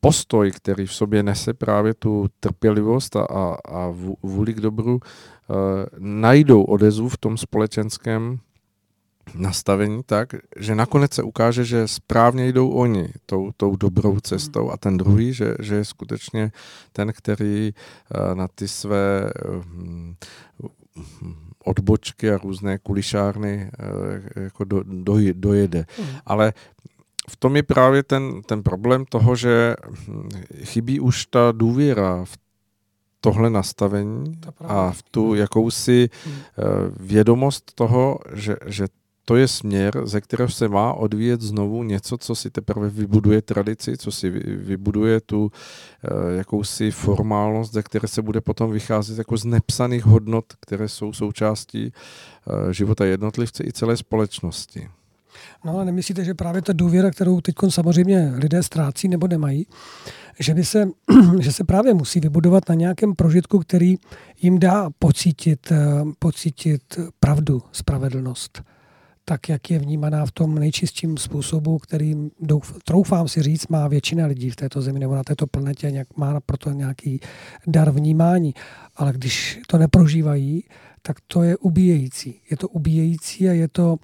postoj, 0.00 0.50
který 0.50 0.86
v 0.86 0.94
sobě 0.94 1.22
nese 1.22 1.54
právě 1.54 1.94
tu 1.94 2.26
trpělivost 2.40 3.16
a, 3.16 3.22
a, 3.24 3.56
a 3.64 3.90
vů- 3.90 4.16
vůli 4.22 4.54
k 4.54 4.60
dobru, 4.60 4.94
uh, 4.94 5.56
najdou 5.98 6.62
odezvu 6.62 7.08
v 7.08 7.18
tom 7.18 7.36
společenském 7.36 8.38
nastavení 9.34 10.02
tak, 10.06 10.28
že 10.56 10.74
nakonec 10.74 11.14
se 11.14 11.22
ukáže, 11.22 11.64
že 11.64 11.88
správně 11.88 12.48
jdou 12.48 12.70
oni 12.70 13.08
tou, 13.26 13.50
tou 13.56 13.76
dobrou 13.76 14.20
cestou 14.20 14.70
a 14.70 14.76
ten 14.76 14.96
druhý, 14.96 15.32
že, 15.32 15.54
že 15.60 15.74
je 15.74 15.84
skutečně 15.84 16.52
ten, 16.92 17.12
který 17.12 17.72
eh, 17.74 18.34
na 18.34 18.48
ty 18.48 18.68
své 18.68 19.30
hm, 19.64 20.14
odbočky 21.64 22.30
a 22.30 22.38
různé 22.38 22.78
kulišárny 22.78 23.70
eh, 24.36 24.42
jako 24.42 24.64
do, 24.64 24.82
doj, 24.86 25.34
dojede. 25.36 25.86
Mhm. 25.98 26.08
Ale 26.26 26.52
v 27.30 27.36
tom 27.36 27.56
je 27.56 27.62
právě 27.62 28.02
ten, 28.02 28.42
ten 28.42 28.62
problém 28.62 29.04
toho, 29.04 29.36
že 29.36 29.74
hm, 30.08 30.28
chybí 30.64 31.00
už 31.00 31.26
ta 31.26 31.52
důvěra 31.52 32.24
v 32.24 32.36
tohle 33.20 33.50
nastavení 33.50 34.40
a 34.60 34.90
v 34.90 35.02
tu 35.02 35.34
jakousi 35.34 36.08
Mhm. 36.26 36.34
eh, 36.34 36.62
vědomost 37.00 37.74
toho, 37.74 38.18
že, 38.34 38.56
že 38.66 38.86
to 39.28 39.36
je 39.36 39.48
směr, 39.48 40.06
ze 40.06 40.20
kterého 40.20 40.48
se 40.48 40.68
má 40.68 40.92
odvíjet 40.92 41.40
znovu 41.40 41.82
něco, 41.82 42.18
co 42.18 42.34
si 42.34 42.50
teprve 42.50 42.90
vybuduje 42.90 43.42
tradici, 43.42 43.96
co 43.96 44.10
si 44.12 44.30
vy- 44.30 44.56
vybuduje 44.56 45.20
tu 45.20 45.50
eh, 45.50 46.36
jakousi 46.36 46.90
formálnost, 46.90 47.72
ze 47.72 47.82
které 47.82 48.08
se 48.08 48.22
bude 48.22 48.40
potom 48.40 48.70
vycházet 48.70 49.18
jako 49.18 49.36
z 49.36 49.44
nepsaných 49.44 50.04
hodnot, 50.04 50.44
které 50.60 50.88
jsou 50.88 51.12
součástí 51.12 51.92
eh, 51.92 52.72
života 52.72 53.04
jednotlivce 53.04 53.64
i 53.64 53.72
celé 53.72 53.96
společnosti. 53.96 54.88
No 55.64 55.72
ale 55.72 55.84
nemyslíte, 55.84 56.24
že 56.24 56.34
právě 56.34 56.62
ta 56.62 56.72
důvěra, 56.72 57.10
kterou 57.10 57.40
teď 57.40 57.54
samozřejmě 57.68 58.32
lidé 58.36 58.62
ztrácí 58.62 59.08
nebo 59.08 59.28
nemají, 59.28 59.66
že, 60.38 60.54
by 60.54 60.64
se, 60.64 60.88
že 61.40 61.52
se 61.52 61.64
právě 61.64 61.94
musí 61.94 62.20
vybudovat 62.20 62.68
na 62.68 62.74
nějakém 62.74 63.14
prožitku, 63.14 63.58
který 63.58 63.94
jim 64.42 64.58
dá 64.58 64.90
pocítit, 64.98 65.72
eh, 65.72 66.04
pocítit 66.18 66.82
pravdu, 67.20 67.62
spravedlnost, 67.72 68.62
tak, 69.28 69.48
jak 69.48 69.70
je 69.70 69.78
vnímaná 69.78 70.26
v 70.26 70.32
tom 70.32 70.54
nejčistším 70.54 71.16
způsobu, 71.16 71.78
který, 71.78 72.14
troufám 72.84 73.28
si 73.28 73.42
říct, 73.42 73.68
má 73.68 73.88
většina 73.88 74.26
lidí 74.26 74.50
v 74.50 74.56
této 74.56 74.82
zemi 74.82 74.98
nebo 74.98 75.14
na 75.14 75.24
této 75.24 75.46
planetě, 75.46 75.90
nějak, 75.90 76.16
má 76.16 76.40
proto 76.40 76.70
nějaký 76.70 77.20
dar 77.66 77.90
vnímání. 77.90 78.54
Ale 78.96 79.12
když 79.12 79.60
to 79.66 79.78
neprožívají, 79.78 80.64
tak 81.02 81.16
to 81.26 81.42
je 81.42 81.56
ubíjející. 81.56 82.40
Je 82.50 82.56
to 82.56 82.68
ubíjející 82.68 83.48
a 83.48 83.52
je 83.52 83.68
to, 83.68 83.98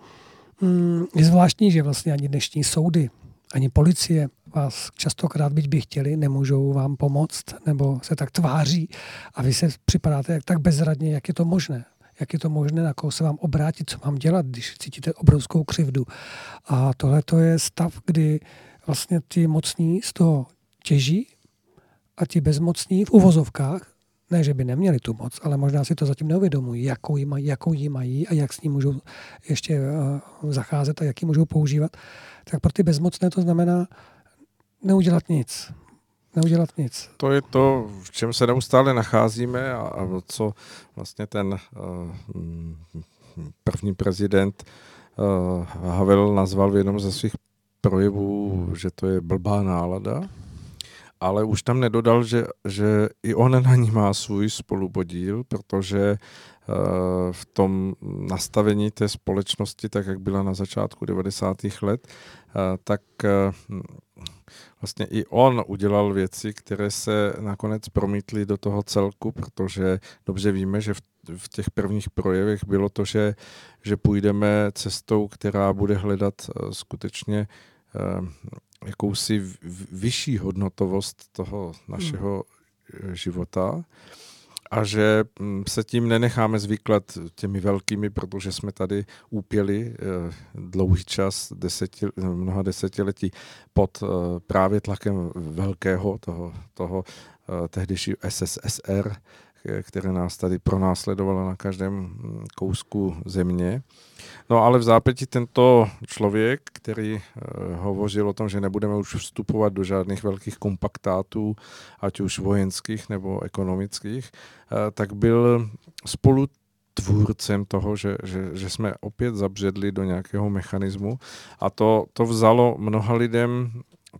Mm, 0.62 1.05
je 1.16 1.24
zvláštní, 1.24 1.70
že 1.70 1.82
vlastně 1.82 2.12
ani 2.12 2.28
dnešní 2.28 2.65
soudy, 2.65 3.11
ani 3.55 3.69
policie 3.69 4.28
vás 4.55 4.90
častokrát, 4.97 5.53
byť 5.53 5.69
by 5.69 5.81
chtěli, 5.81 6.16
nemůžou 6.16 6.73
vám 6.73 6.97
pomoct, 6.97 7.44
nebo 7.66 8.01
se 8.03 8.16
tak 8.16 8.31
tváří 8.31 8.89
a 9.35 9.43
vy 9.43 9.55
se 9.55 9.69
připadáte 9.85 10.32
jak 10.32 10.44
tak 10.44 10.59
bezradně, 10.61 11.15
jak 11.15 11.28
je 11.28 11.35
to 11.35 11.44
možné. 11.44 11.85
Jak 12.23 12.32
je 12.32 12.39
to 12.39 12.51
možné, 12.51 12.82
na 12.82 12.94
koho 12.94 13.11
se 13.11 13.24
vám 13.24 13.39
obrátit, 13.40 13.90
co 13.90 13.99
mám 14.05 14.15
dělat, 14.15 14.47
když 14.47 14.74
cítíte 14.78 15.15
obrovskou 15.15 15.65
křivdu. 15.65 16.05
A 16.66 16.94
tohle 16.97 17.23
to 17.23 17.39
je 17.39 17.59
stav, 17.59 18.01
kdy 18.07 18.40
vlastně 18.86 19.20
ti 19.28 19.47
mocní 19.47 20.03
z 20.03 20.12
toho 20.12 20.47
těží 20.85 21.27
a 22.16 22.27
ti 22.27 22.40
bezmocní 22.40 23.05
v 23.05 23.11
uvozovkách 23.11 23.93
ne, 24.31 24.44
že 24.44 24.55
by 24.55 24.65
neměli 24.65 24.99
tu 24.99 25.15
moc, 25.15 25.40
ale 25.43 25.57
možná 25.57 25.85
si 25.85 25.94
to 25.94 26.07
zatím 26.07 26.28
neuvědomují, 26.28 26.85
jakou 26.85 27.16
ji 27.16 27.24
mají, 27.24 27.44
jakou 27.47 27.73
ji 27.73 27.89
mají 27.89 28.28
a 28.28 28.35
jak 28.35 28.53
s 28.53 28.61
ní 28.61 28.69
můžou 28.69 29.01
ještě 29.49 29.81
uh, 30.43 30.51
zacházet 30.51 31.03
a 31.03 31.05
jak 31.05 31.23
ji 31.23 31.27
můžou 31.27 31.44
používat. 31.44 31.97
Tak 32.51 32.61
pro 32.61 32.73
ty 32.73 32.82
bezmocné 32.82 33.31
to 33.31 33.43
znamená 33.43 33.86
neudělat 34.85 35.28
nic. 35.28 35.73
Neudělat 36.36 36.68
nic. 36.78 37.10
To 37.16 37.30
je 37.30 37.42
to, 37.42 37.90
v 38.02 38.10
čem 38.10 38.32
se 38.32 38.46
neustále 38.46 38.94
nacházíme 38.94 39.72
a, 39.72 39.80
a 39.80 40.20
co 40.26 40.52
vlastně 40.96 41.26
ten 41.26 41.52
uh, 41.52 42.10
první 43.64 43.94
prezident 43.94 44.64
uh, 45.16 45.66
Havel 45.90 46.34
nazval 46.34 46.70
v 46.70 46.76
jednom 46.76 47.00
ze 47.00 47.12
svých 47.12 47.32
projevů, 47.80 48.68
že 48.76 48.90
to 48.94 49.06
je 49.06 49.20
blbá 49.20 49.62
nálada, 49.62 50.22
ale 51.20 51.44
už 51.44 51.62
tam 51.62 51.80
nedodal, 51.80 52.24
že, 52.24 52.44
že 52.68 53.09
i 53.22 53.34
on 53.34 53.62
na 53.62 53.76
ní 53.76 53.90
má 53.90 54.14
svůj 54.14 54.50
spolupodíl, 54.50 55.44
protože 55.44 56.16
uh, 56.68 56.74
v 57.32 57.44
tom 57.44 57.94
nastavení 58.30 58.90
té 58.90 59.09
společnosti, 59.09 59.88
tak 59.88 60.06
jak 60.06 60.20
byla 60.20 60.42
na 60.42 60.54
začátku 60.54 61.04
90. 61.04 61.56
let, 61.82 62.09
tak 62.84 63.00
vlastně 64.82 65.06
i 65.10 65.24
on 65.26 65.64
udělal 65.66 66.12
věci, 66.12 66.52
které 66.54 66.90
se 66.90 67.32
nakonec 67.40 67.88
promítly 67.88 68.46
do 68.46 68.56
toho 68.56 68.82
celku, 68.82 69.32
protože 69.32 70.00
dobře 70.26 70.52
víme, 70.52 70.80
že 70.80 70.94
v, 70.94 71.00
v 71.36 71.48
těch 71.48 71.70
prvních 71.70 72.10
projevech 72.10 72.64
bylo 72.64 72.88
to, 72.88 73.04
že, 73.04 73.34
že 73.82 73.96
půjdeme 73.96 74.70
cestou, 74.72 75.28
která 75.28 75.72
bude 75.72 75.94
hledat 75.94 76.34
uh, 76.62 76.70
skutečně 76.70 77.48
uh, 78.20 78.28
jakousi 78.86 79.42
vyšší 79.92 80.38
hodnotovost 80.38 81.32
toho 81.32 81.72
našeho 81.88 82.44
eh, 82.94 83.16
života 83.16 83.84
a 84.73 84.85
že 84.85 85.24
mm, 85.40 85.65
se 85.69 85.85
tím 85.85 86.09
nenecháme 86.09 86.59
zvyklat 86.59 87.19
těmi 87.35 87.61
velkými, 87.61 88.11
protože 88.11 88.53
jsme 88.53 88.73
tady 88.73 89.05
úpěli 89.31 89.94
eh, 89.94 90.35
dlouhý 90.55 91.05
čas, 91.05 91.53
deseti, 91.57 92.07
mnoha 92.16 92.62
desetiletí 92.62 93.31
pod 93.73 94.03
eh, 94.03 94.07
právě 94.47 94.81
tlakem 94.81 95.31
velkého 95.35 96.19
toho, 96.19 96.53
toho 96.74 97.05
eh, 97.05 97.69
tehdejšího 97.69 98.16
SSSR, 98.28 99.16
které 99.82 100.12
nás 100.12 100.36
tady 100.36 100.59
pronásledovalo 100.59 101.47
na 101.47 101.56
každém 101.56 101.93
mm, 101.93 102.44
kousku 102.55 103.16
země. 103.26 103.82
No 104.51 104.59
ale 104.59 104.78
v 104.78 104.82
zápětí 104.82 105.26
tento 105.26 105.89
člověk, 106.06 106.60
který 106.72 107.16
eh, 107.16 107.40
hovořil 107.76 108.28
o 108.28 108.32
tom, 108.32 108.48
že 108.48 108.60
nebudeme 108.60 108.97
už 108.97 109.14
vstupovat 109.14 109.72
do 109.72 109.84
žádných 109.84 110.22
velkých 110.22 110.59
kompaktátů, 110.59 111.56
ať 112.01 112.20
už 112.20 112.39
vojenských 112.39 113.09
nebo 113.09 113.43
ekonomických, 113.43 114.30
eh, 114.32 114.90
tak 114.90 115.12
byl 115.12 115.70
spolu 116.06 116.47
tvůrcem 116.94 117.64
toho, 117.64 117.97
že, 117.97 118.16
že, 118.24 118.51
že 118.52 118.70
jsme 118.70 118.94
opět 119.01 119.34
zabředli 119.34 119.93
do 119.93 120.05
nějakého 120.05 120.51
mechanismu 120.51 121.18
a 121.60 121.70
to, 121.70 122.06
to 122.12 122.24
vzalo 122.24 122.76
mnoha 122.78 123.14
lidem 123.14 123.72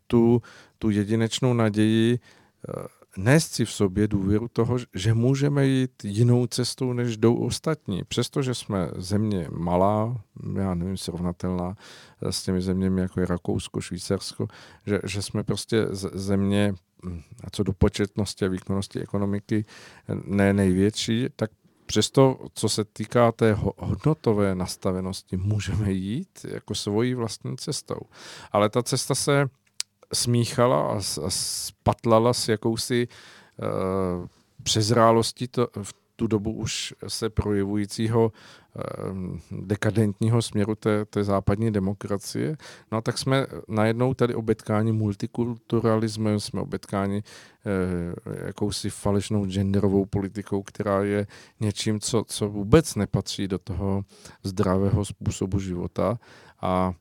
tu, 0.07 0.43
tu 0.79 0.91
jedinečnou 0.91 1.55
naději 1.55 2.19
eh, 2.19 3.02
nést 3.17 3.53
si 3.53 3.65
v 3.65 3.71
sobě 3.73 4.09
důvěru 4.09 4.49
toho, 4.49 4.77
že 4.95 5.15
můžeme 5.15 5.67
jít 5.67 6.05
jinou 6.05 6.47
cestou, 6.47 6.93
než 6.93 7.17
jdou 7.17 7.35
ostatní. 7.35 8.03
Přestože 8.09 8.55
jsme 8.55 8.91
země 8.97 9.49
malá, 9.51 10.21
já 10.57 10.75
nevím, 10.75 10.97
srovnatelná 10.97 11.77
eh, 12.23 12.33
s 12.33 12.43
těmi 12.43 12.61
zeměmi, 12.61 13.01
jako 13.01 13.21
je 13.21 13.27
Rakousko, 13.27 13.81
Švýcarsko, 13.81 14.49
že, 14.87 15.01
že 15.05 15.23
jsme 15.23 15.45
prostě 15.45 15.87
země, 16.13 16.75
hm, 17.05 17.23
a 17.45 17.51
co 17.51 17.63
do 17.63 17.73
početnosti 17.73 18.45
a 18.45 18.49
výkonnosti 18.49 19.01
ekonomiky, 19.01 19.65
eh, 20.09 20.15
ne 20.25 20.53
největší, 20.53 21.27
tak 21.37 21.51
Přesto, 21.87 22.39
co 22.55 22.69
se 22.69 22.85
týká 22.85 23.33
té 23.33 23.53
ho- 23.53 23.75
hodnotové 23.79 24.55
nastavenosti, 24.55 25.37
můžeme 25.37 25.93
jít 25.93 26.47
jako 26.49 26.75
svojí 26.75 27.15
vlastní 27.15 27.57
cestou. 27.57 28.01
Ale 28.53 28.69
ta 28.69 28.83
cesta 28.83 29.15
se 29.15 29.49
smíchala 30.15 30.83
a, 30.83 30.97
a 30.97 31.31
spatlala 31.31 32.33
s 32.33 32.49
jakousi 32.49 33.09
uh, 33.09 34.27
přezrálostí 34.63 35.49
to, 35.49 35.69
v 35.83 35.95
tu 36.23 36.27
dobu 36.27 36.53
už 36.53 36.95
se 37.09 37.31
projevujícího 37.31 38.33
eh, 38.33 38.83
dekadentního 39.51 40.43
směru 40.43 40.75
té, 40.75 41.05
té 41.05 41.25
západní 41.25 41.71
demokracie. 41.71 42.57
No 42.93 42.99
a 42.99 43.01
tak 43.01 43.19
jsme 43.19 43.47
najednou 43.69 44.15
tady 44.15 44.35
obetkáni 44.35 44.93
multikulturalismem, 44.93 46.41
jsme 46.41 46.61
obetkáni 46.61 47.23
eh, 47.23 48.47
jakousi 48.47 48.91
falešnou 48.91 49.47
genderovou 49.47 50.07
politikou, 50.07 50.63
která 50.63 51.03
je 51.03 51.27
něčím, 51.61 52.01
co, 52.01 52.25
co 52.27 52.49
vůbec 52.49 52.95
nepatří 52.95 53.49
do 53.49 53.59
toho 53.59 54.05
zdravého 54.43 55.05
způsobu 55.05 55.59
života 55.59 56.19
a 56.61 56.93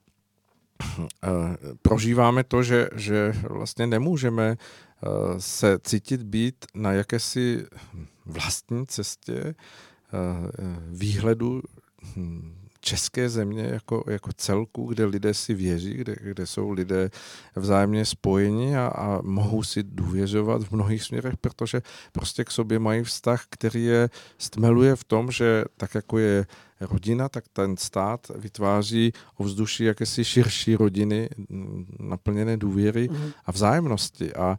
prožíváme 1.81 2.43
to, 2.43 2.63
že, 2.63 2.89
že 2.95 3.33
vlastně 3.49 3.87
nemůžeme 3.87 4.55
eh, 4.57 5.07
se 5.37 5.79
cítit 5.79 6.23
být 6.23 6.65
na 6.75 6.93
jakési 6.93 7.65
vlastní 8.25 8.87
cestě 8.87 9.39
eh, 9.43 9.55
výhledu 10.87 11.61
hm, 12.15 12.60
české 12.81 13.29
země 13.29 13.63
jako, 13.63 14.03
jako 14.07 14.29
celku, 14.33 14.85
kde 14.85 15.05
lidé 15.05 15.33
si 15.33 15.53
věří, 15.53 15.93
kde, 15.93 16.15
kde 16.21 16.47
jsou 16.47 16.71
lidé 16.71 17.09
vzájemně 17.55 18.05
spojeni 18.05 18.77
a, 18.77 18.87
a 18.87 19.21
mohou 19.21 19.63
si 19.63 19.83
důvěřovat 19.83 20.63
v 20.63 20.71
mnohých 20.71 21.03
směrech, 21.03 21.37
protože 21.37 21.81
prostě 22.11 22.43
k 22.43 22.51
sobě 22.51 22.79
mají 22.79 23.03
vztah, 23.03 23.43
který 23.49 23.83
je 23.83 24.09
stmeluje 24.37 24.95
v 24.95 25.03
tom, 25.03 25.31
že 25.31 25.63
tak 25.77 25.95
jako 25.95 26.17
je 26.17 26.45
rodina, 26.81 27.29
tak 27.29 27.43
ten 27.53 27.77
stát 27.77 28.31
vytváří 28.35 29.13
ovzduší 29.37 29.83
jakési 29.83 30.25
širší 30.25 30.75
rodiny, 30.75 31.29
m, 31.49 31.85
naplněné 31.99 32.57
důvěry 32.57 33.09
a 33.45 33.51
vzájemnosti. 33.51 34.33
A 34.33 34.57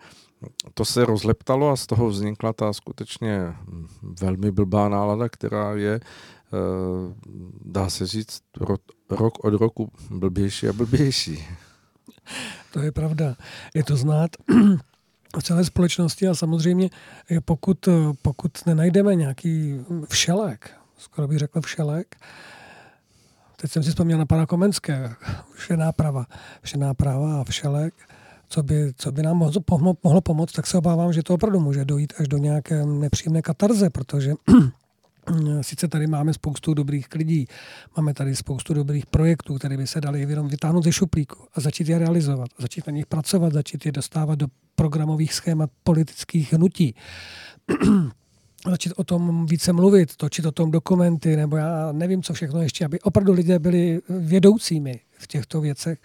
to 0.74 0.85
se 0.85 1.05
rozleptalo 1.05 1.70
a 1.70 1.77
z 1.77 1.86
toho 1.86 2.09
vznikla 2.09 2.53
ta 2.53 2.73
skutečně 2.73 3.39
hm, 3.40 3.86
velmi 4.20 4.51
blbá 4.51 4.89
nálada, 4.89 5.28
která 5.28 5.74
je, 5.74 6.01
dá 7.64 7.90
se 7.90 8.06
říct, 8.06 8.42
ro- 8.60 8.76
rok 9.10 9.44
od 9.44 9.54
roku 9.54 9.92
blbější 10.10 10.68
a 10.68 10.72
blbější. 10.72 11.44
To 12.72 12.80
je 12.80 12.92
pravda. 12.92 13.36
Je 13.74 13.84
to 13.84 13.96
znát 13.96 14.30
v 15.38 15.42
celé 15.42 15.64
společnosti 15.64 16.28
a 16.28 16.34
samozřejmě 16.34 16.90
eh, 17.30 17.40
pokud, 17.40 17.88
eh, 17.88 17.92
pokud 18.22 18.66
nenajdeme 18.66 19.14
nějaký 19.14 19.80
všelek, 20.08 20.70
skoro 20.98 21.28
bych 21.28 21.38
řekl 21.38 21.60
všelek, 21.60 22.16
teď 23.56 23.70
jsem 23.70 23.82
si 23.82 23.90
vzpomněl 23.90 24.18
na 24.18 24.26
pana 24.26 24.46
Komenské, 24.46 25.14
všená 25.54 25.92
prava, 25.92 26.26
všená 26.62 26.94
práva 26.94 27.40
a 27.40 27.44
všelek, 27.44 27.94
co 28.48 28.62
by, 28.62 28.92
co 28.96 29.12
by 29.12 29.22
nám 29.22 29.36
mohlo, 29.36 29.96
mohlo 30.04 30.20
pomoct, 30.20 30.52
tak 30.52 30.66
se 30.66 30.78
obávám, 30.78 31.12
že 31.12 31.22
to 31.22 31.34
opravdu 31.34 31.60
může 31.60 31.84
dojít 31.84 32.12
až 32.18 32.28
do 32.28 32.38
nějaké 32.38 32.86
nepříjemné 32.86 33.42
katarze, 33.42 33.90
protože 33.90 34.34
Sice 35.61 35.89
tady 35.89 36.07
máme 36.07 36.35
spoustu 36.35 36.74
dobrých 36.74 37.07
lidí, 37.15 37.47
máme 37.97 38.15
tady 38.15 38.36
spoustu 38.36 38.74
dobrých 38.74 39.07
projektů, 39.07 39.55
které 39.55 39.77
by 39.77 39.86
se 39.86 40.01
dali 40.01 40.20
jenom 40.20 40.49
vytáhnout 40.49 40.85
ze 40.85 40.93
šuplíku 40.93 41.47
a 41.55 41.61
začít 41.61 41.89
je 41.89 41.99
realizovat, 41.99 42.49
začít 42.59 42.86
na 42.86 42.93
nich 42.93 43.07
pracovat, 43.07 43.53
začít 43.53 43.86
je 43.86 43.93
dostávat 43.93 44.39
do 44.39 44.47
programových 44.74 45.35
schémat 45.35 45.70
politických 45.85 46.53
hnutí. 46.53 46.94
začít 48.70 48.93
o 48.97 49.05
tom 49.05 49.47
více 49.47 49.73
mluvit, 49.73 50.16
točit 50.16 50.47
o 50.47 50.53
tom 50.53 50.70
dokumenty, 50.70 51.36
nebo 51.36 51.57
já 51.57 51.93
nevím, 51.93 52.23
co 52.23 52.32
všechno 52.32 52.62
ještě, 52.62 52.85
aby 52.85 53.01
opravdu 53.01 53.32
lidé 53.32 53.59
byli 53.59 54.01
vědoucími 54.09 55.01
v 55.19 55.27
těchto 55.27 55.61
věcech 55.61 55.99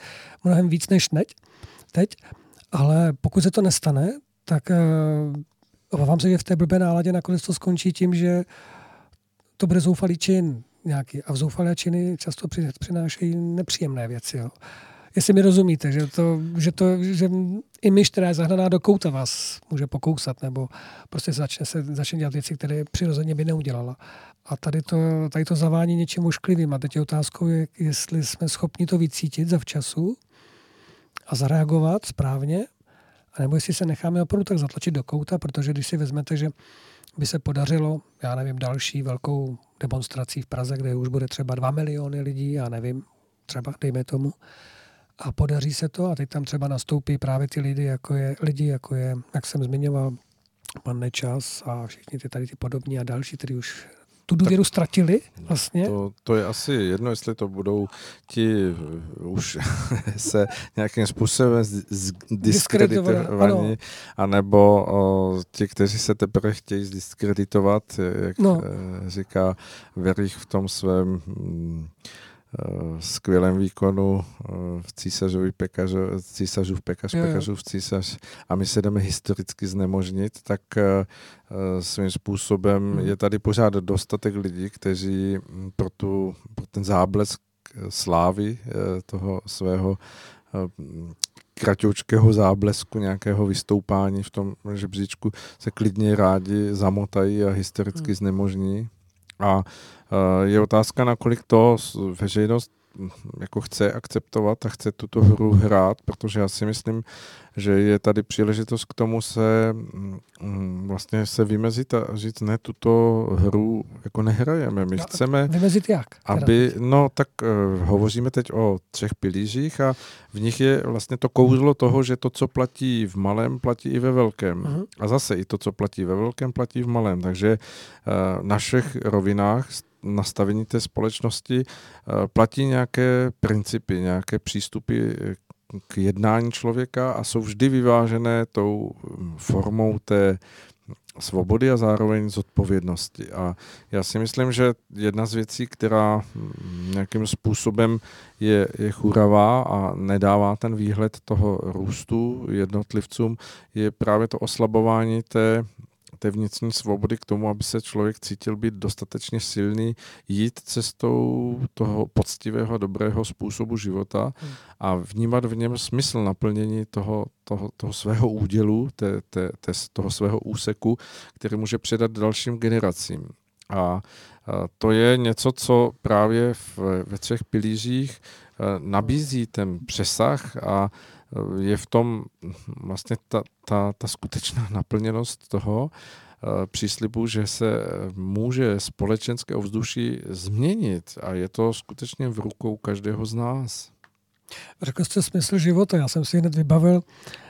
mnohem 0.43 0.69
víc 0.69 0.89
než 0.89 1.07
teď. 1.09 1.27
teď. 1.91 2.15
Ale 2.71 3.13
pokud 3.21 3.41
se 3.41 3.51
to 3.51 3.61
nestane, 3.61 4.11
tak 4.45 4.63
uh, 4.69 5.43
obávám 5.89 6.19
se, 6.19 6.29
že 6.29 6.37
v 6.37 6.43
té 6.43 6.55
blbé 6.55 6.79
náladě 6.79 7.13
nakonec 7.13 7.41
to 7.41 7.53
skončí 7.53 7.93
tím, 7.93 8.13
že 8.13 8.43
to 9.57 9.67
bude 9.67 9.79
zoufalý 9.79 10.17
čin 10.17 10.63
nějaký. 10.85 11.23
A 11.23 11.35
zoufalé 11.35 11.75
činy 11.75 12.17
často 12.19 12.47
při- 12.47 12.69
přinášejí 12.79 13.35
nepříjemné 13.35 14.07
věci. 14.07 14.37
Jo. 14.37 14.49
Jestli 15.15 15.33
mi 15.33 15.41
rozumíte, 15.41 15.91
že, 15.91 16.07
to, 16.07 16.41
že, 16.57 16.71
to, 16.71 17.03
že 17.03 17.29
i 17.81 17.91
myš, 17.91 18.09
která 18.09 18.27
je 18.27 18.33
zahnaná 18.33 18.69
do 18.69 18.79
kouta, 18.79 19.09
vás 19.09 19.59
může 19.71 19.87
pokousat, 19.87 20.41
nebo 20.41 20.67
prostě 21.09 21.33
začne, 21.33 21.65
se, 21.65 21.83
začne 21.83 22.19
dělat 22.19 22.33
věci, 22.33 22.55
které 22.55 22.83
přirozeně 22.91 23.35
by 23.35 23.45
neudělala. 23.45 23.97
A 24.45 24.57
tady 24.57 24.81
to, 24.81 24.97
tady 25.29 25.45
to 25.45 25.55
zavání 25.55 25.95
něčím 25.95 26.25
ošklivým. 26.25 26.73
A 26.73 26.79
teď 26.79 26.95
je 26.95 27.01
otázkou, 27.01 27.47
je, 27.47 27.67
jestli 27.79 28.23
jsme 28.23 28.49
schopni 28.49 28.85
to 28.85 28.97
vycítit 28.97 29.49
zavčasu 29.49 30.15
a 31.27 31.35
zareagovat 31.35 32.05
správně, 32.05 32.65
anebo 33.33 33.55
jestli 33.55 33.73
se 33.73 33.85
necháme 33.85 34.21
opravdu 34.21 34.43
tak 34.43 34.57
zatlačit 34.57 34.93
do 34.93 35.03
kouta, 35.03 35.37
protože 35.37 35.71
když 35.73 35.87
si 35.87 35.97
vezmete, 35.97 36.37
že 36.37 36.49
by 37.17 37.25
se 37.25 37.39
podařilo, 37.39 38.01
já 38.23 38.35
nevím, 38.35 38.59
další 38.59 39.01
velkou 39.01 39.57
demonstrací 39.79 40.41
v 40.41 40.45
Praze, 40.45 40.77
kde 40.77 40.95
už 40.95 41.07
bude 41.07 41.25
třeba 41.25 41.55
2 41.55 41.71
miliony 41.71 42.21
lidí, 42.21 42.51
já 42.51 42.69
nevím, 42.69 43.03
třeba 43.45 43.73
dejme 43.81 44.03
tomu, 44.03 44.33
a 45.19 45.31
podaří 45.31 45.73
se 45.73 45.89
to 45.89 46.05
a 46.05 46.15
teď 46.15 46.29
tam 46.29 46.43
třeba 46.43 46.67
nastoupí 46.67 47.17
právě 47.17 47.47
ty 47.47 47.61
lidi, 47.61 47.83
jako 47.83 48.13
je, 48.13 48.35
lidi, 48.41 48.67
jako 48.67 48.95
je, 48.95 49.15
jak 49.35 49.45
jsem 49.45 49.63
zmiňoval, 49.63 50.17
pan 50.83 50.99
Nečas 50.99 51.63
a 51.65 51.87
všichni 51.87 52.19
ty 52.19 52.29
tady 52.29 52.47
ty 52.47 52.55
podobní 52.55 52.99
a 52.99 53.03
další, 53.03 53.37
kteří 53.37 53.55
už 53.55 53.87
tu 54.29 54.35
důvěru 54.35 54.63
ztratili 54.63 55.21
vlastně. 55.41 55.87
To, 55.87 56.11
to 56.23 56.35
je 56.35 56.45
asi 56.45 56.73
jedno, 56.73 57.09
jestli 57.09 57.35
to 57.35 57.47
budou 57.47 57.87
ti 58.27 58.53
uh, 59.21 59.31
už 59.31 59.57
se 60.17 60.47
nějakým 60.75 61.07
způsobem 61.07 61.63
z- 61.63 61.85
z- 61.89 62.11
diskreditovaní, 62.31 63.27
ano. 63.41 63.75
anebo 64.17 64.85
o, 64.89 65.41
ti, 65.51 65.67
kteří 65.67 65.99
se 65.99 66.15
teprve 66.15 66.53
chtějí 66.53 66.85
zdiskreditovat, 66.85 67.83
jak 68.27 68.39
No. 68.39 68.53
no. 68.55 68.61
říká 69.09 69.55
Verich 69.95 70.35
v 70.35 70.45
tom 70.45 70.67
svém 70.67 71.07
mm, 71.25 71.87
eh, 71.87 72.26
skvělém 72.99 73.57
výkonu 73.57 74.25
v 74.81 74.93
císařovi 74.93 75.51
pekařu, 75.51 75.97
císařův 76.21 76.81
pekař, 76.81 77.13
Jo, 77.13 77.19
jo. 77.19 77.25
pekařův 77.25 77.63
císař 77.63 78.17
a 78.49 78.55
my 78.55 78.65
se 78.65 78.81
jdeme 78.81 78.99
historicky 78.99 79.67
znemožnit, 79.67 80.33
tak 80.43 80.61
eh, 80.77 81.05
svým 81.79 82.11
způsobem 82.11 82.83
Mhm. 82.83 82.99
je 82.99 83.15
tady 83.17 83.39
pořád 83.39 83.73
dostatek 83.73 84.35
lidí, 84.35 84.69
kteří 84.69 85.37
mm, 85.49 85.71
pro, 85.75 85.89
tu, 85.97 86.35
pro 86.55 86.65
ten 86.71 86.83
záblesk 86.83 87.41
eh, 87.75 87.79
slávy 87.89 88.57
eh, 88.67 88.71
toho 89.05 89.41
svého 89.45 89.97
kratoučkého 91.53 92.33
záblesku, 92.33 92.99
nějakého 92.99 93.45
vystoupání 93.45 94.23
v 94.23 94.29
tom 94.29 94.53
žebříčku 94.73 95.31
se 95.59 95.71
klidně 95.71 96.15
rádi 96.15 96.73
zamotají 96.73 97.43
a 97.43 97.49
historicky 97.49 98.05
Hmm. 98.07 98.15
znemožní. 98.15 98.89
A 99.39 99.63
je 100.43 100.61
otázka, 100.61 101.03
nakolik 101.03 101.39
to 101.47 101.77
veřejnost 102.21 102.71
hm, 102.97 103.09
jako 103.39 103.61
chce 103.61 103.93
akceptovat 103.93 104.65
a 104.65 104.69
chce 104.69 104.91
tuto 104.91 105.21
hru 105.21 105.51
hrát, 105.51 105.97
protože 106.05 106.39
já 106.39 106.47
si 106.47 106.65
myslím, 106.65 107.03
že 107.57 107.71
je 107.71 107.99
tady 107.99 108.23
příležitost 108.23 108.85
k 108.85 108.93
tomu 108.93 109.21
se 109.21 109.73
hm, 110.41 110.87
vlastně 110.87 111.25
se 111.25 111.45
vymezit 111.45 111.93
a 111.93 112.07
říct, 112.13 112.41
ne, 112.41 112.57
tuto 112.57 113.23
hru 113.39 113.83
jako 114.05 114.21
nehrajeme. 114.21 114.85
My 114.85 114.97
chceme, 114.97 115.47
Vymezit 115.47 115.89
jak? 115.89 116.05
aby, 116.25 116.71
no 116.79 117.09
tak 117.13 117.27
uh, 117.41 117.83
hovoříme 117.83 118.31
teď 118.31 118.53
o 118.53 118.77
třech 118.91 119.15
pilířích 119.15 119.81
a 119.81 119.93
v 120.33 120.41
nich 120.41 120.59
je 120.59 120.83
vlastně 120.85 121.17
to 121.17 121.29
kouzlo 121.29 121.73
toho, 121.73 122.03
že 122.03 122.17
to, 122.17 122.29
co 122.29 122.47
platí 122.47 123.05
v 123.05 123.15
malém, 123.15 123.59
platí 123.59 123.89
i 123.89 123.99
ve 123.99 124.11
velkém. 124.11 124.57
Mhm. 124.57 124.83
A 124.99 125.07
zase 125.07 125.35
i 125.35 125.45
to, 125.45 125.57
co 125.57 125.71
platí 125.71 126.03
ve 126.03 126.15
velkém, 126.15 126.53
platí 126.53 126.83
v 126.83 126.87
malém. 126.87 127.21
Takže 127.21 127.57
uh, 127.57 128.47
na 128.47 128.57
všech 128.57 128.95
rovinách 128.95 129.67
nastavení 130.03 130.65
té 130.65 130.81
společnosti 130.81 131.57
uh, 131.57 132.13
platí 132.33 132.65
nějaké 132.65 133.31
principy, 133.39 133.99
nějaké 133.99 134.39
přístupy 134.39 135.09
eh, 135.09 135.35
k 135.87 135.97
jednání 135.97 136.51
člověka 136.51 137.11
a 137.11 137.23
jsou 137.23 137.39
vždy 137.39 137.69
vyvážené 137.69 138.45
tou 138.45 138.91
hm, 139.03 139.35
formou 139.37 139.99
té 140.05 140.39
svobody 141.19 141.71
a 141.71 141.77
zároveň 141.77 142.29
zodpovědnosti. 142.29 143.31
A 143.31 143.55
já 143.91 144.03
si 144.03 144.19
myslím, 144.19 144.51
že 144.51 144.73
jedna 144.93 145.25
z 145.25 145.33
věcí, 145.33 145.67
která 145.67 146.21
hm, 146.35 146.51
nějakým 146.93 147.27
způsobem 147.27 147.99
je, 148.39 148.67
je 148.79 148.91
churavá 148.91 149.61
a 149.61 149.95
nedává 149.95 150.55
ten 150.55 150.75
výhled 150.75 151.17
toho 151.25 151.59
růstu 151.63 152.47
jednotlivcům, 152.51 153.37
je 153.75 153.91
právě 153.91 154.27
to 154.27 154.39
oslabování 154.39 155.23
té, 155.23 155.65
té 156.19 156.31
vnitřní 156.31 156.71
svobody 156.71 157.17
k 157.17 157.25
tomu, 157.25 157.49
aby 157.49 157.63
se 157.63 157.81
člověk 157.81 158.19
cítil 158.19 158.55
být 158.55 158.73
dostatečně 158.73 159.39
silný, 159.39 159.95
jít 160.27 160.59
cestou 160.59 161.59
toho 161.73 162.07
poctivého, 162.07 162.75
a 162.75 162.77
dobrého 162.77 163.25
způsobu 163.25 163.77
života 163.77 164.33
a 164.79 164.95
vnímat 164.95 165.45
v 165.45 165.55
něm 165.55 165.77
smysl 165.77 166.23
naplnění 166.23 166.85
toho, 166.85 167.25
toho, 167.43 167.69
toho 167.77 167.93
svého 167.93 168.29
údělu, 168.29 168.89
té, 168.95 169.21
té, 169.29 169.49
té, 169.59 169.71
toho 169.93 170.11
svého 170.11 170.39
úseku, 170.39 170.97
který 171.33 171.57
může 171.57 171.77
předat 171.77 172.11
dalším 172.11 172.57
generacím. 172.57 173.29
A 173.69 174.01
to 174.77 174.91
je 174.91 175.17
něco, 175.17 175.51
co 175.51 175.91
právě 176.01 176.53
v, 176.53 176.77
ve 177.07 177.17
třech 177.17 177.43
pilířích 177.43 178.21
eh, 178.21 178.63
nabízí 178.79 179.47
ten 179.47 179.79
přesah 179.85 180.57
a 180.63 180.91
je 181.59 181.77
v 181.77 181.85
tom 181.85 182.23
vlastně 182.83 183.15
ta, 183.27 183.43
ta, 183.65 183.93
ta 183.97 184.07
skutečná 184.07 184.67
naplněnost 184.71 185.47
toho 185.47 185.91
eh, 185.91 186.67
příslibu, 186.67 187.27
že 187.27 187.47
se 187.47 187.85
může 188.15 188.79
společenské 188.79 189.55
ovzduší 189.55 190.21
změnit 190.29 191.17
a 191.21 191.33
je 191.33 191.49
to 191.49 191.73
skutečně 191.73 192.29
v 192.29 192.39
rukou 192.39 192.77
každého 192.77 193.25
z 193.25 193.33
nás. 193.33 193.91
Řekl 194.81 195.03
jste 195.03 195.21
smysl 195.21 195.57
života, 195.57 195.97
já 195.97 196.07
jsem 196.07 196.25
si 196.25 196.39
hned 196.39 196.55
vybavil, 196.55 197.01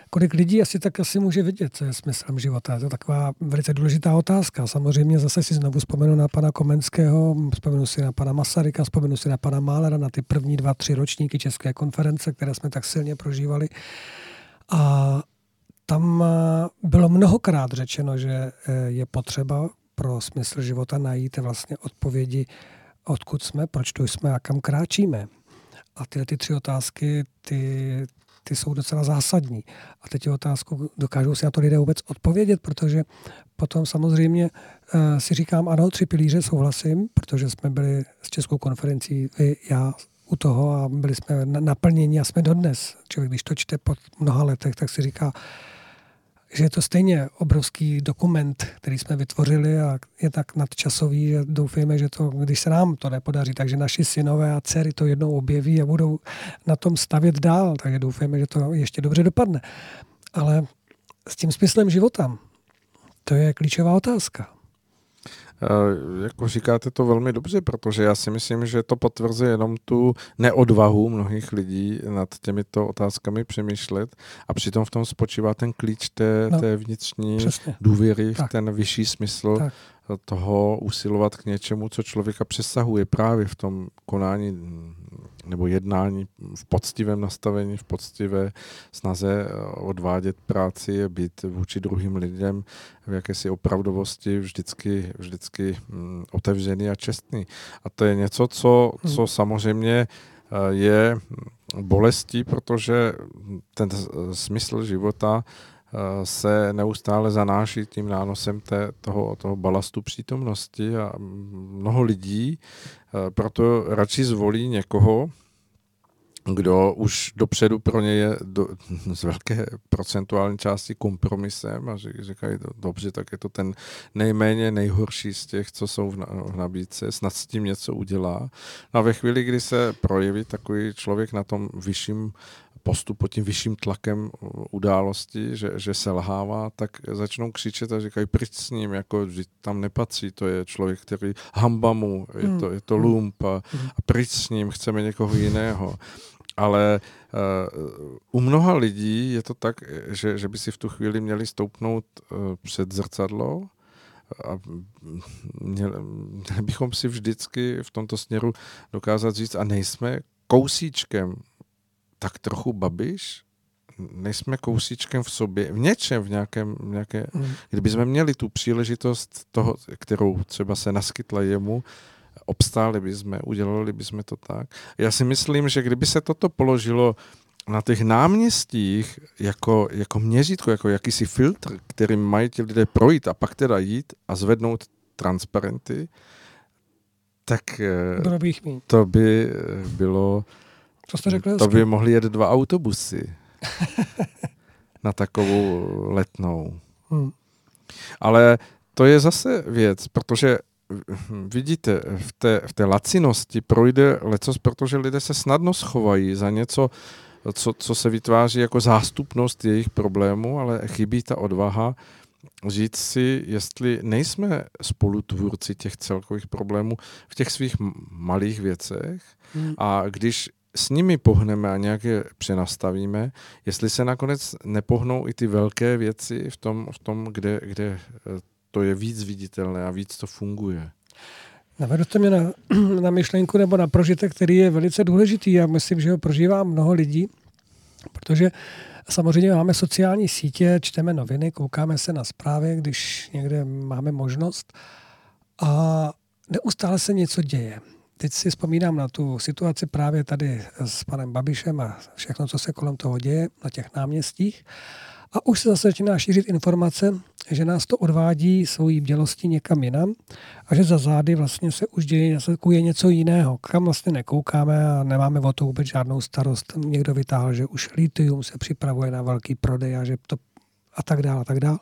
kolik 0.10 0.34
lidí 0.34 0.62
asi 0.62 0.80
tak 0.80 1.00
asi 1.00 1.20
může 1.20 1.44
vidět, 1.44 1.76
co 1.76 1.86
je 1.86 1.94
smyslem 1.94 2.40
života. 2.40 2.80
To 2.80 2.86
je 2.86 2.90
taková 2.90 3.32
velice 3.40 3.74
důležitá 3.74 4.16
otázka. 4.16 4.68
Samozřejmě 4.68 5.20
zase 5.20 5.44
si 5.44 5.54
znovu 5.54 5.80
vzpomenu 5.80 6.16
na 6.16 6.28
pana 6.28 6.52
Komenského, 6.52 7.36
vzpomenu 7.54 7.86
si 7.86 8.02
na 8.02 8.12
pana 8.12 8.34
Masaryka, 8.34 8.84
vzpomenu 8.84 9.18
si 9.18 9.30
na 9.30 9.38
pana 9.38 9.60
Málera, 9.60 9.98
na 9.98 10.10
ty 10.10 10.22
první 10.22 10.58
dva, 10.58 10.74
tři 10.74 10.94
ročníky 10.94 11.40
České 11.40 11.74
konference, 11.74 12.34
které 12.34 12.54
jsme 12.56 12.70
tak 12.70 12.86
silně 12.86 13.16
prožívali. 13.16 13.70
A 14.72 15.22
tam 15.86 16.24
eh, 16.24 16.68
bylo 16.84 17.10
mnohokrát 17.10 17.72
řečeno, 17.72 18.18
že 18.18 18.32
eh, 18.32 18.74
je 18.88 19.06
potřeba 19.06 19.70
pro 19.96 20.22
smysl 20.22 20.62
života 20.62 20.98
najít 20.98 21.38
vlastně 21.38 21.78
odpovědi, 21.78 22.46
odkud 23.04 23.44
jsme, 23.44 23.68
proč 23.68 23.94
tu 23.94 24.08
jsme 24.08 24.34
a 24.34 24.40
kam 24.40 24.62
kráčíme. 24.62 25.28
A 25.96 26.06
tyhle 26.06 26.26
ty 26.26 26.38
tři 26.38 26.54
otázky, 26.54 27.24
ty, 27.42 28.06
ty 28.48 28.56
jsou 28.56 28.74
docela 28.74 29.04
zásadní. 29.04 29.64
A 30.02 30.10
teď 30.10 30.26
je 30.26 30.32
otázku, 30.32 30.90
dokážou 30.98 31.36
si 31.36 31.46
na 31.46 31.52
to 31.52 31.62
lidé 31.62 31.78
vůbec 31.78 31.98
odpovědět, 32.08 32.62
protože 32.62 33.04
potom 33.56 33.86
samozřejmě 33.86 34.50
uh, 34.94 35.02
si 35.18 35.34
říkám, 35.34 35.70
ano, 35.70 35.90
tři 35.90 36.06
pilíře 36.06 36.42
souhlasím, 36.42 37.08
protože 37.14 37.50
jsme 37.50 37.70
byli 37.70 38.06
s 38.22 38.30
Českou 38.30 38.58
konferencí, 38.58 39.30
vy, 39.40 39.56
já 39.70 39.94
u 40.26 40.36
toho 40.36 40.72
a 40.72 40.90
byli 40.90 41.16
jsme 41.16 41.46
na- 41.46 41.60
naplněni 41.60 42.20
a 42.20 42.24
jsme 42.24 42.42
dodnes. 42.42 42.96
Člověk, 43.10 43.32
když 43.32 43.44
to 43.44 43.56
čte 43.56 43.78
po 43.78 43.94
mnoha 44.20 44.44
letech, 44.44 44.76
tak 44.76 44.90
si 44.90 45.02
říká, 45.02 45.34
že 46.54 46.64
je 46.64 46.70
to 46.70 46.82
stejně 46.82 47.30
obrovský 47.38 48.02
dokument, 48.02 48.68
který 48.76 48.98
jsme 48.98 49.16
vytvořili 49.16 49.80
a 49.80 50.00
je 50.22 50.30
tak 50.30 50.56
nadčasový, 50.56 51.28
že 51.28 51.40
doufejme, 51.44 51.98
že 51.98 52.10
to, 52.10 52.30
když 52.30 52.60
se 52.60 52.70
nám 52.70 52.96
to 52.96 53.10
nepodaří, 53.10 53.54
takže 53.54 53.78
naši 53.78 54.06
synové 54.06 54.54
a 54.54 54.62
dcery 54.62 54.94
to 54.94 55.06
jednou 55.06 55.38
objeví 55.38 55.82
a 55.82 55.86
budou 55.86 56.20
na 56.68 56.76
tom 56.76 56.98
stavět 56.98 57.40
dál, 57.40 57.76
takže 57.84 58.00
doufejme, 58.00 58.40
že 58.40 58.48
to 58.48 58.74
ještě 58.74 59.02
dobře 59.02 59.24
dopadne. 59.24 59.62
Ale 60.34 60.64
s 61.28 61.36
tím 61.36 61.52
smyslem 61.52 61.90
života, 61.90 62.38
to 63.24 63.36
je 63.36 63.54
klíčová 63.54 63.94
otázka. 63.94 64.57
Eh, 65.62 66.24
Jako 66.24 66.48
říkáte 66.48 66.92
to 66.92 67.06
velmi 67.06 67.34
dobře, 67.34 67.62
protože 67.62 68.04
já 68.04 68.16
si 68.16 68.32
myslím, 68.32 68.66
že 68.66 68.84
to 68.84 68.96
potvrzuje 68.96 69.52
jenom 69.52 69.76
tu 69.86 70.14
neodvahu 70.38 71.10
mnohých 71.10 71.52
lidí 71.54 72.00
nad 72.10 72.30
těmito 72.42 72.88
otázkami 72.88 73.44
přemýšlet 73.44 74.16
a 74.48 74.54
přitom 74.54 74.86
v 74.86 74.90
tom 74.92 75.06
spočívá 75.06 75.54
ten 75.54 75.74
klíč 75.74 76.10
té, 76.10 76.48
No, 76.52 76.60
té 76.60 76.78
vnitřní 76.78 77.38
Přesně. 77.38 77.76
důvěry 77.82 78.34
v 78.34 78.38
Tak. 78.38 78.52
ten 78.52 78.72
vyšší 78.74 79.06
smysl 79.06 79.58
Tak. 79.58 79.74
toho 80.26 80.78
usilovat 80.82 81.36
k 81.36 81.46
něčemu, 81.46 81.90
co 81.90 82.04
člověka 82.04 82.46
přesahuje 82.46 83.06
právě 83.06 83.46
v 83.46 83.56
tom 83.56 83.88
konání 84.06 84.60
nebo 85.48 85.68
jednání 85.68 86.28
v 86.56 86.66
poctivém 86.66 87.22
nastavení, 87.22 87.78
v 87.78 87.84
poctivé 87.84 88.52
snaze 88.92 89.48
eh, 89.50 89.54
odvádět 89.76 90.38
práci, 90.46 91.10
být 91.10 91.42
vůči 91.44 91.80
druhým 91.80 92.16
lidem 92.16 92.64
v 93.08 93.14
jakési 93.14 93.50
opravdovosti 93.50 94.40
vždycky, 94.40 95.14
vždycky 95.18 95.78
mm, 95.90 96.26
otevřený 96.32 96.90
a 96.90 96.96
čestný. 96.96 97.48
A 97.84 97.90
to 97.90 98.06
je 98.06 98.16
něco, 98.16 98.48
co, 98.48 98.92
co 99.16 99.28
samozřejmě 99.28 100.08
eh, 100.08 100.56
je 100.70 101.18
bolestí, 101.82 102.44
protože 102.44 103.14
ten 103.76 103.90
s- 103.90 104.10
smysl 104.34 104.84
života 104.84 105.44
eh, 105.48 105.77
se 106.24 106.74
neustále 106.74 107.32
zanáší 107.32 107.86
tím 107.86 108.10
nánosem 108.10 108.60
té, 108.60 108.92
toho, 109.02 109.36
toho 109.36 109.56
balastu 109.56 110.02
přítomnosti 110.02 110.98
a 110.98 111.14
mnoho 111.72 112.02
lidí 112.02 112.60
eh, 112.60 113.32
proto 113.32 113.84
radši 113.96 114.26
zvolí 114.26 114.68
někoho, 114.68 115.30
kdo 116.54 116.94
už 116.94 117.34
dopředu 117.36 117.80
pro 117.80 118.02
ně 118.02 118.12
je 118.12 118.38
do, 118.44 118.68
z 119.14 119.24
velké 119.24 119.66
procentuální 119.90 120.58
části 120.58 120.96
kompromisem 120.96 121.90
a 121.90 121.98
říkají, 122.20 122.58
"Do- 122.58 122.70
dobře, 122.80 123.12
tak 123.12 123.32
je 123.32 123.38
to 123.38 123.50
ten 123.50 123.74
nejméně 124.16 124.72
nejhorší 124.72 125.34
z 125.34 125.46
těch, 125.46 125.72
co 125.72 125.88
jsou 125.88 126.10
v, 126.10 126.18
na, 126.18 126.26
v 126.26 126.56
nabídce, 126.56 127.12
snad 127.12 127.34
s 127.34 127.48
tím 127.48 127.64
něco 127.64 127.94
udělá. 127.94 128.50
No 128.94 129.00
a 129.00 129.02
ve 129.02 129.14
chvíli, 129.14 129.44
kdy 129.44 129.62
se 129.62 129.94
projeví 129.94 130.46
takový 130.46 130.94
člověk 130.94 131.34
na 131.34 131.44
tom 131.44 131.70
vyšším 131.74 132.34
postu 132.88 133.14
pod 133.14 133.28
tím 133.28 133.44
vyšším 133.44 133.76
tlakem 133.76 134.30
uh, 134.40 134.50
události, 134.72 135.56
že, 135.56 135.72
že 135.76 135.94
se 135.94 136.12
lhává, 136.12 136.70
tak 136.70 136.92
začnou 137.12 137.52
křičet 137.52 137.92
a 137.92 138.00
říkají, 138.00 138.26
pryč 138.26 138.54
s 138.54 138.72
ním, 138.72 138.94
jako 138.94 139.26
vždyť 139.26 139.50
tam 139.62 139.82
nepatří, 139.82 140.32
to 140.32 140.48
je 140.48 140.66
člověk, 140.66 141.00
který 141.02 141.34
hamba 141.54 141.94
mu, 141.94 142.28
je 142.38 142.60
to, 142.60 142.72
je 142.72 142.82
to 142.82 142.98
lump 142.98 143.44
a, 143.44 143.56
a 143.96 144.00
pryč 144.06 144.30
s 144.30 144.50
ním, 144.50 144.72
chceme 144.72 145.02
někoho 145.02 145.36
jiného. 145.36 145.96
Ale 146.58 147.02
uh, 147.02 148.18
u 148.32 148.40
mnoha 148.42 148.74
lidí 148.74 149.34
je 149.34 149.44
to 149.44 149.54
tak, 149.54 149.76
že, 150.08 150.38
že 150.38 150.48
by 150.48 150.58
si 150.58 150.72
v 150.72 150.78
tu 150.78 150.90
chvíli 150.90 151.22
měli 151.22 151.48
stoupnout 151.48 152.06
uh, 152.32 152.56
před 152.62 152.94
zrcadlo 152.94 153.64
a 154.46 154.60
měli, 155.62 156.04
měli 156.30 156.62
bychom 156.62 156.94
si 156.94 157.08
vždycky 157.08 157.84
v 157.84 157.92
tomto 157.92 158.18
směru 158.18 158.54
dokázat 158.94 159.36
říct, 159.36 159.56
a 159.56 159.64
nejsme 159.64 160.20
kousíčkem 160.48 161.36
tak 162.20 162.40
trochu 162.40 162.74
babiš, 162.74 163.42
nejsme 164.12 164.58
kousíčkem 164.58 165.24
v 165.24 165.32
sobě, 165.32 165.72
v 165.72 165.78
něčem, 165.78 166.24
v 166.24 166.30
nějakém, 166.30 166.76
v 166.80 166.86
nějaké, 166.86 167.28
Mm. 167.34 167.54
kdyby 167.70 167.90
jsme 167.90 168.06
měli 168.06 168.34
tu 168.34 168.50
příležitost 168.50 169.46
toho, 169.52 169.76
kterou 170.00 170.44
třeba 170.44 170.76
se 170.76 170.92
naskytla 170.92 171.42
jemu, 171.42 171.84
obstáli 172.46 173.00
by 173.02 173.16
jsme, 173.16 173.40
udělali 173.46 173.94
by 173.94 174.04
jsme 174.04 174.24
to 174.24 174.36
tak. 174.36 174.68
Já 174.98 175.12
si 175.12 175.24
myslím, 175.24 175.70
že 175.70 175.82
kdyby 175.82 176.06
se 176.06 176.22
toto 176.22 176.50
položilo 176.50 177.16
na 177.68 177.82
těch 177.82 178.02
náměstích 178.02 179.20
jako, 179.40 179.88
jako 179.92 180.20
měřítko, 180.20 180.72
jako 180.72 180.90
jakýsi 180.90 181.26
filtr, 181.26 181.80
kterým 181.88 182.20
mají 182.20 182.50
ti 182.50 182.62
lidé 182.62 182.86
projít 182.86 183.28
a 183.28 183.34
pak 183.34 183.56
teda 183.56 183.78
jít 183.78 184.14
a 184.28 184.36
zvednout 184.36 184.84
transparenty, 185.16 186.08
tak 187.46 187.80
eh, 187.80 188.22
Bylo 188.22 188.40
by 188.40 188.54
to 188.88 189.06
by 189.06 189.50
eh, 189.50 189.88
bylo, 189.88 190.46
Co 191.08 191.18
jste 191.18 191.30
řekl? 191.30 191.58
to 191.58 191.68
by 191.68 191.86
mohly 191.86 192.12
jet 192.12 192.24
dva 192.24 192.50
autobusy 192.50 193.34
na 195.04 195.14
takovou 195.14 195.90
letnou. 196.12 196.80
Hmm. 197.10 197.32
Ale 198.22 198.58
to 198.94 199.06
je 199.06 199.20
zase 199.20 199.64
věc, 199.68 200.08
protože 200.08 200.58
vidíte, 201.48 202.02
v 202.18 202.34
té, 202.34 202.62
v 202.68 202.74
té 202.74 202.86
lacinosti 202.86 203.62
projde 203.62 204.20
lecos, 204.22 204.58
protože 204.58 204.98
lidé 204.98 205.20
se 205.20 205.34
snadno 205.34 205.74
schovají 205.74 206.36
za 206.36 206.50
něco, 206.50 206.90
co, 207.54 207.74
co 207.74 207.96
se 207.96 208.10
vytváří 208.10 208.60
jako 208.60 208.80
zástupnost 208.80 209.66
jejich 209.66 209.90
problémů, 209.90 210.60
ale 210.60 210.82
chybí 210.86 211.24
ta 211.24 211.38
odvaha 211.38 211.96
říct 212.68 212.98
si, 212.98 213.44
jestli 213.48 214.00
nejsme 214.04 214.64
spolutvůrci 214.82 215.76
těch 215.76 215.98
celkových 215.98 216.48
problémů 216.48 216.98
v 217.28 217.36
těch 217.36 217.52
svých 217.52 217.76
malých 218.12 218.60
věcech 218.60 219.24
hmm. 219.54 219.74
a 219.78 220.04
když 220.10 220.50
s 220.78 220.90
nimi 220.90 221.18
pohneme 221.18 221.72
a 221.72 221.78
nějak 221.78 222.04
je 222.04 222.24
přenastavíme, 222.38 223.32
jestli 223.66 223.90
se 223.90 224.06
nakonec 224.06 224.56
nepohnou 224.66 225.28
i 225.28 225.34
ty 225.34 225.48
velké 225.48 225.98
věci 225.98 226.50
v 226.50 226.58
tom, 226.58 226.88
v 226.92 227.00
tom 227.00 227.28
kde, 227.32 227.60
kde 227.64 227.86
eh, 227.86 228.40
to 228.72 228.84
je 228.84 228.96
víc 228.96 229.24
viditelné 229.24 229.86
a 229.86 229.92
víc 229.92 230.18
to 230.18 230.28
funguje. 230.28 230.92
Navedu 231.80 232.06
to 232.06 232.20
mě 232.20 232.30
na, 232.30 232.52
na 233.02 233.10
myšlenku 233.10 233.58
nebo 233.58 233.78
na 233.78 233.88
prožitek, 233.88 234.36
který 234.36 234.56
je 234.56 234.70
velice 234.70 235.04
důležitý. 235.04 235.54
Já 235.54 235.68
myslím, 235.68 236.00
že 236.00 236.12
ho 236.12 236.18
prožívá 236.18 236.64
mnoho 236.64 236.94
lidí, 236.94 237.28
protože 238.12 238.52
samozřejmě 239.10 239.52
máme 239.52 239.74
sociální 239.74 240.28
sítě, 240.28 240.80
čteme 240.82 241.14
noviny, 241.14 241.52
koukáme 241.52 241.98
se 241.98 242.14
na 242.14 242.24
zprávy, 242.24 242.76
když 242.78 243.30
někde 243.34 243.66
máme 243.66 244.12
možnost 244.12 244.74
a 245.62 246.12
neustále 246.50 247.00
se 247.00 247.14
něco 247.14 247.42
děje. 247.42 247.80
Teď 248.18 248.34
si 248.34 248.50
vzpomínám 248.50 248.96
na 248.96 249.08
tu 249.08 249.40
situaci 249.40 249.86
právě 249.86 250.24
tady 250.24 250.62
s 250.86 251.04
panem 251.04 251.34
Babišem 251.34 251.80
a 251.80 252.00
všechno, 252.16 252.48
co 252.48 252.60
se 252.60 252.74
kolem 252.74 252.98
toho 252.98 253.18
děje 253.18 253.50
na 253.64 253.70
těch 253.70 253.96
náměstích. 253.96 254.64
A 255.34 255.46
už 255.46 255.60
se 255.60 255.70
zase 255.70 255.88
začíná 255.88 256.20
šířit 256.20 256.50
informace, 256.50 257.20
že 257.52 257.66
nás 257.66 257.86
to 257.86 257.98
odvádí 257.98 258.66
svojí 258.66 259.02
bdělostí 259.02 259.48
někam 259.48 259.84
jinam 259.84 260.14
a 260.68 260.76
že 260.76 260.84
za 260.84 260.98
zády 260.98 261.36
vlastně 261.36 261.72
se 261.72 261.88
už 261.88 262.06
děje 262.06 262.38
je 262.72 262.82
něco 262.82 263.10
jiného, 263.10 263.58
kam 263.58 263.86
vlastně 263.86 264.12
nekoukáme 264.12 264.92
a 264.92 265.04
nemáme 265.04 265.40
o 265.40 265.54
to 265.54 265.66
vůbec 265.66 265.88
žádnou 265.88 266.22
starost. 266.22 266.74
Někdo 266.86 267.14
vytáhl, 267.14 267.54
že 267.54 267.66
už 267.66 267.90
litium 267.98 268.44
se 268.44 268.58
připravuje 268.58 269.12
na 269.12 269.22
velký 269.22 269.56
prodej 269.56 269.98
a 269.98 270.04
že 270.04 270.18
to 270.28 270.36
a 270.96 271.04
tak 271.04 271.22
dále, 271.22 271.42
a 271.42 271.44
tak 271.44 271.60
dále. 271.60 271.80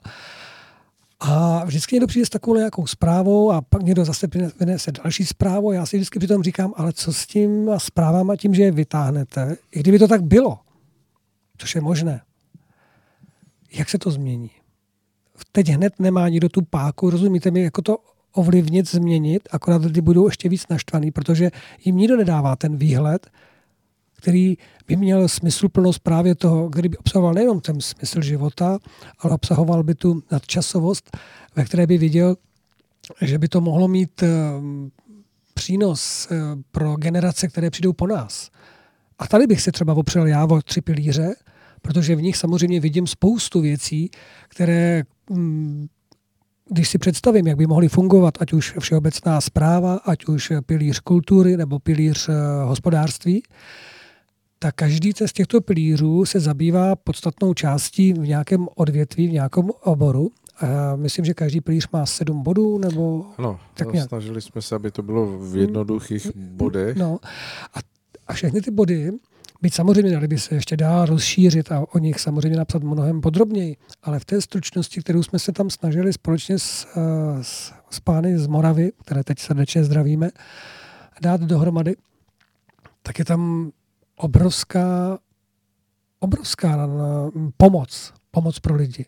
A 1.20 1.66
vždycky 1.66 1.96
někdo 1.96 2.08
přijde 2.08 2.26
s 2.26 2.30
takovou 2.30 2.58
nějakou 2.58 2.88
zprávou 2.88 3.52
a 3.52 3.62
pak 3.62 3.82
někdo 3.82 4.06
zase 4.06 4.28
vynese 4.60 4.92
další 4.92 5.26
zprávu. 5.26 5.72
Já 5.72 5.86
si 5.86 5.98
vždycky 5.98 6.20
přitom 6.20 6.44
říkám, 6.44 6.74
ale 6.78 6.94
co 6.94 7.14
s 7.14 7.28
tím 7.28 7.70
zprávama 7.78 8.36
tím, 8.36 8.56
že 8.56 8.64
je 8.64 8.72
vytáhnete, 8.72 9.58
i 9.72 9.80
kdyby 9.80 10.00
to 10.00 10.08
tak 10.08 10.24
bylo, 10.24 10.60
což 11.58 11.76
je 11.76 11.82
možné, 11.82 12.22
jak 13.72 13.90
se 13.90 13.98
to 13.98 14.12
změní? 14.12 14.52
Teď 15.52 15.68
hned 15.70 16.00
nemá 16.00 16.30
nikdo 16.30 16.50
tu 16.50 16.62
páku, 16.62 17.10
rozumíte 17.10 17.52
mi, 17.52 17.62
jako 17.62 17.82
to 17.82 17.98
ovlivnit, 18.34 18.90
změnit, 18.90 19.50
akorát 19.52 19.86
lidi 19.86 20.02
budou 20.02 20.26
ještě 20.26 20.50
víc 20.50 20.68
naštvaný, 20.70 21.12
protože 21.12 21.52
jim 21.86 21.98
nikdo 21.98 22.18
nedává 22.18 22.56
ten 22.56 22.78
výhled, 22.78 23.28
který 24.26 24.58
by 24.88 24.96
měl 24.96 25.28
smysluplnost 25.28 26.00
právě 26.00 26.36
toho, 26.36 26.70
kdyby 26.70 26.98
obsahoval 26.98 27.34
nejenom 27.34 27.60
ten 27.60 27.82
smysl 27.82 28.22
života, 28.22 28.80
ale 29.20 29.34
obsahoval 29.34 29.84
by 29.84 29.96
tu 29.96 30.24
nadčasovost, 30.32 31.18
ve 31.56 31.66
které 31.66 31.88
by 31.88 31.98
viděl, 31.98 32.36
že 33.22 33.38
by 33.38 33.48
to 33.48 33.62
mohlo 33.62 33.88
mít 33.88 34.24
eh, 34.24 34.30
přínos 35.54 36.28
eh, 36.32 36.36
pro 36.72 36.96
generace, 36.96 37.48
které 37.48 37.70
přijdou 37.70 37.94
po 37.94 38.08
nás. 38.08 38.50
A 39.20 39.28
tady 39.28 39.48
bych 39.48 39.62
se 39.62 39.72
třeba 39.72 39.94
opřel 39.94 40.28
já 40.28 40.46
o 40.46 40.62
tři 40.62 40.82
pilíře, 40.82 41.36
protože 41.82 42.16
v 42.16 42.22
nich 42.22 42.38
samozřejmě 42.38 42.80
vidím 42.80 43.08
spoustu 43.08 43.62
věcí, 43.62 44.10
které 44.50 45.04
mm, 45.30 45.88
když 46.70 46.90
si 46.90 46.98
představím, 46.98 47.48
jak 47.48 47.58
by 47.58 47.68
mohly 47.68 47.88
fungovat, 47.88 48.34
ať 48.40 48.54
už 48.54 48.74
všeobecná 48.80 49.42
zpráva, 49.42 49.96
ať 50.06 50.26
už 50.26 50.52
pilíř 50.66 51.00
kultury 51.00 51.58
nebo 51.58 51.80
pilíř 51.80 52.30
eh, 52.30 52.34
hospodářství, 52.64 53.44
tak 54.60 54.76
každý 54.76 55.12
z 55.26 55.34
těchto 55.34 55.62
pilířů 55.62 56.26
se 56.26 56.40
zabývá 56.40 56.96
podstatnou 56.96 57.54
částí 57.54 58.14
v 58.14 58.28
nějakém 58.28 58.68
odvětví, 58.76 59.28
v 59.28 59.32
nějakém 59.32 59.70
oboru. 59.84 60.32
A 60.62 60.96
myslím, 60.96 61.26
že 61.26 61.34
každý 61.34 61.62
pilíř 61.62 61.88
má 61.94 62.06
sedm 62.06 62.44
bodů, 62.44 62.78
nebo... 62.78 63.26
No, 63.40 63.60
tak 63.74 63.94
nějak. 63.94 64.10
snažili 64.10 64.42
jsme 64.42 64.62
se, 64.62 64.76
aby 64.76 64.92
to 64.92 65.02
bylo 65.04 65.40
v 65.40 65.58
jednoduchých 65.58 66.36
bodech. 66.36 66.98
No, 66.98 67.20
a, 67.74 67.80
a 68.28 68.34
všechny 68.34 68.62
ty 68.62 68.72
body 68.72 69.12
Byť 69.62 69.74
samozřejmě 69.74 70.12
dali 70.12 70.28
by 70.28 70.40
se 70.40 70.56
ještě 70.56 70.78
dál 70.78 71.06
rozšířit 71.06 71.72
a 71.72 71.86
o 71.96 71.98
nich 71.98 72.20
samozřejmě 72.20 72.58
napsat 72.58 72.84
mnohem 72.84 73.22
podrobněji, 73.22 73.78
ale 74.04 74.20
v 74.20 74.26
té 74.26 74.42
stručnosti, 74.42 75.00
kterou 75.00 75.24
jsme 75.24 75.40
se 75.40 75.52
tam 75.52 75.70
snažili 75.70 76.14
společně 76.14 76.60
s, 76.60 76.88
eh, 76.98 77.44
s, 77.44 77.74
s 77.90 78.00
pány 78.00 78.38
z 78.40 78.48
Moravy, 78.48 78.92
které 79.06 79.24
teď 79.24 79.40
srdečně 79.40 79.84
zdravíme, 79.84 80.30
dát 81.22 81.42
dohromady, 81.42 81.96
tak 83.04 83.20
je 83.20 83.26
tam 83.26 83.72
obrovská, 84.16 85.20
obrovská 86.20 86.88
pomoc, 87.58 88.14
pomoc 88.32 88.60
pro 88.60 88.76
lidi. 88.76 89.06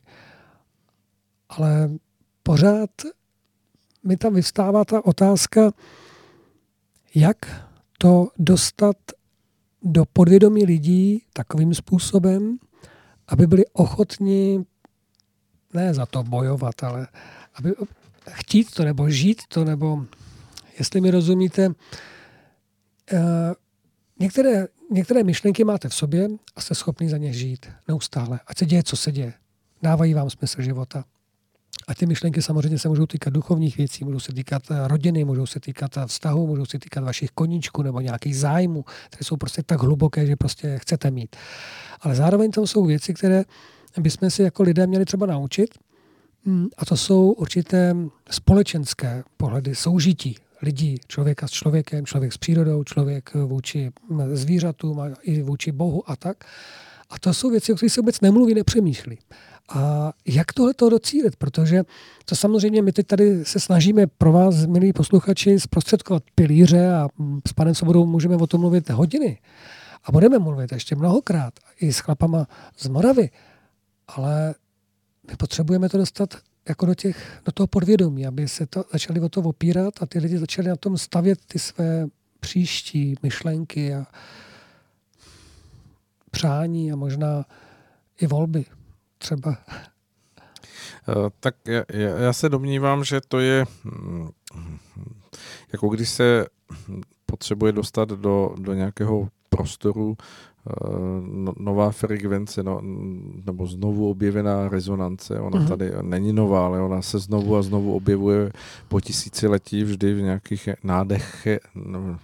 Ale 1.49 1.89
pořád 2.43 2.89
mi 4.03 4.17
tam 4.17 4.33
vystává 4.33 4.85
ta 4.85 5.05
otázka, 5.05 5.71
jak 7.15 7.37
to 7.97 8.27
dostat 8.39 8.97
do 9.83 10.05
podvědomí 10.05 10.65
lidí 10.65 11.23
takovým 11.33 11.73
způsobem, 11.73 12.57
aby 13.27 13.47
byli 13.47 13.65
ochotni 13.73 14.65
ne 15.73 15.93
za 15.93 16.05
to 16.05 16.23
bojovat, 16.23 16.83
ale 16.83 17.07
aby 17.53 17.73
chtít 18.29 18.71
to, 18.71 18.85
nebo 18.85 19.09
žít 19.09 19.41
to, 19.47 19.65
nebo 19.65 20.05
jestli 20.79 21.01
mi 21.01 21.11
rozumíte, 21.11 21.71
eh, 23.13 23.19
některé, 24.19 24.67
některé 24.91 25.23
myšlenky 25.23 25.63
máte 25.63 25.89
v 25.89 25.93
sobě 25.93 26.27
a 26.55 26.61
jste 26.61 26.75
schopni 26.75 27.09
za 27.09 27.17
ně 27.17 27.33
žít 27.33 27.65
neustále. 27.87 28.39
Ať 28.47 28.57
se 28.57 28.65
děje, 28.65 28.83
co 28.83 28.97
se 28.97 29.11
děje. 29.11 29.33
Dávají 29.81 30.13
vám 30.13 30.29
smysl 30.29 30.61
života. 30.61 31.03
A 31.87 31.95
ty 31.95 32.05
myšlenky 32.05 32.41
samozřejmě 32.41 32.79
se 32.79 32.89
můžou 32.89 33.05
týkat 33.05 33.33
duchovních 33.33 33.77
věcí, 33.77 34.03
můžou 34.03 34.19
se 34.19 34.33
týkat 34.33 34.63
eh, 34.71 34.87
rodiny, 34.87 35.25
můžou 35.25 35.45
se 35.45 35.59
týkat 35.59 35.97
eh, 35.97 36.07
vztahu, 36.07 36.47
můžou 36.47 36.65
se 36.65 36.79
týkat 36.79 37.03
vašich 37.03 37.31
koníčků 37.31 37.81
nebo 37.81 37.99
nějakých 37.99 38.37
zájmů, 38.37 38.85
které 39.09 39.23
jsou 39.23 39.37
prostě 39.37 39.63
tak 39.63 39.81
hluboké, 39.81 40.25
že 40.25 40.35
prostě 40.35 40.79
chcete 40.79 41.11
mít. 41.11 41.35
Ale 42.01 42.15
zároveň 42.15 42.51
to 42.51 42.67
jsou 42.67 42.85
věci, 42.85 43.13
které 43.13 43.43
bychom 43.99 44.29
si 44.29 44.43
jako 44.43 44.63
lidé 44.63 44.87
měli 44.87 45.05
třeba 45.05 45.25
naučit. 45.25 45.69
Hmm, 46.45 46.67
a 46.77 46.85
to 46.85 46.97
jsou 46.97 47.31
určité 47.31 47.95
společenské 48.29 49.23
pohledy, 49.37 49.75
soužití 49.75 50.35
lidí, 50.61 50.97
člověka 51.07 51.47
s 51.47 51.51
člověkem, 51.51 52.05
člověk 52.05 52.33
s 52.33 52.37
přírodou, 52.37 52.83
člověk 52.83 53.33
vůči 53.33 53.91
zvířatům 54.33 54.99
a 54.99 55.09
i 55.21 55.41
vůči 55.41 55.71
Bohu 55.71 56.09
a 56.09 56.15
tak. 56.15 56.43
A 57.09 57.19
to 57.19 57.33
jsou 57.33 57.49
věci, 57.49 57.73
o 57.73 57.75
kterých 57.75 57.93
se 57.93 58.01
vůbec 58.01 58.21
nemluví, 58.21 58.53
nepřemýšlí. 58.53 59.19
A 59.69 60.13
jak 60.25 60.53
tohle 60.53 60.73
to 60.73 60.89
docílit? 60.89 61.35
Protože 61.35 61.83
to 62.25 62.35
samozřejmě 62.35 62.81
my 62.81 62.91
teď 62.91 63.07
tady 63.07 63.45
se 63.45 63.59
snažíme 63.59 64.07
pro 64.07 64.31
vás, 64.31 64.65
milí 64.65 64.93
posluchači, 64.93 65.59
zprostředkovat 65.59 66.23
pilíře 66.35 66.93
a 66.93 67.07
s 67.47 67.53
panem 67.53 67.75
Svobodou 67.75 68.05
můžeme 68.05 68.35
o 68.35 68.47
tom 68.47 68.61
mluvit 68.61 68.89
hodiny. 68.89 69.39
A 70.03 70.11
budeme 70.11 70.39
mluvit 70.39 70.71
ještě 70.71 70.95
mnohokrát 70.95 71.53
i 71.79 71.93
s 71.93 71.99
chlapama 71.99 72.47
z 72.77 72.87
Moravy. 72.87 73.29
Ale 74.07 74.55
my 75.29 75.35
potřebujeme 75.35 75.89
to 75.89 75.97
dostat 75.97 76.37
jako 76.69 76.85
do, 76.85 76.95
těch, 76.95 77.41
do 77.45 77.51
toho 77.51 77.67
podvědomí, 77.67 78.27
aby 78.27 78.47
se 78.47 78.65
to 78.65 78.83
začali 78.91 79.19
o 79.19 79.29
to 79.29 79.41
opírat 79.41 79.93
a 80.01 80.05
ty 80.05 80.19
lidi 80.19 80.37
začali 80.37 80.67
na 80.67 80.75
tom 80.75 80.97
stavět 80.97 81.39
ty 81.47 81.59
své 81.59 82.07
příští 82.39 83.15
myšlenky 83.23 83.93
a 83.93 84.05
přání 86.31 86.91
a 86.91 86.95
možná 86.95 87.45
i 88.21 88.27
volby 88.27 88.65
třeba? 89.17 89.57
Eh, 91.09 91.29
tak 91.39 91.55
já, 91.67 91.83
já 92.17 92.33
se 92.33 92.49
domnívám, 92.49 93.03
že 93.03 93.21
to 93.27 93.39
je 93.39 93.65
hm, 93.85 94.29
jako 95.71 95.89
když 95.89 96.09
se 96.09 96.45
potřebuje 97.25 97.71
dostat 97.71 98.09
do, 98.09 98.55
do 98.57 98.73
nějakého 98.73 99.29
prostoru 99.49 100.17
no, 101.21 101.53
nová 101.59 101.91
frekvence, 101.91 102.63
no, 102.63 102.81
nebo 103.45 103.67
znovu 103.67 104.09
objevená 104.09 104.69
rezonance. 104.69 105.39
Ona 105.39 105.59
mm-hmm. 105.59 105.67
tady 105.67 105.91
není 106.01 106.33
nová, 106.33 106.65
ale 106.65 106.81
ona 106.81 107.01
se 107.01 107.19
znovu 107.19 107.55
a 107.55 107.61
znovu 107.61 107.95
objevuje 107.95 108.51
po 108.87 109.01
tisíciletí 109.01 109.83
vždy 109.83 110.13
v 110.13 110.21
nějakých 110.21 110.69
nádech, 110.83 111.47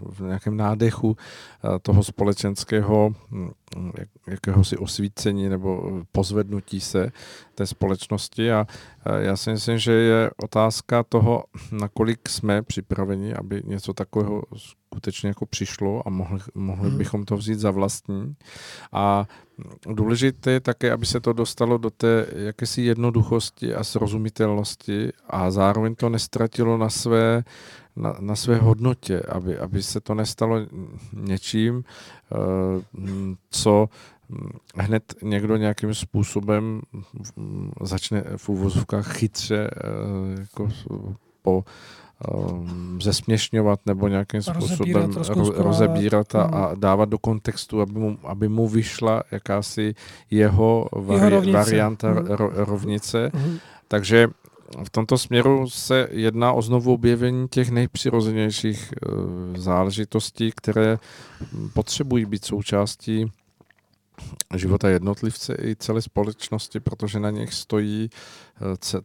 v 0.10 0.20
nějakém 0.22 0.58
nádechu 0.58 1.18
eh, 1.18 1.80
toho 1.80 2.04
společenského 2.04 3.14
hm, 3.32 3.52
jak, 3.98 4.10
jakéhosi 4.28 4.78
osvícení 4.78 5.50
nebo 5.50 6.02
pozvednutí 6.12 6.80
se 6.80 7.12
té 7.56 7.68
společnosti 7.68 8.52
a 8.52 8.68
eh, 9.06 9.24
já 9.24 9.38
si 9.38 9.50
myslím, 9.50 9.78
že 9.78 9.92
je 9.92 10.32
otázka 10.44 11.04
toho, 11.04 11.44
nakolik 11.72 12.30
jsme 12.30 12.62
připraveni, 12.62 13.34
aby 13.34 13.62
něco 13.66 13.94
takového 13.94 14.44
skutečně 14.94 15.28
jako 15.30 15.46
přišlo 15.46 16.08
a 16.08 16.10
mohli, 16.10 16.40
mohli 16.56 16.90
bychom 16.90 17.26
to 17.26 17.38
vzít 17.38 17.60
za 17.60 17.72
vlastní. 17.72 18.36
A 18.92 19.26
důležité 19.86 20.52
je 20.52 20.60
také, 20.60 20.92
aby 20.92 21.06
se 21.06 21.20
to 21.20 21.34
dostalo 21.34 21.78
do 21.78 21.90
té 21.90 22.26
jakési 22.36 22.82
jednoduchosti 22.82 23.76
a 23.76 23.84
srozumitelnosti 23.84 25.10
a 25.28 25.52
zároveň 25.52 25.96
to 25.96 26.10
nestratilo 26.10 26.78
na 26.78 26.90
své, 26.90 27.44
na, 27.96 28.16
na 28.20 28.36
své 28.36 28.58
hodnotě, 28.58 29.20
aby, 29.20 29.58
aby 29.58 29.84
se 29.84 30.00
to 30.00 30.14
nestalo 30.14 30.58
něčím, 31.14 31.84
eh, 31.84 32.38
co 33.50 33.90
hned 34.76 35.14
někdo 35.22 35.58
nějakým 35.58 35.94
způsobem 35.94 36.82
začne 37.82 38.24
v 38.38 38.50
úvozovkách 38.50 39.14
chytře 39.14 39.70
eh, 39.74 40.40
jako 40.40 40.70
po 41.42 41.64
um, 42.28 43.00
zesměšňovat 43.02 43.80
nebo 43.86 44.08
nějakým 44.08 44.42
způsobem 44.42 45.12
rozebírat, 45.14 45.58
rozebírat 45.58 46.36
a, 46.36 46.48
mm. 46.48 46.54
a 46.54 46.72
dávat 46.76 47.10
do 47.10 47.18
kontextu, 47.18 47.82
aby 47.82 48.00
mu, 48.00 48.18
aby 48.24 48.48
mu 48.50 48.68
vyšla 48.68 49.24
jakási 49.32 49.96
jeho, 50.32 50.90
vari, 50.92 51.18
Jeho 51.20 51.30
rovnice. 51.30 51.58
varianta 51.58 52.10
Mm. 52.10 52.18
ro, 52.28 52.50
rovnice. 52.54 53.32
Mhm. 53.34 53.58
Takže 53.88 54.28
v 54.84 54.90
tomto 54.90 55.18
směru 55.18 55.70
se 55.70 56.08
jedná 56.12 56.54
o 56.54 56.62
znovu 56.62 56.94
objevení 56.94 57.48
těch 57.48 57.70
nejpřirozenějších 57.70 58.94
eh, 58.94 59.10
záležitostí, 59.60 60.52
které 60.56 60.98
potřebují 61.74 62.26
být 62.26 62.46
součástí 62.46 63.32
života 64.56 64.90
jednotlivce 64.90 65.56
i 65.62 65.76
celé 65.76 66.02
společnosti, 66.02 66.80
protože 66.80 67.20
na 67.20 67.30
nich 67.30 67.54
stojí 67.54 68.10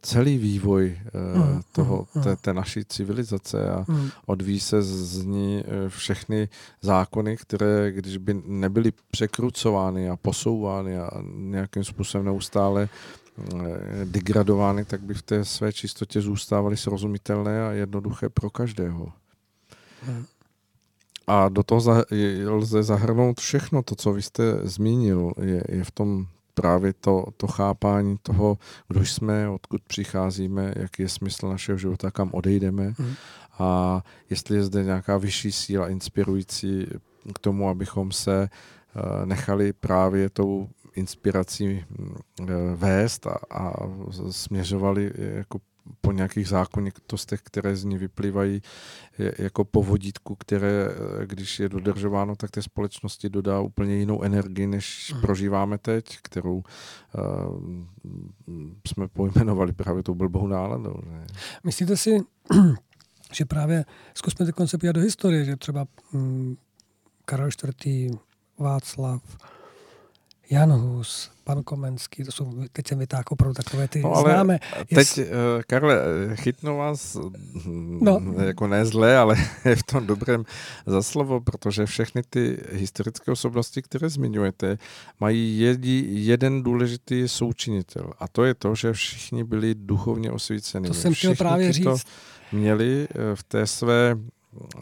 celý 0.00 0.38
vývoj 0.38 0.98
eh, 1.06 1.38
Mm, 1.38 1.60
toho, 1.72 2.06
mm, 2.14 2.22
té, 2.22 2.30
mm. 2.30 2.36
té 2.36 2.54
naší 2.54 2.84
civilizace 2.84 3.70
a 3.70 3.84
Mm. 3.88 4.08
odvíjí 4.26 4.60
se 4.60 4.82
z 4.82 5.24
ní 5.24 5.64
eh, 5.66 5.88
všechny 5.88 6.48
zákony, 6.82 7.36
které, 7.36 7.92
když 7.92 8.16
by 8.16 8.42
nebyly 8.46 8.92
překrucovány 9.10 10.10
a 10.10 10.16
posouvány 10.16 10.98
a 10.98 11.10
nějakým 11.34 11.84
způsobem 11.84 12.24
neustále 12.24 12.88
eh, 13.38 13.54
degradovány, 14.04 14.84
tak 14.84 15.00
by 15.00 15.14
v 15.14 15.22
té 15.22 15.44
své 15.44 15.72
čistotě 15.72 16.20
zůstávaly 16.20 16.76
srozumitelné 16.76 17.68
a 17.68 17.72
jednoduché 17.72 18.28
pro 18.28 18.50
každého. 18.50 19.12
A 21.26 21.48
do 21.48 21.62
toho 21.62 22.04
lze 22.46 22.82
zahrnout 22.82 23.40
všechno 23.40 23.82
to, 23.82 23.94
co 23.94 24.12
vy 24.12 24.22
jste 24.22 24.42
zmínil. 24.62 25.32
Je, 25.42 25.64
je 25.68 25.84
v 25.84 25.90
tom 25.90 26.26
právě 26.62 26.92
to, 26.92 27.24
to 27.36 27.46
chápání 27.46 28.16
toho, 28.22 28.58
kdo 28.88 29.00
jsme, 29.06 29.48
odkud 29.48 29.82
přicházíme, 29.86 30.72
jaký 30.76 31.02
je 31.02 31.08
smysl 31.08 31.48
našeho 31.48 31.78
života, 31.78 32.10
kam 32.10 32.30
odejdeme 32.32 32.94
Mhm. 32.98 33.14
a 33.58 34.02
jestli 34.30 34.56
je 34.56 34.62
zde 34.64 34.84
nějaká 34.84 35.18
vyšší 35.18 35.52
síla 35.52 35.88
inspirující 35.88 36.86
k 37.34 37.38
tomu, 37.38 37.68
abychom 37.68 38.12
se 38.12 38.48
eh, 38.48 39.26
nechali 39.26 39.72
právě 39.72 40.30
tou 40.30 40.68
inspirací 40.94 41.84
mm, 41.98 42.16
eh, 42.40 42.44
vést 42.74 43.26
a, 43.26 43.38
a 43.50 43.72
směřovali 44.30 45.12
jako 45.16 45.58
po 46.00 46.12
nějakých 46.12 46.48
zákonitostech, 46.48 47.40
které 47.42 47.76
z 47.76 47.84
ní 47.84 47.98
vyplývají 47.98 48.62
jako 49.38 49.64
po 49.64 49.82
vodítku, 49.82 50.34
které, 50.36 50.88
eh, 51.22 51.26
když 51.26 51.60
je 51.60 51.68
dodržováno, 51.68 52.36
tak 52.36 52.50
té 52.50 52.62
společnosti 52.62 53.28
dodá 53.28 53.60
úplně 53.60 53.94
jinou 53.96 54.22
energii, 54.22 54.66
než 54.66 55.12
Mhm. 55.12 55.20
prožíváme 55.20 55.78
teď, 55.78 56.18
kterou 56.22 56.56
uh, 56.56 56.62
jsme 58.86 59.08
pojmenovali 59.08 59.72
právě 59.72 60.02
tou 60.02 60.14
blbou 60.14 60.46
náladou. 60.46 60.94
Ne? 61.06 61.26
Myslíte 61.64 61.96
si, 61.96 62.20
že 63.32 63.44
právě 63.44 63.84
zkusme 64.14 64.46
teď 64.46 64.54
konceptovat 64.54 64.94
do 64.94 65.00
historie, 65.00 65.44
že 65.44 65.56
třeba 65.56 65.86
mm, 66.12 66.56
Karel 67.24 67.48
IV., 67.84 68.18
Václav, 68.58 69.22
Jan 70.50 70.72
Hus, 70.72 71.30
pan 71.44 71.62
Komenský, 71.62 72.24
to 72.24 72.32
jsou, 72.32 72.52
teď 72.72 72.88
jsem 72.88 72.98
vytáhl 72.98 73.24
opravdu 73.30 73.54
takové 73.54 73.88
ty 73.88 74.02
No, 74.02 74.12
ale 74.14 74.32
známe. 74.32 74.58
Teď, 74.94 75.20
Karle, 75.66 76.00
eh, 76.32 76.36
chytnu 76.36 76.76
vás 76.76 77.16
hm, 77.64 77.98
No. 78.02 78.22
jako 78.44 78.66
ne 78.66 78.86
zlé, 78.86 79.16
ale 79.16 79.36
v 79.74 79.82
tom 79.82 80.06
dobrém 80.06 80.44
za 80.86 81.02
slovo, 81.02 81.40
protože 81.40 81.86
všechny 81.86 82.22
ty 82.30 82.58
historické 82.72 83.30
osobnosti, 83.30 83.82
které 83.82 84.08
zmiňujete, 84.08 84.78
mají 85.20 85.58
jedi, 85.58 86.04
jeden 86.08 86.62
důležitý 86.62 87.28
součinitel 87.28 88.12
a 88.18 88.28
to 88.28 88.44
je 88.44 88.54
to, 88.54 88.74
že 88.74 88.92
všichni 88.92 89.44
byli 89.44 89.74
duchovně 89.74 90.32
osvíceni. 90.32 90.88
To 90.88 90.94
jsem 90.94 91.14
chtěl 91.14 91.34
právě 91.34 91.72
říct. 91.72 92.04
Měli 92.52 93.08
eh, 93.10 93.36
v 93.36 93.42
té 93.42 93.66
své 93.66 94.16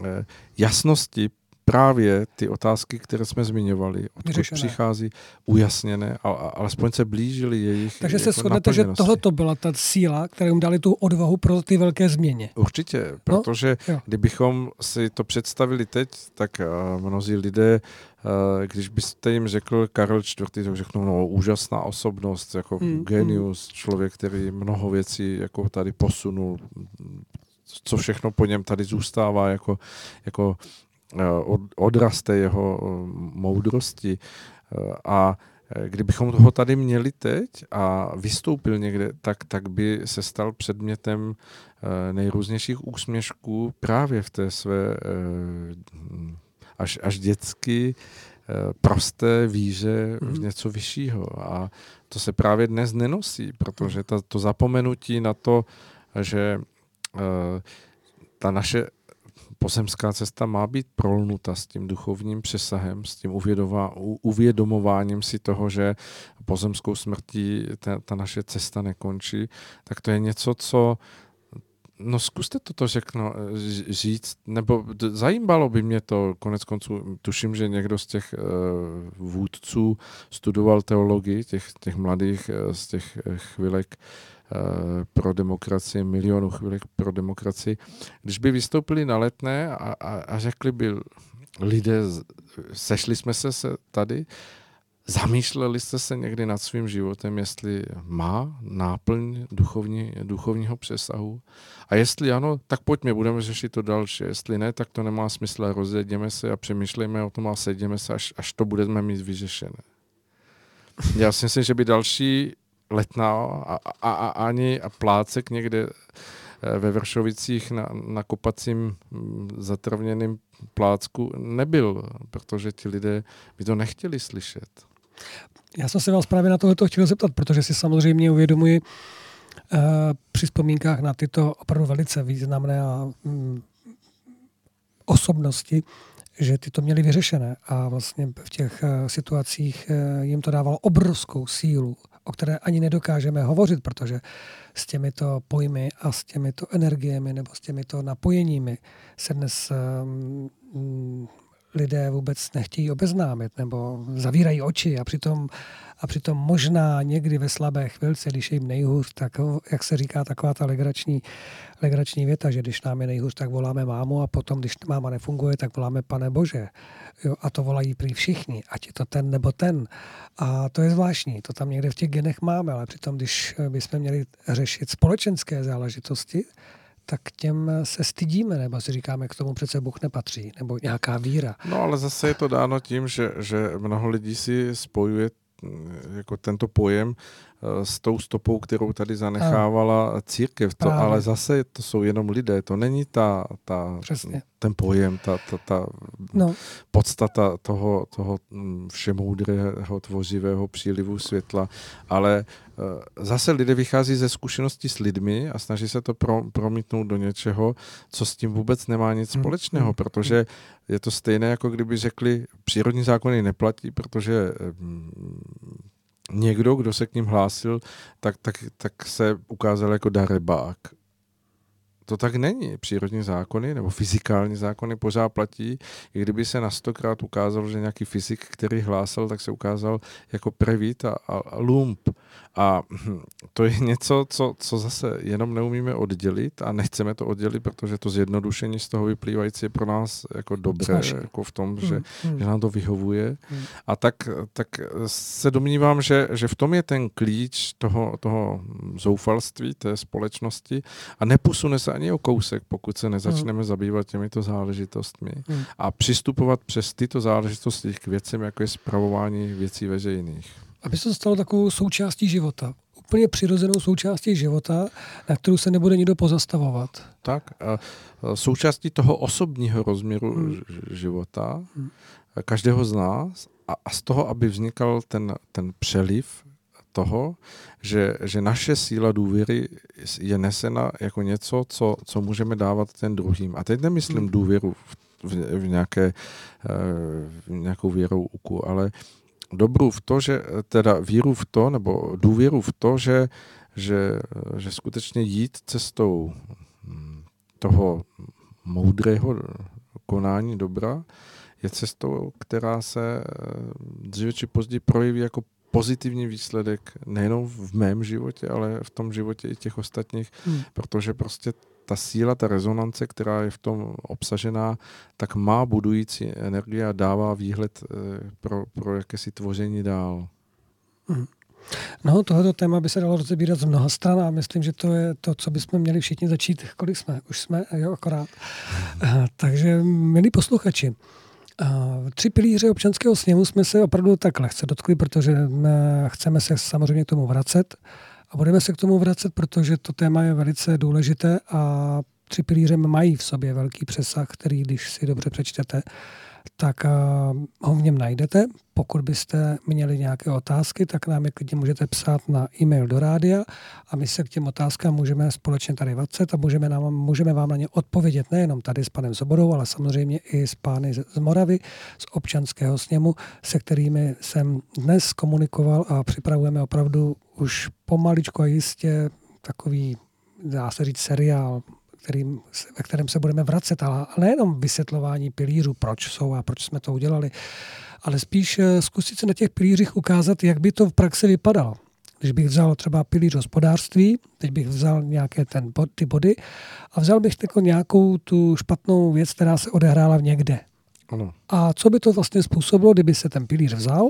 eh, 0.04 0.24
jasnosti 0.58 1.30
právě 1.70 2.26
ty 2.36 2.48
otázky, 2.48 2.98
které 2.98 3.24
jsme 3.24 3.44
zmiňovali, 3.44 4.08
odkud 4.14 4.42
přichází, 4.52 5.10
ujasněné, 5.46 6.18
a, 6.22 6.30
a 6.30 6.48
alespoň 6.48 6.92
se 6.92 7.04
blížili 7.04 7.58
jejich 7.58 7.98
Takže 7.98 8.18
se 8.18 8.28
jako 8.28 8.40
shodnete, 8.40 8.72
že 8.72 8.84
tohle 8.84 9.16
to 9.16 9.30
byla 9.30 9.54
ta 9.54 9.72
síla, 9.74 10.28
která 10.28 10.48
jim 10.48 10.60
dali 10.60 10.78
tu 10.78 10.92
odvahu 10.92 11.36
pro 11.36 11.62
ty 11.62 11.76
velké 11.76 12.08
změny. 12.08 12.50
Určitě, 12.54 13.04
protože 13.24 13.76
jo. 13.88 14.00
kdybychom 14.04 14.70
si 14.80 15.10
to 15.10 15.24
představili 15.24 15.86
teď, 15.86 16.08
tak 16.34 16.50
uh, 16.60 17.02
mnozí 17.02 17.36
lidé, 17.36 17.80
uh, 18.24 18.66
když 18.66 18.88
byste 18.88 19.30
jim 19.30 19.48
řekl 19.48 19.86
Karel 19.92 20.18
IV., 20.18 20.64
tak 20.64 20.76
řeknou, 20.76 21.04
no 21.04 21.26
úžasná 21.26 21.80
osobnost, 21.80 22.54
jako 22.54 22.78
Mm, 22.86 22.92
mm, 22.92 23.04
genius, 23.04 23.68
člověk, 23.68 24.14
který 24.14 24.50
mnoho 24.50 24.90
věcí 24.90 25.38
jako 25.38 25.68
tady 25.68 25.92
posunul, 25.92 26.58
co 27.84 27.96
všechno 27.96 28.30
po 28.30 28.46
něm 28.46 28.64
tady 28.64 28.84
zůstává 28.84 29.48
jako, 29.48 29.78
jako 30.26 30.56
odraz 31.76 32.22
té 32.22 32.36
jeho 32.36 32.78
uh, 32.78 33.08
moudrosti. 33.34 34.18
Uh, 34.78 34.94
a 35.04 35.38
eh, 35.76 35.88
Kdybychom 35.88 36.32
toho 36.32 36.50
tady 36.50 36.76
měli 36.76 37.12
teď 37.12 37.50
a 37.70 38.16
vystoupil 38.16 38.78
někde, 38.78 39.12
tak, 39.20 39.44
tak 39.48 39.68
by 39.68 40.00
se 40.04 40.22
stal 40.22 40.52
předmětem 40.52 41.34
eh, 41.82 42.12
nejrůznějších 42.12 42.86
úsměšků 42.88 43.74
právě 43.80 44.22
v 44.22 44.30
té 44.30 44.50
své 44.50 44.94
eh, 44.94 45.74
až, 46.78 46.98
až 47.02 47.18
dětsky 47.18 47.94
eh, 48.48 48.72
prosté 48.80 49.46
víře 49.46 50.18
v 50.20 50.24
Mhm. 50.24 50.42
něco 50.42 50.70
vyššího. 50.70 51.42
A 51.42 51.70
to 52.08 52.18
se 52.18 52.32
právě 52.32 52.66
dnes 52.66 52.92
nenosí, 52.92 53.52
protože 53.58 54.02
ta, 54.04 54.20
to 54.28 54.38
zapomenutí 54.38 55.20
na 55.20 55.34
to, 55.34 55.64
že 56.20 56.60
eh, 57.16 57.62
ta 58.38 58.50
naše 58.50 58.86
pozemská 59.58 60.12
cesta 60.12 60.46
má 60.46 60.66
být 60.66 60.86
prolnuta 60.96 61.54
s 61.54 61.66
tím 61.66 61.88
duchovním 61.88 62.42
přesahem, 62.42 63.04
s 63.04 63.16
tím 63.16 63.32
uvědomováním 64.22 65.22
si 65.22 65.38
toho, 65.38 65.70
že 65.70 65.94
pozemskou 66.44 66.94
smrtí 66.94 67.66
ta, 67.78 67.98
ta 68.04 68.14
naše 68.14 68.42
cesta 68.42 68.82
nekončí, 68.82 69.48
tak 69.84 70.00
to 70.00 70.10
je 70.10 70.18
něco, 70.18 70.54
co 70.54 70.98
No 71.98 72.18
zkuste 72.18 72.58
toto 72.58 72.86
řekno, 72.86 73.34
říct, 73.88 74.36
nebo 74.46 74.84
zajímalo 75.10 75.68
by 75.68 75.82
mě 75.82 76.00
to, 76.00 76.34
konec 76.38 76.64
konců, 76.64 77.18
tuším, 77.22 77.54
že 77.54 77.68
někdo 77.68 77.98
z 77.98 78.06
těch 78.06 78.34
uh, 78.38 79.28
vůdců 79.28 79.98
studoval 80.30 80.82
teologii, 80.82 81.44
těch, 81.44 81.72
těch 81.80 81.96
mladých 81.96 82.50
uh, 82.66 82.72
z 82.72 82.86
těch 82.86 83.18
eh, 83.26 83.36
chvilek 83.36 83.96
pro 85.14 85.32
demokracii, 85.32 86.04
milionů 86.04 86.50
chvilek 86.50 86.82
pro 86.96 87.12
demokracii. 87.12 87.76
Když 88.22 88.38
by 88.38 88.50
vystoupili 88.50 89.04
na 89.04 89.18
letné 89.18 89.76
a, 89.76 89.94
a, 90.00 90.14
a 90.16 90.38
řekli 90.38 90.72
by 90.72 90.94
lidé, 91.60 92.00
sešli 92.72 93.16
jsme 93.16 93.34
se, 93.34 93.50
tady, 93.90 94.26
Zamýšleli 95.08 95.80
jste 95.80 95.98
se 95.98 96.16
někdy 96.16 96.46
nad 96.46 96.58
svým 96.58 96.88
životem, 96.88 97.38
jestli 97.38 97.82
má 98.02 98.58
náplň 98.60 99.46
duchovní, 99.52 100.12
duchovního 100.22 100.76
přesahu? 100.76 101.40
A 101.88 101.94
jestli 101.94 102.32
ano, 102.32 102.60
tak 102.66 102.80
pojďme, 102.80 103.14
budeme 103.14 103.42
řešit 103.42 103.72
to 103.72 103.82
další. 103.82 104.24
Jestli 104.24 104.58
ne, 104.58 104.72
tak 104.72 104.88
to 104.92 105.02
nemá 105.02 105.28
smysl 105.28 105.64
a 105.64 105.72
rozjedeme 105.72 106.30
se 106.30 106.50
a 106.50 106.56
přemýšlejme 106.56 107.22
o 107.22 107.30
tom 107.30 107.48
a 107.48 107.56
sedíme 107.56 107.98
se, 107.98 108.14
až, 108.14 108.34
až 108.36 108.52
to 108.52 108.64
budeme 108.64 109.02
mít 109.02 109.20
vyřešené. 109.20 109.78
Já 111.16 111.32
si 111.32 111.46
myslím, 111.46 111.64
že 111.64 111.74
by 111.74 111.84
další 111.84 112.52
letná 112.90 113.32
a, 113.32 113.78
a, 114.02 114.10
a 114.10 114.28
ani 114.28 114.80
plácek 114.98 115.50
někde 115.50 115.86
eh, 116.62 116.78
ve 116.78 116.90
Vršovicích 116.90 117.70
na, 117.70 117.88
na 118.06 118.22
kopacím 118.22 118.96
mm, 119.10 119.48
zatravněným 119.58 120.38
plácku 120.74 121.32
nebyl, 121.38 122.02
protože 122.30 122.72
ti 122.72 122.88
lidé 122.88 123.24
by 123.58 123.64
to 123.64 123.74
nechtěli 123.74 124.20
slyšet. 124.20 124.68
Já 125.78 125.88
jsem 125.88 126.00
se 126.00 126.12
vás 126.12 126.26
právě 126.26 126.50
na 126.50 126.58
tohle 126.58 126.74
chtěl 126.86 127.06
zeptat, 127.06 127.30
protože 127.34 127.62
si 127.62 127.74
samozřejmě 127.74 128.30
uvědomuji 128.30 128.80
uh, 128.80 129.80
při 130.32 130.46
vzpomínkách 130.46 131.00
na 131.00 131.14
tyto 131.14 131.54
opravdu 131.54 131.86
velice 131.86 132.22
významné 132.22 132.80
a 132.80 133.10
mm, 133.24 133.62
osobnosti, 135.04 135.82
že 136.40 136.58
ty 136.58 136.70
to 136.70 136.82
měli 136.82 137.02
vyřešené 137.02 137.56
a 137.66 137.88
vlastně 137.88 138.28
v 138.44 138.50
těch 138.50 138.82
uh, 138.82 139.06
situacích 139.06 139.90
uh, 139.90 140.24
jim 140.24 140.42
to 140.42 140.50
dávalo 140.50 140.78
obrovskou 140.78 141.46
sílu 141.46 141.96
o 142.26 142.32
které 142.32 142.58
ani 142.58 142.80
nedokážeme 142.80 143.42
hovořit, 143.42 143.82
protože 143.82 144.20
s 144.74 144.86
těmito 144.86 145.40
pojmy 145.48 145.88
a 146.00 146.12
s 146.12 146.24
těmito 146.24 146.66
energiemi 146.74 147.32
nebo 147.32 147.54
s 147.54 147.60
těmito 147.60 148.02
napojeními 148.02 148.78
se 149.16 149.34
dnes 149.34 149.72
um, 150.02 151.28
lidé 151.76 152.10
vůbec 152.10 152.52
nechtějí 152.52 152.90
obeznámit 152.90 153.52
nebo 153.58 154.04
zavírají 154.14 154.62
oči 154.62 154.98
a 154.98 155.04
přitom, 155.04 155.48
a 156.00 156.06
přitom 156.06 156.36
možná 156.36 157.02
někdy 157.02 157.38
ve 157.38 157.48
slabé 157.48 157.88
chvilce, 157.88 158.30
když 158.30 158.52
je 158.52 158.56
jim 158.56 158.66
nejhůř, 158.66 159.12
tak 159.14 159.32
jak 159.72 159.84
se 159.84 159.96
říká 159.96 160.24
taková 160.24 160.54
ta 160.54 160.66
legrační, 160.66 161.22
legrační 161.82 162.26
věta, 162.26 162.50
že 162.50 162.62
když 162.62 162.82
nám 162.82 163.00
je 163.00 163.06
nejhůř, 163.06 163.34
tak 163.34 163.50
voláme 163.50 163.84
mámu 163.84 164.22
a 164.22 164.26
potom, 164.26 164.60
když 164.60 164.72
máma 164.88 165.10
nefunguje, 165.10 165.56
tak 165.56 165.76
voláme 165.76 166.02
pane 166.02 166.30
Bože. 166.30 166.68
Jo, 167.24 167.34
a 167.40 167.50
to 167.50 167.62
volají 167.62 167.94
prý 167.94 168.14
všichni, 168.14 168.62
ať 168.68 168.86
je 168.86 168.92
to 168.92 169.04
ten 169.04 169.30
nebo 169.30 169.52
ten. 169.52 169.88
A 170.38 170.68
to 170.68 170.82
je 170.82 170.90
zvláštní, 170.90 171.42
to 171.42 171.52
tam 171.52 171.70
někde 171.70 171.90
v 171.90 171.94
těch 171.94 172.10
genech 172.10 172.42
máme, 172.42 172.72
ale 172.72 172.86
přitom, 172.86 173.16
když 173.16 173.54
bychom 173.68 173.98
měli 173.98 174.24
řešit 174.48 174.90
společenské 174.90 175.64
záležitosti, 175.64 176.44
tak 177.06 177.20
těm 177.36 177.70
se 177.82 178.04
stydíme, 178.04 178.58
nebo 178.58 178.80
si 178.80 178.92
říkáme, 178.92 179.28
k 179.28 179.34
tomu 179.34 179.54
přece 179.54 179.80
Bůh 179.80 180.02
nepatří, 180.02 180.52
nebo 180.58 180.78
nějaká 180.82 181.18
víra. 181.18 181.54
No 181.68 181.82
ale 181.82 181.98
zase 181.98 182.28
je 182.28 182.34
to 182.34 182.48
dáno 182.48 182.80
tím, 182.80 183.08
že, 183.08 183.32
že 183.38 183.70
mnoho 183.78 184.08
lidí 184.08 184.34
si 184.34 184.76
spojuje 184.76 185.30
jako 186.16 186.36
tento 186.36 186.68
pojem 186.68 187.14
eh, 187.16 187.84
s 187.84 187.98
tou 187.98 188.18
stopou, 188.18 188.58
kterou 188.58 188.92
tady 188.92 189.16
zanechávala 189.16 190.22
církev. 190.22 190.74
To, 190.74 190.92
ale 190.92 191.20
zase 191.20 191.64
to 191.64 191.82
jsou 191.82 192.02
jenom 192.02 192.28
lidé, 192.28 192.62
to 192.62 192.76
není 192.76 193.04
ta, 193.04 193.46
ta 193.64 194.00
ten 194.58 194.72
pojem, 194.76 195.18
ta, 195.24 195.38
ta, 195.50 195.58
ta 195.64 195.86
no. 196.32 196.54
podstata 196.90 197.56
toho, 197.62 198.06
toho 198.16 198.38
mm, 198.50 198.88
všemoudrého 198.92 200.00
tvořivého 200.00 200.68
přílivu 200.68 201.18
světla, 201.18 201.68
ale 202.08 202.44
eh, 202.48 202.65
zase 203.20 203.52
lidé 203.52 203.74
vychází 203.74 204.14
ze 204.14 204.28
zkušeností 204.28 204.88
s 204.88 204.98
lidmi 204.98 205.50
a 205.50 205.58
snaží 205.58 205.88
se 205.88 206.00
to 206.00 206.14
pro, 206.14 206.42
promítnout 206.52 207.04
do 207.04 207.16
něčeho, 207.16 207.74
co 208.10 208.26
s 208.26 208.36
tím 208.36 208.52
vůbec 208.52 208.86
nemá 208.86 209.14
nic 209.14 209.34
hmm, 209.34 209.42
společného, 209.42 209.86
hmm, 209.86 209.94
protože 209.94 210.46
je 210.88 211.00
to 211.00 211.10
stejné, 211.10 211.46
jako 211.46 211.70
kdyby 211.70 211.96
řekli, 211.96 212.44
přírodní 212.64 213.02
zákony 213.02 213.42
neplatí, 213.42 213.90
protože 213.90 214.52
mm, 214.78 215.40
někdo, 216.32 216.74
kdo 216.74 216.92
se 216.92 217.06
k 217.06 217.14
ním 217.14 217.24
hlásil, 217.24 217.80
tak, 218.20 218.36
tak, 218.42 218.54
tak 218.76 219.06
se 219.06 219.38
ukázal 219.48 219.92
jako 219.92 220.08
darebák 220.08 220.76
to 222.06 222.16
tak 222.16 222.36
není. 222.36 222.76
Přírodní 222.78 223.22
zákony 223.22 223.74
nebo 223.74 223.90
fyzikální 223.90 224.56
zákony 224.56 224.96
pořád 224.96 225.28
platí. 225.28 225.78
I 226.14 226.22
kdyby 226.22 226.44
se 226.44 226.60
na 226.60 226.70
stokrát 226.70 227.22
ukázalo, 227.22 227.68
že 227.68 227.80
nějaký 227.80 228.04
fyzik, 228.04 228.44
který 228.50 228.80
hlásal, 228.80 229.28
tak 229.28 229.40
se 229.40 229.50
ukázal 229.50 230.00
jako 230.32 230.50
prevít 230.50 231.04
a, 231.04 231.16
a, 231.28 231.36
a 231.36 231.58
lump. 231.58 232.08
A 232.56 232.82
to 233.52 233.64
je 233.64 233.78
něco, 233.78 234.26
co, 234.28 234.54
co 234.58 234.78
zase 234.78 235.18
jenom 235.22 235.54
neumíme 235.54 235.94
oddělit 235.94 236.62
a 236.62 236.72
nechceme 236.72 237.14
to 237.14 237.26
oddělit, 237.26 237.62
protože 237.62 237.98
to 237.98 238.10
zjednodušení 238.10 238.78
z 238.78 238.88
toho 238.88 239.04
vyplývající 239.04 239.66
je 239.66 239.70
pro 239.70 239.86
nás 239.86 240.26
jako 240.34 240.56
dobré, 240.56 241.00
jako 241.14 241.42
v 241.42 241.52
tom, 241.52 241.80
že, 241.80 242.02
hmm. 242.22 242.38
že 242.38 242.44
nám 242.44 242.60
to 242.60 242.70
vyhovuje. 242.70 243.36
Hmm. 243.48 243.62
A 243.86 243.96
tak, 243.96 244.14
tak 244.52 244.68
se 245.06 245.50
domnívám, 245.50 246.02
že, 246.02 246.28
že 246.32 246.48
v 246.48 246.54
tom 246.54 246.74
je 246.74 246.82
ten 246.82 247.08
klíč 247.08 247.72
toho, 247.78 248.16
toho 248.20 248.60
zoufalství 248.96 249.74
té 249.74 249.96
společnosti 249.96 250.82
a 251.18 251.24
neposune 251.24 251.78
se 251.78 251.92
ani 251.92 252.12
o 252.12 252.18
kousek, 252.18 252.62
pokud 252.68 252.98
se 252.98 253.10
nezačneme 253.10 253.58
hmm. 253.58 253.64
zabývat 253.64 254.06
těmito 254.06 254.42
záležitostmi 254.42 255.30
hmm. 255.48 255.62
a 255.78 255.90
přistupovat 255.90 256.60
přes 256.66 256.94
tyto 256.94 257.20
záležitosti 257.20 257.94
k 257.94 258.06
věcem, 258.06 258.42
jako 258.42 258.62
je 258.62 258.68
zpravování 258.68 259.52
věcí 259.52 259.86
veřejných. 259.86 260.65
Aby 260.86 260.96
se 260.96 261.08
to 261.08 261.14
stalo 261.14 261.36
takovou 261.36 261.70
součástí 261.70 262.28
života. 262.28 262.74
Úplně 262.98 263.28
přirozenou 263.28 263.80
součástí 263.80 264.36
života, 264.36 264.88
na 265.28 265.36
kterou 265.36 265.56
se 265.56 265.70
nebude 265.70 265.96
nikdo 265.96 266.14
pozastavovat. 266.14 267.02
Tak, 267.22 267.50
a 267.60 267.78
součástí 268.36 268.90
toho 268.90 269.16
osobního 269.16 269.82
rozměru 269.82 270.34
hmm. 270.34 270.60
života 270.90 271.64
hmm. 271.76 271.90
každého 272.44 272.84
z 272.84 272.92
nás 272.92 273.48
a, 273.68 273.72
a 273.84 273.90
z 273.90 274.02
toho, 274.02 274.28
aby 274.28 274.48
vznikal 274.48 275.00
ten, 275.08 275.34
ten 275.52 275.72
přeliv 275.78 276.26
toho, 276.92 277.34
že, 277.82 278.14
že 278.24 278.40
naše 278.40 278.76
síla 278.76 279.12
důvěry 279.12 279.68
je 280.20 280.38
nesena 280.38 280.90
jako 281.00 281.22
něco, 281.22 281.64
co, 281.68 281.96
co 282.04 282.20
můžeme 282.20 282.56
dávat 282.56 282.92
ten 282.92 283.16
druhým. 283.16 283.56
A 283.56 283.64
teď 283.64 283.80
nemyslím 283.80 284.18
hmm. 284.18 284.28
důvěru 284.28 284.72
v, 284.72 284.96
v, 285.22 285.58
v, 285.58 285.68
nějaké, 285.68 286.04
eh, 286.04 286.12
v 287.46 287.48
nějakou 287.48 287.90
věrou 287.90 288.22
uku, 288.32 288.68
ale 288.68 288.90
dobrou 289.52 289.90
v 289.90 290.00
to, 290.00 290.20
že 290.20 290.42
teda 290.68 290.98
víru 290.98 291.34
v 291.34 291.44
to, 291.44 291.70
nebo 291.70 292.16
důvěru 292.16 292.60
v 292.60 292.72
to, 292.72 292.98
že, 292.98 293.28
že, 293.76 294.20
že 294.56 294.70
skutečně 294.70 295.22
jít 295.22 295.58
cestou 295.66 296.32
hm, 296.84 297.22
toho 297.58 298.04
moudrého 298.64 299.36
konání 300.06 300.58
dobra 300.58 301.04
je 301.62 301.70
cestou, 301.70 302.32
která 302.38 302.82
se 302.82 303.00
eh, 303.00 303.24
dříve 304.00 304.32
či 304.32 304.46
později 304.46 304.80
projeví 304.80 305.20
jako 305.20 305.42
pozitivní 305.70 306.26
výsledek 306.26 306.92
nejenom 307.06 307.48
v 307.48 307.72
mém 307.72 308.04
životě, 308.04 308.48
ale 308.48 308.80
v 308.82 308.90
tom 308.90 309.12
životě 309.12 309.48
i 309.48 309.56
těch 309.56 309.78
ostatních, 309.78 310.30
hmm. 310.44 310.60
protože 310.72 311.14
prostě 311.14 311.52
ta 311.86 311.96
síla, 311.96 312.34
ta 312.34 312.48
rezonance, 312.48 313.06
která 313.06 313.42
je 313.42 313.50
v 313.50 313.58
tom 313.58 313.94
obsažená, 314.02 314.78
tak 315.16 315.34
má 315.34 315.66
budující 315.66 316.32
energie 316.36 316.86
a 316.86 316.92
dává 316.92 317.34
výhled 317.34 317.84
eh, 317.84 318.30
pro, 318.40 318.64
pro 318.74 318.96
jakési 318.96 319.30
tvoření 319.30 319.82
dál. 319.82 320.28
Hmm. 321.08 321.26
No, 322.04 322.22
tohoto 322.22 322.52
téma 322.52 322.80
by 322.80 322.88
se 322.88 323.00
dalo 323.00 323.16
rozebírat 323.16 323.58
z 323.58 323.64
mnoha 323.64 323.88
stran 323.88 324.20
a 324.20 324.30
myslím, 324.30 324.62
že 324.62 324.72
to 324.72 324.92
je 324.92 325.14
to, 325.14 325.34
co 325.34 325.50
bychom 325.50 325.80
měli 325.80 326.00
všichni 326.00 326.28
začít. 326.28 326.64
Kolik 326.76 326.96
jsme? 326.96 327.20
Už 327.30 327.40
jsme, 327.40 327.64
jo, 327.76 327.92
akorát. 327.92 328.28
Hmm. 329.00 329.26
Takže, 329.36 329.82
milí 329.82 330.30
posluchači, 330.30 330.94
Tři 332.14 332.30
pilíře 332.30 332.70
občanského 332.70 333.16
sněmu 333.16 333.44
jsme 333.44 333.64
se 333.64 333.82
opravdu 333.82 334.16
tak 334.16 334.40
lehce 334.40 334.66
dotkli, 334.66 334.94
protože 334.94 335.32
eh, 335.32 336.08
chceme 336.08 336.40
se 336.40 336.58
samozřejmě 336.58 337.04
k 337.04 337.08
tomu 337.08 337.26
vracet 337.26 337.76
a 338.30 338.36
budeme 338.36 338.60
se 338.60 338.72
k 338.72 338.76
tomu 338.76 338.98
vracet, 338.98 339.34
protože 339.34 339.76
to 339.76 339.92
téma 339.92 340.22
je 340.22 340.34
velice 340.34 340.78
důležité 340.78 341.40
a 341.50 342.00
tři 342.28 342.42
pilíře 342.42 342.76
mají 342.76 343.16
v 343.16 343.22
sobě 343.22 343.54
velký 343.54 343.84
přesah, 343.84 344.28
který, 344.28 344.62
když 344.62 344.90
si 344.90 345.06
dobře 345.06 345.30
přečtete, 345.30 345.82
tak 346.56 346.76
uh, 346.84 346.90
ho 347.60 347.74
v 347.74 347.82
něm 347.82 347.98
najdete. 347.98 348.46
Pokud 348.74 349.00
byste 349.00 349.58
měli 349.66 349.98
nějaké 349.98 350.30
otázky, 350.30 350.86
tak 350.86 351.06
nám 351.06 351.24
je 351.24 351.30
klidně 351.30 351.56
můžete 351.56 351.86
psát 351.86 352.28
na 352.28 352.48
e-mail 352.60 352.86
do 352.86 353.00
rádia 353.00 353.44
a 353.88 353.96
my 353.96 354.06
se 354.06 354.22
k 354.22 354.28
těm 354.28 354.46
otázkám 354.46 354.94
můžeme 354.94 355.30
společně 355.30 355.74
tady 355.74 355.94
vracet 355.94 356.34
a 356.34 356.36
můžeme, 356.36 356.68
nám, 356.68 356.94
můžeme 356.94 357.32
vám 357.32 357.48
na 357.48 357.56
ně 357.56 357.68
odpovědět 357.68 358.30
nejenom 358.30 358.60
tady 358.60 358.84
s 358.84 358.88
panem 358.88 359.14
Sobodou, 359.14 359.52
ale 359.52 359.66
samozřejmě 359.66 360.18
i 360.18 360.46
s 360.46 360.54
pány 360.54 360.94
z, 360.94 361.04
z 361.12 361.18
Moravy, 361.18 361.58
z 361.98 362.06
občanského 362.12 362.78
sněmu, 362.78 363.14
se 363.42 363.58
kterými 363.58 364.16
jsem 364.20 364.60
dnes 364.78 365.12
komunikoval 365.12 365.84
a 365.88 366.04
připravujeme 366.04 366.62
opravdu 366.62 367.16
už 367.36 367.68
pomaličko 367.84 368.42
a 368.42 368.46
jistě 368.46 369.10
takový, 369.40 369.96
dá 370.44 370.70
se 370.70 370.84
říct, 370.84 370.98
seriál, 370.98 371.62
kterým, 372.06 372.40
ve 372.78 372.82
kterém 372.82 373.08
se 373.08 373.18
budeme 373.18 373.44
vracet, 373.44 373.82
ale 373.82 374.06
nejenom 374.18 374.60
vysvětlování 374.60 375.30
pilířů, 375.30 375.74
proč 375.74 376.08
jsou 376.08 376.34
a 376.34 376.42
proč 376.42 376.64
jsme 376.64 376.80
to 376.80 376.92
udělali, 376.92 377.30
ale 378.02 378.18
spíš 378.18 378.58
eh, 378.58 378.82
zkusit 378.82 379.18
se 379.18 379.26
na 379.26 379.34
těch 379.34 379.50
pilířích 379.50 379.96
ukázat, 379.96 380.44
jak 380.44 380.60
by 380.60 380.72
to 380.72 380.86
v 380.86 380.92
praxi 380.92 381.26
vypadalo. 381.26 381.74
Když 382.18 382.32
bych 382.32 382.46
vzal 382.46 382.74
třeba 382.74 383.04
pilíř 383.04 383.34
hospodářství, 383.34 384.18
teď 384.38 384.50
bych 384.50 384.68
vzal 384.68 385.02
nějaké 385.02 385.44
ten 385.44 385.72
bod, 385.74 385.88
ty 385.94 386.06
body 386.06 386.36
a 386.92 387.00
vzal 387.00 387.20
bych 387.20 387.34
jako 387.42 387.60
nějakou 387.60 388.18
tu 388.18 388.56
špatnou 388.56 389.12
věc, 389.12 389.32
která 389.32 389.56
se 389.56 389.70
odehrála 389.70 390.16
v 390.16 390.22
někde. 390.22 390.60
Ano. 391.08 391.32
A 391.48 391.72
co 391.72 391.90
by 391.90 392.00
to 392.00 392.12
vlastně 392.12 392.42
způsobilo, 392.42 392.92
kdyby 392.92 393.14
se 393.14 393.28
ten 393.28 393.46
pilíř 393.46 393.74
vzal 393.74 394.08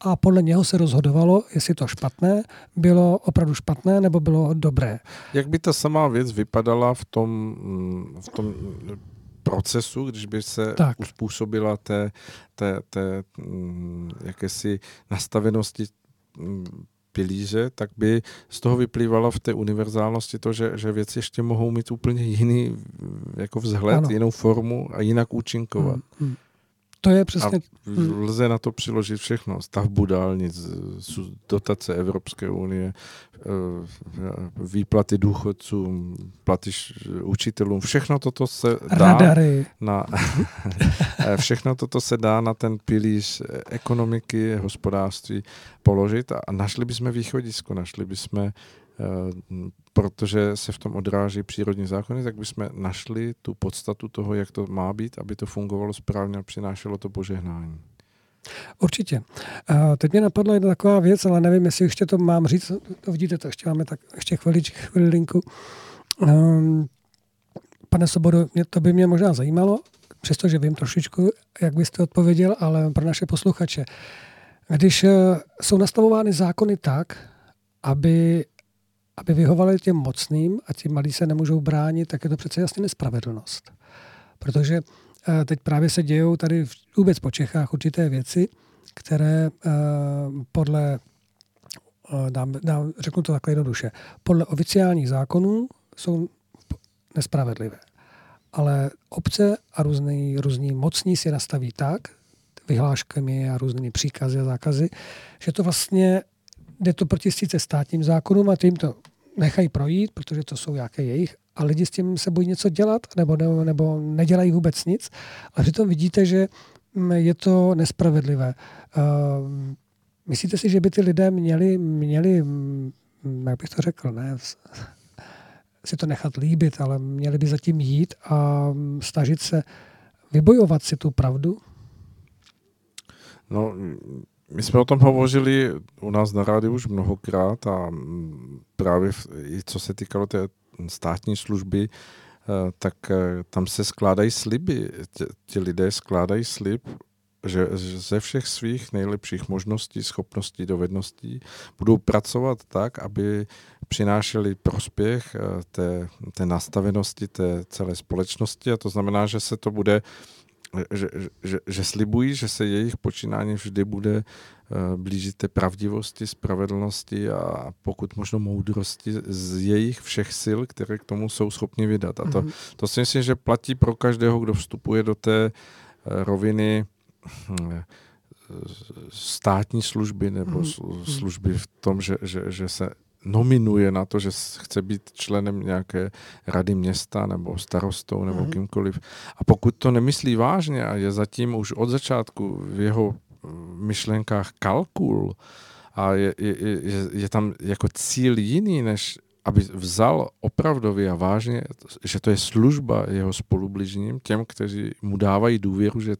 a 0.00 0.16
podle 0.16 0.42
něho 0.42 0.64
se 0.64 0.78
rozhodovalo, 0.78 1.42
jestli 1.54 1.74
to 1.74 1.86
špatné 1.86 2.42
bylo 2.76 3.18
opravdu 3.18 3.54
špatné 3.54 4.00
nebo 4.00 4.20
bylo 4.20 4.54
dobré. 4.54 4.98
Jak 5.34 5.48
by 5.48 5.58
ta 5.58 5.72
samá 5.72 6.08
věc 6.08 6.32
vypadala 6.32 6.94
v 6.94 7.04
tom, 7.04 7.56
v 8.20 8.28
tom 8.28 8.54
procesu, 9.42 10.04
když 10.04 10.26
by 10.26 10.42
se 10.42 10.74
tak. 10.74 11.00
uspůsobila 11.00 11.76
té, 11.76 12.12
té, 12.54 12.80
té 12.90 13.22
mm, 13.38 14.10
jakési 14.24 14.80
nastavenosti 15.10 15.84
mm, 16.38 16.66
pilíře, 17.12 17.70
tak 17.74 17.90
by 17.96 18.22
z 18.48 18.60
toho 18.60 18.76
vyplývalo 18.76 19.30
v 19.30 19.40
té 19.40 19.54
univerzálnosti 19.54 20.38
to, 20.38 20.52
že, 20.52 20.72
že 20.74 20.92
věci 20.92 21.18
ještě 21.18 21.42
mohou 21.42 21.70
mít 21.70 21.90
úplně 21.90 22.22
jiný 22.22 22.76
jako 23.36 23.60
vzhled, 23.60 23.96
ano. 23.96 24.08
jinou 24.10 24.30
formu 24.30 24.88
a 24.92 25.00
jinak 25.00 25.34
účinkovat. 25.34 26.00
Hmm, 26.18 26.28
hmm. 26.28 26.36
To 27.00 27.10
je 27.10 27.20
A 27.20 27.24
přesně... 27.24 27.60
Hmm. 27.84 28.22
lze 28.22 28.48
na 28.48 28.58
to 28.58 28.72
přiložit 28.72 29.20
všechno. 29.20 29.62
Stavbu 29.62 30.06
dálnic, 30.06 30.60
su- 30.98 31.34
dotace 31.48 31.94
Evropské 31.94 32.50
unie, 32.50 32.92
eh, 33.36 33.40
výplaty 34.56 35.18
důchodcům, 35.18 36.16
platy 36.44 36.70
učitelům, 37.22 37.80
všechno 37.80 38.18
toto 38.18 38.46
se 38.46 38.68
dá 38.88 39.12
Radary. 39.12 39.66
na, 39.80 40.06
eh, 41.18 41.36
všechno 41.36 41.74
toto 41.74 42.00
se 42.00 42.16
dá 42.16 42.40
na 42.40 42.54
ten 42.54 42.78
pilíř 42.84 43.40
eh, 43.40 43.62
ekonomiky, 43.70 44.56
hospodářství 44.56 45.42
položit 45.82 46.32
a 46.32 46.52
našli 46.52 46.84
bychom 46.84 47.10
východisko, 47.10 47.74
našli 47.74 48.04
bychom, 48.04 48.38
eh, 48.40 48.52
protože 49.92 50.56
se 50.56 50.72
v 50.72 50.78
tom 50.78 50.96
odráží 50.96 51.42
přírodní 51.42 51.86
zákony, 51.86 52.24
tak 52.24 52.36
bychom 52.36 52.68
našli 52.72 53.34
tu 53.42 53.54
podstatu 53.54 54.08
toho, 54.08 54.34
jak 54.34 54.50
to 54.50 54.66
má 54.66 54.92
být, 54.92 55.18
aby 55.18 55.36
to 55.36 55.46
fungovalo 55.46 55.92
správně 55.92 56.38
a 56.38 56.42
přinášelo 56.42 56.98
to 56.98 57.08
požehnání. 57.08 57.80
Určitě. 58.78 59.22
A 59.68 59.96
teď 59.96 60.12
mě 60.12 60.20
napadla 60.20 60.54
jedna 60.54 60.68
taková 60.68 61.00
věc, 61.00 61.24
ale 61.24 61.40
nevím, 61.40 61.64
jestli 61.64 61.84
ještě 61.84 62.06
to 62.06 62.18
mám 62.18 62.46
říct. 62.46 62.72
To 63.00 63.12
vidíte, 63.12 63.38
to 63.38 63.48
ještě 63.48 63.68
máme 63.68 63.84
tak 63.84 64.00
ještě 64.14 64.36
chvilič, 64.36 64.70
chvilinku. 64.70 65.40
Um, 66.22 66.88
pane 67.88 68.06
Sobodo, 68.06 68.46
mě, 68.54 68.64
to 68.64 68.80
by 68.80 68.92
mě 68.92 69.06
možná 69.06 69.32
zajímalo, 69.32 69.80
přestože 70.20 70.58
vím 70.58 70.74
trošičku, 70.74 71.30
jak 71.60 71.74
byste 71.74 72.02
odpověděl, 72.02 72.56
ale 72.58 72.90
pro 72.90 73.04
naše 73.04 73.26
posluchače. 73.26 73.84
Když 74.68 75.04
eh, 75.04 75.40
jsou 75.62 75.78
nastavovány 75.78 76.32
zákony 76.32 76.76
tak, 76.76 77.18
aby, 77.82 78.44
aby 79.20 79.34
vyhovaly 79.34 79.78
těm 79.78 79.96
mocným 79.96 80.60
a 80.66 80.72
ti 80.72 80.88
malí 80.88 81.12
se 81.12 81.26
nemůžou 81.26 81.60
bránit, 81.60 82.08
tak 82.08 82.24
je 82.24 82.30
to 82.30 82.36
přece 82.36 82.60
jasně 82.60 82.82
nespravedlnost. 82.82 83.72
Protože 84.38 84.80
eh, 85.28 85.44
teď 85.44 85.60
právě 85.60 85.90
se 85.90 86.02
dějou 86.02 86.36
tady 86.36 86.66
vůbec 86.96 87.18
po 87.18 87.30
Čechách 87.30 87.72
určité 87.72 88.08
věci, 88.08 88.48
které 88.94 89.50
eh, 89.66 89.70
podle, 90.52 90.98
eh, 92.12 92.30
dám, 92.30 92.52
dám, 92.62 92.92
řeknu 92.98 93.22
to 93.22 93.32
takhle 93.32 93.52
jednoduše, 93.52 93.90
podle 94.22 94.44
oficiálních 94.44 95.08
zákonů 95.08 95.68
jsou 95.96 96.28
nespravedlivé. 97.16 97.78
Ale 98.52 98.90
obce 99.08 99.56
a 99.74 99.82
různý, 99.82 100.36
různí 100.36 100.72
mocní 100.72 101.16
si 101.16 101.30
nastaví 101.30 101.72
tak, 101.76 102.00
vyhláškami 102.68 103.50
a 103.50 103.58
různými 103.58 103.90
příkazy 103.90 104.40
a 104.40 104.44
zákazy, 104.44 104.88
že 105.38 105.52
to 105.52 105.62
vlastně 105.62 106.22
jde 106.80 106.92
to 106.92 107.06
proti 107.06 107.32
sice 107.32 107.58
státním 107.58 108.04
zákonům 108.04 108.50
a 108.50 108.56
tím 108.56 108.76
to 108.76 108.94
nechají 109.36 109.68
projít, 109.68 110.10
protože 110.14 110.42
to 110.44 110.56
jsou 110.56 110.74
nějaké 110.74 111.02
jejich, 111.02 111.36
a 111.56 111.64
lidi 111.64 111.86
s 111.86 111.90
tím 111.90 112.18
se 112.18 112.30
bojí 112.30 112.48
něco 112.48 112.68
dělat 112.68 113.06
nebo, 113.16 113.36
nebo, 113.36 113.64
nebo 113.64 114.00
nedělají 114.00 114.50
vůbec 114.50 114.84
nic. 114.84 115.10
A 115.54 115.62
přitom 115.62 115.88
vidíte, 115.88 116.26
že 116.26 116.48
mm, 116.94 117.12
je 117.12 117.34
to 117.34 117.74
nespravedlivé. 117.74 118.54
Uh, 118.96 119.50
myslíte 120.26 120.58
si, 120.58 120.68
že 120.68 120.80
by 120.80 120.90
ty 120.90 121.00
lidé 121.00 121.30
měli, 121.30 121.78
měli 121.78 122.42
mm, 122.42 122.92
jak 123.48 123.58
bych 123.62 123.70
to 123.70 123.82
řekl, 123.82 124.12
ne, 124.12 124.36
si 125.84 125.96
to 125.96 126.06
nechat 126.06 126.36
líbit, 126.36 126.80
ale 126.80 126.98
měli 126.98 127.38
by 127.38 127.46
zatím 127.46 127.80
jít 127.80 128.14
a 128.24 128.68
mm, 128.72 129.02
snažit 129.02 129.40
se 129.40 129.62
vybojovat 130.32 130.82
si 130.82 130.96
tu 130.96 131.10
pravdu? 131.10 131.58
No, 133.50 133.72
mm, 133.72 134.24
my 134.50 134.62
jsme 134.62 134.80
o 134.80 134.84
tom 134.84 134.98
hovořili 134.98 135.72
u 136.00 136.10
nás 136.10 136.32
na 136.32 136.44
rádiu 136.44 136.72
už 136.72 136.86
mnohokrát 136.86 137.66
a 137.66 137.90
mm, 137.90 138.60
právě 138.76 139.10
i 139.44 139.60
co 139.66 139.78
se 139.78 139.94
týkalo 139.94 140.26
té 140.26 140.48
státní 140.88 141.36
služby, 141.36 141.88
eh, 141.88 142.72
tak 142.78 142.94
eh, 143.10 143.16
tam 143.50 143.66
se 143.66 143.84
skládají 143.84 144.30
sliby. 144.30 144.90
Ti, 145.46 145.58
lidé 145.58 145.90
skládají 145.90 146.44
slib, 146.44 146.82
že 147.46 147.68
ze 147.76 148.20
všech 148.20 148.46
svých 148.46 148.92
nejlepších 148.92 149.48
možností, 149.48 150.02
schopností, 150.02 150.66
dovedností 150.66 151.40
budou 151.78 151.98
pracovat 151.98 152.58
tak, 152.68 152.98
aby 152.98 153.46
přinášeli 153.88 154.54
prospěch 154.54 155.34
eh, 155.34 155.40
té, 155.70 156.08
té 156.34 156.46
nastavenosti 156.46 157.28
té 157.28 157.64
celé 157.64 157.96
společnosti 157.96 158.72
a 158.72 158.76
to 158.76 158.88
znamená, 158.88 159.26
že 159.26 159.40
se 159.40 159.56
to 159.56 159.70
bude 159.70 160.02
že, 160.94 161.08
že, 161.42 161.58
že 161.66 161.84
slibují, 161.84 162.34
že 162.34 162.48
se 162.48 162.66
jejich 162.66 162.96
počínání 162.96 163.54
vždy 163.54 163.84
bude 163.84 164.14
eh, 164.16 164.96
blížit 164.96 165.36
té 165.36 165.48
pravdivosti, 165.48 166.26
spravedlnosti 166.26 167.30
a 167.30 167.74
pokud 167.82 168.16
možno 168.16 168.38
moudrosti 168.38 169.12
z 169.26 169.62
jejich 169.66 170.00
všech 170.00 170.32
sil, 170.42 170.58
které 170.66 170.98
k 170.98 171.04
tomu 171.04 171.28
jsou 171.28 171.50
schopni 171.50 171.86
vydat. 171.86 172.20
A 172.20 172.30
to, 172.30 172.42
Mhm. 172.42 172.50
to 172.76 172.88
si 172.88 173.00
myslím, 173.00 173.22
že 173.22 173.34
platí 173.36 173.74
pro 173.74 173.96
každého, 173.96 174.38
kdo 174.40 174.54
vstupuje 174.54 175.02
do 175.02 175.14
té 175.14 175.46
eh, 175.46 176.24
roviny 176.24 176.84
hm, 177.48 177.56
eh, 177.72 177.84
státní 179.08 179.82
služby 179.82 180.30
nebo 180.30 180.50
Mhm. 180.58 180.62
slu- 180.68 181.04
služby 181.04 181.54
v 181.58 181.66
tom, 181.66 182.00
že, 182.00 182.16
že, 182.22 182.42
že 182.48 182.68
se 182.68 182.90
nominuje 183.24 183.90
na 183.90 184.04
to, 184.04 184.18
že 184.18 184.30
chce 184.58 184.82
být 184.82 185.10
členem 185.12 185.60
nějaké 185.60 186.10
rady 186.46 186.74
města 186.74 187.26
nebo 187.26 187.58
starostou 187.58 188.24
nebo 188.24 188.40
Mhm. 188.40 188.50
kýmkoliv. 188.50 189.00
A 189.36 189.44
pokud 189.44 189.74
to 189.78 189.90
nemyslí 189.90 190.36
vážně 190.36 190.84
a 190.84 190.94
je 190.94 191.12
zatím 191.12 191.54
už 191.54 191.72
od 191.72 191.88
začátku 191.88 192.62
v 192.64 192.80
jeho 192.80 193.14
mm, 193.42 193.86
myšlenkách 193.86 194.50
kalkul 194.58 195.32
a 195.94 196.14
je, 196.14 196.34
je, 196.38 196.56
je, 196.60 197.08
je 197.12 197.28
tam 197.28 197.54
jako 197.60 197.88
cíl 197.94 198.38
jiný, 198.38 198.82
než 198.82 199.18
aby 199.44 199.60
vzal 199.60 200.28
opravdově 200.40 201.10
a 201.10 201.14
vážně, 201.14 201.62
že 202.04 202.20
to 202.20 202.30
je 202.30 202.36
služba 202.36 203.06
jeho 203.10 203.32
spolubližním, 203.32 204.20
těm, 204.20 204.44
kteří 204.48 204.90
mu 205.02 205.16
dávají 205.16 205.58
důvěru, 205.58 206.00
že 206.00 206.16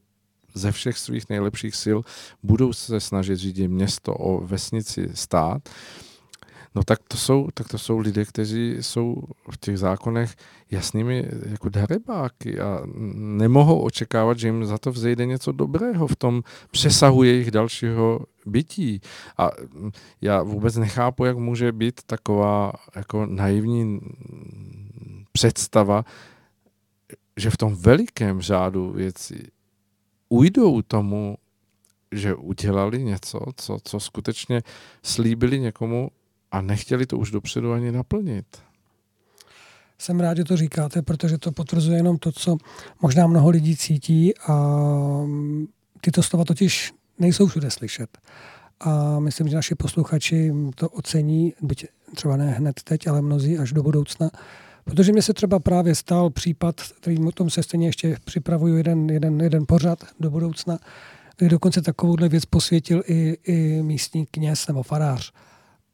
ze 0.54 0.72
všech 0.72 0.98
svých 0.98 1.28
nejlepších 1.28 1.74
sil 1.84 1.98
budou 2.42 2.72
se 2.72 3.00
snažit 3.00 3.36
řídit 3.36 3.68
město 3.68 4.14
o 4.14 4.46
vesnici 4.46 5.08
stát, 5.14 5.68
no 6.74 6.84
tak 6.84 6.98
to 7.08 7.16
jsou, 7.16 7.48
tak 7.54 7.68
to 7.68 7.78
jsou 7.78 7.98
lidé, 7.98 8.24
kteří 8.24 8.76
jsou 8.80 9.22
v 9.50 9.58
těch 9.60 9.78
zákonech 9.78 10.34
jasnými 10.70 11.28
jako 11.50 11.68
darebáky 11.68 12.60
a 12.60 12.80
nemohou 13.14 13.80
očekávat, 13.80 14.38
že 14.38 14.48
jim 14.48 14.64
za 14.64 14.78
to 14.78 14.92
vzejde 14.92 15.26
něco 15.26 15.52
dobrého 15.52 16.06
v 16.06 16.16
tom 16.16 16.42
přesahu 16.70 17.22
jejich 17.22 17.50
dalšího 17.50 18.20
bytí. 18.46 19.00
A 19.38 19.50
já 20.20 20.42
vůbec 20.42 20.76
nechápu, 20.76 21.24
jak 21.24 21.38
může 21.38 21.72
být 21.72 22.00
taková 22.06 22.72
jako 22.96 23.26
naivní 23.26 24.00
představa, 25.32 26.04
že 27.36 27.50
v 27.50 27.56
tom 27.56 27.74
velikém 27.74 28.40
řádu 28.40 28.90
věcí 28.92 29.48
ujdou 30.28 30.82
tomu, 30.82 31.36
že 32.12 32.34
udělali 32.34 33.02
něco, 33.04 33.40
co, 33.56 33.78
co 33.84 34.00
skutečně 34.00 34.62
slíbili 35.02 35.60
někomu 35.60 36.10
a 36.50 36.60
nechtěli 36.60 37.06
to 37.06 37.18
už 37.18 37.30
dopředu 37.30 37.72
ani 37.72 37.92
naplnit. 37.92 38.46
Jsem 39.98 40.20
rád, 40.20 40.36
že 40.36 40.44
to 40.44 40.56
říkáte, 40.56 41.02
protože 41.02 41.38
to 41.38 41.52
potvrzuje 41.52 41.98
jenom 41.98 42.18
to, 42.18 42.32
co 42.32 42.56
možná 43.02 43.26
mnoho 43.26 43.50
lidí 43.50 43.76
cítí 43.76 44.36
a 44.36 44.54
mm, 45.24 45.66
tyto 46.00 46.22
slova 46.22 46.44
totiž 46.44 46.92
nejsou 47.18 47.46
všude 47.46 47.70
slyšet. 47.70 48.18
A 48.80 49.20
myslím, 49.20 49.48
že 49.48 49.56
naši 49.56 49.74
posluchači 49.74 50.52
to 50.74 50.88
ocení, 50.88 51.54
byť 51.62 51.86
třeba 52.14 52.36
ne 52.36 52.50
hned 52.50 52.82
teď, 52.84 53.06
ale 53.06 53.22
mnozí 53.22 53.58
až 53.58 53.72
do 53.72 53.82
budoucna. 53.82 54.30
Protože 54.84 55.12
mně 55.12 55.22
se 55.22 55.34
třeba 55.34 55.58
právě 55.58 55.94
stal 55.94 56.30
případ, 56.30 56.80
který 57.00 57.18
o 57.18 57.32
tom 57.32 57.50
se 57.50 57.62
stejně 57.62 57.88
ještě 57.88 58.16
připravuju 58.24 58.76
jeden, 58.76 59.10
jeden, 59.10 59.40
jeden 59.40 59.64
pořad 59.68 59.98
do 60.20 60.30
budoucna, 60.30 60.78
kdy 61.36 61.48
dokonce 61.48 61.82
takovouhle 61.82 62.28
věc 62.28 62.44
posvětil 62.44 63.02
i, 63.06 63.36
i 63.44 63.82
místní 63.82 64.26
kněz 64.26 64.68
nebo 64.68 64.82
farář. 64.82 65.32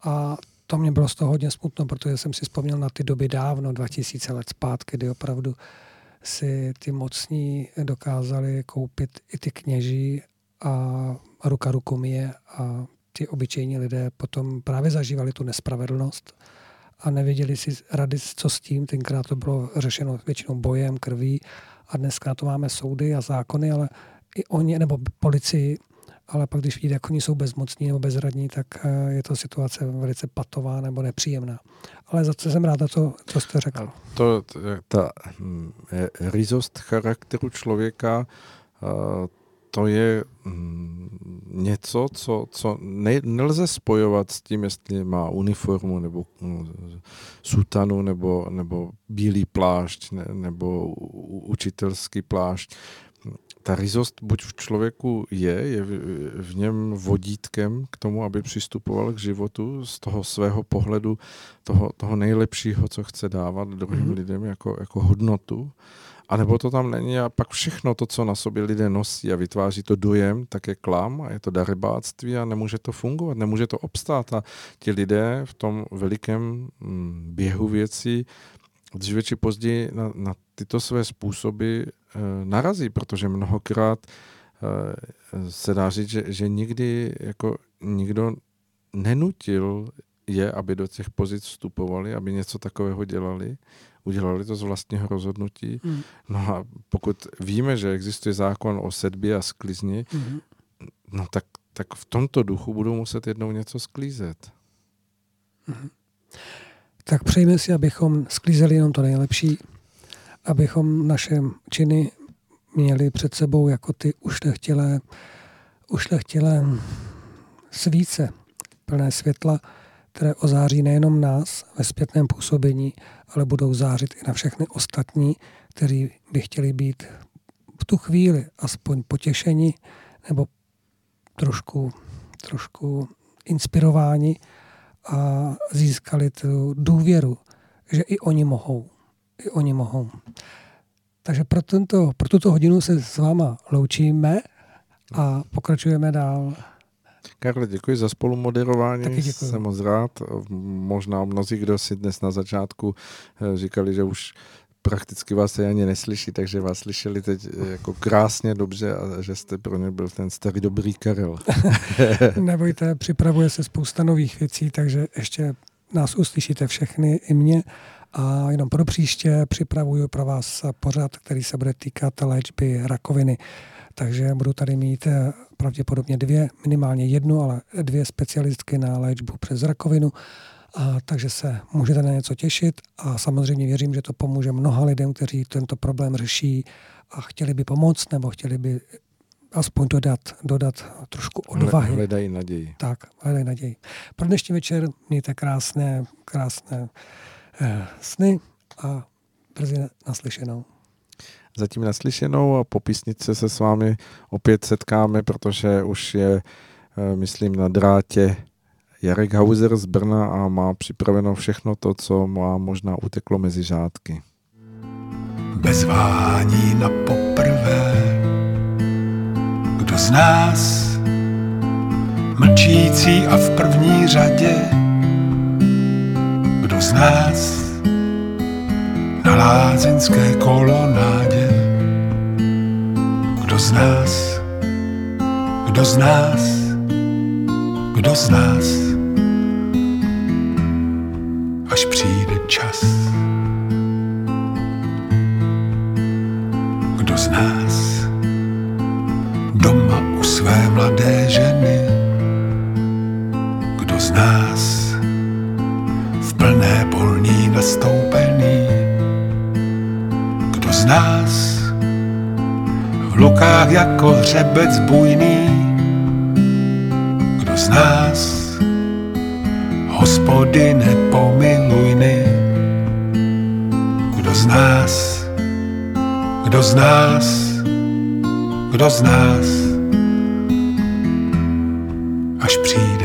A 0.03 0.37
to 0.67 0.79
mě 0.79 0.93
bylo 0.93 1.09
z 1.09 1.15
toho 1.15 1.31
hodně 1.31 1.51
smutno, 1.51 1.87
protože 1.87 2.17
jsem 2.17 2.33
si 2.33 2.41
vzpomněl 2.41 2.79
na 2.79 2.89
ty 2.93 3.05
doby 3.05 3.29
dávno, 3.29 3.73
2000 3.73 4.33
let 4.33 4.49
zpátky, 4.51 4.97
kdy 4.97 5.11
opravdu 5.11 5.55
si 6.23 6.73
ty 6.79 6.93
mocní 6.93 7.69
dokázali 7.83 8.63
koupit 8.67 9.11
i 9.33 9.39
ty 9.39 9.51
kněží 9.51 10.23
a 10.65 11.17
ruka 11.45 11.71
ruku 11.71 11.97
myje 11.97 12.35
a 12.49 12.87
ty 13.13 13.29
obyčejní 13.29 13.79
lidé 13.79 14.11
potom 14.17 14.63
právě 14.63 14.91
zažívali 14.91 15.33
tu 15.33 15.45
nespravedlnost 15.45 16.35
a 17.01 17.11
nevěděli 17.11 17.57
si 17.57 17.77
rady, 17.93 18.19
co 18.37 18.51
s 18.51 18.61
tím. 18.61 18.87
Tenkrát 18.87 19.27
to 19.27 19.37
bylo 19.37 19.71
řešeno 19.77 20.19
většinou 20.27 20.55
bojem, 20.55 20.99
krví 20.99 21.41
a 21.89 21.97
dneska 21.97 22.35
to 22.35 22.47
máme 22.47 22.69
soudy 22.69 23.15
a 23.15 23.21
zákony, 23.21 23.71
ale 23.71 23.89
i 24.37 24.45
oni, 24.45 24.79
nebo 24.79 24.99
policii, 25.21 25.79
ale 26.29 26.47
pak, 26.47 26.61
když 26.61 26.77
vidíte, 26.77 26.95
jak 26.95 27.11
oni 27.11 27.21
jsou 27.21 27.35
bezmocní 27.35 27.87
nebo 27.87 27.99
bezradní, 27.99 28.49
tak 28.49 28.67
eh, 28.85 29.13
je 29.13 29.23
to 29.23 29.37
situace 29.37 29.87
velice 29.87 30.27
patová 30.27 30.81
nebo 30.81 31.03
nepříjemná. 31.03 31.61
Ale 32.07 32.25
zase 32.25 32.51
jsem 32.51 32.65
rád 32.65 32.79
za 32.79 32.89
to, 32.89 33.15
co 33.27 33.41
jste 33.41 33.61
řekl. 33.61 33.89
To, 34.15 34.43
ta 34.89 35.11
hm, 35.41 35.73
rizost 36.21 36.79
charakteru 36.79 37.51
člověka, 37.51 38.27
to 39.77 39.87
je 39.87 40.25
hm, 40.45 41.19
něco, 41.51 42.07
co, 42.15 42.47
co 42.51 42.79
ne, 42.81 43.21
nelze 43.25 43.67
spojovat 43.67 44.31
s 44.31 44.43
tím, 44.43 44.65
jestli 44.65 45.05
má 45.05 45.31
uniformu 45.31 45.99
nebo 45.99 46.27
hm, 46.41 47.01
sutanu 47.43 48.03
nebo, 48.03 48.47
nebo 48.51 48.91
bílý 49.09 49.45
plášť 49.45 50.13
ne, 50.13 50.25
nebo 50.33 50.95
učitelský 51.45 52.23
plášť. 52.23 52.77
Ta 53.67 53.75
rizost 53.75 54.23
buď 54.23 54.43
v 54.43 54.55
člověku 54.55 55.27
je, 55.31 55.53
je 55.53 55.83
v, 56.35 56.57
něm 56.57 56.93
vodítkem 56.93 57.85
k 57.91 57.97
tomu, 57.97 58.25
aby 58.25 58.43
přistupoval 58.43 59.13
k 59.13 59.19
životu 59.19 59.87
z 59.87 60.01
toho 60.01 60.25
svého 60.25 60.63
pohledu, 60.63 61.19
toho, 61.65 61.91
toho 61.97 62.17
nejlepšího, 62.17 62.89
co 62.89 63.05
chce 63.05 63.29
dávat 63.29 63.69
druhým 63.69 64.07
mm-hmm. 64.07 64.17
lidem 64.17 64.45
jako, 64.45 64.77
jako 64.81 65.01
hodnotu, 65.01 65.71
a 66.29 66.37
nebo 66.37 66.59
to 66.59 66.71
tam 66.71 66.91
není 66.91 67.19
a 67.19 67.29
pak 67.29 67.51
všechno 67.51 67.95
to, 67.95 68.07
co 68.07 68.25
na 68.25 68.35
sobě 68.35 68.63
lidé 68.63 68.91
nosí 68.91 69.33
a 69.33 69.37
vytváří 69.37 69.83
to 69.83 69.97
dojem, 69.97 70.47
tak 70.49 70.67
je 70.67 70.75
klam 70.75 71.21
a 71.21 71.33
je 71.33 71.41
to 71.41 71.51
darebáctví 71.51 72.37
a 72.37 72.45
nemůže 72.45 72.79
to 72.79 72.93
fungovat, 72.93 73.37
nemůže 73.37 73.67
to 73.67 73.79
obstát 73.79 74.33
a 74.33 74.43
ti 74.79 74.91
lidé 74.91 75.43
v 75.45 75.55
tom 75.55 75.85
velikém 75.91 76.69
mm, 76.81 77.23
běhu 77.35 77.69
věcí 77.69 78.27
dříve 78.95 79.23
či 79.23 79.37
později 79.37 79.91
na, 79.93 80.13
na 80.15 80.35
tyto 80.55 80.81
své 80.81 81.05
způsoby 81.05 81.83
narazí, 82.45 82.91
protože 82.91 83.29
mnohokrát 83.29 84.07
e, 84.07 85.51
se 85.51 85.75
dá 85.75 85.91
říct, 85.91 86.09
že, 86.09 86.25
že 86.27 86.49
nikdy 86.49 87.15
jako 87.21 87.57
nikdo 87.81 88.33
nenutil 88.93 89.89
je, 90.27 90.53
aby 90.53 90.77
do 90.77 90.87
těch 90.87 91.11
pozic 91.11 91.45
vstupovali, 91.45 92.15
aby 92.15 92.33
něco 92.33 92.59
takového 92.59 93.05
dělali 93.05 93.57
udělali 94.07 94.45
to 94.45 94.57
z 94.57 94.63
vlastního 94.63 95.09
rozhodnutí. 95.09 95.81
Mm. 95.85 96.03
No 96.29 96.39
a 96.39 96.65
pokud 96.89 97.27
víme, 97.41 97.77
že 97.77 97.93
existuje 97.93 98.33
zákon 98.33 98.81
o 98.83 98.91
sedbě 98.91 99.37
a 99.37 99.43
sklizni, 99.43 100.07
mm. 100.13 100.41
no 101.13 101.27
tak, 101.31 101.45
tak 101.73 101.95
v 101.95 102.05
tomto 102.05 102.43
duchu 102.43 102.75
budou 102.75 102.95
muset 102.95 103.27
jednou 103.27 103.53
něco 103.53 103.79
sklízet. 103.79 104.53
Mm. 105.67 105.89
Tak 107.05 107.25
přejme 107.25 107.59
si, 107.59 107.73
abychom 107.73 108.27
sklízeli 108.29 108.75
jenom 108.75 108.93
to 108.93 109.03
nejlepší, 109.03 109.59
abychom 110.47 111.09
naše 111.09 111.41
činy 111.71 112.11
měli 112.77 113.11
před 113.11 113.35
sebou 113.35 113.69
jako 113.69 113.93
ty 113.93 114.15
ušlechtilé, 114.21 115.01
ušlechtilé 115.89 116.65
svíce 117.71 118.29
plné 118.87 119.13
světla, 119.13 119.61
které 120.13 120.35
ozáří 120.35 120.83
nejenom 120.83 121.21
nás 121.21 121.65
ve 121.79 121.85
zpětném 121.85 122.27
působení, 122.27 122.95
ale 123.29 123.45
budou 123.45 123.75
zářit 123.75 124.15
i 124.15 124.27
na 124.27 124.33
všechny 124.33 124.67
ostatní, 124.69 125.37
kteří 125.69 126.11
by 126.33 126.41
chtěli 126.41 126.73
být 126.73 127.03
v 127.81 127.85
tu 127.85 127.97
chvíli 127.97 128.47
aspoň 128.59 129.03
potěšeni 129.09 129.75
nebo 130.29 130.47
trošku, 131.37 131.93
trošku 132.49 133.09
inspirováni 133.45 134.37
a 135.07 135.17
získali 135.73 136.31
tu 136.31 136.75
důvěru, 136.75 137.39
že 137.93 138.03
i 138.03 138.19
oni 138.19 138.45
mohou. 138.45 138.96
I 139.45 139.51
oni 139.51 139.73
mohou. 139.73 140.11
Takže 141.23 141.45
pro, 141.45 141.63
tento, 141.63 142.11
pro 142.17 142.29
tuto 142.29 142.51
hodinu 142.51 142.81
se 142.81 143.03
s 143.03 143.19
váma 143.19 143.57
loučíme 143.73 144.39
a 145.15 145.43
pokračujeme 145.55 146.13
dál. 146.13 146.55
Karle, 147.39 147.67
děkuji 147.67 147.97
za 147.97 148.09
spolumoderování, 148.09 149.03
Taky 149.03 149.23
děkuji. 149.23 149.51
jsem 149.51 149.63
moc 149.63 149.81
rád. 149.81 150.11
Možná 150.51 151.25
mnozí, 151.25 151.57
kdo 151.57 151.79
si 151.79 151.97
dnes 151.97 152.21
na 152.21 152.31
začátku 152.31 152.95
eh, 153.41 153.57
říkali, 153.57 153.95
že 153.95 154.03
už 154.03 154.33
prakticky 154.83 155.35
vás 155.35 155.53
se 155.53 155.67
ani 155.69 155.87
neslyší, 155.87 156.33
takže 156.33 156.61
vás 156.61 156.79
slyšeli 156.79 157.23
teď 157.23 157.47
eh, 157.47 157.67
jako 157.71 157.93
krásně 157.95 158.55
dobře 158.55 158.95
a 158.95 159.23
že 159.23 159.37
jste 159.37 159.59
pro 159.59 159.77
ně 159.79 159.91
byl 159.91 160.09
ten 160.09 160.31
starý 160.31 160.61
dobrý 160.61 160.95
Karel. 160.95 161.39
Nebojte, 162.41 162.95
připravuje 162.95 163.51
se 163.51 163.65
spousta 163.65 164.03
nových 164.03 164.41
věcí, 164.41 164.71
takže 164.71 165.07
ještě 165.17 165.55
nás 165.93 166.15
uslyšíte 166.15 166.67
všechny 166.67 167.15
i 167.17 167.35
mě. 167.35 167.63
A 168.19 168.51
jenom 168.51 168.69
pro 168.69 168.85
příště 168.85 169.47
připravuju 169.49 170.09
pro 170.09 170.25
vás 170.25 170.65
pořad, 170.81 171.17
který 171.17 171.43
se 171.43 171.57
bude 171.57 171.75
týkat 171.75 172.21
léčby 172.21 172.81
rakoviny. 172.85 173.39
Takže 173.95 174.35
budu 174.35 174.53
tady 174.53 174.77
mít 174.77 175.07
eh, 175.07 175.33
pravděpodobně 175.57 176.17
dvě, 176.17 176.49
minimálně 176.65 177.07
jednu, 177.07 177.43
ale 177.43 177.61
dvě 177.83 178.05
specialistky 178.05 178.79
na 178.79 178.99
léčbu 178.99 179.35
přes 179.41 179.63
rakovinu. 179.63 180.13
A, 180.77 180.97
takže 181.05 181.31
se 181.31 181.61
můžete 181.73 182.03
na 182.03 182.11
něco 182.11 182.35
těšit 182.35 182.81
a 182.99 183.19
samozřejmě 183.19 183.67
věřím, 183.67 183.95
že 183.95 184.03
to 184.03 184.13
pomůže 184.13 184.53
mnoha 184.53 184.85
lidem, 184.85 185.13
kteří 185.13 185.45
tento 185.45 185.77
problém 185.77 186.17
řeší 186.17 186.65
a 187.11 187.21
chtěli 187.21 187.55
by 187.55 187.65
pomoct 187.65 188.13
nebo 188.13 188.31
chtěli 188.31 188.59
by 188.59 188.81
aspoň 189.53 189.87
dodat, 189.89 190.21
dodat 190.45 190.85
trošku 191.09 191.43
odvahy. 191.49 191.95
Hledají 191.95 192.29
naději. 192.29 192.75
Tak, 192.79 192.99
hledají 193.21 193.45
naději. 193.45 193.77
Pro 194.17 194.27
dnešní 194.27 194.53
večer 194.53 194.89
mějte 195.09 195.35
krásné, 195.35 196.05
krásné 196.25 196.89
sny 198.01 198.41
a 198.83 199.07
brzy 199.55 199.89
naslyšenou 200.07 200.65
zatím 201.57 201.85
naslyšenou 201.85 202.57
a 202.57 202.65
po 202.65 202.81
písnice 202.81 203.35
se 203.35 203.49
s 203.49 203.61
vámi 203.61 203.97
opět 204.31 204.65
setkáme, 204.65 205.23
protože 205.23 205.83
už 205.83 206.15
je, 206.15 206.43
eh, 206.97 207.17
myslím, 207.17 207.57
na 207.57 207.69
drátě 207.69 208.37
Jarek 209.03 209.35
Hauser 209.35 209.77
z 209.77 209.87
Brna 209.87 210.27
a 210.27 210.49
má 210.49 210.75
připraveno 210.75 211.35
všechno 211.35 211.77
to, 211.77 211.95
co 211.95 212.27
má 212.27 212.59
možná 212.59 212.97
uteklo 213.03 213.39
mezi 213.39 213.63
žádky. 213.63 214.23
Bez 215.57 215.85
vání 215.85 216.75
na 216.75 216.89
poprvé, 216.89 217.95
kdo 219.77 219.99
z 219.99 220.11
nás 220.11 220.87
mlčící 222.39 223.27
a 223.27 223.37
v 223.37 223.57
první 223.57 224.07
řadě, 224.07 224.86
kdo 226.67 226.81
z 226.81 226.93
nás 226.93 227.41
na 229.25 229.35
lázeňské 229.37 230.35
kolonádě. 230.35 231.47
Kdo 233.45 233.59
z 233.59 233.73
nás, 233.73 234.41
kdo 235.67 235.85
z 235.85 235.97
nás, 235.97 236.43
kdo 237.95 238.15
z 238.15 238.31
nás, 238.31 238.67
až 241.71 241.85
přijde 241.87 242.35
čas. 242.47 242.83
Kdo 246.99 247.15
z 247.19 247.29
nás 247.29 247.75
doma 249.55 250.03
u 250.19 250.23
své 250.23 250.71
mladé 250.71 251.31
ženy, 251.31 251.79
kdo 253.79 254.01
z 254.01 254.11
nás 254.11 254.86
plné 256.47 256.87
polní 256.95 257.51
nastoupený, 257.51 258.71
nás 260.87 261.59
v 263.11 263.15
lukách 263.17 263.71
jako 263.71 264.09
hřebec 264.11 264.79
bujný. 264.79 265.51
Kdo 267.39 267.57
z 267.57 267.69
nás 267.69 268.19
hospody 269.89 270.75
nepomilujny? 270.75 272.23
Kdo 274.17 274.35
z 274.35 274.47
nás, 274.47 275.25
kdo 276.45 276.63
z 276.63 276.75
nás, 276.75 277.27
kdo 278.71 278.91
z 278.91 279.03
nás, 279.03 279.47
až 282.41 282.57
přijde 282.57 282.96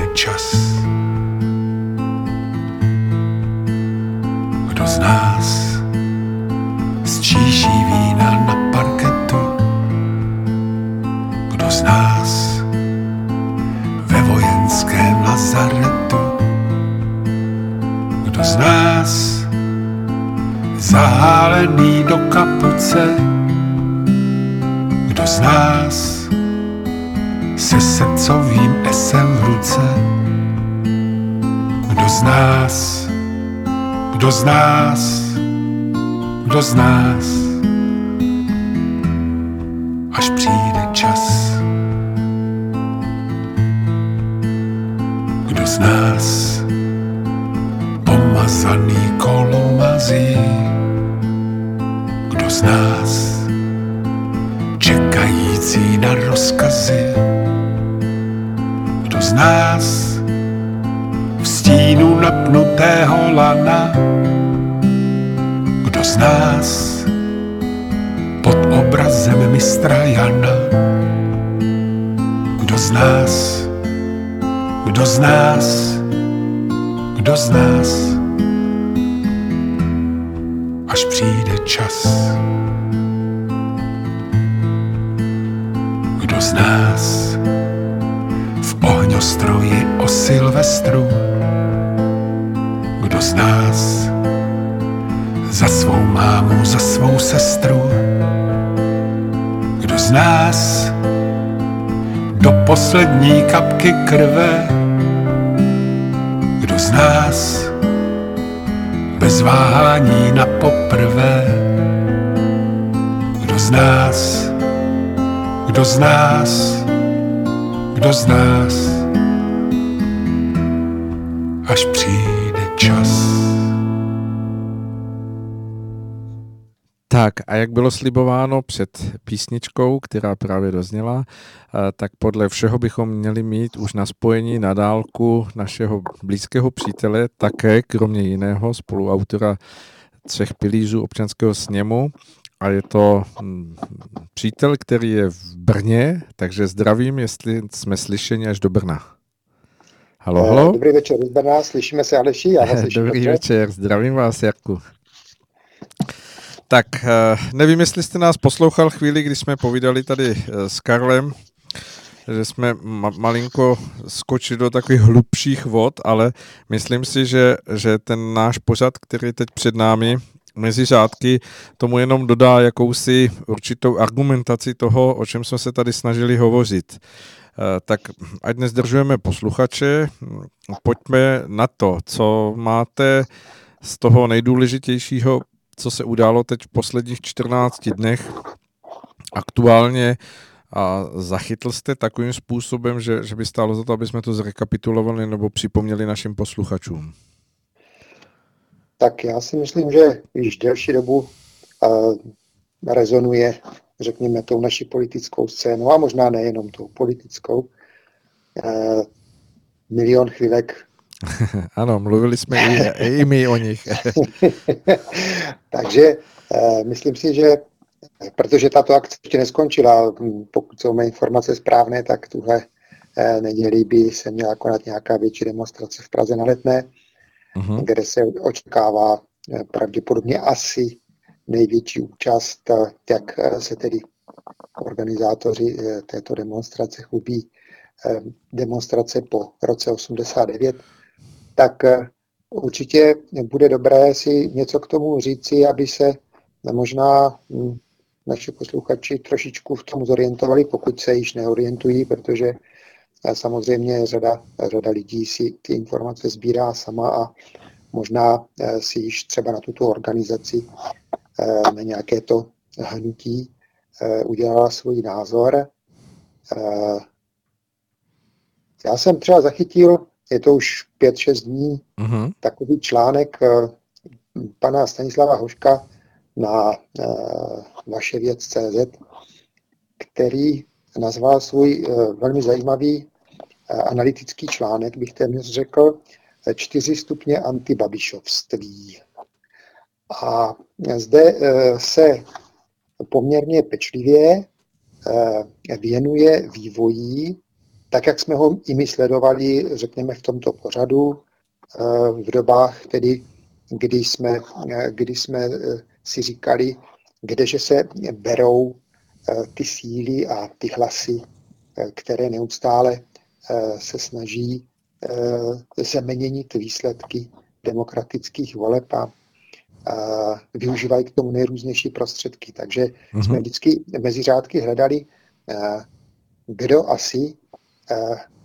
kdo 36.72 37.11
slibováno 128.02 128.62
před 128.62 128.90
písničkou, 129.24 130.00
která 130.00 130.36
právě 130.36 130.72
dozněla, 130.72 131.24
eh, 131.26 131.92
tak 131.96 132.12
podle 132.20 132.50
všeho 132.50 132.80
bychom 132.80 133.10
měli 133.10 133.44
mít 133.44 133.78
už 133.78 133.94
na 133.94 134.06
spojení 134.06 134.60
na 134.60 134.74
dálku 134.74 135.48
našeho 135.56 136.02
blízkého 136.24 136.72
přítele, 136.72 137.30
také 137.38 137.82
kromě 137.82 138.22
jiného 138.22 138.74
spoluautora 138.74 139.58
třech 140.28 140.54
pilířů 140.54 141.04
občanského 141.04 141.56
sněmu 141.56 142.10
a 142.60 142.70
je 142.70 142.82
to 142.82 143.24
hm, 143.42 143.76
přítel, 144.34 144.76
který 144.80 145.12
je 145.12 145.30
v 145.30 145.56
Brně, 145.56 146.22
takže 146.36 146.68
zdravím, 146.68 147.20
jestli 147.20 147.62
jsme 147.74 147.98
slyšeni 147.98 148.48
až 148.48 148.60
do 148.60 148.70
Brna. 148.70 149.04
Halo, 150.20 150.44
halo. 150.44 150.70
Eh, 150.70 150.74
Dobrý 150.74 150.92
večer 150.92 151.18
z 151.26 151.30
Brna, 151.30 151.64
slyšíme 151.64 152.04
se 152.04 152.18
Aleši, 152.18 152.54
já 152.54 152.66
vás 152.66 152.80
slyším 152.80 153.04
Dobrý 153.06 153.20
dobře. 153.20 153.32
večer, 153.32 153.72
zdravím 153.72 154.14
vás, 154.14 154.44
Jarku. 154.44 154.80
Tak, 156.72 156.88
eh, 157.04 157.38
nevím, 157.54 157.80
jestli 157.80 158.04
jste 158.04 158.20
nás 158.20 158.38
poslouchal 158.38 158.90
chvíli, 158.90 159.24
kdy 159.24 159.36
jsme 159.36 159.56
povídali 159.58 160.04
tady 160.04 160.32
eh, 160.32 160.70
s 160.70 160.80
Karlem, 160.80 161.34
že 162.28 162.46
jsme 162.46 162.74
ma- 162.74 163.20
malinko 163.20 163.78
skočili 164.08 164.58
do 164.58 164.70
takových 164.70 165.02
hlubších 165.02 165.66
vod, 165.66 165.94
ale 166.06 166.34
myslím 166.70 167.06
si, 167.06 167.26
že, 167.26 167.58
že 167.76 167.98
ten 167.98 168.34
náš 168.34 168.58
pořad, 168.58 168.98
který 168.98 169.34
teď 169.34 169.48
před 169.54 169.76
námi, 169.76 170.18
mezi 170.56 170.86
řádky, 170.86 171.40
tomu 171.78 172.00
jenom 172.00 172.28
dodá 172.28 172.60
jakousi 172.60 173.32
určitou 173.48 173.98
argumentaci 173.98 174.74
toho, 174.74 175.16
o 175.16 175.26
čem 175.26 175.44
jsme 175.44 175.58
se 175.58 175.72
tady 175.72 175.94
snažili 175.94 176.38
hovořit. 176.38 177.00
Eh, 177.00 177.80
Tak 177.86 178.02
ať 178.44 178.58
nezdržujeme 178.58 179.18
posluchače, 179.18 180.08
pojďme 180.84 181.44
na 181.48 181.68
to, 181.68 181.98
co 182.06 182.54
máte 182.56 183.24
z 183.82 183.98
toho 184.00 184.28
nejdůležitějšího, 184.28 185.42
co 185.76 185.92
se 185.92 186.04
událo 186.04 186.44
teď 186.44 186.62
v 186.64 186.68
posledních 186.68 187.22
14 187.22 187.90
dnech 187.90 188.32
aktuálně 189.34 190.18
a 190.74 191.06
zachytl 191.16 191.72
jste 191.72 191.96
takovým 191.96 192.34
způsobem, 192.34 193.00
že, 193.00 193.24
že 193.24 193.36
by 193.36 193.46
stálo 193.46 193.76
za 193.76 193.84
to, 193.84 193.94
aby 193.94 194.08
jsme 194.08 194.22
to 194.22 194.34
zrekapitulovali 194.34 195.28
nebo 195.28 195.50
připomněli 195.50 196.06
našim 196.06 196.36
posluchačům. 196.36 197.14
Tak 198.98 199.24
já 199.24 199.42
si 199.42 199.58
myslím, 199.58 199.92
že 199.92 200.22
již 200.34 200.58
delší 200.58 200.94
dobu 200.94 201.30
uh, 201.84 202.16
rezonuje, 202.88 203.60
řekněme, 204.00 204.44
tou 204.44 204.62
naší 204.62 204.86
politickou 204.86 205.48
scénou, 205.48 205.92
a 205.92 205.98
možná 205.98 206.30
nejenom 206.30 206.70
tou 206.70 206.88
politickou, 206.88 207.60
uh, 208.64 209.04
milion 209.90 210.30
chvílek 210.30 210.86
Ano, 211.76 212.00
mluvili 212.00 212.38
jsme 212.38 212.76
i, 213.00 213.06
i 213.22 213.26
my 213.26 213.48
o 213.48 213.58
nich. 213.58 213.88
Takže 215.70 216.18
eh, 216.54 216.84
myslím 216.84 217.16
si, 217.16 217.34
že 217.34 217.58
protože 218.36 218.70
tato 218.70 218.94
akce 218.94 219.18
ještě 219.24 219.38
neskončila, 219.38 220.14
pokud 220.52 220.80
jsou 220.82 220.94
mé 220.94 221.06
informace 221.06 221.56
správné, 221.56 222.04
tak 222.04 222.28
tuhle 222.28 222.66
eh, 223.18 223.42
neděli 223.42 223.84
by 223.84 223.98
se 224.12 224.32
měla 224.32 224.56
konat 224.56 224.86
nějaká 224.86 225.18
větší 225.18 225.46
demonstrace 225.46 226.04
v 226.04 226.10
Praze 226.10 226.36
na 226.36 226.44
Letné, 226.44 226.84
Mhm. 227.58 227.86
kde 227.86 228.04
se 228.06 228.22
očekává 228.42 229.22
eh, 229.54 229.64
pravděpodobně 229.64 230.40
asi 230.40 230.98
největší 231.48 232.02
účast, 232.02 232.70
eh, 232.70 232.92
jak 233.10 233.40
eh, 233.40 233.62
se 233.62 233.76
tedy 233.76 234.00
organizátoři 234.86 235.78
eh, 235.80 236.02
této 236.02 236.36
demonstrace 236.36 237.02
chlubí 237.02 237.50
eh, 238.06 238.22
demonstrace 238.54 239.22
po 239.22 239.50
roce 239.64 239.92
89, 239.92 240.76
tak 241.56 241.84
eh, 241.84 242.10
určitě 242.50 243.16
bude 243.44 243.70
dobré 243.70 244.14
si 244.14 244.52
něco 244.54 244.80
k 244.80 244.88
tomu 244.88 245.20
říci, 245.20 245.66
aby 245.66 245.88
se 245.88 246.14
možná 246.74 247.40
hm, 247.50 247.78
naši 248.28 248.52
posluchači 248.52 249.20
trošičku 249.20 249.76
v 249.76 249.84
tom 249.84 250.06
zorientovali, 250.06 250.66
pokud 250.66 251.00
se 251.00 251.14
již 251.14 251.34
neorientují, 251.34 252.06
protože 252.06 252.54
eh, 253.26 253.36
samozřejmě 253.36 254.06
řada, 254.06 254.44
řada 254.72 254.92
lidí 254.92 255.26
si 255.26 255.58
ty 255.62 255.74
informace 255.74 256.30
sbírá 256.30 256.74
sama 256.74 257.10
a 257.10 257.32
možná 257.94 258.46
eh, 258.60 258.82
si 258.82 259.00
již 259.00 259.24
třeba 259.24 259.52
na 259.52 259.60
tuto 259.60 259.88
organizaci, 259.88 260.70
na 261.76 261.82
nějaké 261.82 262.22
to 262.22 262.46
hnutí 262.78 263.52
udělala 264.26 264.70
svůj 264.70 265.02
názor. 265.02 265.68
Já 268.86 268.98
jsem 268.98 269.20
třeba 269.20 269.42
zachytil, 269.42 270.08
je 270.32 270.40
to 270.40 270.56
už 270.56 270.86
5-6 271.00 271.44
dní, 271.44 271.82
Mhm. 272.00 272.32
takový 272.40 272.80
článek 272.80 273.38
eh, 273.42 273.48
pana 274.60 274.88
Stanislava 274.88 275.36
Hoška 275.36 275.88
na 276.36 276.72
eh, 276.74 277.06
vaše 277.88 278.20
věc.cz, 278.20 278.98
který 279.98 280.64
nazval 281.00 281.40
svůj 281.40 281.86
eh, 281.88 282.14
velmi 282.14 282.42
zajímavý 282.42 283.08
analytický 283.86 284.48
článek, 284.48 284.98
bych 284.98 285.14
téměř 285.14 285.46
řekl, 285.46 285.98
čtyři 286.56 286.96
stupně 286.96 287.40
antibabišovství. 287.40 289.00
A 290.24 290.56
zde 290.98 291.36
se 291.78 292.24
poměrně 293.10 293.64
pečlivě 293.64 294.46
věnuje 295.80 296.50
vývoji, 296.50 297.36
tak 297.92 298.08
jak 298.08 298.20
jsme 298.20 298.36
ho 298.36 298.58
i 298.68 298.76
my 298.76 298.88
sledovali, 298.88 299.70
řekněme, 299.74 300.16
v 300.16 300.22
tomto 300.22 300.54
pořadu, 300.54 301.20
eh, 301.80 302.12
v 302.12 302.32
dobách 302.32 302.86
tedy, 302.86 303.24
kdy 303.70 303.98
jsme, 303.98 304.40
eh, 304.72 304.92
kdy 304.92 305.16
jsme 305.16 305.40
eh, 305.46 305.82
si 306.04 306.22
říkali, 306.22 306.76
kdeže 307.22 307.60
se 307.60 307.84
berou 308.12 308.76
ty 309.54 309.64
síly 309.64 310.28
a 310.28 310.50
ty 310.58 310.68
hlasy, 310.68 311.22
které 311.94 312.30
neustále 312.30 313.02
se 313.78 314.00
snaží 314.00 314.66
zeměnit 315.78 316.54
výsledky 316.54 317.30
demokratických 317.64 318.56
voleb 318.56 318.94
a 318.94 319.12
využívají 320.54 321.06
k 321.06 321.12
tomu 321.12 321.32
nejrůznější 321.32 321.90
prostředky. 321.90 322.52
Takže 322.52 322.88
Mhm. 323.14 323.24
jsme 323.24 323.40
vždycky 323.40 323.84
mezi 324.00 324.24
řádky 324.24 324.60
hledali, 324.60 325.06
kdo 326.48 326.90
asi 326.90 327.34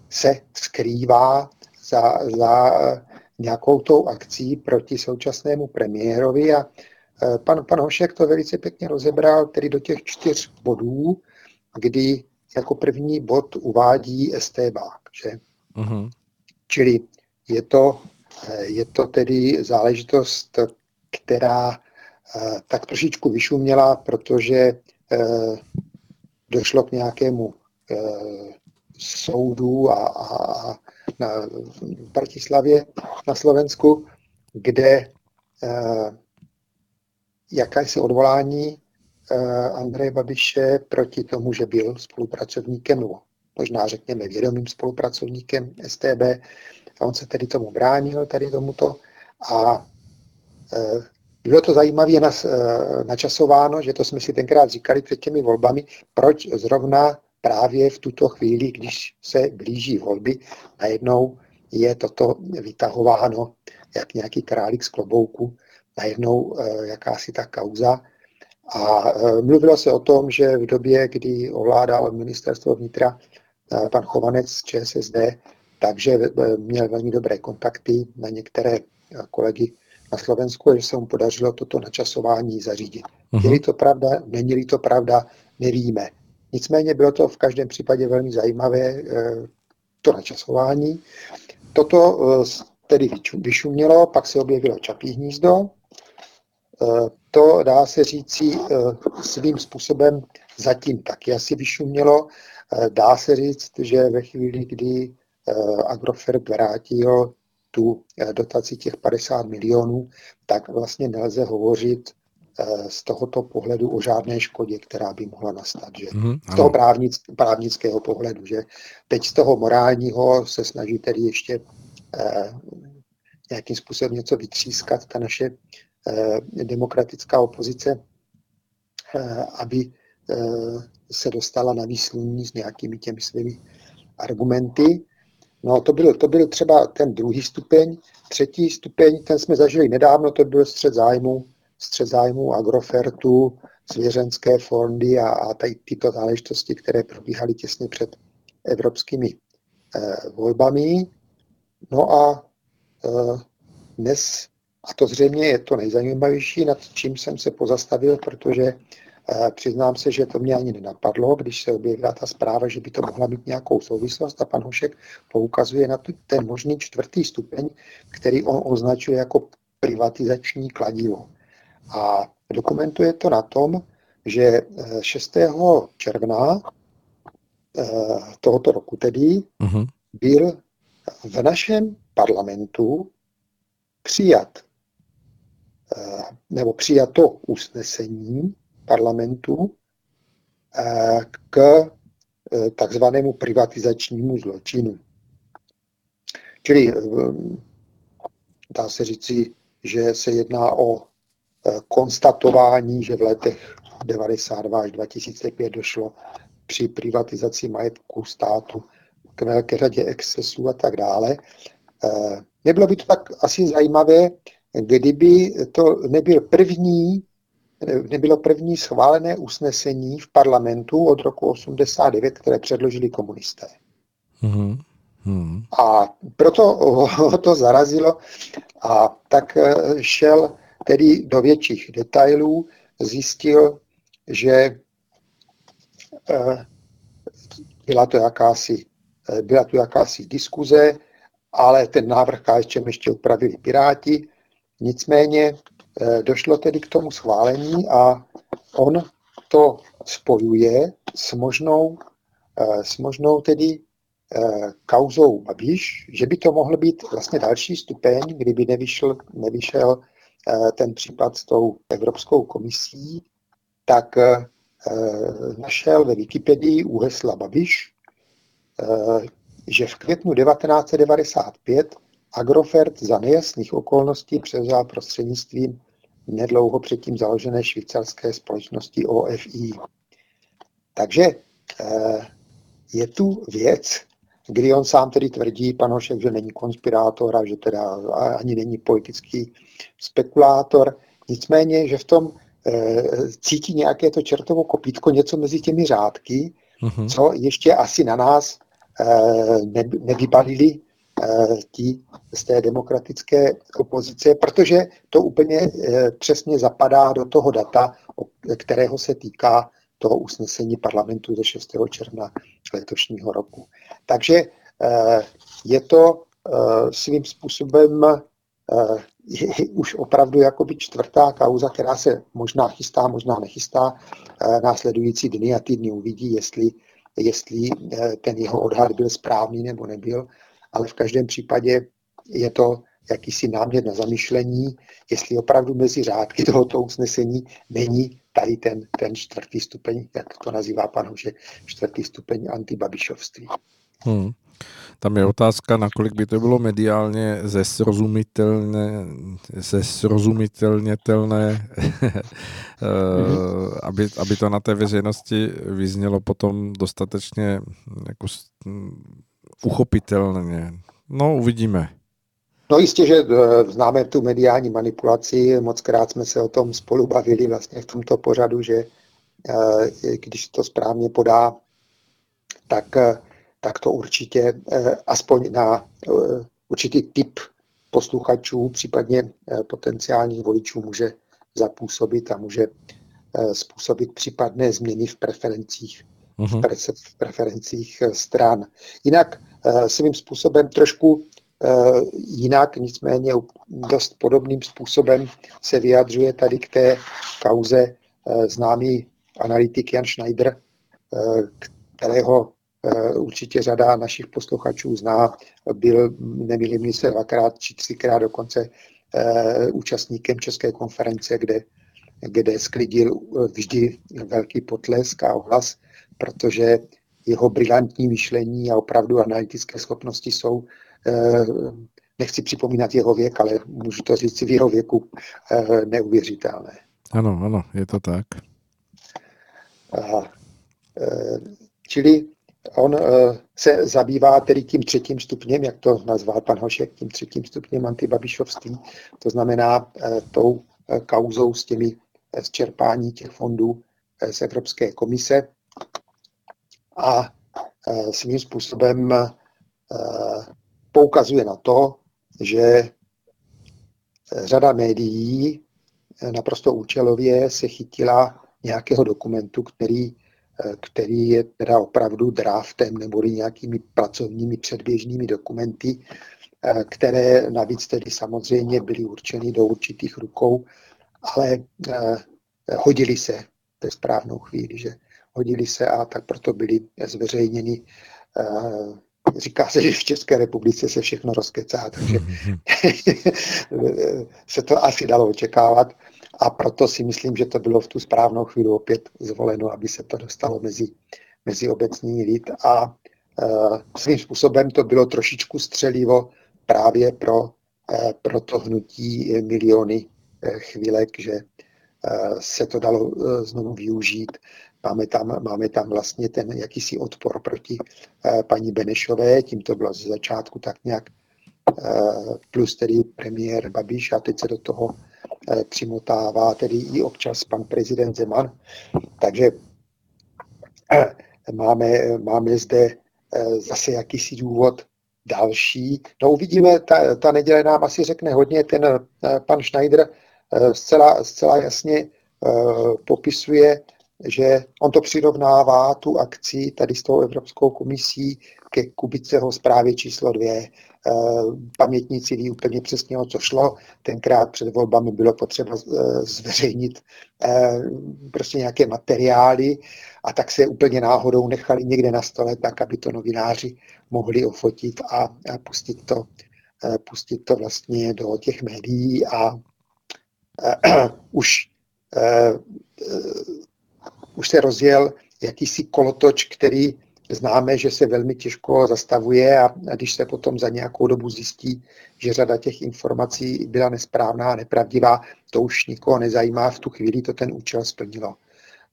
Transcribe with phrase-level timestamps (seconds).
[0.09, 1.51] se skrývá
[1.89, 3.05] za, za eh,
[3.39, 6.67] nějakou tou akcí proti současnému premiérovi a
[7.23, 11.21] eh, pan, pan Hošek to velice pěkně rozebral tedy do těch čtyř bodů,
[11.81, 12.25] kdy
[12.57, 15.39] jako první bod uvádí estébák, že?
[15.77, 16.11] Mhm.
[16.69, 17.01] Čili
[17.49, 18.01] je to,
[18.49, 20.59] eh, je to tedy záležitost,
[21.11, 21.73] která
[22.37, 24.57] eh, tak trošičku vyšuměla, protože
[25.13, 25.57] eh,
[26.51, 27.55] došlo k nějakému
[28.97, 30.79] eh, soudu a, a,
[31.19, 31.29] na
[31.81, 32.87] v Bratislavě
[33.29, 34.07] na Slovensku,
[34.53, 35.11] kde
[35.63, 36.17] eh,
[37.53, 38.79] jakési odvolání
[39.31, 43.19] eh, Andreje Babiše proti tomu, že byl spolupracovníkem, nebo
[43.59, 46.23] možná řekněme vědomým spolupracovníkem STB.
[47.01, 48.97] A on se tedy tomu bránil, tady tomuto.
[49.53, 49.87] A
[50.73, 51.05] eh,
[51.45, 52.13] bylo to zajímavé
[53.07, 55.85] načasováno, že to jsme si tenkrát říkali před těmi volbami,
[56.15, 60.39] proč zrovna právě v tuto chvíli, když se blíží volby,
[60.81, 61.39] najednou
[61.73, 63.55] je toto vytahováno
[63.97, 65.57] jak nějaký králík z klobouku,
[65.99, 68.01] najednou eh, jakási ta kauza.
[68.75, 74.03] A eh, mluvilo se o tom, že v době, kdy ovládal ministerstvo vnitra eh, pan
[74.03, 75.17] Chovanec z ČSSD,
[75.79, 76.19] takže
[76.59, 78.79] měl velmi dobré kontakty na některé
[79.31, 79.73] kolegy
[80.13, 83.03] na Slovensku, že se mu podařilo toto načasování zařídit.
[83.33, 83.45] Uh-huh.
[83.45, 85.27] Je-li to pravda, není-li to pravda,
[85.59, 86.09] nevíme.
[86.57, 89.03] Nicméně bylo to v každém případě velmi zajímavé
[90.03, 91.03] to načasování.
[91.73, 92.19] Toto
[92.87, 95.71] tedy vyšumělo, pak se objevilo Čapí hnízdo.
[97.31, 98.59] To dá se říci
[99.23, 100.23] svým způsobem
[100.57, 102.27] zatím taky asi vyšumělo.
[102.89, 105.15] Dá se říct, že ve chvíli, kdy
[105.87, 107.35] Agrofert vrátil
[107.71, 108.03] tu
[108.33, 110.11] dotaci těch 50 milionů,
[110.47, 112.11] tak vlastně nelze hovořit
[112.89, 115.91] z tohoto pohledu o žádné škodě, která by mohla nastat.
[115.99, 116.07] Že?
[116.15, 118.47] Mm, z toho právnic, právnického pohledu.
[118.47, 118.63] Že?
[119.09, 121.61] Teď z toho morálního se snaží tedy ještě
[122.19, 122.55] eh,
[123.51, 125.51] nějakým způsobem něco vytřískat, ta naše
[126.09, 128.05] eh, demokratická opozice,
[129.15, 129.93] eh, aby
[130.31, 130.37] eh,
[131.13, 133.61] se dostala na výsluní s nějakými těmi svými
[134.19, 135.05] argumenty.
[135.63, 137.97] No to byl, to byl třeba ten druhý stupeň.
[138.29, 141.47] Třetí stupeň, ten jsme zažili nedávno, to byl střed zájmu,
[141.79, 143.59] střed zájmu Agrofertu,
[143.93, 148.17] svěřenské fondy a, a tady tyto záležitosti, které probíhaly těsně před
[148.65, 149.35] evropskými
[149.97, 151.07] eh, volbami.
[151.91, 152.51] No a
[153.05, 153.41] eh,
[153.99, 154.49] dnes,
[154.85, 160.13] a to zřejmě je to nejzajímavější, nad čím jsem se pozastavil, protože eh, Přiznám se,
[160.13, 163.47] že to mě ani nenapadlo, když se objevila ta zpráva, že by to mohla mít
[163.47, 164.97] nějakou souvislost a pan Hošek
[165.33, 167.69] poukazuje na ten možný čtvrtý stupeň,
[168.11, 169.49] který on označuje jako
[169.81, 171.36] privatizační kladivo.
[171.89, 173.83] A dokumentuje to na tom,
[174.27, 174.63] že
[175.01, 175.37] 6.
[175.37, 175.51] Eh,
[175.97, 176.61] června
[177.79, 179.87] eh, tohoto roku tedy uh-huh.
[180.13, 180.59] byl
[181.25, 183.11] v našem parlamentu
[184.03, 184.59] přijat
[185.97, 189.75] eh, nebo přijato usnesení parlamentu
[191.51, 191.59] k
[192.75, 194.99] takzvanému privatizačnímu zločinu.
[196.63, 196.93] Čili
[198.71, 201.03] dá se říci, že se jedná o
[201.89, 206.13] konstatování, že v letech 92 až 2005 došlo
[206.67, 208.83] při privatizaci majetku státu
[209.35, 211.37] k velké řadě excesů a tak dále.
[212.05, 214.31] Eh, nebylo by to tak asi zajímavé,
[214.81, 217.23] kdyby to nebyl první,
[218.11, 223.67] nebylo první schválené usnesení v parlamentu od roku 89, které předložili komunisté.
[224.43, 224.79] Mm-hmm.
[225.79, 226.63] A proto
[227.07, 228.17] ho to zarazilo
[228.83, 230.57] a tak eh, šel
[230.87, 232.67] tedy do větších detailů,
[233.01, 233.81] zjistil,
[234.29, 234.79] že
[236.31, 236.67] eh,
[237.87, 238.87] byla to jakási,
[239.31, 240.99] eh, byla tu jakási diskuze,
[241.53, 244.29] ale ten návrh KSČM ještě upravili Piráti.
[244.81, 245.55] Nicméně
[246.01, 248.27] eh, došlo tedy k tomu schválení a
[248.77, 249.03] on
[249.49, 251.99] to spojuje s možnou,
[252.83, 253.79] s možnou tedy
[254.87, 260.03] kauzou Babiš, že by to mohl být vlastně další stupeň, kdyby nevyšel, nevyšel
[260.75, 263.23] ten případ s tou Evropskou komisí,
[263.85, 264.47] tak eh,
[265.59, 267.93] našel ve Wikipedii u hesla Babiš,
[268.83, 269.27] eh,
[269.67, 271.97] že v květnu 1995
[272.33, 275.81] Agrofert za nejasných okolností převzal prostřednictvím
[276.27, 279.71] nedlouho předtím založené švýcarské společnosti OFI.
[280.95, 281.25] Takže
[282.93, 284.01] je tu věc,
[284.49, 287.97] kdy on sám tedy tvrdí, pan Hošek, že není konspirátor a že teda
[288.39, 289.53] ani není politický
[289.99, 290.97] spekulátor.
[291.29, 292.33] Nicméně, že v tom
[292.67, 293.03] e,
[293.41, 296.53] cítí nějaké to čertovo kopítko, něco mezi těmi řádky,
[296.83, 297.09] uh-huh.
[297.09, 298.59] co ještě asi na nás
[299.01, 299.05] e,
[299.65, 300.79] ne, nevybalili e,
[301.71, 302.01] ti
[302.35, 305.71] z té demokratické opozice, protože to úplně e,
[306.11, 307.95] přesně zapadá do toho data,
[308.57, 311.77] kterého se týká toho usnesení parlamentu ze 6.
[311.91, 312.31] června
[312.75, 313.67] letošního roku.
[314.07, 314.43] Takže
[314.83, 315.23] eh,
[315.65, 316.53] je to eh,
[316.91, 318.17] svým způsobem eh,
[319.73, 323.95] už opravdu jakoby čtvrtá kauza, která se možná chystá, možná nechystá.
[324.63, 326.71] Následující dny a týdny uvidí, jestli,
[327.19, 327.71] jestli
[328.21, 330.27] ten jeho odhad byl správný nebo nebyl,
[330.73, 331.87] ale v každém případě
[332.29, 334.77] je to jakýsi námět na zamyšlení,
[335.11, 340.89] jestli opravdu mezi řádky tohoto usnesení není tady ten, ten čtvrtý stupeň, jak to nazývá
[340.89, 341.33] pan Hoše,
[341.67, 343.47] čtvrtý stupeň antibabišovství.
[344.05, 344.31] Hmm.
[344.99, 349.07] Tam je otázka, nakolik by to bylo mediálně zesrozumitelné,
[349.57, 352.23] zesrozumitelnětelné, mm-hmm.
[353.83, 357.61] aby, aby to na té veřejnosti vyznělo potom dostatečně
[358.09, 358.27] jako
[359.65, 360.73] uchopitelně.
[361.09, 361.96] No, uvidíme.
[362.71, 367.07] No jistě, že eh, známe tu mediální manipulaci, moc krát jsme se o tom spolu
[367.07, 368.85] bavili vlastně v tomto pořadu, že
[369.49, 371.57] eh, když to správně podá,
[372.69, 373.19] tak, eh,
[373.61, 374.61] tak to určitě
[375.07, 375.89] aspoň na
[376.69, 377.41] určitý typ
[377.91, 379.33] posluchačů, případně
[379.69, 381.13] potenciálních voličů může
[381.55, 382.67] zapůsobit a může
[383.53, 386.05] způsobit případné změny v preferencích,
[386.39, 386.93] uh-huh.
[386.95, 388.67] v preferencích stran.
[389.05, 389.41] Jinak
[389.87, 391.25] svým způsobem trošku
[392.15, 393.33] jinak, nicméně
[393.69, 395.27] dost podobným způsobem
[395.63, 396.97] se vyjadřuje tady k té
[397.43, 399.07] kauze eh, známý
[399.41, 401.43] analytik Jan Schneider, eh,
[401.97, 402.53] kterého
[403.15, 405.37] určitě řada našich posluchačů zná,
[405.73, 408.71] byl, nemýlím se, dvakrát či třikrát dokonce
[409.73, 411.61] účastníkem České konference, kde,
[412.21, 413.21] kde sklidil
[413.55, 415.77] vždy velký potlesk a ohlas,
[416.19, 416.79] protože
[417.27, 420.86] jeho brilantní myšlení a opravdu analytické schopnosti jsou Eh,
[422.19, 425.09] nechci připomínat jeho věk, ale můžu to říct v jeho věku
[425.51, 426.79] eh, neuvěřitelné.
[427.13, 428.27] Ano, ano, je to tak.
[429.93, 430.23] A,
[431.01, 431.41] eh,
[431.89, 432.27] čili
[432.75, 432.97] on
[433.57, 438.79] se zabývá tedy tím třetím stupněm, jak to nazval pan Hošek, tím třetím stupněm antibabišovství,
[439.19, 439.93] to znamená
[440.31, 440.63] tou
[441.07, 441.97] kauzou s těmi
[442.37, 443.83] s čerpání těch fondů
[444.31, 445.49] z Evropské komise
[446.97, 447.33] a
[448.11, 449.15] svým způsobem
[450.97, 451.95] poukazuje na to,
[452.41, 452.91] že
[454.45, 455.61] řada médií
[456.33, 460.17] naprosto účelově se chytila nějakého dokumentu, který,
[460.81, 466.01] který je teda opravdu draftem nebo nějakými pracovními předběžnými dokumenty,
[466.89, 470.65] které navíc tedy samozřejmě byly určeny do určitých rukou,
[471.23, 471.59] ale
[471.89, 472.17] eh,
[472.77, 473.45] hodili se
[473.85, 474.95] ve správnou chvíli, že
[475.33, 477.83] hodili se a tak proto byly zveřejněny
[478.41, 479.06] eh,
[479.37, 482.19] říká se, že v České republice se všechno rozkecá, takže
[484.47, 485.93] se to asi dalo očekávat.
[486.41, 490.03] A proto si myslím, že to bylo v tu správnou chvíli opět zvoleno, aby se
[490.03, 490.89] to dostalo mezi,
[491.47, 492.85] mezi obecní lid a
[493.43, 496.29] uh, svým způsobem to bylo trošičku střelivo
[496.67, 497.51] právě pro, uh,
[498.23, 501.33] pro to hnutí miliony uh, chvílek, že
[502.39, 503.11] se to dalo
[503.43, 504.33] znovu využít
[504.87, 507.79] Máme tam, máme tam vlastně ten jakýsi odpor proti
[508.25, 511.11] eh, paní Benešové, tím to bylo ze začátku tak nějak
[511.79, 511.93] eh,
[512.51, 514.95] plus tedy premiér Babiš a teď se do toho
[515.51, 518.53] eh, přimotává tedy i občas pan prezident Zeman.
[519.21, 519.51] Takže
[521.53, 522.97] máme, máme zde
[523.59, 524.87] zase jakýsi důvod
[525.27, 526.03] další.
[526.23, 529.07] No uvidíme, ta, ta neděle nám asi řekne hodně, ten
[529.47, 530.09] pan Schneider
[530.73, 532.09] zcela, zcela jasně
[533.07, 533.81] popisuje
[534.25, 538.39] že on to přirovnává tu akci tady s tou Evropskou komisí
[538.71, 540.71] ke Kubiceho zprávě číslo dvě.
[541.07, 541.13] Eh,
[541.79, 543.75] pamětníci ví úplně přesně, o co šlo.
[544.03, 547.01] Tenkrát před volbami bylo potřeba eh, zveřejnit
[547.45, 547.81] eh,
[548.33, 549.79] prostě nějaké materiály
[550.25, 553.77] a tak se úplně náhodou nechali někde na stole, tak aby to novináři
[554.11, 555.29] mohli ofotit a
[555.63, 556.25] pustit to,
[557.11, 559.53] pustit to vlastně do těch médií a
[561.31, 561.71] už
[564.37, 566.95] už se rozjel jakýsi kolotoč, který
[567.31, 571.83] známe, že se velmi těžko zastavuje a, když se potom za nějakou dobu zjistí,
[572.19, 577.23] že řada těch informací byla nesprávná a nepravdivá, to už nikoho nezajímá, v tu chvíli
[577.23, 578.35] to ten účel splnilo.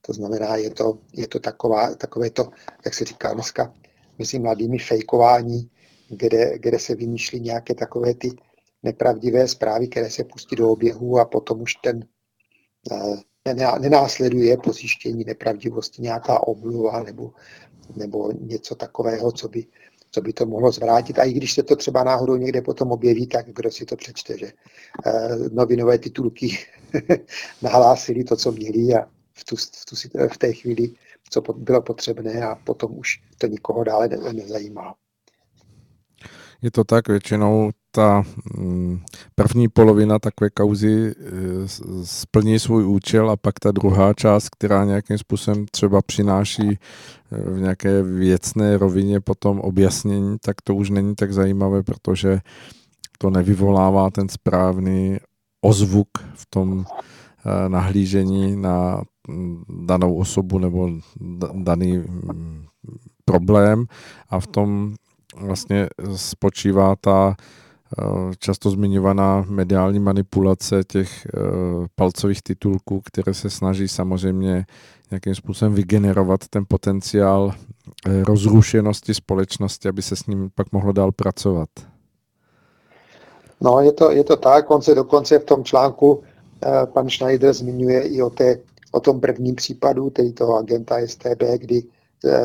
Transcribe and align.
To 0.06 0.12
znamená, 0.12 0.56
je 0.56 0.70
to, 0.70 0.98
je 1.12 1.28
to 1.28 1.38
taková, 1.38 1.94
takové 1.94 2.30
to, 2.30 2.48
jak 2.84 2.94
se 2.94 3.04
říká 3.04 3.34
dneska, 3.34 3.74
mezi 4.18 4.38
mladými 4.38 4.78
fejkování, 4.78 5.70
kde, 6.08 6.58
kde 6.58 6.78
se 6.78 6.94
vymýšlí 6.94 7.40
nějaké 7.40 7.74
takové 7.74 8.14
ty 8.14 8.30
nepravdivé 8.82 9.48
zprávy, 9.48 9.88
které 9.88 10.10
se 10.10 10.24
pustí 10.24 10.56
do 10.56 10.70
oběhu 10.70 11.18
a 11.18 11.24
potom 11.24 11.60
už 11.60 11.74
ten 11.74 12.04
eh, 12.92 13.16
nenásleduje 13.78 14.56
po 14.56 14.72
zjištění 14.72 15.24
nepravdivosti 15.24 16.02
nějaká 16.02 16.46
omluva 16.46 17.02
nebo, 17.02 17.32
nebo 17.96 18.32
něco 18.40 18.74
takového, 18.74 19.32
co 19.32 19.48
by, 19.48 19.66
co 20.10 20.20
by 20.20 20.32
to 20.32 20.46
mohlo 20.46 20.72
zvrátit. 20.72 21.18
A 21.18 21.22
i 21.22 21.32
když 21.32 21.54
se 21.54 21.62
to 21.62 21.76
třeba 21.76 22.04
náhodou 22.04 22.36
někde 22.36 22.62
potom 22.62 22.92
objeví, 22.92 23.26
tak 23.26 23.46
kdo 23.46 23.70
si 23.70 23.84
to 23.84 23.96
přečte, 23.96 24.38
že 24.38 24.52
eh, 25.06 25.36
novinové 25.52 25.98
titulky 25.98 26.58
nahlásili 27.62 28.24
to, 28.24 28.36
co 28.36 28.52
měli 28.52 28.94
a 28.94 29.08
v, 29.32 29.44
tu, 29.44 29.56
v, 29.56 29.84
tu, 29.88 29.96
v 30.32 30.38
té 30.38 30.52
chvíli, 30.52 30.90
co 31.30 31.40
bylo 31.40 31.82
potřebné 31.82 32.42
a 32.42 32.54
potom 32.54 32.98
už 32.98 33.20
to 33.38 33.46
nikoho 33.46 33.84
dále 33.84 34.08
ne, 34.08 34.32
nezajímá. 34.32 34.94
Je 36.62 36.70
to 36.70 36.84
tak, 36.84 37.08
většinou 37.08 37.70
ta 37.94 38.22
mm, 38.58 39.00
první 39.34 39.68
polovina 39.68 40.18
takové 40.18 40.50
kauzy 40.50 41.14
e, 41.14 41.14
splní 42.04 42.58
svůj 42.58 42.84
účel 42.84 43.30
a 43.30 43.36
pak 43.36 43.60
ta 43.60 43.72
druhá 43.72 44.14
část, 44.14 44.48
která 44.48 44.84
nějakým 44.84 45.18
způsobem 45.18 45.66
třeba 45.70 46.02
přináší 46.02 46.68
e, 46.70 46.78
v 47.50 47.60
nějaké 47.60 48.02
věcné 48.02 48.78
rovině 48.78 49.20
potom 49.20 49.60
objasnění, 49.60 50.36
tak 50.42 50.56
to 50.64 50.74
už 50.74 50.90
není 50.90 51.14
tak 51.14 51.32
zajímavé, 51.32 51.82
protože 51.82 52.40
to 53.18 53.30
nevyvolává 53.30 54.10
ten 54.10 54.28
správný 54.28 55.18
ozvuk 55.60 56.08
v 56.34 56.46
tom 56.50 56.84
eh, 56.84 57.68
nahlížení 57.68 58.56
na 58.56 59.02
mm, 59.28 59.64
danou 59.86 60.16
osobu 60.16 60.58
nebo 60.58 60.90
daný 61.52 61.98
mm, 61.98 62.64
problém. 63.24 63.86
A 64.30 64.40
v 64.40 64.46
tom 64.46 64.94
vlastně 65.40 65.88
spočívá 66.16 66.96
ta 67.00 67.36
Eh, 67.36 67.63
často 68.38 68.70
zmiňovaná 68.70 69.44
mediální 69.48 70.00
manipulace 70.00 70.84
těch 70.84 71.26
eh, 71.26 71.40
palcových 71.94 72.42
titulků, 72.42 73.00
které 73.04 73.34
se 73.34 73.50
snaží 73.50 73.88
samozřejmě 73.88 74.66
nějakým 75.10 75.34
způsobem 75.34 75.74
vygenerovat 75.74 76.48
ten 76.50 76.64
potenciál 76.68 77.52
eh, 78.06 78.24
rozrušenosti 78.24 79.14
společnosti, 79.14 79.88
aby 79.88 80.02
se 80.02 80.16
s 80.16 80.26
ním 80.26 80.50
pak 80.54 80.72
mohlo 80.72 80.92
dál 80.92 81.12
pracovat. 81.12 81.68
No, 83.60 83.80
je 83.80 83.92
to, 83.92 84.10
je 84.10 84.24
to 84.24 84.36
tak. 84.36 84.70
On 84.70 84.82
se 84.82 84.94
dokonce 84.94 85.38
v 85.38 85.44
tom 85.44 85.64
článku 85.64 86.22
pan 86.92 87.08
Schneider 87.10 87.52
zmiňuje 87.52 88.02
i 88.02 88.22
o, 88.22 88.30
té, 88.30 88.58
o 88.92 89.00
tom 89.00 89.20
prvním 89.20 89.54
případu, 89.54 90.10
tedy 90.10 90.32
toho 90.32 90.56
agenta 90.56 90.96
STB, 91.06 91.42
kdy 91.58 91.82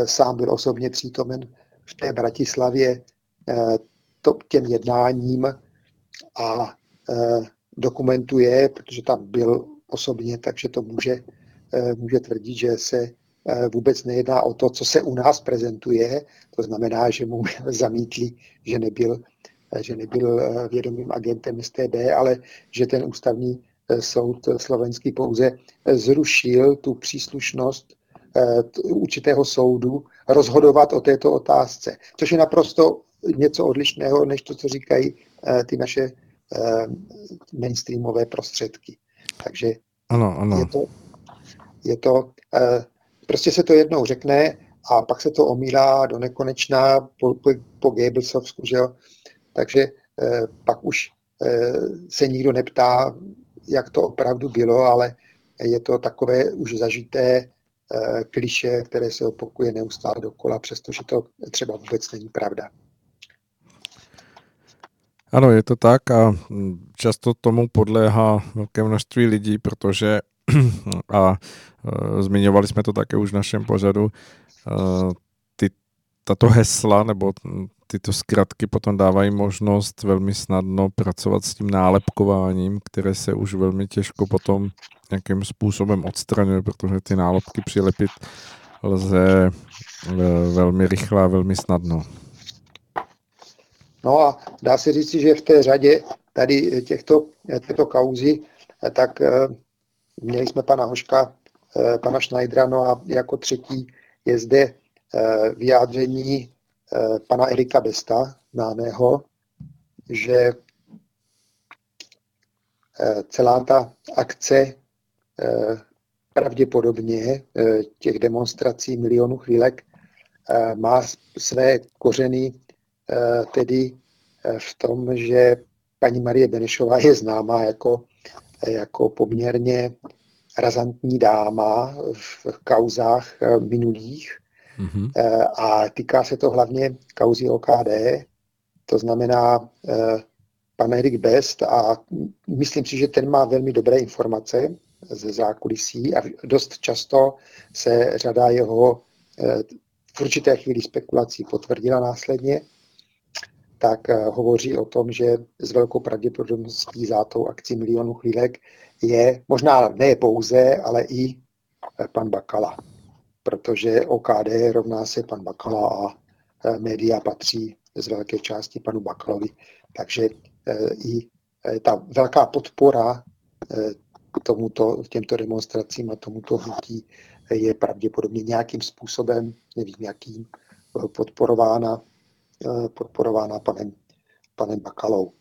sám 0.05 0.37
byl 0.37 0.53
osobně 0.53 0.89
přítomen 0.89 1.47
v 1.85 1.93
té 1.93 2.13
Bratislavě 2.13 3.01
to, 4.21 4.37
těm 4.47 4.65
jednáním 4.65 5.45
a 6.35 6.75
e, 7.09 7.15
dokumentuje, 7.77 8.69
protože 8.69 9.03
tam 9.03 9.25
byl 9.25 9.65
osobně, 9.87 10.37
takže 10.37 10.69
to 10.69 10.81
může, 10.81 11.23
e, 11.73 11.95
může 11.95 12.19
tvrdit, 12.19 12.55
že 12.55 12.77
se 12.77 12.97
e, 12.97 13.11
vůbec 13.73 14.03
nejedná 14.03 14.41
o 14.41 14.53
to, 14.53 14.69
co 14.69 14.85
se 14.85 15.01
u 15.01 15.15
nás 15.15 15.41
prezentuje, 15.41 16.25
to 16.55 16.63
znamená, 16.63 17.09
že 17.09 17.25
mu 17.25 17.43
zamítli, 17.65 18.31
že 18.65 18.79
nebyl, 18.79 19.21
že 19.81 19.95
nebyl 19.95 20.39
e, 20.39 20.67
vědomým 20.67 21.11
agentem 21.11 21.61
STB, 21.61 21.95
ale 22.17 22.37
že 22.71 22.87
ten 22.87 23.03
ústavní 23.03 23.63
e, 23.89 24.01
soud 24.01 24.47
slovenský 24.57 25.11
pouze 25.11 25.51
zrušil 25.91 26.75
tu 26.75 26.93
příslušnost 26.93 27.99
určitého 28.83 29.45
soudu 29.45 30.03
rozhodovat 30.27 30.93
o 30.93 31.01
této 31.01 31.33
otázce, 31.33 31.97
což 32.17 32.31
je 32.31 32.37
naprosto 32.37 33.01
něco 33.37 33.65
odlišného, 33.65 34.25
než 34.25 34.41
to, 34.41 34.55
co 34.55 34.67
říkají 34.67 35.15
eh, 35.47 35.63
ty 35.63 35.77
naše 35.77 36.01
eh, 36.01 36.87
mainstreamové 37.53 38.25
prostředky. 38.25 38.97
Takže 39.43 39.73
ano, 40.09 40.37
ano. 40.39 40.59
je 40.59 40.65
to, 40.65 40.85
je 41.83 41.97
to 41.97 42.31
eh, 42.55 42.85
prostě 43.27 43.51
se 43.51 43.63
to 43.63 43.73
jednou 43.73 44.05
řekne 44.05 44.57
a 44.91 45.01
pak 45.01 45.21
se 45.21 45.31
to 45.31 45.45
omílá 45.45 46.05
do 46.05 46.19
nekonečna 46.19 46.99
po, 46.99 47.33
po, 47.33 47.49
po 47.79 47.89
Goebbelsovsku, 47.89 48.61
že 48.65 48.75
jo? 48.75 48.95
takže 49.53 49.87
pak 50.65 50.85
už 50.85 51.09
se 52.09 52.27
nikdo 52.27 52.51
neptá, 52.51 53.15
jak 53.67 53.89
to 53.89 54.01
opravdu 54.01 54.49
bylo, 54.49 54.77
ale 54.79 55.15
je 55.61 55.79
to 55.79 55.97
takové 55.97 56.51
už 56.51 56.77
zažité 56.77 57.49
kliše, 58.31 58.81
které 58.81 59.11
se 59.11 59.25
opakuje 59.25 59.71
neustále 59.71 60.15
dokola, 60.21 60.59
přestože 60.59 60.99
to 61.05 61.23
třeba 61.51 61.77
vůbec 61.77 62.11
není 62.11 62.29
pravda. 62.29 62.69
Ano, 65.31 65.51
je 65.51 65.63
to 65.63 65.75
tak 65.75 66.11
a 66.11 66.35
často 66.95 67.33
tomu 67.33 67.67
podléhá 67.67 68.43
velké 68.55 68.83
množství 68.83 69.25
lidí, 69.25 69.57
protože 69.57 70.19
a 71.13 71.37
e, 72.17 72.23
zmiňovali 72.23 72.67
jsme 72.67 72.83
to 72.83 72.93
také 72.93 73.17
už 73.17 73.31
v 73.31 73.35
našem 73.35 73.65
pořadu, 73.65 74.07
e, 74.07 74.71
ty, 75.55 75.69
tato 76.23 76.49
hesla 76.49 77.03
nebo 77.03 77.33
tyto 77.87 78.13
zkratky 78.13 78.67
potom 78.67 78.97
dávají 78.97 79.31
možnost 79.31 80.03
velmi 80.03 80.33
snadno 80.33 80.89
pracovat 80.89 81.45
s 81.45 81.55
tím 81.55 81.69
nálepkováním, 81.69 82.79
které 82.85 83.15
se 83.15 83.33
už 83.33 83.53
velmi 83.53 83.87
těžko 83.87 84.27
potom 84.27 84.69
nějakým 85.11 85.45
způsobem 85.45 86.05
odstraňuje, 86.05 86.61
protože 86.61 87.01
ty 87.03 87.15
nálepky 87.15 87.61
přilepit 87.65 88.11
lze 88.83 89.51
e, 90.07 90.13
velmi 90.53 90.87
rychle 90.87 91.23
a 91.23 91.27
velmi 91.27 91.55
snadno. 91.55 92.03
No 94.03 94.19
a 94.19 94.37
dá 94.63 94.77
se 94.77 94.93
říct, 94.93 95.11
že 95.13 95.35
v 95.35 95.41
té 95.41 95.63
řadě 95.63 96.03
tady 96.33 96.81
těchto, 96.81 97.25
těchto 97.67 97.85
kauzy, 97.85 98.39
tak 98.93 99.21
eh, 99.21 99.47
měli 100.21 100.47
jsme 100.47 100.63
pana 100.63 100.85
Hoška, 100.85 101.35
eh, 101.77 101.97
pana 101.97 102.19
Schneidera, 102.19 102.67
no 102.67 102.81
a 102.81 103.01
jako 103.05 103.37
třetí 103.37 103.87
je 104.25 104.39
zde 104.39 104.73
eh, 105.15 105.49
vyjádření 105.49 106.53
pana 107.27 107.45
Erika 107.45 107.81
Besta, 107.81 108.35
známého, 108.53 109.23
že 110.09 110.51
celá 113.29 113.63
ta 113.63 113.93
akce 114.15 114.73
pravděpodobně 116.33 117.43
těch 117.99 118.19
demonstrací 118.19 118.97
milionů 118.97 119.37
chvílek 119.37 119.83
má 120.75 121.01
své 121.37 121.79
kořeny 121.99 122.53
Eh, 122.53 122.68
tedy 123.53 123.91
eh, 124.45 124.59
v 124.59 124.75
tom, 124.77 125.17
že 125.17 125.57
paní 125.99 126.21
Marie 126.21 126.47
Benešová 126.47 126.97
je 126.97 127.15
známá 127.15 127.63
jako, 127.63 128.03
eh, 128.67 128.71
jako 128.71 129.09
poměrně 129.09 129.91
razantní 130.57 131.19
dáma 131.19 131.95
v 132.13 132.47
kauzách 132.63 133.33
minulých. 133.59 134.37
Mm-hmm. 134.79 135.11
a 135.57 135.89
týká 135.89 136.23
se 136.23 136.37
to 136.37 136.49
hlavně 136.49 136.95
kauzy 137.15 137.49
OKD, 137.49 137.89
to 138.85 138.99
znamená 138.99 139.69
pan 140.75 140.93
Erik 140.93 141.15
Best 141.15 141.63
a 141.63 141.97
myslím 142.47 142.85
si, 142.85 142.97
že 142.97 143.07
ten 143.07 143.29
má 143.29 143.45
velmi 143.45 143.73
dobré 143.73 143.97
informace 143.97 144.75
ze 145.09 145.33
zákulisí 145.33 146.15
a 146.15 146.21
dost 146.43 146.79
často 146.79 147.35
se 147.73 148.11
řada 148.15 148.49
jeho 148.49 149.01
v 150.15 150.21
určité 150.21 150.55
chvíli 150.55 150.81
spekulací 150.81 151.43
potvrdila 151.43 151.99
následně 151.99 152.61
tak 153.79 154.09
eh, 154.09 154.25
hovoří 154.25 154.77
o 154.77 154.85
tom, 154.85 155.11
že 155.11 155.37
s 155.59 155.71
velkou 155.71 155.99
pravděpodobností 155.99 157.05
za 157.05 157.23
tou 157.23 157.47
akcí 157.47 157.75
milionu 157.75 158.13
chvílek 158.13 158.57
je 159.03 159.43
možná 159.47 159.89
ne 159.89 160.15
pouze, 160.15 160.75
ale 160.75 161.03
i 161.03 161.37
eh, 161.99 162.07
pan 162.11 162.29
Bakala. 162.29 162.77
Protože 163.43 164.01
OKD 164.01 164.49
rovná 164.71 165.05
se 165.05 165.23
pan 165.23 165.43
Bakala 165.43 165.87
a 165.89 166.17
eh, 166.65 166.79
média 166.79 167.19
patří 167.19 167.75
z 167.95 168.07
velké 168.07 168.39
části 168.39 168.79
panu 168.79 168.99
Bakalovi. 168.99 169.47
Takže 169.97 170.29
i 171.05 171.27
ta 171.81 171.95
velká 171.95 172.45
podpora 172.45 173.23
tomuto, 174.43 175.03
těmto 175.09 175.37
demonstracím 175.37 176.11
a 176.11 176.15
tomuto 176.15 176.57
hnutí 176.57 177.05
je 177.51 177.73
pravděpodobně 177.73 178.43
nějakým 178.43 178.81
způsobem, 178.81 179.53
nevím 179.77 179.95
jakým, 179.99 180.45
podporována 181.15 182.01
podporována 182.93 183.59
panem, 183.59 183.91
panem 184.55 184.79
Bakalou. 184.79 185.31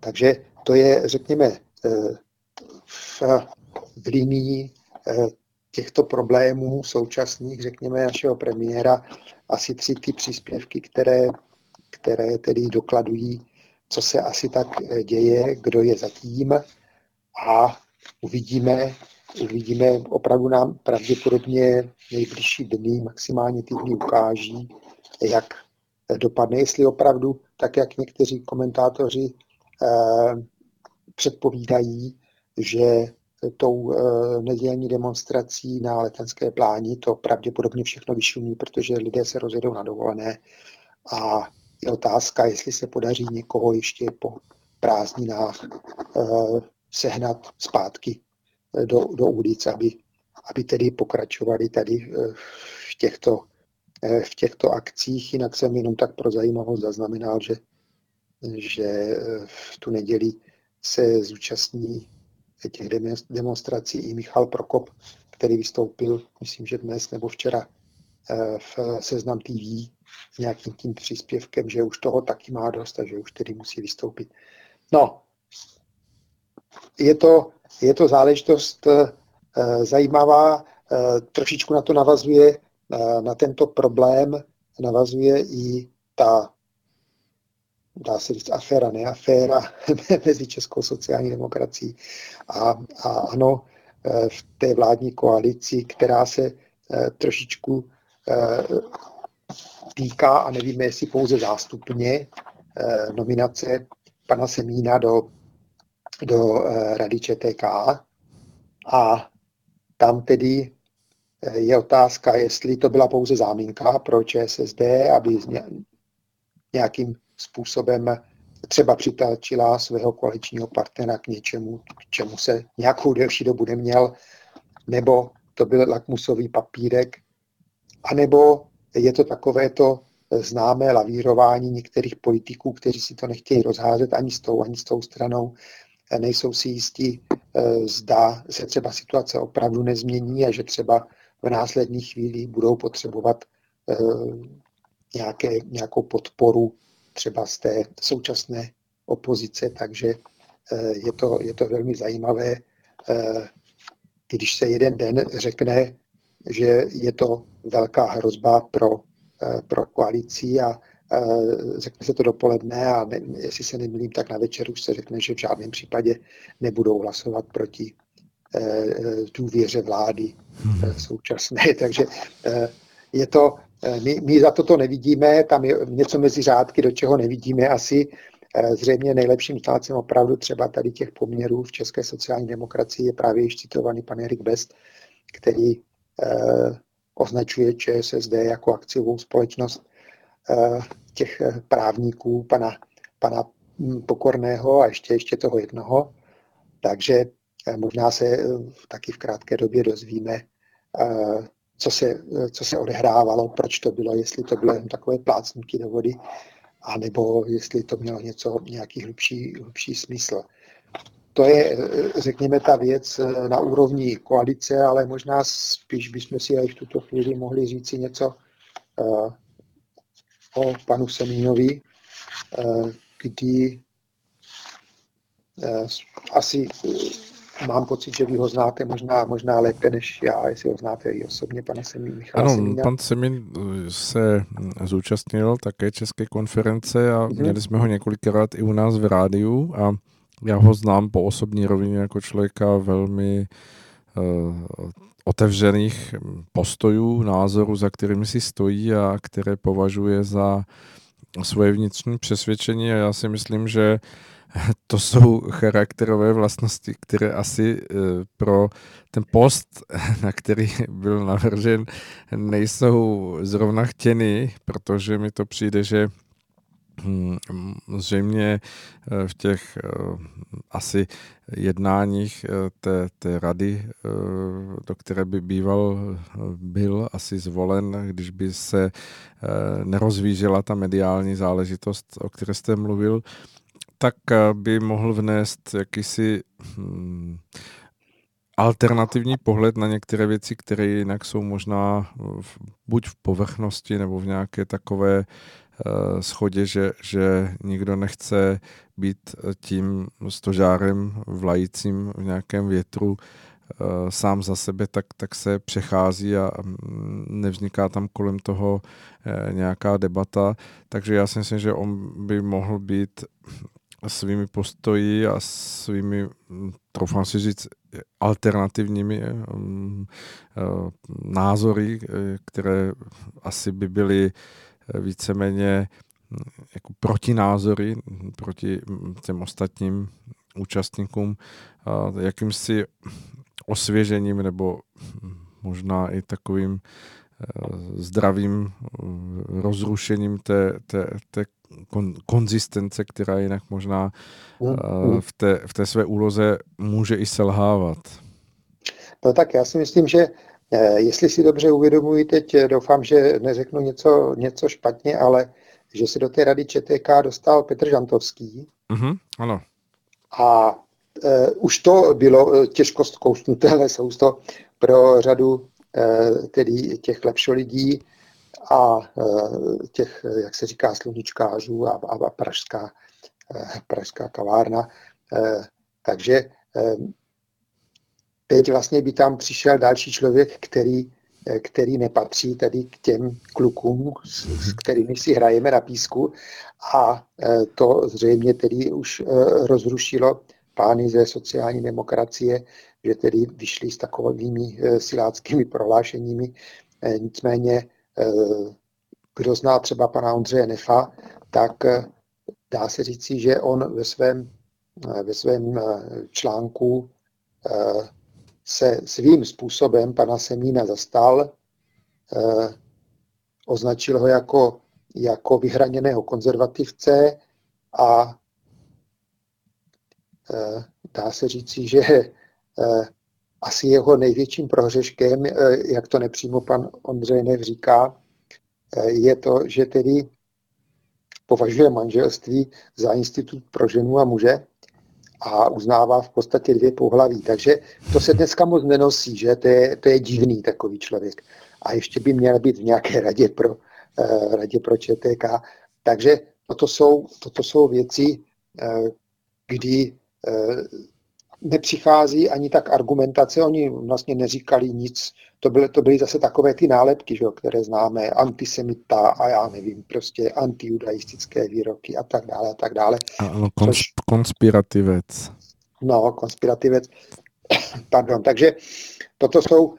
Takže 0.00 0.44
to 0.66 0.74
je, 0.74 1.08
řekněme, 1.08 1.44
eh, 1.84 1.90
v, 2.84 3.22
v 3.96 4.06
linii 4.06 4.70
eh, 5.06 5.26
těchto 5.70 6.02
problémů 6.02 6.84
současných, 6.84 7.62
řekněme, 7.62 8.04
našeho 8.04 8.36
premiéra, 8.36 9.02
asi 9.48 9.74
tři 9.74 9.94
ty 9.94 10.12
příspěvky, 10.12 10.80
které, 10.80 11.28
které 11.90 12.38
tedy 12.38 12.66
dokladují, 12.66 13.46
co 13.88 14.02
se 14.02 14.20
asi 14.20 14.48
tak 14.48 14.66
děje, 15.04 15.56
kdo 15.56 15.82
je 15.82 15.96
zatím 15.96 16.52
a 17.48 17.80
uvidíme, 18.20 18.94
uvidíme, 19.42 19.90
opravdu 19.90 20.48
nám 20.48 20.78
pravděpodobně 20.82 21.92
nejbližší 22.12 22.64
dny, 22.64 23.00
maximálně 23.00 23.62
týdny 23.62 23.94
ukáží, 23.94 24.68
jak 25.22 25.44
dopadne, 26.16 26.58
jestli 26.58 26.86
opravdu, 26.86 27.40
tak 27.56 27.76
jak 27.76 27.96
někteří 27.96 28.40
komentátoři 28.40 29.32
eh, 29.82 30.42
předpovídají, 31.14 32.18
že 32.58 33.06
tou 33.56 33.92
eh, 33.92 34.42
nedělní 34.42 34.88
demonstrací 34.88 35.80
na 35.80 36.02
letenské 36.02 36.50
pláni 36.50 36.96
to 36.96 37.14
pravděpodobně 37.14 37.84
všechno 37.84 38.14
vyšumí, 38.14 38.54
protože 38.54 38.94
lidé 38.94 39.24
se 39.24 39.38
rozjedou 39.38 39.74
na 39.74 39.82
dovolené. 39.82 40.38
A 41.12 41.48
je 41.82 41.92
otázka, 41.92 42.46
jestli 42.46 42.72
se 42.72 42.86
podaří 42.86 43.26
někoho 43.30 43.72
ještě 43.72 44.06
po 44.18 44.36
prázdninách 44.80 45.64
eh, 45.64 46.20
sehnat 46.90 47.46
zpátky 47.58 48.20
do, 48.84 49.04
do 49.14 49.26
ulic, 49.26 49.66
aby, 49.66 49.90
aby 50.50 50.64
tedy 50.64 50.90
pokračovali 50.90 51.68
tady 51.68 52.12
v 52.90 52.98
těchto 52.98 53.40
v 54.02 54.34
těchto 54.34 54.70
akcích. 54.70 55.32
Jinak 55.32 55.56
jsem 55.56 55.76
jenom 55.76 55.96
tak 55.96 56.14
pro 56.14 56.30
zajímavost 56.30 56.80
zaznamenal, 56.80 57.40
že, 57.40 57.54
že 58.56 58.84
eh, 58.84 59.46
v 59.46 59.78
tu 59.78 59.90
neděli 59.90 60.32
se 60.82 61.24
zúčastní 61.24 62.08
těch 62.70 62.88
demonstrací 63.30 63.98
i 63.98 64.14
Michal 64.14 64.46
Prokop, 64.46 64.90
který 65.30 65.56
vystoupil, 65.56 66.22
myslím, 66.40 66.66
že 66.66 66.78
dnes 66.78 67.10
nebo 67.10 67.28
včera 67.28 67.68
eh, 68.30 68.58
v 68.58 68.78
Seznam 69.00 69.38
TV 69.38 69.90
s 70.32 70.38
nějakým 70.38 70.72
tím 70.72 70.94
příspěvkem, 70.94 71.68
že 71.68 71.82
už 71.82 71.98
toho 71.98 72.22
taky 72.22 72.52
má 72.52 72.70
dost 72.70 72.98
a 73.00 73.04
že 73.04 73.18
už 73.18 73.32
tedy 73.32 73.54
musí 73.54 73.80
vystoupit. 73.80 74.34
No, 74.92 75.22
je 76.98 77.14
to, 77.14 77.50
je 77.82 77.94
to 77.94 78.08
záležitost 78.08 78.86
zajímavá, 79.82 80.64
trošičku 81.32 81.74
na 81.74 81.82
to 81.82 81.92
navazuje, 81.92 82.58
e, 82.92 83.22
na 83.22 83.34
tento 83.34 83.66
problém 83.66 84.42
navazuje 84.80 85.40
i 85.40 85.90
ta 86.14 86.56
dá 87.96 88.18
se 88.18 88.34
říct, 88.34 88.50
aféra, 88.50 88.90
ne 88.90 89.04
aféra 89.04 89.60
mezi 90.26 90.46
Českou 90.46 90.82
sociální 90.82 91.30
demokracií 91.30 91.96
a, 92.48 92.70
a 93.02 93.08
ano, 93.08 93.64
eh, 94.04 94.28
v 94.28 94.42
té 94.58 94.74
vládní 94.74 95.12
koalici, 95.12 95.84
která 95.84 96.26
se 96.26 96.42
eh, 96.42 97.10
trošičku 97.10 97.90
eh, 98.28 98.64
týká, 99.94 100.38
a 100.38 100.50
nevíme, 100.50 100.84
jestli 100.84 101.06
pouze 101.06 101.38
zástupně, 101.38 102.26
nominace 103.16 103.86
pana 104.28 104.46
Semína 104.46 104.98
do, 104.98 105.22
do 106.22 106.58
Rady 106.96 107.20
ČTK. 107.20 107.64
A 108.92 109.30
tam 109.96 110.22
tedy 110.22 110.75
je 111.54 111.78
otázka, 111.78 112.36
jestli 112.36 112.76
to 112.76 112.88
byla 112.88 113.08
pouze 113.08 113.36
záminka 113.36 113.98
pro 113.98 114.24
ČSSD, 114.24 114.80
aby 115.16 115.38
nějakým 116.72 117.14
způsobem 117.36 118.16
třeba 118.68 118.96
přitačila 118.96 119.78
svého 119.78 120.12
koaličního 120.12 120.66
partnera 120.66 121.18
k 121.18 121.26
něčemu, 121.26 121.78
k 121.78 122.10
čemu 122.10 122.36
se 122.36 122.64
nějakou 122.78 123.12
delší 123.12 123.44
dobu 123.44 123.64
neměl, 123.64 124.12
nebo 124.86 125.30
to 125.54 125.66
byl 125.66 125.84
lakmusový 125.88 126.48
papírek, 126.48 127.16
anebo 128.04 128.66
je 128.94 129.12
to 129.12 129.24
takové 129.24 129.70
to 129.70 130.00
známé 130.30 130.92
lavírování 130.92 131.70
některých 131.70 132.16
politiků, 132.16 132.72
kteří 132.72 133.00
si 133.00 133.14
to 133.14 133.26
nechtějí 133.26 133.62
rozházet 133.62 134.14
ani 134.14 134.30
s 134.30 134.40
tou, 134.40 134.62
ani 134.62 134.76
s 134.76 134.84
tou 134.84 135.02
stranou, 135.02 135.54
nejsou 136.18 136.52
si 136.52 136.68
jistí, 136.68 137.22
eh, 137.54 137.88
zda 137.88 138.44
se 138.50 138.66
třeba 138.66 138.92
situace 138.92 139.38
opravdu 139.38 139.82
nezmění 139.82 140.46
a 140.46 140.50
že 140.50 140.62
třeba 140.62 141.06
v 141.42 141.50
následných 141.50 142.12
chvílích 142.12 142.48
budou 142.48 142.76
potřebovat 142.76 143.44
eh, 143.90 143.96
nějaké, 145.14 145.58
nějakou 145.64 146.02
podporu 146.02 146.74
třeba 147.12 147.46
z 147.46 147.58
té 147.58 147.82
současné 148.00 148.70
opozice, 149.06 149.70
takže 149.70 150.14
eh, 150.72 150.92
je 151.06 151.12
to, 151.12 151.38
je 151.42 151.54
to 151.54 151.66
velmi 151.66 151.94
zajímavé, 151.94 152.56
eh, 153.08 153.48
když 154.30 154.56
se 154.56 154.66
jeden 154.66 154.96
den 154.96 155.24
řekne, 155.34 155.96
že 156.50 156.84
je 156.88 157.12
to 157.12 157.46
velká 157.64 158.04
hrozba 158.04 158.60
pro, 158.60 159.00
pro 159.68 159.86
koalici 159.86 160.60
a 160.60 160.80
řekne 161.78 162.06
se 162.06 162.14
to 162.14 162.22
dopoledne 162.22 162.86
a 162.86 163.04
ne, 163.04 163.20
jestli 163.36 163.64
se 163.64 163.78
nemýlím, 163.78 164.10
tak 164.10 164.30
na 164.30 164.38
večer 164.38 164.70
už 164.70 164.82
se 164.82 164.94
řekne, 164.94 165.20
že 165.20 165.34
v 165.34 165.38
žádném 165.38 165.70
případě 165.70 166.18
nebudou 166.60 166.98
hlasovat 166.98 167.46
proti 167.52 167.94
důvěře 169.34 169.82
vlády 169.82 170.34
hmm. 170.62 170.94
současné. 170.98 171.62
Takže 171.78 172.04
je 173.12 173.26
to, 173.26 173.56
Eh, 173.82 174.00
my, 174.00 174.20
my 174.20 174.40
za 174.40 174.50
toto 174.50 174.76
nevidíme, 174.76 175.44
tam 175.44 175.64
je 175.64 175.76
něco 175.88 176.18
mezi 176.18 176.42
řádky, 176.42 176.82
do 176.82 176.90
čeho 176.90 177.16
nevidíme 177.16 177.68
asi. 177.68 178.08
Eh, 178.56 178.76
zřejmě 178.76 179.14
nejlepším 179.14 179.58
státcem 179.58 179.96
opravdu 179.96 180.36
třeba 180.36 180.68
tady 180.68 180.90
těch 180.90 181.12
poměrů 181.12 181.62
v 181.62 181.72
české 181.72 182.04
sociální 182.04 182.46
demokracii 182.46 183.06
je 183.06 183.12
právě 183.12 183.42
již 183.44 183.56
citovaný 183.56 184.02
pan 184.02 184.20
Erik 184.20 184.40
Best, 184.40 184.74
který 185.36 185.76
eh, 185.76 186.78
označuje 187.14 187.74
ČSSD 187.74 188.32
jako 188.32 188.74
akciovou 188.74 189.18
společnost 189.18 189.86
eh, 190.50 190.78
těch 191.14 191.40
eh, 191.40 191.62
právníků, 191.68 192.42
pana, 192.42 192.70
pana 193.18 193.44
hm, 193.78 194.02
Pokorného 194.02 194.80
a 194.80 194.86
ještě, 194.86 195.14
ještě 195.14 195.36
toho 195.36 195.58
jednoho. 195.58 196.14
Takže 196.80 197.14
eh, 197.14 197.30
možná 197.76 198.10
se 198.10 198.26
eh, 198.26 198.44
taky 198.88 199.12
v 199.12 199.18
krátké 199.18 199.56
době 199.56 199.82
dozvíme, 199.82 200.34
eh, 201.00 201.48
co 201.78 201.90
se, 201.90 202.22
co 202.50 202.64
se 202.64 202.78
odehrávalo, 202.78 203.48
proč 203.48 203.78
to 203.78 203.90
bylo, 203.90 204.14
jestli 204.14 204.42
to 204.42 204.56
bylo 204.56 204.74
jen 204.74 204.88
takové 204.88 205.18
plácnutí 205.18 205.78
do 205.78 205.88
vody, 205.88 206.14
anebo 206.82 207.44
jestli 207.46 207.82
to 207.82 207.96
mělo 207.96 208.20
něco, 208.20 208.58
nějaký 208.62 209.02
hlubší, 209.02 209.54
hlubší 209.62 209.94
smysl. 209.94 210.42
To 211.32 211.44
je, 211.44 211.76
řekněme, 212.18 212.60
ta 212.60 212.76
věc 212.76 213.20
na 213.48 213.60
úrovni 213.60 214.16
koalice, 214.16 214.82
ale 214.82 215.06
možná 215.06 215.44
spíš 215.44 216.08
bychom 216.08 216.40
si 216.40 216.54
i 216.54 216.68
v 216.68 216.74
tuto 216.74 217.00
chvíli 217.00 217.34
mohli 217.34 217.66
říci 217.66 217.98
něco 217.98 218.34
o 220.56 220.72
panu 220.86 221.08
Semínovi, 221.08 221.80
kdy 223.22 223.80
asi 226.32 226.68
mám 227.68 227.86
pocit, 227.86 228.16
že 228.16 228.24
vy 228.24 228.36
ho 228.36 228.48
znáte 228.48 228.84
možná, 228.84 229.24
možná 229.24 229.60
lépe 229.60 229.90
než 229.90 230.20
já, 230.22 230.48
jestli 230.48 230.70
ho 230.70 230.76
znáte 230.76 231.10
i 231.10 231.24
osobně, 231.24 231.62
pane 231.62 231.84
Semín. 231.84 232.16
Michal 232.18 232.40
ano, 232.40 232.54
Semína. 232.54 232.82
pan 232.82 232.98
Semín 232.98 233.46
eh, 233.56 233.90
se 233.90 234.44
hm, 234.60 234.70
zúčastnil 234.84 235.56
také 235.62 235.90
České 235.90 236.26
konference 236.26 237.12
a 237.12 237.18
mm-hmm. 237.18 237.40
měli 237.40 237.60
jsme 237.60 237.78
ho 237.78 237.86
několikrát 237.86 238.54
i 238.54 238.62
u 238.62 238.72
nás 238.72 238.98
v 238.98 239.04
rádiu 239.04 239.74
a 239.76 239.92
já 240.44 240.56
ho 240.56 240.74
znám 240.74 241.10
po 241.10 241.22
osobní 241.22 241.66
rovině 241.66 241.98
jako 241.98 242.20
člověka 242.20 242.76
velmi 242.76 243.46
uh, 244.16 244.54
otevřených 245.24 246.14
hm, 246.14 246.44
postojů, 246.52 247.22
názorů, 247.22 247.76
za 247.76 247.90
kterými 247.90 248.26
si 248.26 248.40
stojí 248.40 248.94
a 248.94 249.16
které 249.22 249.56
považuje 249.56 250.24
za 250.24 250.64
svoje 251.42 251.72
vnitřní 251.72 252.18
přesvědčení 252.18 252.92
a 252.92 252.96
já 252.96 253.12
si 253.12 253.28
myslím, 253.28 253.68
že 253.68 254.00
uh, 254.02 254.08
to 254.86 254.98
jsou 254.98 255.40
charakterové 255.40 256.32
vlastnosti, 256.32 256.94
které 257.00 257.32
asi 257.32 257.80
eh, 257.80 257.94
pro 258.36 258.68
ten 259.10 259.24
post, 259.30 259.82
na 260.22 260.32
který 260.32 260.72
byl 260.88 261.26
navržen, 261.26 261.84
nejsou 262.36 263.38
zrovna 263.42 263.84
chtěny, 263.84 264.54
protože 264.64 265.18
mi 265.18 265.30
to 265.30 265.46
přijde, 265.46 265.84
že 265.84 266.08
hm, 267.04 267.36
zřejmě 267.96 268.60
eh, 269.10 269.28
v 269.28 269.34
těch 269.34 269.78
eh, 269.84 269.88
asi 270.70 271.06
jednáních 271.56 272.46
té, 272.80 273.08
té 273.18 273.38
rady, 273.40 273.88
do 274.86 274.94
které 274.94 275.24
by 275.24 275.40
býval 275.40 275.98
byl 276.56 277.08
asi 277.12 277.38
zvolen, 277.38 278.06
když 278.06 278.30
by 278.30 278.52
se 278.52 278.90
nerozvížela 279.84 280.62
ta 280.62 280.74
mediální 280.74 281.34
záležitost, 281.34 282.18
o 282.20 282.30
které 282.30 282.54
jste 282.54 282.76
mluvil, 282.76 283.22
tak 283.98 284.14
eh, 284.30 284.54
by 284.54 284.80
mohl 284.80 285.14
vnést 285.14 285.74
jakýsi 285.74 286.42
hmm, 286.76 287.38
alternativní 288.56 289.36
pohled 289.36 289.76
na 289.76 289.86
některé 289.86 290.26
věci, 290.26 290.56
které 290.56 290.86
jinak 290.86 291.24
jsou 291.24 291.42
možná 291.42 292.10
v, 292.40 292.58
buď 292.88 293.08
v 293.08 293.14
povrchnosti 293.22 293.98
nebo 293.98 294.20
v 294.20 294.26
nějaké 294.26 294.64
takové 294.64 295.18
uh, 295.18 296.20
schodě, 296.20 296.66
že, 296.66 296.92
že 297.02 297.54
nikdo 297.64 297.96
nechce 297.96 298.60
být 298.96 299.18
tím 299.60 300.06
stožárem 300.28 301.22
vlajícím 301.26 302.12
v 302.16 302.22
nějakém 302.22 302.68
větru 302.68 303.10
uh, 303.10 303.16
sám 304.08 304.42
za 304.42 304.56
sebe, 304.56 304.86
tak, 304.86 305.06
tak 305.16 305.34
se 305.34 305.58
přechází 305.58 306.36
a 306.36 306.50
um, 306.58 307.26
nevzniká 307.28 307.88
tam 307.88 308.08
kolem 308.12 308.38
toho 308.38 308.80
uh, 308.82 309.52
nějaká 309.52 309.96
debata. 309.96 310.54
Takže 310.88 311.14
já 311.14 311.26
si 311.26 311.38
myslím, 311.38 311.58
že 311.58 311.72
on 311.72 312.12
by 312.26 312.42
mohl 312.42 312.78
být 312.78 313.24
svými 314.06 314.46
postoji 314.46 315.26
a 315.26 315.40
svými, 315.40 316.28
hm, 316.50 316.72
troufám 316.92 317.24
si 317.24 317.38
říct, 317.38 317.68
alternativními 318.20 319.22
um, 319.54 320.06
uh, 320.56 320.90
názory, 321.24 321.98
eh, 322.02 322.38
které 322.44 322.92
asi 323.42 323.72
by 323.72 323.88
byly 323.88 324.32
víceméně 325.00 325.88
hm, 326.30 326.36
jako 326.74 326.92
protinázory 327.00 327.96
proti 328.36 328.80
těm 329.20 329.42
ostatním 329.42 330.08
účastníkům, 330.56 331.36
jakýmsi 332.18 332.84
osvěžením 333.66 334.42
nebo 334.42 334.80
možná 335.62 336.08
i 336.08 336.22
takovým 336.22 336.80
zdravým 337.94 338.72
rozrušením 339.48 340.38
té, 340.38 340.78
té, 340.86 341.10
té 341.30 341.44
kon, 341.88 342.14
konzistence, 342.26 343.04
která 343.04 343.38
jinak 343.38 343.62
možná 343.70 344.12
uh, 344.58 345.20
v, 345.20 345.32
té, 345.32 345.60
v 345.66 345.74
té 345.74 345.86
své 345.86 346.04
úloze 346.04 346.58
může 346.78 347.16
i 347.16 347.26
selhávat. 347.26 347.98
No 349.24 349.32
tak 349.32 349.54
já 349.54 349.64
si 349.64 349.78
myslím, 349.78 350.08
že 350.08 350.28
eh, 350.70 351.00
jestli 351.00 351.28
si 351.28 351.42
dobře 351.42 351.72
uvědomuji, 351.72 352.24
teď 352.24 352.54
eh, 352.54 352.68
doufám, 352.68 353.04
že 353.04 353.38
neřeknu 353.42 353.80
něco, 353.80 354.34
něco 354.38 354.68
špatně, 354.68 355.18
ale 355.18 355.52
že 355.94 356.06
se 356.06 356.18
do 356.18 356.28
té 356.28 356.44
rady 356.44 356.64
ČTK 356.64 357.08
dostal 357.22 357.62
Petr 357.62 357.88
Žantovský. 357.88 358.68
Uh-huh, 358.92 359.18
ano. 359.38 359.60
A 360.38 360.74
uh, 360.74 361.48
už 361.56 361.78
to 361.78 362.14
bylo 362.14 362.66
těžko 362.66 363.04
zkousnutelné 363.04 363.88
sousto 363.88 364.38
pro 364.78 365.20
řadu 365.20 365.54
uh, 365.54 366.46
tedy 366.46 366.98
těch 366.98 367.24
lepších 367.24 367.54
lidí, 367.54 368.00
a 368.70 368.98
těch, 369.92 370.24
jak 370.42 370.54
se 370.54 370.66
říká, 370.66 370.94
sluníčkářů 370.94 371.86
a, 371.86 372.00
a 372.08 372.30
pražská, 372.30 372.90
pražská 373.86 374.28
kavárna. 374.28 374.88
Takže 376.02 376.50
teď 378.46 378.70
vlastně 378.70 379.02
by 379.02 379.12
tam 379.12 379.36
přišel 379.36 379.78
další 379.78 380.12
člověk, 380.12 380.58
který, 380.60 381.12
který 381.62 381.98
nepatří 381.98 382.56
tady 382.56 382.84
k 382.84 382.98
těm 382.98 383.36
klukům, 383.54 384.12
s, 384.24 384.46
s 384.68 384.72
kterými 384.72 385.16
si 385.16 385.34
hrajeme 385.34 385.70
na 385.70 385.80
písku 385.80 386.32
a 386.94 387.26
to 387.74 388.08
zřejmě 388.08 388.54
tedy 388.54 388.92
už 388.92 389.22
rozrušilo 389.62 390.40
pány 390.76 391.08
ze 391.08 391.26
sociální 391.26 391.82
demokracie, 391.82 392.64
že 393.04 393.14
tedy 393.14 393.46
vyšli 393.56 393.90
s 393.90 393.96
takovými 393.96 394.78
eh, 394.78 395.00
siláckými 395.00 395.64
prohlášeními. 395.64 396.52
Eh, 397.02 397.18
nicméně, 397.18 397.76
eh, 397.78 397.88
kdo 399.36 399.54
zná 399.54 399.78
třeba 399.78 400.08
pana 400.08 400.34
Ondřeje 400.34 400.66
Nefa, 400.66 401.12
tak 401.50 401.72
dá 402.70 402.88
se 402.88 403.04
říci, 403.04 403.40
že 403.40 403.60
on 403.60 403.94
ve 403.94 404.04
svém, 404.04 404.52
ve 405.22 405.34
svém 405.34 405.80
článku 406.30 407.10
se 408.64 409.00
svým 409.04 409.44
způsobem 409.44 410.14
pana 410.14 410.38
Semína 410.38 410.86
zastal, 410.86 411.52
označil 413.66 414.18
ho 414.18 414.26
jako, 414.26 414.80
jako 415.16 415.58
vyhraněného 415.58 416.22
konzervativce 416.22 417.38
a 417.98 418.38
dá 421.14 421.30
se 421.30 421.48
říci, 421.48 421.88
že 421.88 422.00
Eh, 422.78 423.08
asi 423.62 423.86
jeho 423.88 424.16
největším 424.16 424.68
prohřeškem, 424.68 425.46
eh, 425.46 425.52
jak 425.92 426.08
to 426.08 426.18
nepřímo 426.18 426.60
pan 426.60 426.90
Ondřej 427.02 427.42
Nev 427.42 427.60
říká, 427.60 428.16
eh, 428.96 429.10
je 429.10 429.36
to, 429.36 429.60
že 429.66 429.86
tedy 429.86 430.28
považuje 431.46 431.90
manželství 431.90 432.70
za 432.96 433.12
institut 433.12 433.62
pro 433.70 433.88
ženu 433.88 434.18
a 434.18 434.24
muže 434.24 434.66
a 435.40 435.68
uznává 435.68 436.20
v 436.20 436.28
podstatě 436.28 436.74
dvě 436.74 436.92
pohlaví. 436.92 437.42
Takže 437.42 437.76
to 438.12 438.20
se 438.20 438.34
dneska 438.34 438.64
moc 438.64 438.84
nenosí, 438.84 439.36
že 439.36 439.56
to 439.56 439.68
je, 439.68 439.96
to 439.96 440.08
je 440.08 440.20
divný 440.20 440.62
takový 440.62 440.98
člověk. 440.98 441.42
A 441.82 441.92
ještě 441.92 442.20
by 442.20 442.32
měl 442.32 442.58
být 442.58 442.78
v 442.78 442.84
nějaké 442.84 443.20
radě 443.20 443.48
pro, 443.48 443.76
radě 444.50 444.80
pro 444.80 444.96
ČTK. 444.96 445.44
Takže 446.02 446.40
toto 446.66 446.88
jsou, 446.88 447.26
toto 447.38 447.62
jsou 447.62 447.88
věci, 447.88 448.38
kdy 449.68 450.16
nepřichází 451.62 452.50
ani 452.50 452.70
tak 452.70 452.90
argumentace, 452.90 453.64
oni 453.64 453.90
vlastně 453.90 454.34
neříkali 454.34 454.88
nic, 454.88 455.32
to 455.60 455.70
byly, 455.70 455.88
to 455.88 456.02
byly 456.02 456.18
zase 456.18 456.38
takové 456.38 456.74
ty 456.74 456.88
nálepky, 456.88 457.36
že 457.36 457.44
jo, 457.44 457.52
které 457.52 457.84
známe, 457.84 458.30
antisemita 458.30 459.28
a 459.28 459.48
já 459.48 459.68
nevím, 459.68 460.02
prostě 460.02 460.50
antijudaistické 460.50 461.68
výroky 461.68 462.16
a 462.16 462.22
tak 462.22 462.46
dále 462.46 462.70
a 462.70 462.74
tak 462.74 462.94
dále. 462.94 463.18
Ano, 463.38 463.66
kons- 463.66 463.86
což, 463.86 464.02
konspirativec. 464.28 465.52
No, 466.02 466.32
konspirativec, 466.32 467.04
pardon, 468.10 468.42
takže 468.42 468.72
toto 469.38 469.62
jsou 469.62 469.84
uh, 469.86 469.96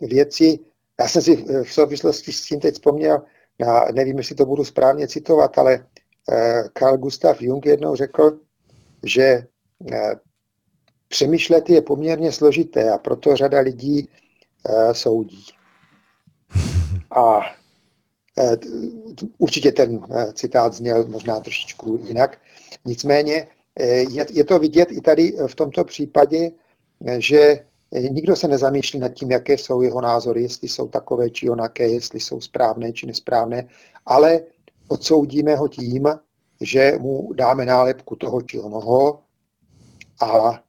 věci, 0.00 0.58
já 1.00 1.08
jsem 1.08 1.22
si 1.22 1.44
v 1.64 1.72
souvislosti 1.72 2.32
s 2.32 2.42
tím 2.42 2.60
teď 2.60 2.74
vzpomněl, 2.74 3.22
já 3.58 3.84
nevím, 3.94 4.18
jestli 4.18 4.34
to 4.34 4.46
budu 4.46 4.64
správně 4.64 5.08
citovat, 5.08 5.58
ale 5.58 5.78
uh, 5.78 6.68
Carl 6.78 6.96
Gustav 6.96 7.42
Jung 7.42 7.66
jednou 7.66 7.94
řekl, 7.94 8.38
že 9.02 9.46
přemýšlet 11.08 11.70
je 11.70 11.82
poměrně 11.82 12.32
složité 12.32 12.90
a 12.90 12.98
proto 12.98 13.36
řada 13.36 13.60
lidí 13.60 14.08
uh, 14.68 14.92
soudí. 14.92 15.44
A 17.10 17.36
uh, 17.36 18.54
určitě 19.38 19.72
ten 19.72 19.96
uh, 19.96 20.32
citát 20.32 20.74
zněl 20.74 21.06
možná 21.06 21.40
trošičku 21.40 22.00
jinak. 22.06 22.38
Nicméně 22.84 23.46
je, 24.10 24.26
je 24.30 24.44
to 24.44 24.58
vidět 24.58 24.92
i 24.92 25.00
tady 25.00 25.36
v 25.46 25.54
tomto 25.54 25.84
případě, 25.84 26.50
že 27.18 27.64
nikdo 28.10 28.36
se 28.36 28.48
nezamýšlí 28.48 28.98
nad 28.98 29.08
tím, 29.08 29.30
jaké 29.30 29.58
jsou 29.58 29.82
jeho 29.82 30.00
názory, 30.00 30.42
jestli 30.42 30.68
jsou 30.68 30.88
takové 30.88 31.30
či 31.30 31.50
onaké, 31.50 31.88
jestli 31.88 32.20
jsou 32.20 32.40
správné 32.40 32.92
či 32.92 33.06
nesprávné, 33.06 33.68
ale 34.06 34.40
odsoudíme 34.88 35.56
ho 35.56 35.68
tím, 35.68 36.08
že 36.60 36.92
mu 36.98 37.32
dáme 37.32 37.66
nálepku 37.66 38.16
toho 38.16 38.42
či 38.42 38.60
onoho 38.60 39.20
a 40.20 40.54
Eh, 40.54 40.63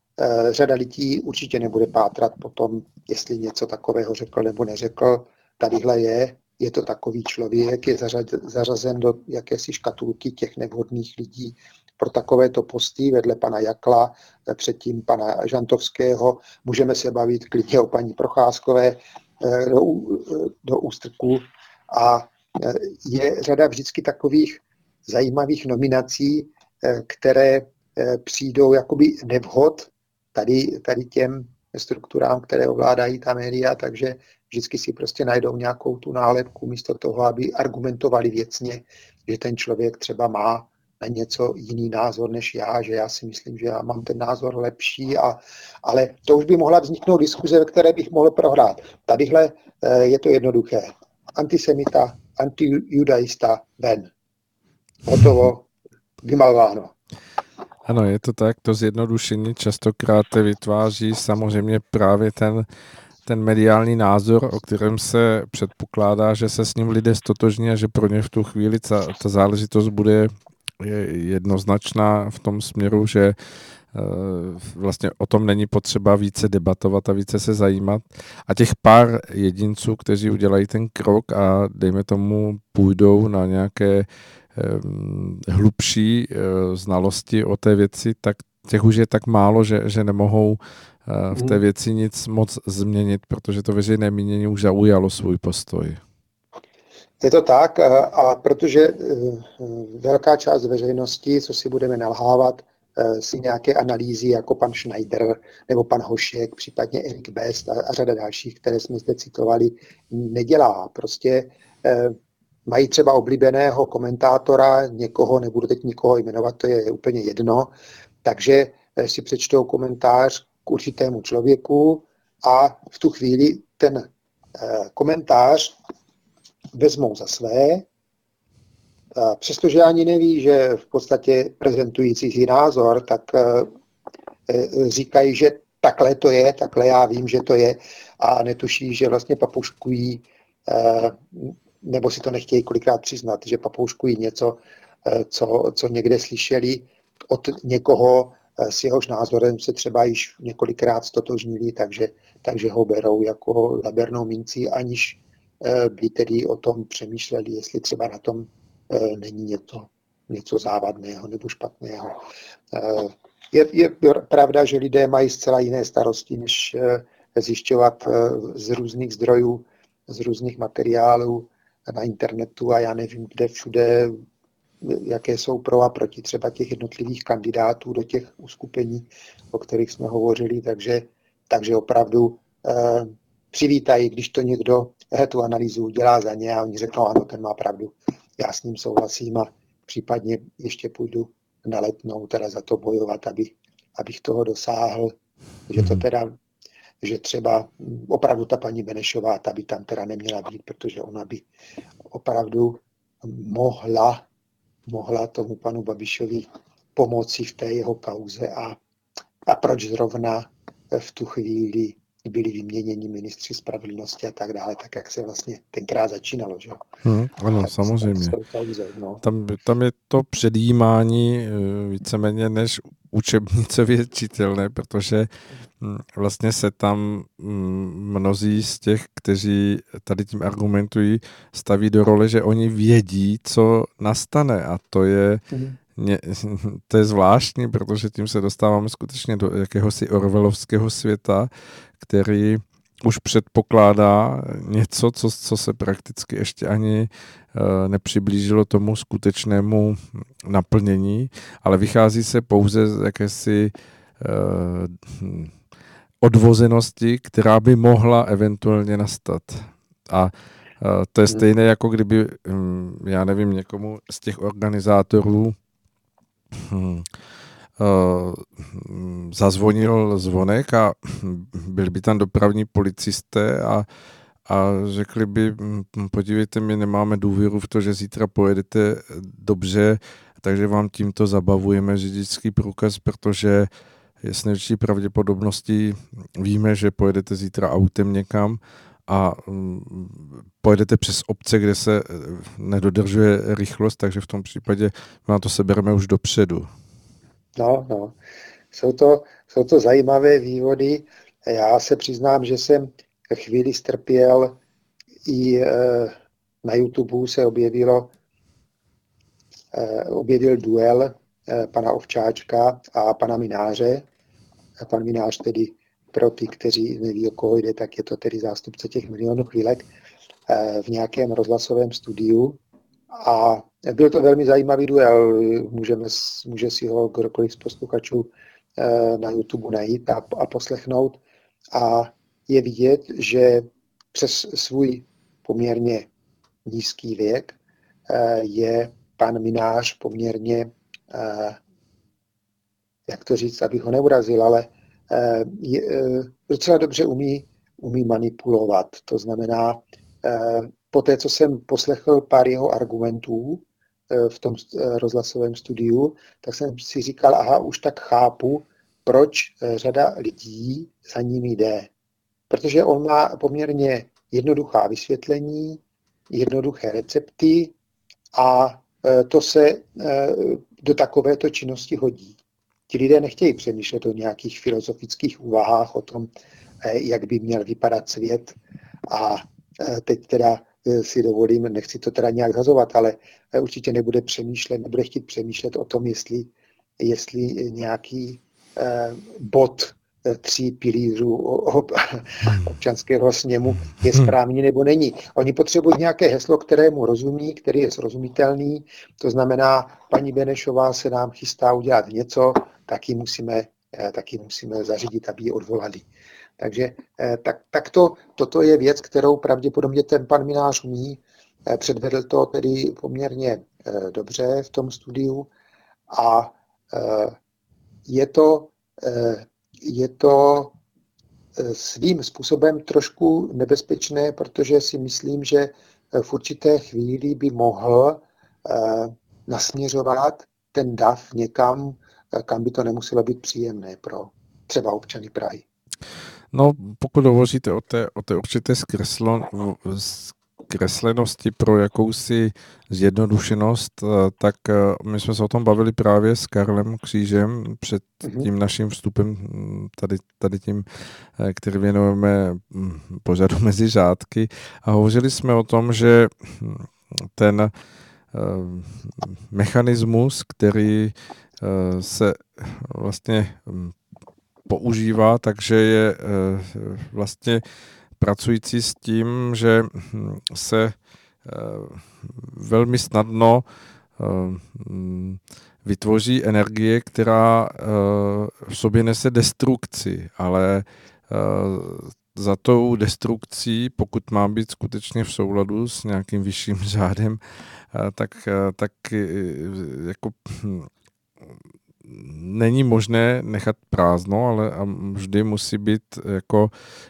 řada 0.52 0.76
lidí 0.76 1.22
určitě 1.22 1.60
nebude 1.60 1.88
pátrat 1.88 2.34
po 2.42 2.50
tom, 2.50 2.82
jestli 3.10 3.38
něco 3.38 3.68
takového 3.68 4.14
řekl 4.14 4.44
nebo 4.44 4.66
neřekl. 4.66 5.26
Tadyhle 5.58 6.02
je, 6.02 6.38
je 6.60 6.72
to 6.72 6.82
takový 6.82 7.24
člověk, 7.24 7.88
je 7.88 7.98
zařazen 8.44 9.00
do 9.00 9.14
jakési 9.28 9.74
škatulky 9.74 10.32
těch 10.32 10.58
nevhodných 10.58 11.14
lidí 11.18 11.56
pro 11.98 12.10
takovéto 12.10 12.64
posty 12.64 13.12
vedle 13.12 13.36
pana 13.36 13.60
Jakla, 13.60 14.14
eh, 14.50 14.56
předtím 14.56 15.02
pana 15.02 15.48
Žantovského. 15.48 16.38
Můžeme 16.66 16.96
se 16.96 17.12
bavit 17.12 17.50
klidně 17.50 17.80
o 17.80 17.88
paní 17.88 18.14
Procházkové 18.14 18.88
eh, 19.46 19.70
do, 19.70 19.82
do 20.64 20.80
ústrku. 20.80 21.38
A 21.98 22.30
je 23.06 23.44
řada 23.44 23.68
vždycky 23.68 24.02
takových 24.02 24.60
zajímavých 25.08 25.66
nominací, 25.66 26.50
které 27.08 27.62
přijdou 28.24 28.74
jakoby 28.74 29.16
nevhod 29.26 29.88
tady, 30.36 30.80
tady 30.80 31.06
těm 31.06 31.48
strukturám, 31.78 32.42
které 32.42 32.68
ovládají 32.68 33.20
ta 33.20 33.34
média, 33.34 33.76
takže 33.76 34.16
vždycky 34.50 34.78
si 34.78 34.94
prostě 34.94 35.26
najdou 35.26 35.58
nějakou 35.58 35.98
tu 35.98 36.12
nálepku 36.12 36.68
místo 36.68 36.94
toho, 36.94 37.22
aby 37.22 37.54
argumentovali 37.54 38.30
věcně, 38.30 38.84
že 39.28 39.38
ten 39.38 39.58
člověk 39.58 39.98
třeba 39.98 40.28
má 40.28 40.68
na 41.02 41.08
něco 41.08 41.54
jiný 41.56 41.90
názor 41.90 42.30
než 42.30 42.56
já, 42.56 42.82
že 42.82 42.94
já 42.94 43.10
si 43.10 43.26
myslím, 43.26 43.58
že 43.58 43.66
já 43.66 43.82
mám 43.82 44.04
ten 44.04 44.18
názor 44.18 44.56
lepší, 44.56 45.18
a, 45.18 45.38
ale 45.84 46.10
to 46.26 46.38
už 46.38 46.46
by 46.46 46.58
mohla 46.58 46.80
vzniknout 46.80 47.18
diskuze, 47.18 47.60
ve 47.60 47.66
které 47.66 47.94
bych 47.94 48.12
mohl 48.12 48.32
prohrát. 48.32 48.82
Tadyhle 49.06 49.52
eh, 49.82 50.04
je 50.04 50.20
to 50.20 50.30
jednoduché. 50.30 50.82
Antisemita, 51.36 52.18
antijudaista, 52.40 53.62
ven. 53.80 54.10
Hotovo, 55.06 55.66
vymalováno. 56.24 56.95
Ano, 57.88 58.04
je 58.04 58.20
to 58.20 58.34
tak, 58.34 58.58
to 58.62 58.74
zjednodušení 58.74 59.56
častokrát 59.56 60.26
vytváří 60.36 61.16
samozřejmě 61.16 61.80
právě 61.92 62.32
ten, 62.32 62.66
ten 63.26 63.44
mediální 63.44 63.96
názor, 63.96 64.50
o 64.54 64.60
kterém 64.60 64.98
se 64.98 65.44
předpokládá, 65.52 66.34
že 66.34 66.50
se 66.50 66.66
s 66.66 66.76
ním 66.76 66.90
lidé 66.90 67.16
stotožní 67.16 67.70
a 67.70 67.76
že 67.76 67.88
pro 67.88 68.08
ně 68.08 68.22
v 68.22 68.30
tu 68.30 68.44
chvíli 68.44 68.80
ta, 68.80 69.08
ta 69.22 69.30
záležitost 69.30 69.90
bude 69.90 70.28
jednoznačná 71.12 72.30
v 72.30 72.40
tom 72.40 72.62
směru, 72.62 73.08
že 73.08 73.26
eh, 73.26 74.02
vlastně 74.76 75.12
o 75.18 75.26
tom 75.26 75.46
není 75.46 75.68
potřeba 75.68 76.16
více 76.16 76.50
debatovat 76.50 77.10
a 77.10 77.14
více 77.14 77.40
se 77.40 77.54
zajímat. 77.54 78.02
A 78.48 78.54
těch 78.54 78.72
pár 78.82 79.20
jedinců, 79.34 79.96
kteří 79.96 80.30
udělají 80.30 80.68
ten 80.68 80.88
krok 80.94 81.32
a 81.32 81.68
dejme 81.76 82.04
tomu 82.04 82.58
půjdou 82.74 83.28
na 83.28 83.46
nějaké 83.46 84.04
hlubší 85.50 86.28
eh, 86.30 86.36
znalosti 86.76 87.46
o 87.46 87.58
té 87.58 87.76
věci, 87.76 88.14
tak 88.22 88.38
těch 88.68 88.84
už 88.84 88.96
je 88.96 89.08
tak 89.08 89.28
málo, 89.28 89.64
že, 89.64 89.82
že 89.86 90.04
nemohou 90.04 90.56
eh, 90.60 91.36
v 91.36 91.42
té 91.42 91.54
mhm. 91.54 91.62
věci 91.62 91.94
nic 91.94 92.28
moc 92.28 92.60
změnit, 92.68 93.22
protože 93.28 93.64
to 93.64 93.74
veřejné 93.74 94.12
mínění 94.12 94.48
už 94.48 94.62
zaujalo 94.62 95.10
svůj 95.10 95.38
postoj. 95.38 95.98
Je 97.24 97.32
to 97.32 97.42
tak 97.42 97.80
a 97.80 98.36
protože 98.36 98.88
eh, 98.88 98.96
velká 100.00 100.38
část 100.38 100.66
veřejnosti, 100.66 101.42
co 101.42 101.54
si 101.54 101.70
budeme 101.70 101.98
nalhávat, 101.98 102.62
si 103.20 103.40
nějaké 103.40 103.74
analýzy 103.74 104.30
jako 104.30 104.56
pan 104.56 104.74
Schneider 104.74 105.36
nebo 105.70 105.84
pan 105.84 106.02
Hošek, 106.02 106.56
případně 106.56 107.00
Erik 107.00 107.30
Best 107.30 107.70
a, 107.70 107.74
a 107.90 107.94
řada 107.94 108.16
dalších, 108.16 108.56
které 108.56 108.80
jsme 108.80 109.00
zde 109.00 109.16
citovali, 109.16 109.70
nedělá. 110.12 110.90
Prostě 110.94 111.52
mají 112.66 112.88
třeba 112.88 113.14
oblíbeného 113.14 113.86
komentátora, 113.86 114.88
někoho, 114.88 115.40
nebudu 115.40 115.68
teď 115.68 115.84
nikoho 115.84 116.18
jmenovat, 116.18 116.56
to 116.58 116.68
je 116.68 116.92
úplně 116.92 117.22
jedno, 117.22 117.68
takže 118.24 118.72
eh, 118.96 119.08
si 119.08 119.22
přečtou 119.22 119.64
komentář 119.64 120.46
k 120.64 120.72
určitému 120.72 121.22
člověku 121.22 122.04
a 122.46 122.78
v 122.92 123.00
tu 123.00 123.10
chvíli 123.10 123.58
ten 123.78 123.98
eh, 124.62 124.90
komentář 124.94 125.78
vezmou 126.74 127.16
za 127.16 127.28
své, 127.28 127.82
přestože 129.40 129.82
ani 129.82 130.06
neví, 130.06 130.42
že 130.42 130.70
v 130.76 130.86
podstatě 130.86 131.50
prezentují 131.58 132.16
cizí 132.16 132.46
názor, 132.46 133.02
tak 133.02 133.22
eh, 133.36 134.90
říkají, 134.90 135.36
že 135.36 135.52
takhle 135.82 136.16
to 136.16 136.32
je, 136.32 136.54
takhle 136.54 136.88
já 136.88 137.06
vím, 137.06 137.28
že 137.28 137.42
to 137.42 137.54
je 137.54 137.76
a 138.20 138.44
netuší, 138.44 138.96
že 138.96 139.10
vlastně 139.10 139.36
papuškují 139.36 140.24
nebo 141.86 142.12
si 142.12 142.20
to 142.20 142.32
nechtějí 142.32 142.64
kolikrát 142.64 143.02
přiznat, 143.02 143.40
že 143.46 143.58
papouškují 143.58 144.16
něco, 144.20 144.58
eh, 145.08 145.26
co, 145.26 145.72
co 145.76 145.88
někde 145.88 146.20
slyšeli 146.20 146.88
od 147.28 147.50
někoho, 147.64 148.32
eh, 148.60 148.72
s 148.72 148.84
jehož 148.84 149.08
názorem 149.08 149.60
se 149.60 149.74
třeba 149.74 150.04
již 150.04 150.36
několikrát 150.40 151.06
stotožnili, 151.06 151.72
takže, 151.72 152.10
takže 152.42 152.72
ho 152.72 152.86
berou 152.86 153.22
jako 153.22 153.82
zabernou 153.84 154.26
mincí, 154.26 154.70
aniž 154.70 155.22
by 155.90 156.10
tedy 156.10 156.46
o 156.46 156.56
tom 156.56 156.86
přemýšleli, 156.86 157.52
jestli 157.52 157.80
třeba 157.80 158.08
na 158.08 158.18
tom 158.18 158.46
není 159.18 159.44
něco, 159.44 159.86
něco 160.30 160.58
závadného 160.58 161.28
nebo 161.28 161.50
špatného. 161.50 162.10
Je, 163.54 163.68
je 163.72 163.90
pravda, 164.28 164.66
že 164.66 164.78
lidé 164.78 165.08
mají 165.08 165.30
zcela 165.30 165.60
jiné 165.60 165.86
starosti, 165.86 166.38
než 166.38 166.76
zjišťovat 167.36 168.08
z 168.56 168.70
různých 168.70 169.14
zdrojů, 169.14 169.66
z 170.08 170.20
různých 170.20 170.58
materiálů 170.58 171.48
na 171.92 172.04
internetu 172.04 172.72
a 172.72 172.80
já 172.80 172.94
nevím, 172.94 173.28
kde 173.36 173.48
všude 173.48 174.10
jaké 175.02 175.38
jsou 175.38 175.60
pro 175.60 175.82
a 175.82 175.90
proti 175.90 176.22
třeba 176.22 176.50
těch 176.50 176.72
jednotlivých 176.72 177.24
kandidátů 177.24 177.94
do 177.94 178.04
těch 178.04 178.34
uskupení, 178.38 179.08
o 179.52 179.60
kterých 179.60 179.92
jsme 179.92 180.08
hovořili, 180.08 180.62
takže, 180.62 181.02
takže 181.48 181.76
opravdu 181.76 182.40
eh, 182.68 183.06
přivítají, 183.52 184.10
když 184.10 184.30
to 184.30 184.42
někdo 184.42 184.92
eh, 185.14 185.28
tu 185.28 185.42
analýzu 185.42 185.84
udělá 185.84 186.22
za 186.22 186.34
ně 186.34 186.54
a 186.54 186.64
oni 186.64 186.78
řeknou, 186.78 187.08
ano, 187.08 187.26
ten 187.26 187.42
má 187.42 187.54
pravdu, 187.54 187.92
já 188.40 188.54
s 188.54 188.64
ním 188.64 188.78
souhlasím 188.78 189.38
a 189.38 189.54
případně 189.86 190.38
ještě 190.58 190.90
půjdu 190.90 191.30
na 191.66 191.80
letnou 191.80 192.28
teda 192.28 192.50
za 192.50 192.62
to 192.62 192.78
bojovat, 192.78 193.28
aby, 193.28 193.52
abych 193.96 194.22
toho 194.22 194.44
dosáhl, 194.44 195.10
že 195.70 195.84
to 195.84 195.94
mhm. 195.94 196.00
teda 196.00 196.38
že 197.02 197.20
třeba 197.20 197.70
opravdu 198.08 198.46
ta 198.46 198.58
paní 198.58 198.84
Benešová, 198.84 199.40
ta 199.40 199.54
by 199.54 199.64
tam 199.64 199.86
teda 199.86 200.06
neměla 200.06 200.42
být, 200.42 200.64
protože 200.64 201.02
ona 201.02 201.26
by 201.26 201.42
opravdu 202.04 202.80
mohla 203.34 204.28
mohla 204.88 205.28
tomu 205.28 205.56
panu 205.56 205.84
Babišovi 205.84 206.46
pomoci 206.94 207.44
v 207.44 207.54
té 207.54 207.74
jeho 207.74 207.96
kauze 207.96 208.50
a, 208.50 208.78
a 209.48 209.56
proč 209.56 209.86
zrovna 209.86 210.52
v 211.00 211.12
tu 211.12 211.26
chvíli 211.26 211.94
byli 212.30 212.52
vyměněni 212.52 213.08
ministři 213.08 213.54
spravedlnosti 213.54 214.28
a 214.28 214.32
tak 214.32 214.54
dále, 214.54 214.76
tak 214.76 214.96
jak 214.96 215.12
se 215.12 215.22
vlastně 215.22 215.60
tenkrát 215.72 216.08
začínalo. 216.08 216.56
Že? 216.60 216.70
Hmm, 217.04 217.28
ano, 217.44 217.62
tak 217.62 217.72
samozřejmě. 217.72 218.32
Kauze, 218.52 218.88
no. 219.00 219.20
tam, 219.22 219.48
tam 219.64 219.82
je 219.82 219.92
to 220.08 220.22
předjímání 220.30 221.40
eh, 221.40 221.50
víceméně 221.90 222.50
než 222.50 222.82
učebnicově 223.12 224.08
čitelné, 224.08 224.70
protože 224.70 225.28
hm, 225.82 225.98
vlastně 226.16 226.52
se 226.52 226.72
tam 226.72 227.24
hm, 227.42 227.92
mnozí 227.96 228.64
z 228.64 228.80
těch, 228.80 229.06
kteří 229.16 229.80
tady 230.04 230.26
tím 230.26 230.42
argumentují, 230.42 231.20
staví 231.54 231.90
do 231.90 232.04
role, 232.04 232.30
že 232.30 232.44
oni 232.44 232.70
vědí, 232.70 233.40
co 233.44 233.84
nastane 234.00 234.64
a 234.64 234.78
to 234.90 235.04
je 235.04 235.40
mě, 235.98 236.20
to 236.88 236.98
je 236.98 237.06
zvláštní, 237.06 237.72
protože 237.72 238.10
tím 238.10 238.28
se 238.28 238.42
dostáváme 238.42 238.90
skutečně 238.90 239.38
do 239.38 239.52
jakéhosi 239.58 240.10
orvelovského 240.10 240.90
světa, 240.90 241.48
který 242.00 242.58
už 243.04 243.18
předpokládá 243.18 244.42
něco, 244.68 245.12
co, 245.12 245.32
co 245.32 245.58
se 245.58 245.74
prakticky 245.74 246.36
ještě 246.36 246.68
ani 246.68 247.10
uh, 247.56 247.88
nepřiblížilo 247.88 248.66
tomu 248.66 248.96
skutečnému 248.96 249.96
naplnění, 250.48 251.30
ale 251.64 251.78
vychází 251.78 252.24
se 252.24 252.42
pouze 252.42 252.88
z 252.88 253.02
jakési 253.02 253.72
uh, 253.72 255.46
odvozenosti, 256.20 257.20
která 257.24 257.60
by 257.60 257.76
mohla 257.76 258.22
eventuálně 258.22 258.98
nastat. 258.98 259.42
A 260.12 260.24
uh, 260.24 260.30
to 261.14 261.22
je 261.22 261.28
stejné, 261.28 261.64
jako 261.64 261.90
kdyby, 261.90 262.28
um, 262.50 263.00
já 263.06 263.26
nevím, 263.26 263.54
někomu 263.54 263.98
z 264.12 264.20
těch 264.20 264.42
organizátorů 264.42 265.54
hmm, 266.70 267.02
uh, 267.80 268.34
zazvonil 269.34 270.18
zvonek 270.18 270.74
a 270.74 270.94
byli 271.68 271.90
by 271.90 272.02
tam 272.02 272.18
dopravní 272.18 272.66
policisté 272.66 273.60
a, 273.64 273.84
a 274.50 274.72
řekli 274.86 275.26
by, 275.26 275.56
hm, 275.62 275.84
podívejte, 276.12 276.60
my 276.60 276.78
nemáme 276.78 277.18
důvěru 277.18 277.60
v 277.60 277.68
to, 277.68 277.82
že 277.82 277.94
zítra 277.94 278.28
pojedete 278.28 279.02
dobře, 279.40 280.00
takže 280.42 280.68
vám 280.68 280.90
tímto 280.90 281.28
zabavujeme 281.28 281.98
řidičský 281.98 282.52
průkaz, 282.52 283.00
protože 283.00 283.66
je 284.24 284.34
s 284.34 284.46
největší 284.46 284.76
pravděpodobností 284.76 285.94
víme, 286.40 286.76
že 286.76 286.92
pojedete 286.92 287.36
zítra 287.36 287.72
autem 287.72 288.14
někam 288.14 288.58
a 289.08 289.34
hm, 289.48 289.82
pojedete 290.62 290.98
přes 290.98 291.22
obce, 291.28 291.60
kde 291.60 291.76
se 291.76 291.98
eh, 291.98 292.04
nedodržuje 292.58 293.56
rychlost, 293.56 293.96
takže 293.96 294.22
v 294.22 294.28
tom 294.28 294.44
případě 294.44 294.90
vám 295.28 295.40
to 295.40 295.50
sebereme 295.50 295.94
už 295.94 296.08
dopředu. 296.08 296.68
No, 297.60 297.86
no. 297.90 298.14
Jsou 298.72 298.92
to, 298.92 299.24
jsou 299.48 299.64
to 299.64 299.80
zajímavé 299.80 300.40
vývody. 300.40 301.04
Já 301.48 301.80
se 301.80 301.96
přiznám, 301.96 302.46
že 302.46 302.58
jsem 302.58 302.92
chvíli 303.34 303.74
strpěl 303.74 304.58
i 305.28 305.62
e, 305.62 305.68
na 306.64 306.76
YouTube 306.76 307.28
se 307.28 307.46
objevilo, 307.46 308.10
e, 309.78 310.04
objevil 310.04 310.58
duel 310.58 311.14
pana 311.72 311.92
Ovčáčka 311.92 312.82
a 312.94 313.14
pana 313.14 313.38
Mináře. 313.38 314.02
A 314.82 314.86
pan 314.86 315.04
Minář 315.04 315.38
tedy 315.38 315.72
pro 316.16 316.30
ty, 316.30 316.48
kteří 316.48 317.00
neví, 317.00 317.28
o 317.28 317.32
koho 317.32 317.58
jde, 317.58 317.74
tak 317.74 317.98
je 317.98 318.04
to 318.04 318.18
tedy 318.18 318.40
zástupce 318.40 318.88
těch 318.88 319.10
milionů 319.10 319.44
chvílek 319.44 319.86
v 320.82 320.88
nějakém 320.88 321.32
rozhlasovém 321.32 321.92
studiu. 321.92 322.56
A 323.26 323.64
byl 323.94 324.10
to 324.10 324.22
velmi 324.22 324.46
zajímavý 324.46 324.86
duel, 324.86 325.42
můžeme, 325.70 326.08
může 326.46 326.72
si 326.72 326.88
ho 326.88 327.08
kdokoliv 327.08 327.52
z 327.52 327.56
posluchačů 327.56 328.30
eh, 328.78 329.18
na 329.18 329.32
YouTube 329.32 329.78
najít 329.78 330.10
a, 330.10 330.26
a 330.38 330.46
poslechnout. 330.46 331.20
A 331.74 332.14
je 332.48 332.62
vidět, 332.62 333.02
že 333.20 333.62
přes 334.12 334.46
svůj 334.56 335.04
poměrně 335.42 336.08
nízký 336.66 337.16
věk 337.16 337.54
eh, 338.10 338.40
je 338.44 338.94
pan 339.18 339.42
Minář 339.42 339.98
poměrně, 339.98 340.72
eh, 341.14 341.56
jak 343.10 343.24
to 343.24 343.36
říct, 343.36 343.62
abych 343.62 343.84
ho 343.84 343.92
neurazil, 343.92 344.44
ale 344.44 344.68
je, 345.60 345.82
docela 346.50 346.78
dobře 346.78 347.06
umí, 347.06 347.46
umí 347.78 348.04
manipulovat. 348.04 348.88
To 349.06 349.18
znamená, 349.18 349.82
po 350.92 351.02
té, 351.02 351.18
co 351.18 351.30
jsem 351.30 351.60
poslechl 351.66 352.22
pár 352.22 352.48
jeho 352.48 352.70
argumentů, 352.70 353.60
Eh, 354.12 354.30
v 354.30 354.40
tom 354.40 354.56
eh, 354.56 355.00
rozhlasovém 355.00 355.56
studiu, 355.56 356.16
tak 356.42 356.56
jsem 356.56 356.80
si 356.80 357.02
říkal, 357.02 357.36
aha, 357.36 357.60
už 357.60 357.80
tak 357.80 358.00
chápu, 358.00 358.64
proč 359.04 359.38
eh, 359.62 359.78
řada 359.78 360.16
lidí 360.18 360.90
za 361.14 361.22
ním 361.22 361.46
jde. 361.46 361.88
Protože 362.48 362.84
on 362.84 363.04
má 363.04 363.30
poměrně 363.30 364.06
jednoduchá 364.32 364.88
vysvětlení, 364.88 365.80
jednoduché 366.30 366.92
recepty 366.92 367.74
a 368.38 368.82
to 369.28 369.42
se 369.42 369.82
do 370.82 370.94
takovéto 370.94 371.50
činnosti 371.50 371.96
hodí. 371.96 372.38
Ti 372.88 372.98
lidé 372.98 373.22
nechtějí 373.22 373.54
přemýšlet 373.54 374.06
o 374.06 374.14
nějakých 374.14 374.60
filozofických 374.60 375.42
úvahách, 375.42 375.96
o 375.96 376.02
tom, 376.02 376.28
jak 376.94 377.26
by 377.26 377.40
měl 377.40 377.64
vypadat 377.64 378.10
svět 378.10 378.54
a 379.12 379.36
teď 380.04 380.28
teda 380.28 380.62
Eh, 380.88 381.04
si 381.04 381.24
dovolím, 381.24 381.64
nechci 381.64 382.00
to 382.00 382.12
teda 382.12 382.30
nějak 382.30 382.54
zazovat, 382.54 382.96
ale 382.96 383.16
eh, 383.52 383.60
určitě 383.60 383.94
nebude 383.94 384.22
přemýšlet, 384.22 384.78
nebude 384.78 385.04
chtít 385.04 385.26
přemýšlet 385.26 385.76
o 385.76 385.86
tom, 385.86 386.08
jestli, 386.08 386.46
jestli 387.02 387.42
nějaký 387.72 388.40
eh, 388.78 389.16
bod 389.40 389.94
eh, 390.26 390.36
tří 390.36 390.72
pilířů 390.72 391.36
občanského 392.66 393.34
sněmu 393.34 393.78
je 394.04 394.12
hmm. 394.12 394.24
správný 394.24 394.62
nebo 394.62 394.84
není. 394.84 395.14
Oni 395.36 395.54
potřebují 395.54 395.96
nějaké 396.00 396.28
heslo, 396.28 396.58
kterému 396.58 397.06
rozumí, 397.06 397.54
který 397.54 397.80
je 397.80 397.92
srozumitelný. 397.92 398.86
To 399.22 399.30
znamená, 399.30 399.88
paní 400.10 400.32
Benešová 400.32 400.94
se 400.94 401.10
nám 401.10 401.32
chystá 401.32 401.74
udělat 401.74 402.08
něco, 402.08 402.54
taky 402.86 403.16
musíme, 403.16 403.68
taky 404.14 404.38
musíme 404.38 404.84
zařídit, 404.84 405.30
aby 405.30 405.44
ji 405.44 405.52
odvolali. 405.52 406.02
Takže 406.58 406.96
eh, 407.20 407.38
tak, 407.38 407.62
tak 407.72 407.90
to, 407.90 408.14
toto 408.36 408.62
je 408.62 408.78
věc, 408.78 409.02
kterou 409.02 409.38
pravděpodobně 409.38 410.04
ten 410.04 410.26
pan 410.26 410.46
Minář 410.46 410.84
umí. 410.84 411.20
Eh, 411.68 411.78
předvedl 411.78 412.24
to 412.24 412.46
tedy 412.46 412.96
poměrně 413.02 413.64
eh, 413.86 414.12
dobře 414.12 414.64
v 414.64 414.70
tom 414.70 414.92
studiu 414.92 415.48
a 416.18 416.52
je 418.08 418.28
to, 418.28 418.68
je 419.82 420.08
to 420.08 420.72
svým 421.74 422.24
způsobem 422.24 422.80
trošku 422.80 423.50
nebezpečné, 423.54 424.32
protože 424.32 424.82
si 424.82 424.98
myslím, 424.98 425.44
že 425.44 425.70
v 426.22 426.34
určité 426.34 426.80
chvíli 426.80 427.36
by 427.36 427.50
mohl 427.50 428.22
nasměřovat 429.48 430.44
ten 430.72 430.96
DAF 430.96 431.34
někam, 431.34 431.96
kam 432.42 432.64
by 432.64 432.72
to 432.72 432.84
nemuselo 432.84 433.24
být 433.24 433.42
příjemné 433.42 433.98
pro 434.02 434.30
třeba 434.68 434.92
občany 434.92 435.30
Prahy. 435.30 435.64
No, 436.54 436.72
pokud 437.00 437.26
hovoříte 437.26 437.72
o 437.72 437.82
té, 437.82 438.08
o 438.14 438.22
té 438.22 438.36
určité 438.36 438.76
zkreslo, 438.76 439.42
kreslenosti 440.68 441.52
pro 441.52 441.80
jakousi 441.80 442.52
zjednodušenost, 442.90 444.04
eh, 444.04 444.08
tak 444.38 444.56
eh, 444.70 444.74
my 445.10 445.20
jsme 445.20 445.36
se 445.36 445.44
o 445.44 445.48
tom 445.48 445.64
bavili 445.64 445.92
právě 445.92 446.36
s 446.36 446.48
Karlem 446.48 446.98
Křížem 446.98 447.64
před 447.80 448.04
Mhm. 448.24 448.44
tím 448.44 448.60
naším 448.60 448.90
vstupem, 448.90 449.28
mm, 449.28 449.88
tady, 450.00 450.18
tady 450.40 450.60
tím, 450.60 450.84
eh, 451.40 451.54
který 451.54 451.78
věnujeme 451.80 452.54
mm, 452.70 453.00
pořadu 453.24 453.60
mezi 453.60 453.88
řádky 453.88 454.48
a 454.84 454.92
hovořili 454.92 455.32
jsme 455.32 455.54
o 455.54 455.64
tom, 455.64 455.94
že 455.94 456.28
hm, 456.62 456.76
ten 457.36 457.72
mechanismus, 459.52 460.44
který 460.48 461.14
se 462.00 462.34
vlastně 462.96 463.56
hm, 463.66 463.92
používá, 464.70 465.38
takže 465.38 465.76
je 465.76 466.16
eh, 466.16 466.98
vlastně 467.12 467.62
pracující 468.20 468.82
s 468.82 468.94
tím, 468.94 469.56
že 469.56 469.84
hm, 470.14 470.36
se 470.54 470.84
eh, 470.84 470.92
velmi 472.54 472.98
snadno 472.98 473.64
eh, 473.64 474.26
hm, 474.90 475.38
vytvoří 475.86 476.46
energie, 476.46 477.02
která 477.02 477.70
eh, 477.74 477.84
v 478.70 478.78
sobě 478.78 479.04
nese 479.04 479.32
destrukci, 479.32 480.30
ale 480.38 480.84
eh, 481.32 482.12
za 482.38 482.56
tou 482.62 482.96
destrukcí, 482.96 483.90
pokud 483.90 484.32
má 484.32 484.48
být 484.48 484.72
skutečně 484.72 485.24
v 485.24 485.34
souladu 485.34 485.88
s 485.88 486.04
nějakým 486.04 486.44
vyšším 486.44 486.76
řádem, 486.84 487.38
eh, 487.96 488.12
tak, 488.16 488.48
eh, 488.48 488.72
tak 488.76 488.92
eh, 489.12 489.18
jako 490.08 490.30
není 492.34 492.84
možné 492.84 493.42
nechat 493.42 493.76
prázdno, 493.90 494.48
ale 494.48 494.72
vždy 495.14 495.44
musí 495.44 495.78
být 495.78 496.02
jako 496.26 496.70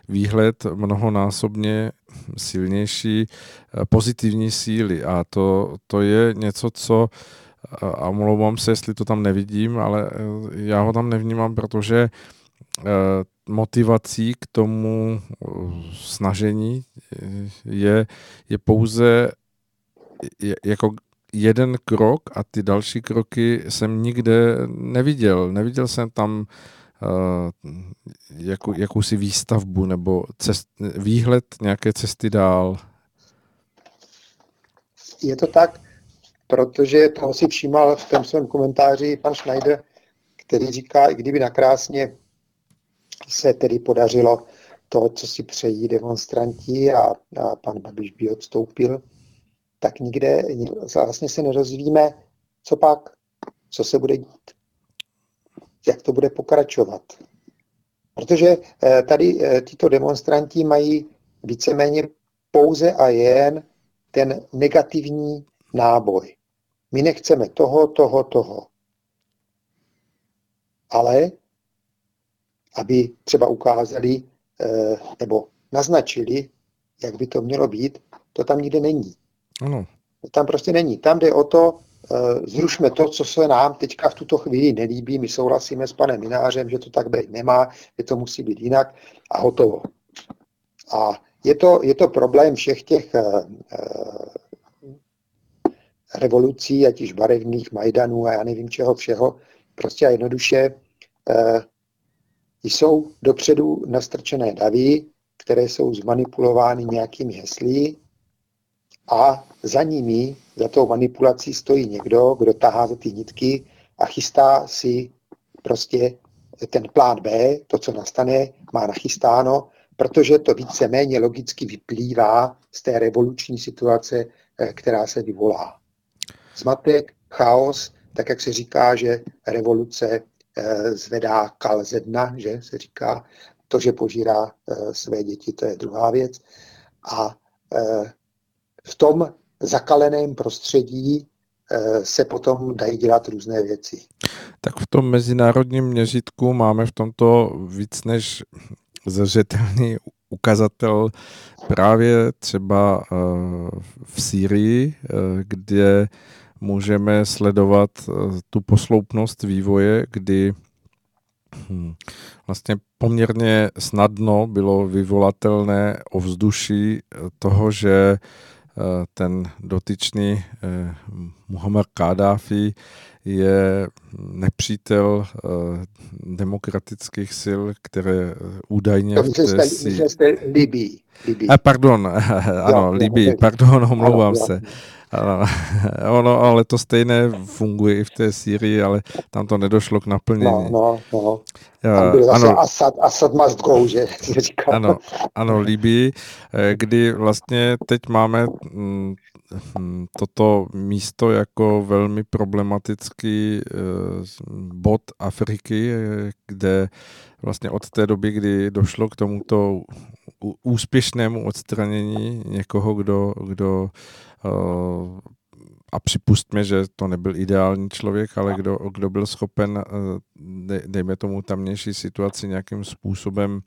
výhled 0.09 0.65
mnohonásobně 0.75 1.91
silnější 2.37 3.25
eh, 3.27 3.85
pozitivní 3.85 4.51
síly. 4.51 5.03
A 5.03 5.23
to, 5.29 5.75
to 5.87 6.01
je 6.01 6.33
něco, 6.33 6.69
co 6.71 7.09
a- 7.81 7.87
a 7.87 8.09
omlouvám 8.09 8.57
se, 8.57 8.71
jestli 8.71 8.93
to 8.93 9.05
tam 9.05 9.23
nevidím, 9.23 9.79
ale 9.79 10.09
eh, 10.13 10.17
já 10.55 10.81
ho 10.81 10.93
tam 10.93 11.09
nevnímám, 11.09 11.55
protože 11.55 12.09
eh, 12.79 12.83
motivací 13.49 14.33
k 14.39 14.45
tomu 14.51 15.21
eh, 15.21 15.47
snažení 15.93 16.83
eh, 17.21 17.49
je, 17.65 18.07
je 18.49 18.57
pouze 18.57 19.31
jako 20.65 20.89
jeden 21.35 21.75
krok 21.85 22.37
a 22.37 22.43
ty 22.43 22.63
další 22.63 23.01
kroky 23.01 23.63
jsem 23.69 24.01
nikde 24.03 24.57
neviděl. 24.67 25.51
Neviděl 25.51 25.87
jsem 25.87 26.09
tam 26.09 26.45
uh, 27.01 27.71
jakou, 28.37 28.73
jakousi 28.73 29.17
výstavbu 29.17 29.85
nebo 29.85 30.23
cest, 30.37 30.67
výhled 30.97 31.45
nějaké 31.61 31.93
cesty 31.93 32.29
dál. 32.29 32.77
Je 35.23 35.35
to 35.35 35.47
tak, 35.47 35.81
protože 36.47 37.09
toho 37.09 37.33
si 37.33 37.47
všímal 37.47 37.95
v 37.95 38.09
tom 38.09 38.23
svém 38.23 38.47
komentáři 38.47 39.17
pan 39.17 39.35
Schneider, 39.35 39.83
který 40.35 40.71
říká, 40.71 41.07
i 41.07 41.15
kdyby 41.15 41.39
nakrásně 41.39 42.17
se 43.27 43.53
tedy 43.53 43.79
podařilo 43.79 44.45
to, 44.89 45.09
co 45.09 45.27
si 45.27 45.43
přejí 45.43 45.87
demonstranti 45.87 46.93
a, 46.93 47.01
a 47.37 47.55
pan 47.55 47.79
Babiš 47.79 48.11
by 48.11 48.29
odstoupil, 48.29 49.01
tak 49.85 49.99
nikde 49.99 50.43
vlastně 50.95 51.29
se 51.29 51.41
nerozvíme, 51.41 52.23
co 52.63 52.77
pak, 52.77 53.09
co 53.69 53.83
se 53.83 53.99
bude 53.99 54.17
dít, 54.17 54.51
jak 55.87 56.01
to 56.01 56.13
bude 56.13 56.29
pokračovat. 56.29 57.01
Protože 58.13 58.57
eh, 58.83 59.03
tady 59.03 59.45
eh, 59.45 59.61
tyto 59.61 59.89
demonstranti 59.89 60.63
mají 60.63 61.09
víceméně 61.43 62.07
pouze 62.51 62.93
a 62.93 63.07
jen 63.07 63.63
ten 64.11 64.47
negativní 64.53 65.45
náboj. 65.73 66.35
My 66.91 67.01
nechceme 67.01 67.49
toho, 67.49 67.87
toho, 67.87 68.23
toho. 68.23 68.67
Ale 70.89 71.31
aby 72.75 73.09
třeba 73.23 73.47
ukázali 73.47 74.23
eh, 74.61 74.97
nebo 75.19 75.47
naznačili, 75.71 76.49
jak 77.03 77.15
by 77.15 77.27
to 77.27 77.41
mělo 77.41 77.67
být, 77.67 77.99
to 78.33 78.43
tam 78.43 78.57
nikde 78.57 78.79
není. 78.79 79.15
Ano, 79.61 79.85
tam 80.31 80.45
prostě 80.45 80.71
není. 80.71 80.97
Tam 80.97 81.19
jde 81.19 81.33
o 81.33 81.43
to, 81.43 81.79
eh, 82.11 82.17
zrušme 82.47 82.91
to, 82.91 83.09
co 83.09 83.25
se 83.25 83.47
nám 83.47 83.73
teďka 83.73 84.09
v 84.09 84.13
tuto 84.13 84.37
chvíli 84.37 84.73
nelíbí. 84.73 85.19
My 85.19 85.27
souhlasíme 85.27 85.87
s 85.87 85.93
panem 85.93 86.19
Minářem, 86.19 86.69
že 86.69 86.79
to 86.79 86.89
tak 86.89 87.09
být 87.09 87.31
nemá, 87.31 87.69
že 87.97 88.03
to 88.03 88.15
musí 88.15 88.43
být 88.43 88.59
jinak 88.59 88.95
a 89.31 89.39
hotovo. 89.39 89.81
A 90.93 91.21
je 91.43 91.55
to, 91.55 91.79
je 91.83 91.95
to 91.95 92.07
problém 92.07 92.55
všech 92.55 92.83
těch 92.83 93.15
eh, 93.15 93.23
eh, 93.71 94.35
revolucí, 96.15 96.87
ať 96.87 97.01
již 97.01 97.13
barevných, 97.13 97.71
Majdanů 97.71 98.25
a 98.25 98.33
já 98.33 98.43
nevím 98.43 98.69
čeho 98.69 98.95
všeho. 98.95 99.35
Prostě 99.75 100.07
a 100.07 100.09
jednoduše 100.09 100.75
jsou 102.63 103.11
dopředu 103.21 103.81
nastrčené 103.87 104.53
davy, 104.53 105.05
které 105.37 105.63
jsou 105.63 105.93
zmanipulovány 105.93 106.85
nějakými 106.85 107.33
heslí 107.33 107.97
a 109.07 109.47
za 109.63 109.83
nimi, 109.83 110.35
za 110.55 110.67
tou 110.67 110.87
manipulací 110.87 111.53
stojí 111.53 111.87
někdo, 111.87 112.35
kdo 112.39 112.53
tahá 112.53 112.87
za 112.87 112.95
ty 112.95 113.11
nitky 113.11 113.65
a 113.97 114.05
chystá 114.05 114.67
si 114.67 115.11
prostě 115.61 116.17
ten 116.69 116.83
plán 116.93 117.21
B, 117.21 117.57
to, 117.67 117.77
co 117.77 117.91
nastane, 117.91 118.49
má 118.73 118.87
nachystáno, 118.87 119.69
protože 119.95 120.39
to 120.39 120.53
víceméně 120.53 121.19
logicky 121.19 121.65
vyplývá 121.65 122.57
z 122.71 122.81
té 122.81 122.99
revoluční 122.99 123.57
situace, 123.57 124.25
eh, 124.57 124.73
která 124.73 125.07
se 125.07 125.21
vyvolá. 125.21 125.79
Zmatek, 126.55 127.13
chaos, 127.31 127.93
tak 128.13 128.29
jak 128.29 128.41
se 128.41 128.53
říká, 128.53 128.95
že 128.95 129.23
revoluce 129.47 130.21
eh, 130.57 130.91
zvedá 130.91 131.49
kal 131.49 131.83
ze 131.83 131.99
dna, 131.99 132.33
že 132.37 132.61
se 132.61 132.77
říká, 132.77 133.25
to, 133.67 133.79
že 133.79 133.91
požírá 133.91 134.51
eh, 134.69 134.93
své 134.93 135.23
děti, 135.23 135.53
to 135.53 135.65
je 135.65 135.75
druhá 135.75 136.11
věc. 136.11 136.39
A 137.11 137.35
v 138.85 138.95
tom 138.95 139.33
zakaleném 139.59 140.35
prostředí 140.35 141.27
eh, 141.71 142.05
se 142.05 142.25
potom 142.25 142.75
dají 142.75 142.97
dělat 142.97 143.27
různé 143.27 143.63
věci. 143.63 144.01
tak 144.61 144.79
v 144.79 144.87
tom 144.89 145.09
mezinárodním 145.09 145.85
měřítku 145.85 146.53
máme 146.53 146.85
v 146.85 146.91
tomto 146.91 147.51
víc 147.67 148.03
než 148.03 148.43
zřetelný 149.05 149.97
ukazatel 150.29 151.09
právě 151.67 152.31
třeba 152.39 153.03
eh, 153.03 153.15
v 154.03 154.21
Sýrii, 154.21 154.95
eh, 155.03 155.07
kde 155.43 156.07
můžeme 156.61 157.25
sledovat 157.25 157.89
tu 158.49 158.61
posloupnost 158.61 159.43
vývoje, 159.43 160.05
kdy 160.11 160.53
hm, 161.69 161.93
vlastně 162.47 162.75
poměrně 162.97 163.71
snadno 163.79 164.47
bylo 164.47 164.87
vyvolatelné 164.87 165.99
ovzduší 166.11 166.99
toho, 167.39 167.71
že 167.71 168.17
ten 169.13 169.43
dotyčný 169.59 170.43
eh, 170.63 170.95
Muhammad 171.47 171.85
Kadáfi 171.93 172.73
je 173.25 173.87
nepřítel 174.19 175.25
eh, 175.25 175.49
demokratických 176.25 177.33
sil, 177.41 177.61
které 177.81 178.31
eh, 178.31 178.35
údajně 178.69 179.23
jste, 179.23 179.63
si... 179.63 180.09
jste 180.09 180.25
Libii. 180.53 180.99
Libii. 181.27 181.49
A 181.49 181.57
pardon, 181.57 182.07
ano, 182.63 182.77
jo, 182.77 182.91
Libii, 182.91 183.35
pardon, 183.39 183.83
omlouvám 183.91 184.35
se. 184.35 184.61
ono, 186.19 186.41
ale 186.41 186.63
to 186.65 186.77
stejné 186.77 187.29
funguje 187.45 187.99
i 187.99 188.03
v 188.03 188.09
té 188.09 188.31
Sýrii, 188.31 188.81
ale 188.81 189.01
tam 189.29 189.47
to 189.47 189.57
nedošlo 189.57 189.99
k 189.99 190.05
naplnění. 190.05 190.71
No, 190.71 190.99
no, 191.13 191.21
no. 191.21 191.41
Tam 191.81 192.11
byl 192.11 192.23
zase 192.23 192.47
ano, 192.47 192.59
Assad, 192.59 192.93
Assad 193.01 193.33
must 193.33 193.61
go, 193.61 193.87
že 193.87 194.05
ano, 194.71 194.97
ano, 195.35 195.59
Libii, 195.59 196.11
eh, 196.53 196.75
kdy 196.77 197.13
vlastně 197.13 197.77
teď 197.85 198.01
máme 198.09 198.47
mm, 198.71 199.15
hm, 199.79 200.05
toto 200.19 200.67
místo 200.73 201.31
jako 201.31 201.85
velmi 201.87 202.23
problematický 202.23 203.61
eh, 203.61 203.79
bod 204.57 205.01
Afriky, 205.19 205.91
eh, 205.93 206.31
kde 206.47 206.89
vlastně 207.41 207.69
od 207.69 207.89
té 207.89 208.07
doby, 208.07 208.31
kdy 208.31 208.71
došlo 208.71 209.09
k 209.09 209.15
tomuto 209.15 209.81
úspěšnému 210.63 211.45
odstranění 211.45 212.43
někoho, 212.45 212.93
kdo, 212.93 213.33
kdo 213.47 213.89
eh, 213.89 214.24
a 215.91 215.99
připustme, 215.99 216.63
že 216.63 216.83
to 216.95 217.07
nebyl 217.07 217.35
ideální 217.35 217.89
člověk, 217.89 218.37
ale 218.37 218.53
kdo, 218.57 218.77
kdo 218.93 219.09
byl 219.09 219.25
schopen, 219.25 219.83
eh, 219.87 219.91
dej- 220.65 220.83
dejme 220.87 221.15
tomu 221.15 221.41
tamnější 221.41 221.93
situaci 221.93 222.47
nějakým 222.47 222.83
způsobem 222.83 223.61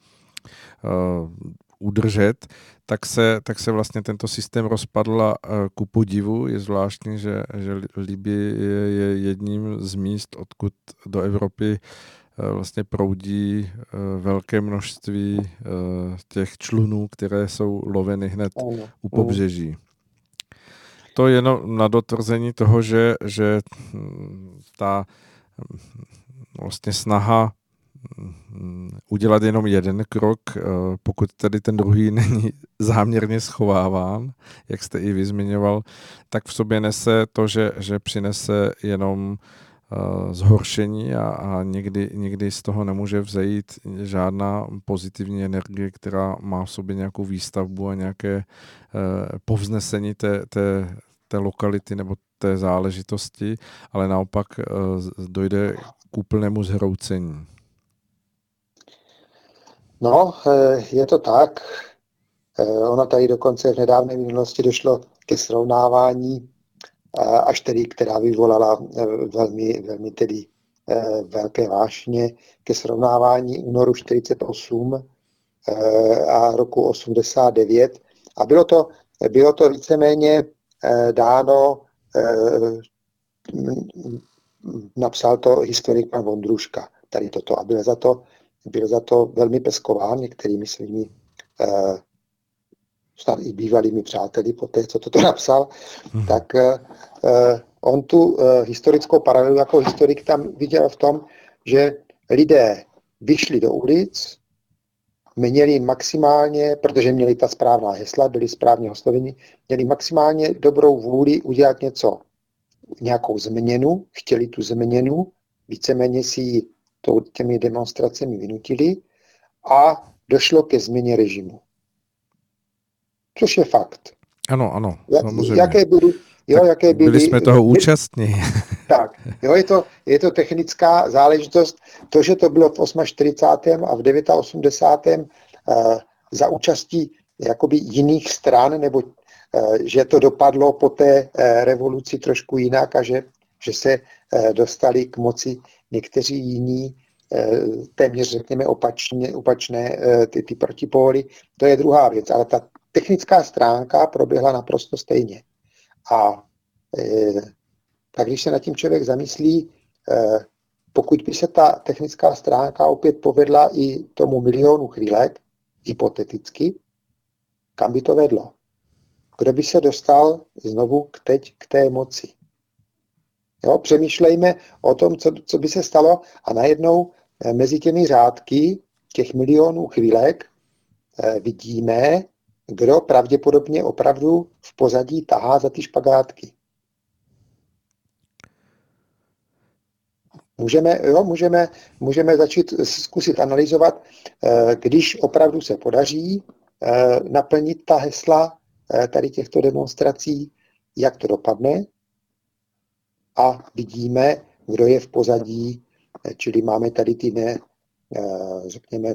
uh, 0.84 1.30
udržet, 1.78 2.46
tak 2.86 3.06
se, 3.06 3.40
tak 3.42 3.58
se 3.58 3.72
vlastně 3.72 4.02
tento 4.02 4.28
systém 4.28 4.66
rozpadl 4.66 5.22
a 5.22 5.34
ku 5.74 5.86
podivu 5.86 6.46
je 6.48 6.60
zvláštní, 6.60 7.18
že, 7.18 7.42
že 7.56 7.80
Libie 7.96 8.54
je, 8.54 8.90
je 8.90 9.18
jedním 9.18 9.80
z 9.80 9.94
míst, 9.94 10.36
odkud 10.36 10.72
do 11.06 11.20
Evropy 11.20 11.78
eh, 12.38 12.50
vlastně 12.52 12.84
proudí 12.84 13.70
eh, 13.70 13.96
velké 14.18 14.60
množství 14.60 15.38
eh, 15.40 15.64
těch 16.28 16.58
člunů, 16.58 17.08
které 17.10 17.48
jsou 17.48 17.82
loveny 17.86 18.28
hned 18.28 18.52
u 19.02 19.08
pobřeží. 19.08 19.76
To 21.18 21.26
je 21.26 21.34
jenom 21.34 21.76
na 21.76 21.88
dotvrzení 21.88 22.52
toho, 22.52 22.82
že, 22.82 23.14
že 23.24 23.60
ta 24.76 25.04
vlastně 26.60 26.92
snaha 26.92 27.52
hm, 28.50 28.90
udělat 29.08 29.42
jenom 29.42 29.66
jeden 29.66 30.02
krok, 30.08 30.40
eh, 30.56 30.60
pokud 31.02 31.32
tedy 31.32 31.60
ten 31.60 31.76
druhý 31.76 32.10
není 32.20 32.50
záměrně 32.78 33.40
schováván, 33.40 34.30
jak 34.68 34.82
jste 34.82 35.00
i 35.00 35.12
vy 35.12 35.24
zmiňoval, 35.24 35.82
tak 36.28 36.46
v 36.46 36.52
sobě 36.52 36.80
nese 36.80 37.26
to, 37.32 37.46
že, 37.46 37.72
že 37.76 37.98
přinese 37.98 38.72
jenom 38.82 39.36
eh, 39.38 40.34
zhoršení 40.34 41.14
a, 41.14 41.28
a 41.28 41.62
někdy, 41.62 42.10
někdy 42.14 42.50
z 42.50 42.62
toho 42.62 42.84
nemůže 42.84 43.20
vzejít 43.20 43.72
žádná 44.02 44.66
pozitivní 44.84 45.44
energie, 45.44 45.90
která 45.90 46.36
má 46.40 46.64
v 46.64 46.70
sobě 46.70 46.96
nějakou 46.96 47.24
výstavbu 47.24 47.88
a 47.88 47.94
nějaké 47.94 48.36
eh, 48.36 48.44
povznesení 49.44 50.14
té, 50.14 50.46
té, 50.46 50.88
té 51.28 51.38
lokality 51.38 51.96
nebo 51.96 52.14
té 52.38 52.56
záležitosti, 52.56 53.54
ale 53.92 54.08
naopak 54.08 54.46
eh, 54.58 54.64
dojde 55.28 55.76
k 56.10 56.18
úplnému 56.18 56.62
zhroucení. 56.62 57.46
No, 60.00 60.34
eh, 60.46 60.84
je 60.92 61.06
to 61.06 61.18
tak. 61.18 61.60
Eh, 62.58 62.88
Ono 62.88 63.06
tady 63.06 63.28
dokonce 63.28 63.72
v 63.72 63.78
nedávné 63.78 64.16
minulosti 64.16 64.62
došlo 64.62 65.00
ke 65.26 65.36
srovnávání, 65.36 66.48
až 67.44 67.60
tedy, 67.60 67.84
která 67.84 68.18
vyvolala 68.18 68.78
velmi, 69.34 69.82
velmi 69.86 70.10
tedy 70.10 70.46
velké 71.28 71.68
vášně, 71.68 72.32
ke 72.64 72.74
srovnávání 72.74 73.58
únoru 73.58 73.94
48 73.94 75.04
eh, 75.68 76.24
a 76.24 76.56
roku 76.56 76.82
89. 76.88 77.98
A 78.36 78.46
bylo 78.46 78.64
to, 78.64 78.88
bylo 79.28 79.52
to 79.52 79.68
víceméně 79.70 80.44
dáno, 81.12 81.80
eh, 82.16 82.78
m- 83.54 83.88
m- 84.04 84.20
napsal 84.96 85.36
to 85.36 85.56
historik 85.60 86.10
pan 86.10 86.22
Vondruška, 86.24 86.88
tady 87.10 87.28
toto, 87.30 87.58
a 87.60 87.64
byl 87.64 87.82
za 87.82 87.94
to 87.96 88.22
byl 88.64 88.88
za 88.88 89.00
to 89.00 89.26
velmi 89.26 89.60
peskován 89.60 90.18
některými 90.18 90.66
svými 90.66 91.10
eh, 91.60 91.98
snad 93.16 93.38
i 93.42 93.52
bývalými 93.52 94.02
přáteli 94.02 94.52
po 94.52 94.66
té, 94.66 94.86
co 94.86 94.98
toto 94.98 95.20
napsal, 95.20 95.68
Mhm. 96.14 96.26
tak 96.26 96.54
eh, 96.54 96.78
eh, 97.24 97.60
on 97.80 98.02
tu 98.02 98.36
eh, 98.40 98.62
historickou 98.62 99.20
paralelu 99.20 99.56
jako 99.56 99.78
historik 99.78 100.24
tam 100.24 100.52
viděl 100.56 100.88
v 100.88 100.96
tom, 100.96 101.20
že 101.66 101.96
lidé 102.30 102.84
vyšli 103.20 103.60
do 103.60 103.72
ulic, 103.72 104.38
měli 105.38 105.80
maximálně, 105.80 106.76
protože 106.76 107.12
měli 107.12 107.34
ta 107.34 107.48
správná 107.48 107.90
hesla, 107.90 108.28
byli 108.28 108.48
správně 108.48 108.90
osloveni, 108.90 109.36
měli 109.68 109.84
maximálně 109.84 110.54
dobrou 110.54 111.00
vůli 111.00 111.42
udělat 111.42 111.82
něco, 111.82 112.20
nějakou 113.00 113.38
změnu, 113.38 114.06
chtěli 114.12 114.46
tu 114.46 114.62
změnu, 114.62 115.32
víceméně 115.68 116.24
si 116.24 116.40
ji 116.40 116.62
těmi 117.32 117.58
demonstracemi 117.58 118.38
vynutili 118.38 118.96
a 119.70 120.12
došlo 120.28 120.62
ke 120.62 120.80
změně 120.80 121.16
režimu. 121.16 121.60
Což 123.38 123.56
je 123.56 123.64
fakt. 123.64 124.12
Ano, 124.48 124.74
ano, 124.74 124.98
samozřejmě. 125.20 125.60
Jaké 125.60 125.84
byly, 125.84 126.12
jo, 126.48 126.58
Tak 126.58 126.68
jaké 126.68 126.94
byly, 126.94 127.10
Byli 127.10 127.20
jsme 127.20 127.40
toho 127.40 127.64
účastní. 127.64 128.34
tak, 128.88 129.10
jo, 129.42 129.54
je 129.54 129.64
to, 129.64 129.84
je 130.06 130.18
to 130.18 130.30
technická 130.30 131.10
záležitost. 131.10 131.76
To, 132.08 132.22
že 132.22 132.36
to 132.36 132.50
bylo 132.50 132.68
v 132.68 133.04
48. 133.04 133.84
a 133.84 133.94
v 133.94 134.30
89. 134.32 135.26
Uh, 135.68 135.98
za 136.32 136.48
účastí 136.48 137.12
jakoby 137.38 137.76
jiných 137.76 138.32
stran, 138.32 138.80
nebo 138.80 138.98
uh, 138.98 139.76
že 139.84 140.04
to 140.04 140.18
dopadlo 140.18 140.72
po 140.72 140.88
té 140.88 141.22
uh, 141.22 141.44
revoluci 141.64 142.18
trošku 142.18 142.58
jinak 142.58 142.96
a 142.96 143.02
že, 143.02 143.22
že 143.64 143.72
se 143.72 143.98
uh, 143.98 144.52
dostali 144.52 145.06
k 145.06 145.16
moci 145.16 145.56
někteří 145.90 146.38
jiní, 146.38 146.94
uh, 147.30 147.84
téměř 147.94 148.30
řekněme 148.30 148.66
opačně, 148.66 149.34
opačné 149.34 149.98
uh, 149.98 150.26
ty, 150.26 150.42
ty 150.42 150.54
protipóly, 150.54 151.24
to 151.58 151.66
je 151.66 151.76
druhá 151.76 152.08
věc. 152.08 152.30
Ale 152.30 152.44
ta 152.44 152.60
technická 152.92 153.42
stránka 153.42 154.06
proběhla 154.06 154.52
naprosto 154.52 154.96
stejně. 154.96 155.42
A 156.10 156.32
uh, 156.32 157.40
tak 158.18 158.26
když 158.26 158.42
se 158.42 158.50
nad 158.50 158.58
tím 158.58 158.76
člověk 158.76 159.04
zamyslí, 159.04 159.70
eh, 160.10 160.38
pokud 160.92 161.22
by 161.22 161.34
se 161.34 161.46
ta 161.48 161.72
technická 161.72 162.34
stránka 162.34 162.86
opět 162.86 163.20
povedla 163.20 163.70
i 163.72 163.98
tomu 163.98 164.40
milionu 164.40 164.86
chvílek, 164.86 165.40
hypoteticky, 165.84 166.74
kam 167.74 167.92
by 167.92 168.02
to 168.02 168.14
vedlo? 168.14 168.52
Kdo 169.38 169.52
by 169.52 169.62
se 169.62 169.80
dostal 169.80 170.40
znovu 170.64 171.02
k 171.02 171.20
teď 171.24 171.54
k 171.58 171.66
té 171.66 171.90
moci? 171.90 172.28
Jo, 173.64 173.78
přemýšlejme 173.78 174.54
o 174.80 174.94
tom, 174.94 175.16
co, 175.16 175.30
co 175.46 175.58
by 175.58 175.68
se 175.68 175.82
stalo 175.82 176.20
a 176.44 176.52
najednou 176.52 177.12
eh, 177.44 177.52
mezi 177.52 177.78
těmi 177.78 178.06
řádky 178.06 178.82
těch 179.12 179.34
milionů 179.34 179.86
chvílek 179.86 180.46
vidíme, 181.42 182.24
kdo 182.68 183.00
pravděpodobně 183.00 183.84
opravdu 183.84 184.50
v 184.60 184.76
pozadí 184.76 185.22
tahá 185.22 185.58
za 185.58 185.70
ty 185.70 185.82
špagátky. 185.82 186.52
Můžeme, 190.58 190.98
jo, 191.04 191.24
můžeme, 191.24 191.68
můžeme 192.00 192.36
začít 192.36 192.74
zkusit 192.82 193.40
analyzovat, 193.40 194.02
eh, 194.44 194.76
když 194.80 195.22
opravdu 195.22 195.60
se 195.60 195.76
podaří 195.76 196.42
eh, 196.82 197.20
naplnit 197.28 197.84
ta 197.84 197.96
hesla 197.96 198.58
eh, 198.94 199.08
tady 199.08 199.30
těchto 199.30 199.60
demonstrací, 199.60 200.52
jak 200.96 201.16
to 201.16 201.26
dopadne 201.26 201.84
a 203.36 203.70
vidíme, 203.74 204.36
kdo 204.66 204.86
je 204.86 205.00
v 205.00 205.08
pozadí, 205.08 205.84
čili 206.36 206.62
máme 206.62 206.90
tady 206.90 207.14
ty 207.14 207.30
ne, 207.30 207.58
řekněme, 208.66 209.14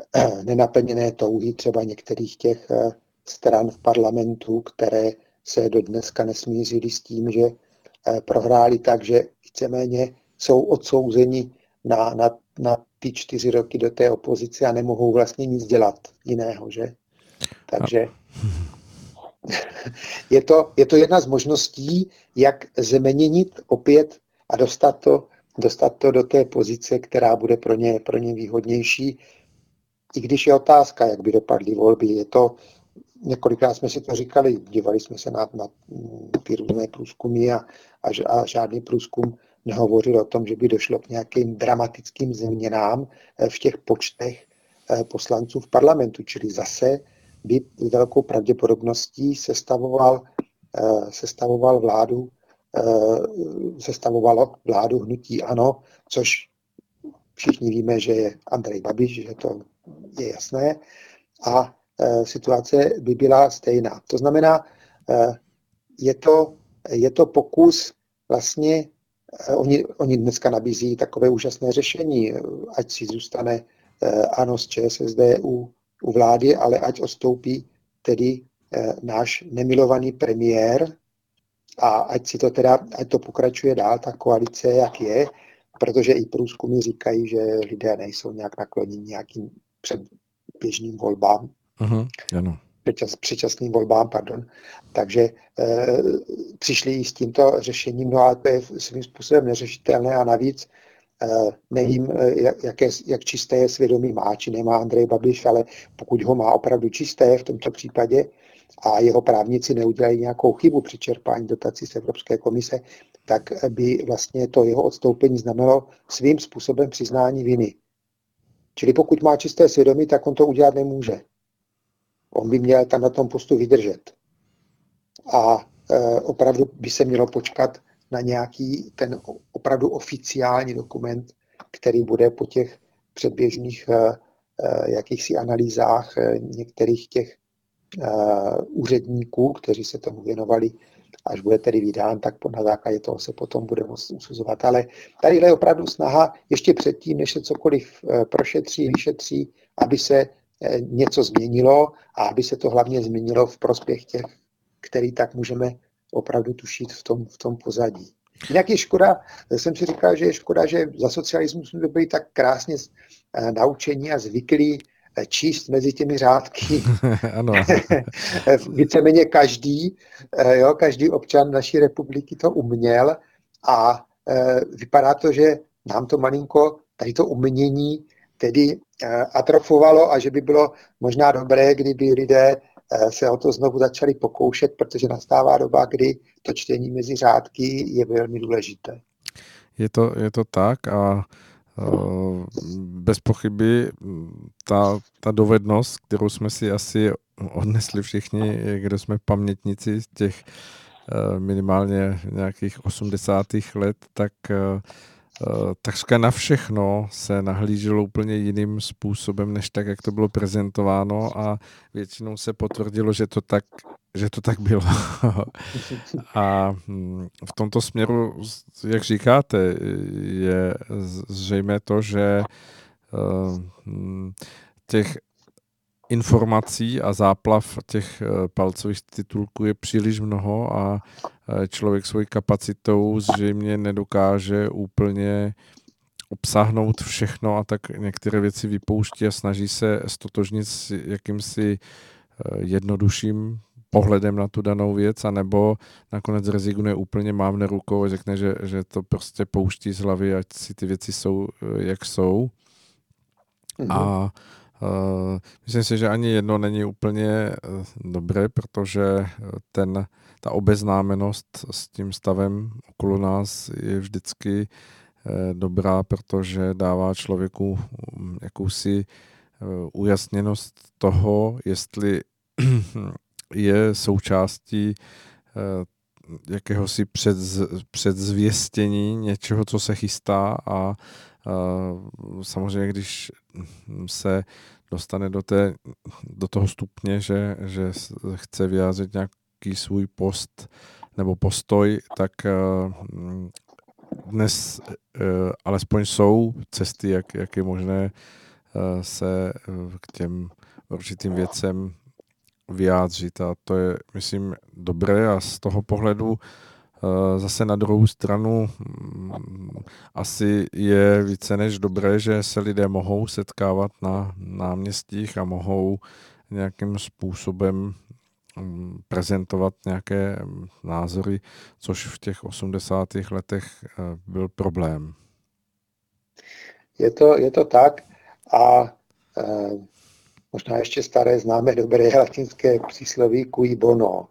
nenaplněné 0.44 1.12
touhy 1.12 1.52
třeba 1.52 1.82
některých 1.82 2.36
těch 2.36 2.70
eh, 2.70 2.90
stran 3.24 3.70
v 3.70 3.78
parlamentu, 3.78 4.60
které 4.60 5.10
se 5.44 5.68
do 5.68 5.82
dneska 5.82 6.24
nesmířily 6.24 6.90
s 6.90 7.00
tím, 7.00 7.30
že 7.30 7.42
eh, 7.42 8.20
prohráli 8.20 8.78
tak, 8.78 9.04
že 9.04 9.22
víceméně 9.44 10.14
jsou 10.38 10.60
odsouzeni 10.60 11.50
na, 11.84 12.14
na, 12.14 12.30
na 12.58 12.76
ty 12.98 13.12
čtyři 13.12 13.50
roky 13.50 13.78
do 13.78 13.90
té 13.90 14.10
opozice 14.10 14.66
a 14.66 14.72
nemohou 14.72 15.12
vlastně 15.12 15.46
nic 15.46 15.64
dělat 15.64 16.08
jiného, 16.24 16.70
že? 16.70 16.94
Takže 17.66 18.06
je 20.30 20.42
to, 20.42 20.72
je 20.76 20.86
to 20.86 20.96
jedna 20.96 21.20
z 21.20 21.26
možností, 21.26 22.10
jak 22.36 22.66
změnit 22.78 23.60
opět 23.66 24.18
a 24.48 24.56
dostat 24.56 24.92
to, 24.92 25.26
dostat 25.58 25.96
to 25.96 26.10
do 26.10 26.22
té 26.22 26.44
pozice, 26.44 26.98
která 26.98 27.36
bude 27.36 27.56
pro 27.56 27.74
ně, 27.74 28.00
pro 28.00 28.18
ně 28.18 28.34
výhodnější. 28.34 29.18
I 30.16 30.20
když 30.20 30.46
je 30.46 30.54
otázka, 30.54 31.06
jak 31.06 31.20
by 31.20 31.32
dopadly 31.32 31.74
volby, 31.74 32.06
je 32.06 32.24
to, 32.24 32.54
několikrát 33.22 33.74
jsme 33.74 33.88
si 33.88 34.00
to 34.00 34.14
říkali, 34.14 34.60
dívali 34.70 35.00
jsme 35.00 35.18
se 35.18 35.30
na, 35.30 35.48
na 35.54 35.68
mm, 35.88 36.30
ty 36.42 36.56
různé 36.56 36.88
průzkumy 36.88 37.52
a, 37.52 37.56
a, 38.02 38.08
a 38.28 38.46
žádný 38.46 38.80
průzkum 38.80 39.38
nehovořil 39.64 40.20
o 40.20 40.24
tom, 40.24 40.46
že 40.46 40.56
by 40.56 40.68
došlo 40.68 40.98
k 40.98 41.08
nějakým 41.08 41.56
dramatickým 41.56 42.34
změnám 42.34 43.06
eh, 43.38 43.48
v 43.48 43.58
těch 43.58 43.78
počtech 43.78 44.46
eh, 44.90 45.04
poslanců 45.04 45.60
v 45.60 45.68
parlamentu, 45.68 46.22
čili 46.22 46.50
zase 46.50 47.00
by 47.44 47.60
s 47.76 47.90
velkou 47.92 48.22
pravděpodobností 48.22 49.34
sestavoval, 49.34 50.22
eh, 50.78 51.10
sestavoval 51.10 51.80
vládu, 51.80 52.28
sestavovalo 53.78 54.54
vládu 54.64 54.98
hnutí 54.98 55.42
ANO, 55.42 55.80
což 56.08 56.48
všichni 57.34 57.70
víme, 57.70 58.00
že 58.00 58.12
je 58.12 58.38
Andrej 58.46 58.80
Babiš, 58.80 59.14
že 59.14 59.34
to 59.34 59.60
je 60.18 60.32
jasné. 60.32 60.76
A 61.46 61.74
eh, 62.00 62.26
situace 62.26 62.90
by 63.00 63.14
byla 63.14 63.50
stejná. 63.50 64.00
To 64.06 64.18
znamená, 64.18 64.66
eh, 65.10 65.32
je 65.98 66.14
to, 66.14 66.54
je 66.88 67.10
to 67.10 67.26
pokus 67.26 67.92
vlastně, 68.28 68.88
eh, 69.48 69.56
oni, 69.56 69.84
oni 69.84 70.16
dneska 70.16 70.50
nabízí 70.50 70.96
takové 70.96 71.28
úžasné 71.28 71.72
řešení, 71.72 72.32
ať 72.76 72.90
si 72.90 73.06
zůstane 73.06 73.64
ANO 74.32 74.58
z 74.58 74.66
ČSSD 74.66 75.38
u, 75.42 75.72
u 76.02 76.12
vlády, 76.12 76.56
ale 76.56 76.78
ať 76.78 77.00
odstoupí 77.00 77.70
tedy 78.02 78.42
náš 79.02 79.44
nemilovaný 79.50 80.12
premiér 80.12 80.96
a 81.78 81.88
ať 81.88 82.26
si 82.26 82.38
to 82.38 82.50
teda, 82.50 82.78
ať 82.98 83.08
to 83.08 83.18
pokračuje 83.18 83.74
dál, 83.74 83.98
ta 83.98 84.12
koalice, 84.12 84.68
jak 84.68 85.00
je, 85.00 85.26
protože 85.80 86.12
i 86.12 86.26
průzkumy 86.26 86.80
říkají, 86.80 87.28
že 87.28 87.38
lidé 87.70 87.96
nejsou 87.96 88.32
nějak 88.32 88.58
nakloněni 88.58 89.02
nějakým 89.02 89.50
předběžným 89.82 90.96
volbám, 90.96 91.50
Mhm, 91.80 92.08
ano. 92.38 92.58
předčas, 92.82 93.16
předčasným 93.16 93.72
volbám, 93.72 94.08
pardon. 94.08 94.46
Takže 94.92 95.20
e, 95.20 95.32
přišli 96.58 97.04
s 97.04 97.12
tímto 97.12 97.52
řešením, 97.58 98.10
no 98.10 98.18
ale 98.18 98.36
to 98.36 98.48
je 98.48 98.62
svým 98.62 99.02
způsobem 99.02 99.44
neřešitelné 99.44 100.14
a 100.14 100.24
navíc 100.24 100.68
Nevím, 101.70 102.08
jak, 102.36 102.64
jaké, 102.64 102.88
jak 103.06 103.24
čisté 103.24 103.68
svědomí 103.68 104.12
má, 104.12 104.34
či 104.36 104.50
nemá 104.50 104.76
Andrej 104.76 105.06
Babiš, 105.06 105.46
ale 105.46 105.64
pokud 105.96 106.22
ho 106.22 106.34
má 106.34 106.52
opravdu 106.52 106.88
čisté 106.88 107.38
v 107.38 107.44
tomto 107.44 107.70
případě 107.70 108.24
a 108.82 108.98
jeho 108.98 109.22
právníci 109.22 109.74
neudělají 109.74 110.20
nějakou 110.20 110.52
chybu 110.52 110.80
při 110.80 110.98
čerpání 110.98 111.46
dotací 111.46 111.86
z 111.86 111.96
Evropské 111.96 112.38
komise, 112.38 112.80
tak 113.24 113.42
by 113.68 114.04
vlastně 114.06 114.48
to 114.48 114.64
jeho 114.64 114.82
odstoupení 114.82 115.38
znamenalo 115.38 115.88
svým 116.08 116.38
způsobem 116.38 116.90
přiznání 116.90 117.44
viny. 117.44 117.74
Čili 118.74 118.92
pokud 118.92 119.22
má 119.22 119.36
čisté 119.36 119.68
svědomí, 119.68 120.06
tak 120.06 120.26
on 120.26 120.34
to 120.34 120.46
udělat 120.46 120.74
nemůže. 120.74 121.20
On 122.30 122.50
by 122.50 122.58
měl 122.58 122.84
tam 122.84 123.00
na 123.00 123.10
tom 123.10 123.28
postu 123.28 123.56
vydržet. 123.56 124.10
A 125.32 125.66
e, 125.90 126.20
opravdu 126.20 126.70
by 126.74 126.90
se 126.90 127.04
mělo 127.04 127.26
počkat 127.26 127.78
na 128.10 128.20
nějaký 128.20 128.92
ten 128.94 129.20
opravdu 129.52 129.88
oficiální 129.88 130.74
dokument, 130.74 131.32
který 131.70 132.02
bude 132.02 132.30
po 132.30 132.46
těch 132.46 132.78
předběžných 133.14 133.88
e, 133.88 133.94
e, 133.98 134.90
jakýchsi 134.90 135.36
analýzách 135.36 136.18
e, 136.18 136.38
některých 136.38 137.08
těch 137.08 137.32
e, 137.32 137.36
úředníků, 138.62 139.52
kteří 139.52 139.84
se 139.84 139.98
tomu 139.98 140.22
věnovali, 140.22 140.70
až 141.24 141.40
bude 141.40 141.58
tedy 141.58 141.80
vydán, 141.80 142.20
tak 142.20 142.34
na 142.56 142.62
základě 142.62 143.00
toho 143.00 143.18
se 143.18 143.32
potom 143.32 143.66
bude 143.66 143.84
moct 143.84 144.10
usuzovat. 144.10 144.64
Ale 144.64 144.86
tady 145.22 145.36
je 145.36 145.52
opravdu 145.52 145.86
snaha 145.86 146.32
ještě 146.50 146.74
předtím, 146.74 147.18
než 147.18 147.32
se 147.32 147.40
cokoliv 147.40 148.04
e, 148.04 148.24
prošetří, 148.24 148.88
vyšetří, 148.96 149.52
aby 149.78 149.98
se 149.98 150.16
e, 150.16 150.28
něco 150.80 151.22
změnilo 151.22 151.88
a 152.14 152.24
aby 152.24 152.42
se 152.42 152.56
to 152.56 152.70
hlavně 152.70 153.02
změnilo 153.02 153.46
v 153.46 153.58
prospěch 153.58 154.04
těch, 154.04 154.26
který 154.80 155.12
tak 155.12 155.34
můžeme 155.34 155.74
opravdu 156.12 156.54
tušit 156.54 156.92
v 156.92 157.02
tom, 157.02 157.24
v 157.26 157.38
tom 157.38 157.56
pozadí. 157.56 158.12
Jinak 158.48 158.70
je 158.70 158.78
škoda, 158.78 159.20
jsem 159.56 159.76
si 159.76 159.86
říkal, 159.86 160.16
že 160.16 160.24
je 160.24 160.32
škoda, 160.32 160.66
že 160.66 160.86
za 160.98 161.08
socialismu 161.08 161.64
jsme 161.64 161.88
byli 161.88 162.06
tak 162.06 162.22
krásně 162.32 162.76
eh, 163.32 163.52
naučení 163.52 164.12
a 164.12 164.18
zvyklí 164.18 164.78
eh, 164.78 164.91
číst 165.28 165.68
mezi 165.68 165.92
těmi 165.92 166.18
řádky. 166.18 166.82
ano. 167.34 167.52
Víceméně 168.70 169.24
každý, 169.24 169.96
eh, 170.38 170.58
jo, 170.58 170.74
každý 170.74 171.10
občan 171.10 171.50
naší 171.50 171.78
republiky 171.78 172.36
to 172.36 172.50
uměl 172.50 173.16
a 173.68 174.04
vypadá 174.78 175.14
to, 175.14 175.32
že 175.32 175.58
nám 175.86 176.06
to 176.06 176.18
malinko, 176.18 176.76
tady 176.96 177.12
to 177.12 177.26
umění 177.26 178.04
tedy 178.36 178.78
atrofovalo 179.34 180.12
a 180.12 180.18
že 180.18 180.30
by 180.30 180.40
bylo 180.40 180.72
možná 181.00 181.32
dobré, 181.32 181.74
kdyby 181.74 182.12
lidé 182.12 182.56
Eh, 182.94 183.12
se 183.12 183.30
o 183.30 183.36
to 183.36 183.52
znovu 183.52 183.78
začali 183.78 184.14
pokoušet, 184.14 184.72
protože 184.78 185.08
nastává 185.08 185.58
doba, 185.58 185.84
kdy 185.84 186.18
to 186.42 186.52
čtení 186.52 186.90
mezi 186.90 187.16
řádky 187.16 187.84
je 187.86 188.04
velmi 188.04 188.40
důležité. 188.40 189.00
Je 189.78 189.88
to, 189.88 190.12
je 190.22 190.30
to 190.30 190.44
tak 190.44 190.88
a 190.88 191.24
bez 192.76 193.20
pochyby 193.20 193.92
ta, 194.64 194.98
ta 195.20 195.30
dovednost, 195.30 195.98
kterou 195.98 196.28
jsme 196.28 196.50
si 196.50 196.70
asi 196.70 197.12
odnesli 197.52 198.02
všichni, 198.02 198.58
kdo 198.78 198.98
jsme 198.98 199.18
pamětníci 199.24 200.00
těch 200.14 200.44
uh, 200.44 201.40
minimálně 201.40 202.20
nějakých 202.32 202.84
80. 202.84 203.46
let, 203.74 203.96
tak 204.14 204.32
Eh, 204.50 204.80
takřka 205.82 206.18
na 206.18 206.30
všechno 206.30 207.08
se 207.10 207.42
nahlíželo 207.42 208.02
úplně 208.02 208.36
jiným 208.36 208.80
způsobem, 208.80 209.52
než 209.52 209.70
tak, 209.70 209.86
jak 209.86 210.02
to 210.02 210.12
bylo 210.12 210.28
prezentováno 210.28 211.38
a 211.38 211.58
většinou 211.94 212.36
se 212.36 212.52
potvrdilo, 212.52 213.12
že 213.12 213.26
to 213.26 213.40
tak, 213.40 213.64
že 214.14 214.30
to 214.30 214.40
tak 214.40 214.60
bylo. 214.60 214.82
a 216.34 216.74
hm, 216.88 217.28
v 217.44 217.52
tomto 217.54 217.80
směru, 217.80 218.42
jak 218.86 219.02
říkáte, 219.02 219.74
je 220.22 220.74
zřejmé 221.28 221.80
to, 221.80 222.02
že 222.02 222.42
eh, 222.42 223.62
hm, 223.86 224.32
těch 224.86 225.18
informací 226.12 227.00
a 227.00 227.12
záplav 227.12 227.78
těch 227.86 228.22
eh, 228.22 228.48
palcových 228.54 229.02
titulků 229.02 229.64
je 229.64 229.74
příliš 229.74 230.20
mnoho 230.20 230.76
a 230.76 231.00
eh, 231.48 231.68
člověk 231.68 232.06
svojí 232.06 232.26
kapacitou 232.26 233.20
zřejmě 233.20 233.78
nedokáže 233.78 234.68
úplně 234.68 235.54
obsáhnout 236.28 237.00
všechno 237.00 237.56
a 237.56 237.64
tak 237.64 237.88
některé 237.88 238.40
věci 238.40 238.68
vypouští 238.68 239.26
a 239.26 239.30
snaží 239.30 239.68
se 239.68 240.02
stotožnit 240.06 240.68
s 240.68 240.90
jakýmsi 240.90 241.78
eh, 241.78 242.58
jednodušším 242.58 243.60
pohledem 243.90 244.36
na 244.36 244.48
tu 244.48 244.62
danou 244.62 244.94
věc, 244.94 245.24
anebo 245.24 245.76
nakonec 246.12 246.48
rezignuje 246.48 246.94
úplně, 246.94 247.32
mávne 247.32 247.66
rukou 247.66 248.04
a 248.04 248.08
řekne, 248.08 248.36
že, 248.36 248.54
že 248.62 248.84
to 248.84 249.02
prostě 249.02 249.46
pouští 249.46 249.92
z 249.92 250.00
hlavy, 250.00 250.34
ať 250.34 250.46
si 250.52 250.74
ty 250.74 250.86
věci 250.86 251.12
jsou, 251.12 251.48
jak 251.76 252.04
jsou. 252.04 252.50
Mm-hmm. 253.78 253.92
A 253.92 254.32
Uh, 254.82 255.38
myslím 255.66 255.84
si, 255.84 255.98
že 255.98 256.08
ani 256.08 256.28
jedno 256.28 256.58
není 256.58 256.84
úplně 256.84 257.50
uh, 257.50 258.12
dobré, 258.12 258.48
protože 258.48 259.02
eh, 259.02 259.28
ten, 259.72 260.06
ta 260.40 260.50
obeznámenost 260.50 261.64
s 261.70 261.88
tím 261.88 262.12
stavem 262.12 262.72
okolo 262.88 263.18
nás 263.18 263.70
je 263.82 263.98
vždycky 263.98 264.68
dobrá, 265.52 266.02
protože 266.02 266.74
dává 266.74 267.14
člověku 267.14 267.78
um, 268.12 268.38
jakousi 268.42 269.06
ujasněnost 269.92 270.74
toho, 270.98 271.58
jestli 271.64 272.20
je 273.54 273.94
součástí 273.94 274.94
jakéhosi 276.50 277.04
předz, 277.04 277.58
předzvěstění 277.90 279.16
něčeho, 279.16 279.64
co 279.64 279.78
se 279.80 279.94
chystá 279.94 280.56
a 280.66 280.94
samozřejmě, 282.42 282.88
když 282.88 283.32
se 284.06 284.44
dostane 284.90 285.30
do, 285.30 285.42
té, 285.42 285.74
do 286.24 286.48
toho 286.48 286.68
stupně, 286.68 287.20
že, 287.20 287.56
že 287.60 287.92
chce 288.34 288.66
vyjádřit 288.66 289.12
nějaký 289.12 289.74
svůj 289.74 290.06
post 290.06 290.68
nebo 291.16 291.36
postoj, 291.36 291.98
tak 292.16 292.32
dnes 294.26 294.80
alespoň 295.64 296.04
jsou 296.04 296.54
cesty, 296.70 297.08
jak, 297.08 297.34
jak 297.34 297.56
je 297.56 297.62
možné 297.62 298.10
se 299.00 299.52
k 300.00 300.12
těm 300.12 300.48
určitým 300.88 301.34
věcem 301.34 301.94
vyjádřit. 302.68 303.40
A 303.40 303.54
to 303.64 303.76
je, 303.76 303.96
myslím, 304.14 304.54
dobré 304.72 305.28
a 305.28 305.40
z 305.40 305.60
toho 305.60 305.82
pohledu 305.82 306.38
Eh, 306.38 306.71
zase 307.36 307.64
na 307.64 307.76
druhou 307.76 308.06
stranu 308.06 308.68
mm, 308.78 309.70
asi 310.14 310.66
je 310.72 311.22
více 311.22 311.56
než 311.56 311.78
dobré, 311.78 312.18
že 312.18 312.42
se 312.42 312.60
lidé 312.60 312.88
mohou 312.88 313.26
setkávat 313.26 313.92
na 314.02 314.34
náměstích 314.36 315.38
a 315.38 315.44
mohou 315.44 315.98
nějakým 316.50 316.98
způsobem 316.98 317.94
mm, 318.56 319.00
prezentovat 319.08 319.74
nějaké 319.86 320.38
mm, 320.44 320.66
názory, 320.84 321.40
což 321.78 322.06
v 322.06 322.18
těch 322.18 322.44
80. 322.44 323.08
letech 323.30 323.64
eh, 323.84 324.02
byl 324.26 324.48
problém. 324.48 325.14
Je 326.98 327.10
to, 327.10 327.38
je 327.38 327.50
to 327.50 327.64
tak 327.64 328.02
a 328.52 328.82
e, 328.84 329.44
možná 330.52 330.76
ještě 330.76 331.02
staré 331.02 331.38
známe 331.38 331.74
dobré 331.74 332.08
latinské 332.18 332.78
přísloví 332.88 333.50
cui 333.54 333.76
bono. 333.76 334.28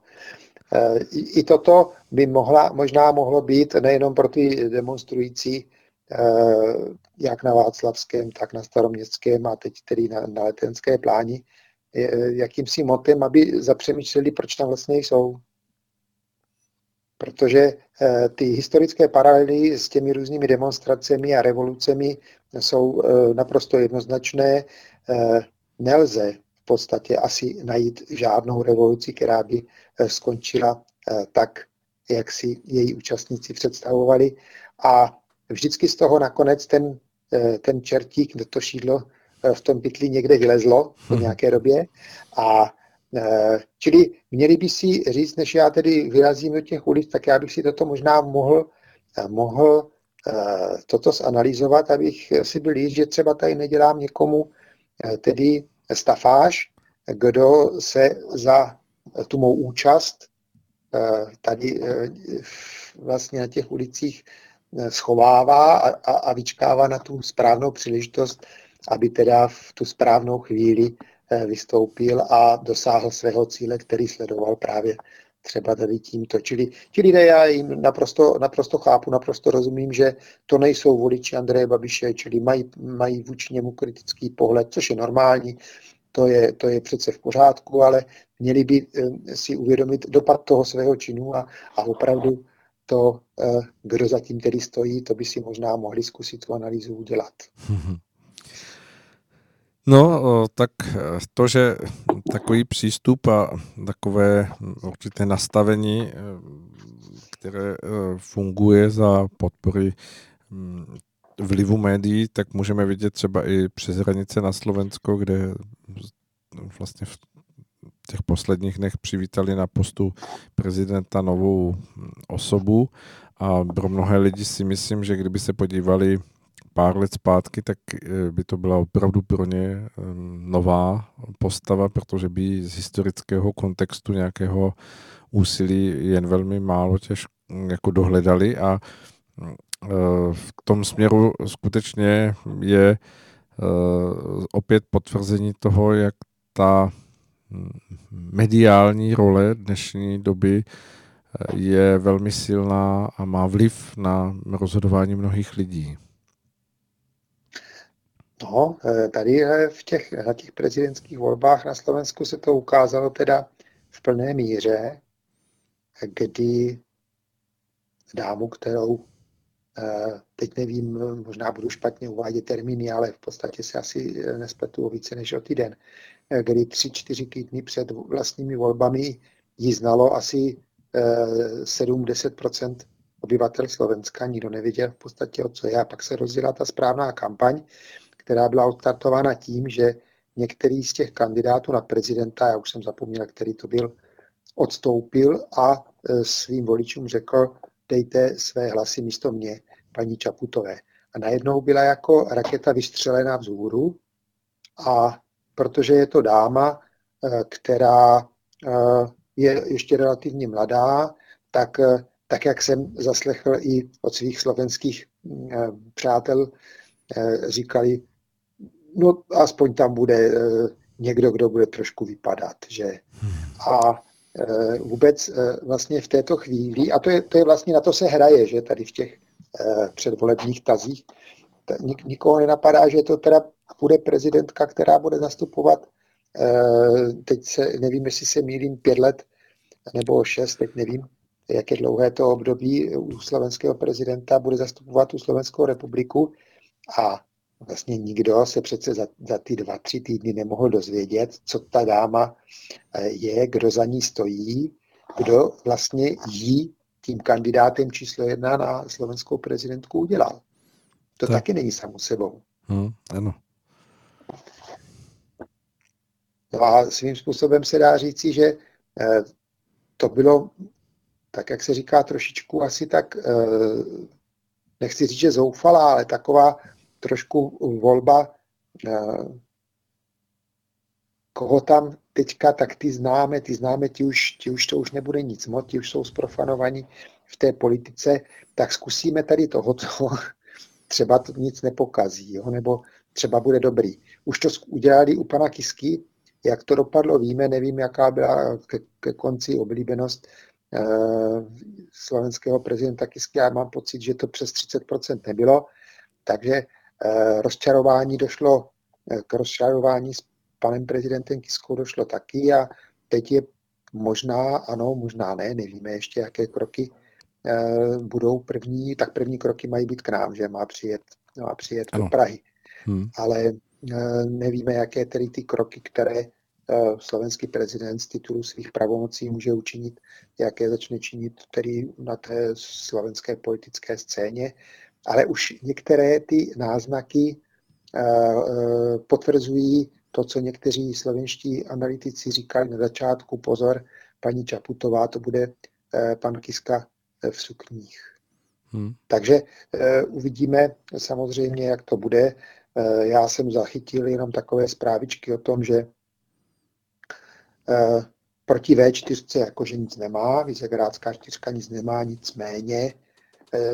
Eh, 0.74 1.00
I 1.11 1.43
toto 1.43 1.91
by 2.11 2.27
mohla, 2.27 2.72
možná 2.74 3.11
mohlo 3.11 3.41
být 3.41 3.74
nejenom 3.74 4.14
pro 4.14 4.27
ty 4.27 4.69
demonstrující, 4.69 5.69
eh, 6.11 6.17
jak 7.19 7.43
na 7.43 7.53
Václavském, 7.53 8.32
tak 8.32 8.53
na 8.53 8.64
Staroměstském 8.64 9.48
a 9.48 9.56
teď 9.56 9.74
tedy 9.85 10.08
na, 10.08 10.22
na 10.27 10.43
Letenské 10.43 10.98
pláni, 10.98 11.43
jakýmsi 12.30 12.83
motem, 12.83 13.24
aby 13.24 13.61
zapřemýšleli, 13.61 14.32
proč 14.32 14.56
tam 14.56 14.67
vlastně 14.67 14.98
jsou. 14.98 15.35
Protože 17.17 17.74
eh, 18.01 18.30
ty 18.30 18.45
historické 18.45 19.08
paralely 19.08 19.77
s 19.77 19.90
těmi 19.90 20.14
různými 20.14 20.48
demonstracemi 20.48 21.35
a 21.35 21.41
revolucemi 21.41 22.17
jsou 22.59 23.01
naprosto 23.33 23.80
jednoznačné. 23.80 24.64
Nelze 25.80 26.33
podstatě 26.72 27.17
asi 27.17 27.56
najít 27.64 28.03
žádnou 28.09 28.64
revoluci, 28.64 29.14
která 29.14 29.43
by 29.43 29.64
eh, 30.00 30.09
skončila 30.09 30.72
eh, 30.80 31.25
tak, 31.32 31.59
jak 32.09 32.32
si 32.32 32.61
její 32.64 32.93
účastníci 32.93 33.53
představovali. 33.53 34.35
A 34.83 35.19
vždycky 35.50 35.88
z 35.88 35.95
toho 35.95 36.19
nakonec 36.19 36.67
ten, 36.67 37.00
eh, 37.33 37.58
ten 37.58 37.83
čertík, 37.83 38.45
to 38.50 38.61
šídlo 38.61 39.03
v 39.53 39.61
tom 39.61 39.82
pytli 39.82 40.09
někde 40.09 40.38
vylezlo 40.38 40.93
po 41.08 41.14
hmm. 41.14 41.22
nějaké 41.22 41.51
době. 41.51 41.85
A 42.38 42.69
čili 43.80 44.11
měli 44.32 44.58
by 44.58 44.69
si 44.69 45.03
říct, 45.09 45.35
než 45.35 45.56
já 45.56 45.69
tedy 45.69 46.09
vyrazím 46.09 46.53
do 46.53 46.61
těch 46.61 46.88
ulic, 46.88 47.09
tak 47.09 47.27
já 47.27 47.40
bych 47.40 47.51
si 47.51 47.64
toto 47.64 47.85
možná 47.85 48.22
mohl, 48.22 48.69
mohl 49.27 49.90
toto 50.85 51.11
zanalizovat, 51.11 51.91
abych 51.91 52.33
si 52.43 52.59
byl 52.59 52.77
jist, 52.77 52.93
že 52.93 53.06
třeba 53.06 53.33
tady 53.33 53.56
nedělám 53.56 54.00
někomu 54.00 54.50
tedy 55.22 55.64
stafáž, 55.95 56.72
kdo 57.06 57.72
se 57.80 58.10
za 58.34 58.78
tu 59.28 59.38
mou 59.38 59.53
účast 59.53 60.28
eh, 60.95 61.26
tady 61.42 61.82
eh, 61.84 62.10
vlastně 62.95 63.40
na 63.40 63.48
těch 63.48 63.72
ulicích 63.72 64.24
schovává 64.90 65.78
a, 65.78 65.90
a, 65.90 66.11
a 66.11 66.34
vyčkává 66.34 66.88
na 66.88 67.00
tu 67.00 67.22
správnou 67.22 67.72
příležitost, 67.72 68.45
aby 68.88 69.10
teda 69.10 69.48
v 69.48 69.74
tu 69.74 69.86
správnou 69.86 70.40
chvíli 70.40 70.95
vystoupil 71.45 72.22
a 72.30 72.56
dosáhl 72.56 73.11
svého 73.11 73.45
cíle, 73.45 73.78
který 73.78 74.08
sledoval 74.08 74.56
právě 74.56 74.98
třeba 75.42 75.76
tady 75.76 76.00
tímto. 76.00 76.40
Čili 76.40 76.68
ti 76.92 77.02
lidé, 77.02 77.26
já 77.26 77.45
jim 77.45 77.82
naprosto, 77.82 78.38
naprosto 78.40 78.78
chápu, 78.78 79.11
naprosto 79.11 79.52
rozumím, 79.52 79.94
že 79.94 80.16
to 80.45 80.58
nejsou 80.58 80.98
voliči 80.98 81.36
Andreje 81.36 81.68
Babiše, 81.68 82.14
čili 82.14 82.40
mají, 82.40 82.70
mají 82.78 83.24
vůči 83.24 83.53
němu 83.53 83.72
kritický 83.72 84.30
pohled, 84.30 84.68
což 84.72 84.90
je 84.90 84.95
normální, 84.95 85.58
to 86.11 86.28
je, 86.28 86.53
to 86.53 86.68
je 86.68 86.82
přece 86.82 87.11
v 87.11 87.20
pořádku, 87.20 87.84
ale 87.84 88.06
měli 88.40 88.64
by 88.64 88.88
eh, 88.95 89.36
si 89.36 89.56
uvědomit 89.56 90.10
dopad 90.10 90.44
toho 90.44 90.66
svého 90.66 90.95
činu 90.95 91.36
a, 91.36 91.48
a 91.76 91.84
opravdu 91.84 92.45
to, 92.86 93.20
eh, 93.40 93.61
kdo 93.84 94.08
zatím 94.08 94.40
tedy 94.40 94.60
stojí, 94.60 95.02
to 95.02 95.16
by 95.16 95.26
si 95.26 95.40
možná 95.40 95.76
mohli 95.76 96.03
zkusit 96.03 96.45
tu 96.45 96.53
analýzu 96.53 96.95
udělat. 96.95 97.34
No, 99.88 100.48
tak 100.56 100.72
e, 100.88 101.19
to, 101.34 101.48
že 101.48 101.77
takový 102.32 102.64
přístup 102.64 103.27
a 103.27 103.60
takové 103.85 104.51
určité 104.84 105.26
nastavení, 105.26 106.01
e, 106.01 106.14
které 107.32 107.74
e, 107.74 107.77
funguje 108.18 108.90
za 108.90 109.27
podpory 109.38 109.93
mm, 110.50 110.85
vlivu 111.42 111.77
médií, 111.77 112.27
tak 112.34 112.53
můžeme 112.53 112.85
vidět 112.85 113.14
třeba 113.14 113.50
i 113.50 113.69
přes 113.69 113.98
hranice 113.98 114.42
na 114.42 114.51
Slovensko, 114.51 115.18
kde 115.18 115.53
vlastně 116.80 117.06
v 117.06 117.18
těch 118.08 118.24
posledních 118.24 118.77
dnech 118.77 118.98
přivítali 118.98 119.56
na 119.56 119.68
postu 119.68 120.14
prezidenta 120.56 121.22
novou 121.22 121.76
osobu. 122.27 122.90
A 123.38 123.64
pro 123.64 123.90
mnohé 123.90 124.18
lidi 124.18 124.45
si 124.45 124.64
myslím, 124.64 125.03
že 125.03 125.16
kdyby 125.16 125.40
se 125.40 125.53
podívali 125.53 126.19
pár 126.74 126.98
let 126.98 127.14
zpátky, 127.14 127.62
tak 127.62 127.78
eh, 127.94 128.32
by 128.32 128.44
to 128.44 128.58
byla 128.58 128.78
opravdu 128.78 129.22
pro 129.22 129.46
ně 129.46 129.66
eh, 129.66 129.90
nová 130.38 131.10
postava, 131.40 131.90
protože 131.90 132.30
by 132.30 132.64
z 132.64 132.76
historického 132.76 133.54
kontextu 133.54 134.14
nějakého 134.14 134.74
úsilí 135.32 136.08
jen 136.08 136.28
velmi 136.28 136.60
málo 136.60 136.98
těžko 136.98 137.34
jako 137.70 137.92
dohledali 137.92 138.58
a 138.58 138.80
eh, 139.42 139.48
v 140.34 140.54
tom 140.64 140.84
směru 140.86 141.34
skutečně 141.46 142.36
je 142.60 142.98
opět 144.54 144.84
potvrzení 144.90 145.52
toho, 145.60 145.94
jak 145.94 146.16
ta 146.54 146.92
hm, 147.52 147.70
mediální 148.12 149.16
role 149.16 149.56
dnešní 149.56 150.24
doby 150.24 150.64
je 151.54 151.98
velmi 151.98 152.32
silná 152.32 153.10
a 153.18 153.26
má 153.26 153.48
vliv 153.48 153.98
na 153.98 154.36
rozhodování 154.46 155.16
mnohých 155.16 155.58
lidí. 155.58 155.98
No, 158.44 158.78
eh, 158.86 159.10
tady 159.10 159.44
eh, 159.44 159.70
v 159.70 159.84
těch, 159.84 160.11
na 160.11 160.34
těch 160.34 160.52
prezidentských 160.52 161.18
volbách 161.18 161.66
na 161.66 161.76
Slovensku 161.76 162.26
se 162.26 162.38
to 162.38 162.53
ukázalo 162.53 163.10
teda 163.10 163.50
v 163.90 164.02
plné 164.02 164.34
míře, 164.34 165.02
kdy 166.02 166.80
dámu, 168.14 168.48
kterou 168.48 169.06
eh, 169.78 170.22
teď 170.36 170.58
nevím, 170.58 171.00
možná 171.26 171.52
budu 171.52 171.70
špatně 171.70 172.10
uvádět 172.10 172.45
termíny, 172.45 172.92
ale 172.92 173.11
v 173.11 173.20
podstatě 173.20 173.64
se 173.64 173.80
asi 173.80 174.24
nespletu 174.38 174.86
o 174.86 174.90
více 174.90 175.16
než 175.16 175.34
o 175.34 175.42
týden, 175.42 175.76
kdy 176.44 176.66
tři, 176.66 176.92
čtyři 176.92 177.26
týdny 177.26 177.61
před 177.61 177.92
vlastními 177.92 178.56
volbami 178.56 179.20
jí 179.58 179.74
znalo 179.74 180.14
asi 180.14 180.58
7-10% 181.64 182.76
obyvatel 183.22 183.68
Slovenska, 183.68 184.26
nikdo 184.26 184.50
nevěděl 184.50 184.92
v 184.92 184.95
podstatě, 184.95 185.44
o 185.44 185.50
co 185.50 185.68
je. 185.68 185.78
A 185.82 185.86
pak 185.86 186.03
se 186.03 186.16
rozdělala 186.16 186.53
ta 186.53 186.66
správná 186.66 187.11
kampaň, 187.11 187.64
která 188.32 188.50
byla 188.50 188.66
odstartována 188.66 189.34
tím, 189.34 189.69
že 189.69 189.95
některý 190.35 190.84
z 190.84 190.93
těch 190.93 191.11
kandidátů 191.11 191.72
na 191.72 191.82
prezidenta, 191.82 192.48
já 192.48 192.58
už 192.58 192.72
jsem 192.72 192.84
zapomněl, 192.84 193.26
který 193.26 193.53
to 193.53 193.68
byl, 193.68 193.95
odstoupil 194.56 195.43
a 195.58 195.84
e, 196.10 196.24
svým 196.24 196.66
voličům 196.66 197.08
řekl, 197.08 197.56
dejte 197.90 198.40
své 198.40 198.68
hlasy 198.68 199.01
místo 199.01 199.32
mě, 199.32 199.61
paní 199.95 200.18
Čaputové. 200.18 200.76
A 201.16 201.19
najednou 201.19 201.61
byla 201.61 201.84
jako 201.84 202.24
raketa 202.24 202.72
vystřelená 202.72 203.38
vzhůru 203.38 203.95
a 204.88 205.19
protože 205.56 205.93
je 205.93 206.08
to 206.08 206.22
dáma, 206.22 206.80
e, 207.24 207.43
která 207.50 208.19
e, 208.19 208.24
je 209.35 209.64
ještě 209.74 209.98
relativně 209.98 210.48
mladá, 210.48 211.16
tak, 211.51 211.77
tak 212.27 212.45
jak 212.45 212.61
jsem 212.61 212.93
zaslechl 212.98 213.56
i 213.60 213.90
od 214.01 214.16
svých 214.16 214.40
slovenských 214.40 215.06
přátel, 215.93 216.51
říkali, 217.48 218.01
no 218.95 219.22
aspoň 219.32 219.74
tam 219.74 219.94
bude 219.94 220.16
eh, 220.16 220.70
někdo, 221.00 221.32
kdo 221.32 221.50
bude 221.50 221.66
trošku 221.66 222.06
vypadat, 222.06 222.56
že. 222.70 223.00
A 223.70 224.03
eh, 224.40 224.80
vůbec 224.80 225.30
eh, 225.30 225.58
vlastně 225.66 226.02
v 226.02 226.08
této 226.08 226.38
chvíli, 226.38 226.92
a 226.92 227.00
to 227.00 227.10
je, 227.10 227.22
to 227.22 227.38
je 227.38 227.44
vlastně 227.44 227.74
na 227.74 227.82
to 227.82 227.94
se 227.94 228.06
hraje, 228.06 228.48
že? 228.48 228.61
Tady 228.61 228.86
v 228.86 228.92
těch 228.92 229.18
předvolebních 229.95 230.64
tazích, 230.64 231.03
nik, 231.82 232.03
nikoho 232.06 232.40
nenapadá, 232.40 232.90
že 232.90 233.03
to 233.03 233.18
teda 233.18 233.42
bude 233.80 233.98
prezidentka, 233.98 234.66
která 234.66 235.00
bude 235.00 235.18
zastupovat, 235.18 235.88
teď 237.26 237.45
se, 237.45 237.74
nevím, 237.80 238.06
jestli 238.06 238.26
se 238.26 238.42
mýlím, 238.42 238.78
pět 238.78 239.00
let 239.00 239.24
nebo 239.94 240.24
šest, 240.24 240.56
teď 240.56 240.70
nevím, 240.76 241.02
jak 241.50 241.72
je 241.72 241.78
dlouhé 241.78 242.11
to 242.11 242.30
období 242.30 242.95
u 242.95 243.20
slovenského 243.20 243.76
prezidenta, 243.76 244.40
bude 244.40 244.58
zastupovat 244.58 245.10
tu 245.10 245.18
Slovenskou 245.18 245.66
republiku. 245.66 246.32
A 247.00 247.22
vlastně 247.68 247.98
nikdo 247.98 248.46
se 248.46 248.62
přece 248.62 248.94
za, 248.94 249.08
za 249.28 249.38
ty 249.38 249.56
dva, 249.56 249.78
tři 249.78 250.00
týdny 250.00 250.34
nemohl 250.34 250.70
dozvědět, 250.70 251.40
co 251.46 251.60
ta 251.60 251.86
dáma 251.86 252.36
eh, 252.94 253.08
je, 253.10 253.48
kdo 253.48 253.72
za 253.72 253.86
ní 253.86 254.02
stojí, 254.02 254.74
kdo 255.18 255.52
vlastně 255.66 256.16
jí 256.30 256.76
tím 257.02 257.20
kandidátem 257.20 257.92
číslo 257.92 258.26
jedna 258.26 258.58
na 258.58 258.90
slovenskou 258.90 259.38
prezidentku 259.38 260.00
udělal. 260.00 260.42
To 261.18 261.28
tak. 261.28 261.36
taky 261.36 261.54
není 261.54 261.72
samo 261.72 262.00
sebou. 262.00 262.42
Hmm, 262.68 262.90
ano. 263.16 263.34
No 266.54 266.64
a 266.64 266.92
svým 266.92 267.16
způsobem 267.16 267.64
se 267.64 267.80
dá 267.80 267.98
říci, 267.98 268.34
že 268.34 268.46
eh, 269.02 269.24
to 269.98 270.10
bylo, 270.10 270.50
tak 271.32 271.50
jak 271.50 271.64
se 271.64 271.74
říká, 271.74 272.04
trošičku 272.04 272.64
asi 272.64 272.88
tak, 272.88 273.16
eh, 273.16 273.24
nechci 274.80 275.08
říct, 275.08 275.20
že 275.20 275.32
zoufalá, 275.32 275.92
ale 275.92 276.06
taková 276.06 276.58
trošku 277.02 277.58
volba, 277.82 278.36
eh, 278.88 279.42
koho 281.34 281.62
tam 281.62 281.98
teďka, 282.14 282.54
tak 282.54 282.76
ty 282.76 282.92
známe, 282.92 283.42
ty 283.42 283.54
známe, 283.54 283.90
ti 283.90 284.04
už, 284.04 284.32
ti 284.32 284.50
už 284.50 284.68
to 284.68 284.78
už 284.78 284.92
nebude 284.92 285.22
nic 285.22 285.48
moc, 285.48 285.66
ti 285.68 285.80
už 285.80 285.90
jsou 285.90 286.04
zprofanovaní 286.04 286.88
v 287.26 287.38
té 287.38 287.54
politice, 287.54 288.20
tak 288.56 288.72
zkusíme 288.72 289.24
tady 289.24 289.48
tohoto, 289.48 289.88
třeba 290.88 291.20
to 291.20 291.34
nic 291.38 291.62
nepokazí, 291.62 292.34
jo? 292.34 292.50
nebo 292.50 292.82
třeba 293.14 293.40
bude 293.40 293.60
dobrý. 293.60 293.98
Už 294.26 294.40
to 294.40 294.50
udělali 294.68 295.18
u 295.18 295.24
pana 295.24 295.50
Kisky, 295.50 296.04
jak 296.46 296.64
to 296.64 296.76
dopadlo, 296.76 297.20
víme, 297.20 297.48
nevím, 297.48 297.80
jaká 297.80 298.12
byla 298.12 298.58
ke, 298.58 298.80
ke 299.00 299.14
konci 299.14 299.60
oblíbenost 299.60 300.28
eh, 300.74 301.46
slovenského 301.92 302.60
prezidenta 302.60 303.08
Kisky, 303.08 303.40
já 303.40 303.50
mám 303.50 303.70
pocit, 303.70 304.02
že 304.02 304.14
to 304.14 304.28
přes 304.28 304.54
30% 304.54 305.22
nebylo, 305.28 305.66
takže 306.24 306.64
rozčarování 307.42 308.18
došlo, 308.18 308.70
eh, 309.12 309.22
k 309.28 309.34
rozčarování 309.34 310.14
s 310.14 310.24
panem 310.60 310.86
prezidentem 310.86 311.42
Kiskou 311.42 311.76
došlo 311.76 312.06
taky 312.06 312.54
a 312.54 312.68
teď 313.08 313.32
je 313.32 313.42
možná, 313.94 314.58
ano, 314.58 314.96
možná 314.96 315.36
ne, 315.36 315.54
nevíme 315.54 315.92
ještě, 315.92 316.20
jaké 316.20 316.48
kroky 316.48 316.90
eh, 317.46 317.98
budou 317.98 318.40
první, 318.40 318.96
tak 318.96 319.14
první 319.14 319.38
kroky 319.38 319.68
mají 319.68 319.86
být 319.86 320.02
k 320.02 320.10
nám, 320.10 320.36
že 320.36 320.48
má 320.48 320.66
přijet, 320.66 321.02
má 321.42 321.56
přijet 321.56 321.88
do 321.96 322.06
Prahy. 322.06 322.40
Hmm. 322.86 323.10
Ale 323.18 323.54
nevíme, 324.26 324.74
jaké 324.74 325.06
tedy 325.06 325.30
ty 325.30 325.44
kroky, 325.44 325.82
které 325.84 326.26
slovenský 326.98 327.48
prezident 327.48 328.00
z 328.00 328.08
titulu 328.08 328.44
svých 328.44 328.72
pravomocí 328.72 329.30
může 329.30 329.54
učinit, 329.54 330.00
jaké 330.40 330.70
začne 330.70 331.00
činit 331.00 331.34
tedy 331.54 331.90
na 331.98 332.16
té 332.16 332.50
slovenské 332.56 333.36
politické 333.36 333.98
scéně 333.98 334.54
ale 335.06 335.26
už 335.26 335.54
některé 335.62 336.20
ty 336.20 336.54
náznaky 336.58 337.38
eh, 337.96 338.02
eh, 338.02 338.98
potvrzují 338.98 339.92
to, 340.12 340.24
co 340.24 340.40
někteří 340.40 340.94
slovenští 340.94 341.66
analytici 341.68 342.32
říkali 342.32 342.70
na 342.70 342.78
začátku, 342.78 343.38
pozor, 343.38 343.86
paní 344.20 344.46
Čaputová, 344.46 345.08
to 345.08 345.20
bude 345.20 345.54
eh, 345.94 346.16
pan 346.16 346.42
Kiska 346.42 346.88
v 347.32 347.42
sukních. 347.42 348.00
Hmm. 348.74 348.94
Takže 349.08 349.42
uvidíme 350.08 350.76
samozřejmě, 350.98 351.70
jak 351.70 351.82
to 351.82 351.98
bude. 351.98 352.36
Já 353.02 353.28
jsem 353.28 353.52
zachytil 353.52 354.08
jenom 354.08 354.32
takové 354.32 354.68
zprávičky 354.68 355.34
o 355.34 355.38
tom, 355.38 355.64
že 355.64 355.88
proti 358.46 358.76
V4 358.76 359.40
jakože 359.40 359.78
nic 359.78 359.98
nemá, 359.98 360.44
Vizegrádská 360.44 361.14
čtyřka 361.14 361.52
nic 361.52 361.70
nemá, 361.70 362.04
nicméně 362.04 362.94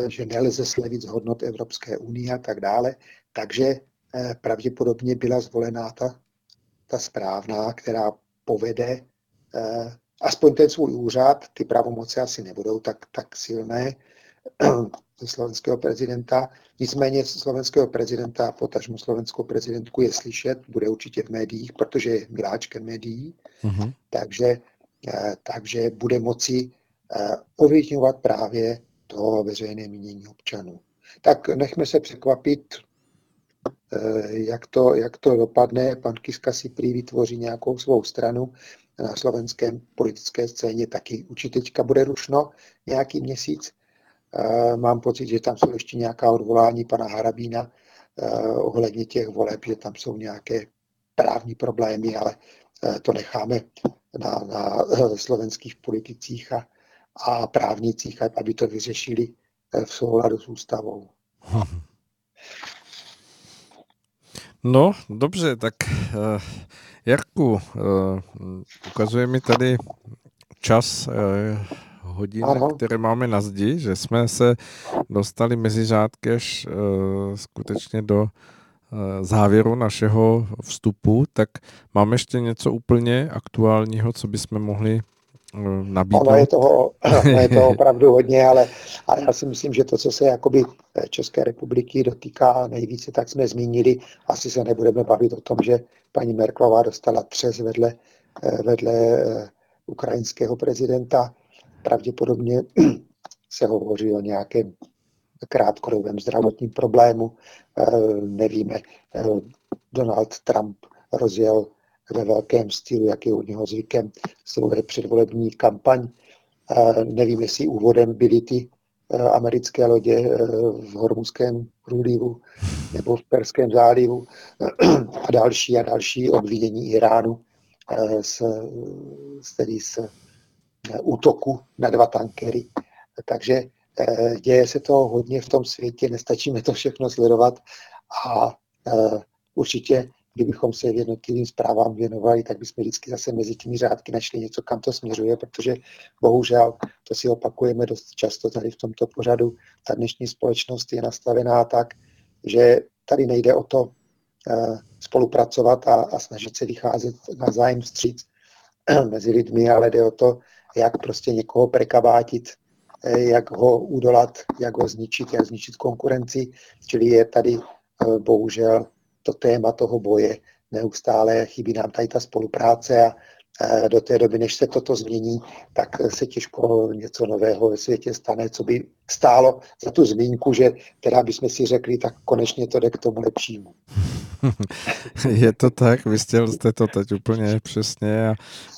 že 0.07 0.25
nelze 0.25 0.65
slevit 0.65 1.01
z 1.01 1.05
hodnot 1.05 1.43
Evropské 1.43 1.97
unie 1.97 2.33
a 2.33 2.37
tak 2.37 2.59
dále. 2.59 2.95
Takže 3.33 3.65
eh, 3.65 4.35
pravděpodobně 4.41 5.15
byla 5.15 5.39
zvolená 5.39 5.91
ta, 5.91 6.19
ta 6.87 6.99
správná, 6.99 7.73
která 7.73 8.11
povede 8.45 9.05
aspoň 10.21 10.55
ten 10.55 10.69
svůj 10.69 10.93
úřad, 10.93 11.45
ty 11.53 11.65
pravomoci 11.65 12.19
asi 12.19 12.43
nebudou 12.43 12.79
tak, 12.79 13.05
tak 13.11 13.35
silné 13.35 13.95
ze 15.19 15.27
slovenského 15.27 15.77
prezidenta. 15.77 16.49
Nicméně 16.79 17.25
slovenského 17.25 17.87
prezidenta, 17.87 18.51
potažmu 18.51 18.97
slovenskou 18.97 19.43
prezidentku 19.43 20.01
je 20.01 20.13
slyšet, 20.13 20.59
bude 20.67 20.89
určitě 20.89 21.23
v 21.23 21.29
médiích, 21.29 21.73
protože 21.73 22.09
je 22.09 22.27
miláčkem 22.29 22.83
médií, 22.85 23.35
uh-huh. 23.63 23.93
takže, 24.09 24.57
takže 25.43 25.89
bude 25.89 26.19
moci 26.19 26.71
ovlivňovat 27.55 28.17
právě 28.17 28.79
to 29.07 29.43
veřejné 29.43 29.87
mínění 29.87 30.27
občanů. 30.27 30.79
Tak 31.21 31.47
nechme 31.47 31.85
se 31.85 31.99
překvapit, 31.99 32.75
jak 34.29 34.67
to, 34.67 34.95
jak 34.95 35.17
to 35.17 35.35
dopadne. 35.35 35.95
Pan 35.95 36.13
Kiska 36.13 36.53
si 36.53 36.69
prý 36.69 36.93
vytvoří 36.93 37.37
nějakou 37.37 37.77
svou 37.77 38.03
stranu 38.03 38.53
na 38.99 39.15
slovenském 39.15 39.81
politické 39.95 40.47
scéně, 40.47 40.87
taky 40.87 41.25
určitě 41.29 41.59
teďka 41.59 41.83
bude 41.83 42.03
rušno 42.03 42.49
nějaký 42.87 43.21
měsíc. 43.21 43.71
Mám 44.75 44.99
pocit, 44.99 45.27
že 45.27 45.39
tam 45.39 45.57
jsou 45.57 45.71
ještě 45.73 45.97
nějaká 45.97 46.31
odvolání 46.31 46.85
pana 46.85 47.07
Harabína 47.07 47.71
ohledně 48.55 49.05
těch 49.05 49.27
voleb, 49.27 49.65
že 49.65 49.75
tam 49.75 49.95
jsou 49.95 50.17
nějaké 50.17 50.65
právní 51.15 51.55
problémy, 51.55 52.15
ale 52.15 52.35
to 53.01 53.13
necháme 53.13 53.61
na, 54.19 54.39
na 54.47 54.85
slovenských 55.15 55.75
politicích 55.75 56.53
a, 56.53 56.67
a 57.25 57.47
právnicích, 57.47 58.21
aby 58.21 58.53
to 58.53 58.67
vyřešili 58.67 59.33
eh, 59.73 59.85
v 59.85 59.93
souladu 59.93 60.37
s 60.37 60.47
ústavou. 60.47 61.09
No, 64.63 64.91
dobře, 65.09 65.55
tak 65.55 65.73
uh, 65.83 66.41
Jarku, 67.05 67.51
uh, 67.51 67.59
ukazuje 68.87 69.27
mi 69.27 69.41
tady 69.41 69.77
čas 70.59 71.07
uh, 71.07 71.13
hodin, 72.01 72.45
ano. 72.45 72.67
které 72.67 72.97
máme 72.97 73.27
na 73.27 73.41
zdi, 73.41 73.79
že 73.79 73.95
jsme 73.95 74.27
se 74.27 74.55
dostali 75.09 75.55
mezi 75.55 75.85
řádky 75.85 76.31
až 76.31 76.67
uh, 76.67 77.35
skutečně 77.35 78.01
do 78.01 78.21
uh, 78.21 78.29
závěru 79.21 79.75
našeho 79.75 80.47
vstupu, 80.63 81.23
tak 81.33 81.49
máme 81.93 82.15
ještě 82.15 82.39
něco 82.39 82.71
úplně 82.71 83.29
aktuálního, 83.33 84.13
co 84.13 84.27
bychom 84.27 84.61
mohli 84.61 85.01
nabídnout? 85.83 86.27
Ono 86.27 86.37
je, 86.37 86.47
toho, 86.47 86.91
ono 87.25 87.39
je 87.39 87.49
toho 87.49 87.69
opravdu 87.69 88.11
hodně, 88.11 88.45
ale, 88.45 88.67
ale 89.07 89.21
já 89.21 89.33
si 89.33 89.45
myslím, 89.45 89.73
že 89.73 89.83
to, 89.83 89.97
co 89.97 90.11
se 90.11 90.25
jakoby 90.25 90.63
České 91.09 91.43
republiky 91.43 92.03
dotýká 92.03 92.67
nejvíce, 92.67 93.11
tak 93.11 93.29
jsme 93.29 93.47
zmínili. 93.47 93.97
Asi 94.27 94.49
se 94.49 94.63
nebudeme 94.63 95.03
bavit 95.03 95.33
o 95.33 95.41
tom, 95.41 95.57
že 95.63 95.79
paní 96.11 96.33
Merklová 96.33 96.81
dostala 96.81 97.23
třes 97.23 97.59
vedle, 97.59 97.95
vedle 98.65 98.93
eh, 98.93 99.49
ukrajinského 99.85 100.55
prezidenta. 100.55 101.33
Pravděpodobně 101.83 102.61
se 103.49 103.67
hovoří 103.67 104.13
o 104.13 104.21
nějakém 104.21 104.73
krátkodobém 105.49 106.19
zdravotním 106.19 106.69
problému. 106.69 107.31
Eh, 107.77 108.13
nevíme, 108.21 108.75
eh, 109.15 109.23
Donald 109.93 110.39
Trump 110.39 110.77
rozjel 111.13 111.65
ve 112.15 112.23
velkém 112.23 112.69
stylu, 112.69 113.05
jak 113.05 113.25
je 113.25 113.33
u 113.33 113.41
něho 113.41 113.65
zvykem, 113.65 114.11
svou 114.45 114.71
předvolební 114.81 115.51
kampaň. 115.51 116.07
Nevím, 117.03 117.41
jestli 117.41 117.67
úvodem 117.67 118.13
byly 118.13 118.41
ty 118.41 118.69
e, 119.09 119.17
americké 119.17 119.85
lodě 119.85 120.13
e, 120.13 120.37
v 120.71 120.93
Hormuzském 120.93 121.67
průlivu 121.85 122.41
nebo 122.93 123.15
v 123.15 123.23
Perském 123.23 123.71
zálivu 123.71 124.25
a 125.27 125.31
další 125.31 125.77
a 125.77 125.83
další 125.83 126.29
obvinění 126.29 126.91
Iránu 126.91 127.41
e, 127.91 128.23
z, 128.23 128.41
z, 129.41 129.55
tedy 129.55 129.79
z 129.79 129.99
útoku 131.01 131.59
na 131.77 131.89
dva 131.89 132.07
tankery. 132.07 132.69
Takže 133.25 133.63
děje 134.41 134.67
se 134.67 134.79
to 134.79 134.93
hodně 134.93 135.41
v 135.41 135.49
tom 135.49 135.65
světě, 135.65 136.09
nestačíme 136.09 136.61
to 136.61 136.73
všechno 136.73 137.09
sledovat 137.09 137.59
a 138.27 138.55
určitě 139.55 140.09
kdybychom 140.37 140.73
se 140.73 140.87
jednotlivým 140.87 141.45
zprávám 141.45 141.95
věnovali, 141.95 142.43
tak 142.43 142.59
bychom 142.59 142.81
vždycky 142.81 143.11
zase 143.11 143.31
mezi 143.31 143.55
těmi 143.55 143.77
řádky 143.77 144.11
našli 144.11 144.39
něco, 144.39 144.61
kam 144.61 144.79
to 144.79 144.93
směřuje, 144.93 145.37
protože 145.37 145.75
bohužel, 146.21 146.73
to 147.07 147.15
si 147.15 147.29
opakujeme 147.29 147.85
dost 147.85 148.15
často 148.15 148.49
tady 148.49 148.71
v 148.71 148.75
tomto 148.75 149.07
pořadu, 149.07 149.55
ta 149.87 149.95
dnešní 149.95 150.27
společnost 150.27 150.93
je 150.93 151.01
nastavená 151.01 151.63
tak, 151.63 151.93
že 152.45 152.79
tady 153.09 153.25
nejde 153.25 153.55
o 153.55 153.63
to 153.63 153.83
uh, 153.83 154.77
spolupracovat 154.99 155.87
a, 155.87 155.95
a 155.95 156.19
snažit 156.19 156.57
se 156.57 156.65
vycházet 156.65 157.15
na 157.37 157.51
zájem 157.51 157.81
vstříc 157.81 158.25
mezi 159.09 159.31
lidmi, 159.31 159.69
ale 159.69 159.89
jde 159.89 160.03
o 160.03 160.11
to, 160.11 160.39
jak 160.75 160.97
prostě 160.97 161.33
někoho 161.33 161.67
prekabátit, 161.67 162.49
eh, 163.03 163.19
jak 163.19 163.51
ho 163.51 163.79
udolat, 163.79 164.37
jak 164.59 164.77
ho 164.77 164.87
zničit, 164.87 165.33
jak 165.33 165.45
zničit 165.45 165.75
konkurenci. 165.75 166.51
Čili 166.87 167.05
je 167.05 167.25
tady 167.25 167.57
uh, 167.57 168.19
bohužel 168.19 168.85
to 169.27 169.33
téma 169.33 169.71
toho 169.71 169.99
boje 169.99 170.37
neustále, 170.71 171.45
chybí 171.45 171.73
nám 171.73 171.91
tady 171.91 172.07
ta 172.07 172.19
spolupráce 172.19 173.05
a 173.05 173.13
do 173.87 174.01
té 174.01 174.17
doby, 174.17 174.39
než 174.39 174.55
se 174.55 174.67
toto 174.67 174.95
změní, 174.95 175.39
tak 175.73 175.89
se 176.09 176.25
těžko 176.25 176.89
něco 176.93 177.25
nového 177.25 177.69
ve 177.69 177.77
světě 177.77 178.13
stane, 178.13 178.49
co 178.49 178.63
by 178.63 178.83
stálo 179.11 179.59
za 179.83 179.91
tu 179.91 180.05
zmínku, 180.05 180.53
že 180.53 180.71
teda 180.99 181.23
bychom 181.23 181.49
si 181.49 181.65
řekli, 181.65 181.97
tak 181.97 182.15
konečně 182.25 182.67
to 182.67 182.79
jde 182.79 182.89
k 182.89 182.97
tomu 182.97 183.21
lepšímu. 183.21 183.73
Je 185.29 185.53
to 185.53 185.69
tak, 185.69 186.05
vystěl 186.05 186.47
jste 186.47 186.73
to 186.73 186.87
teď 186.87 187.11
úplně 187.11 187.59
přesně 187.63 188.29
a 188.29 188.33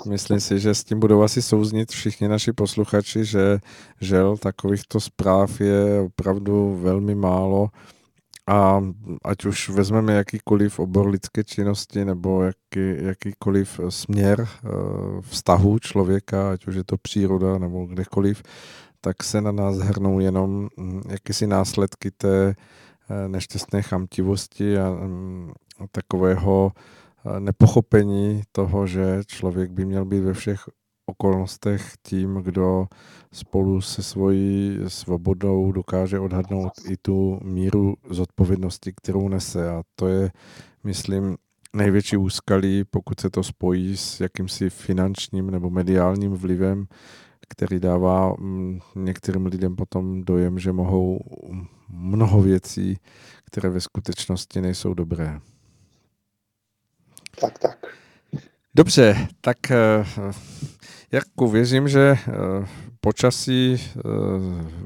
myslím 0.08 0.40
si, 0.40 0.60
že 0.60 0.76
s 0.76 0.84
tím 0.84 1.00
budou 1.00 1.22
asi 1.22 1.42
souznit 1.42 1.92
všichni 1.92 2.28
naši 2.28 2.54
posluchači, 2.54 3.26
že 3.26 3.60
žel 4.02 4.38
takovýchto 4.38 5.00
zpráv 5.00 5.62
je 5.62 6.00
opravdu 6.00 6.80
velmi 6.82 7.16
málo 7.16 7.70
a 8.50 8.82
ať 9.24 9.46
už 9.46 9.70
vezmeme 9.70 10.14
jakýkoliv 10.14 10.80
obor 10.80 11.08
lidské 11.08 11.44
činnosti 11.44 12.06
nebo 12.06 12.44
jaký, 12.44 13.06
jakýkoliv 13.06 13.80
směr 13.90 14.48
eh, 14.48 14.70
vztahu 15.22 15.80
člověka, 15.80 16.52
ať 16.52 16.68
už 16.68 16.76
je 16.76 16.84
to 16.84 16.98
příroda 16.98 17.58
nebo 17.58 17.86
kdekoliv, 17.86 18.44
tak 19.02 19.24
se 19.24 19.42
na 19.42 19.52
nás 19.52 19.78
hrnou 19.78 20.20
jenom 20.20 20.70
hm, 20.80 21.02
jakýsi 21.10 21.48
následky 21.48 22.12
té 22.12 22.56
eh, 23.10 23.28
nešťastné 23.28 23.82
chamtivosti 23.82 24.78
a, 24.78 24.88
a 25.80 25.88
takového 25.92 26.72
eh, 26.74 27.40
nepochopení 27.40 28.42
toho, 28.52 28.88
že 28.88 29.22
člověk 29.26 29.72
by 29.72 29.86
měl 29.86 30.06
být 30.06 30.20
ve 30.20 30.34
všech 30.34 30.70
okolnostech 31.10 31.94
tím, 32.04 32.36
kdo 32.36 32.88
spolu 33.34 33.82
se 33.82 34.04
svojí 34.04 34.78
svobodou 34.88 35.72
dokáže 35.72 36.20
odhadnout 36.20 36.72
i 36.90 36.98
tu 36.98 37.40
míru 37.44 37.96
zodpovědnosti, 38.10 38.94
kterou 38.96 39.28
nese. 39.28 39.70
A 39.70 39.84
to 39.96 40.08
je, 40.08 40.32
myslím, 40.84 41.38
největší 41.74 42.18
úskalí, 42.18 42.84
pokud 42.84 43.20
se 43.20 43.30
to 43.30 43.44
spojí 43.44 43.98
s 43.98 44.20
jakýmsi 44.20 44.70
finančním 44.70 45.52
nebo 45.52 45.70
mediálním 45.70 46.32
vlivem, 46.32 46.88
který 47.50 47.80
dává 47.80 48.34
mm, 48.40 48.80
některým 48.96 49.46
lidem 49.46 49.76
potom 49.76 50.24
dojem, 50.24 50.60
že 50.60 50.72
mohou 50.72 51.20
mnoho 51.90 52.42
věcí, 52.42 52.98
které 53.46 53.70
ve 53.70 53.82
skutečnosti 53.82 54.62
nejsou 54.62 54.94
dobré. 54.94 55.40
Tak, 57.42 57.60
tak. 57.60 57.86
Dobře, 58.76 59.28
tak 59.42 59.58
eh, 61.12 61.16
Jarku, 61.16 61.48
věřím, 61.48 61.88
že 61.88 62.18
eh, 62.28 62.32
počasí 63.02 63.76
eh, 63.98 64.02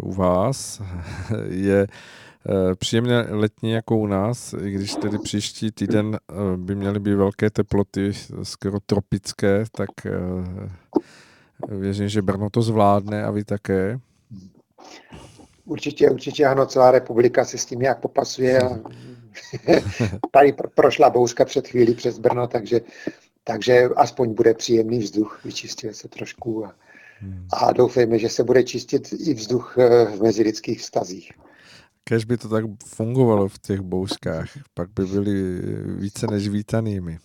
u 0.02 0.14
vás 0.14 0.82
je 1.48 1.88
příjemně 2.76 3.26
letní 3.30 3.72
jako 3.72 3.98
u 3.98 4.08
nás, 4.08 4.56
i 4.64 4.72
když 4.72 4.96
tedy 4.96 5.18
příští 5.20 5.72
týden 5.72 6.18
by 6.56 6.76
měly 6.76 7.00
být 7.00 7.16
velké 7.16 7.50
teploty, 7.50 8.12
skoro 8.44 8.80
tropické, 8.86 9.64
tak 9.72 9.90
věřím, 11.68 12.10
že 12.10 12.22
Brno 12.22 12.50
to 12.50 12.62
zvládne 12.62 13.24
a 13.24 13.32
vy 13.32 13.44
také. 13.44 14.00
Určitě, 15.66 16.10
určitě 16.10 16.46
ano, 16.46 16.66
celá 16.66 16.92
republika 16.92 17.46
se 17.46 17.58
s 17.58 17.66
tím 17.66 17.80
nějak 17.80 18.00
popasuje. 18.00 18.62
A 18.62 18.70
tady 20.32 20.56
prošla 20.76 21.10
bouřka 21.10 21.46
před 21.46 21.68
chvíli 21.68 21.94
přes 21.94 22.20
Brno, 22.20 22.48
takže 22.48 22.82
takže 23.44 23.90
aspoň 23.96 24.34
bude 24.34 24.54
příjemný 24.54 25.00
vzduch, 25.00 25.42
vyčistuje 25.46 25.94
se 25.94 26.08
trošku 26.08 26.66
a, 26.66 26.76
hmm. 27.20 27.48
a 27.54 27.74
doufejme, 27.74 28.20
že 28.20 28.30
se 28.30 28.44
bude 28.44 28.64
čistit 28.64 29.14
i 29.14 29.34
vzduch 29.34 29.76
eh, 29.78 30.06
v 30.06 30.22
mezilidských 30.22 30.80
vztazích. 30.80 31.32
Kež 32.04 32.26
by 32.26 32.38
to 32.38 32.50
tak 32.50 32.66
fungovalo 32.86 33.48
v 33.48 33.60
těch 33.60 33.82
bouřkách, 33.82 34.50
pak 34.74 34.90
by 34.90 35.06
byli 35.06 35.62
více 35.86 36.28
než 36.28 36.48
vítanými. 36.48 37.18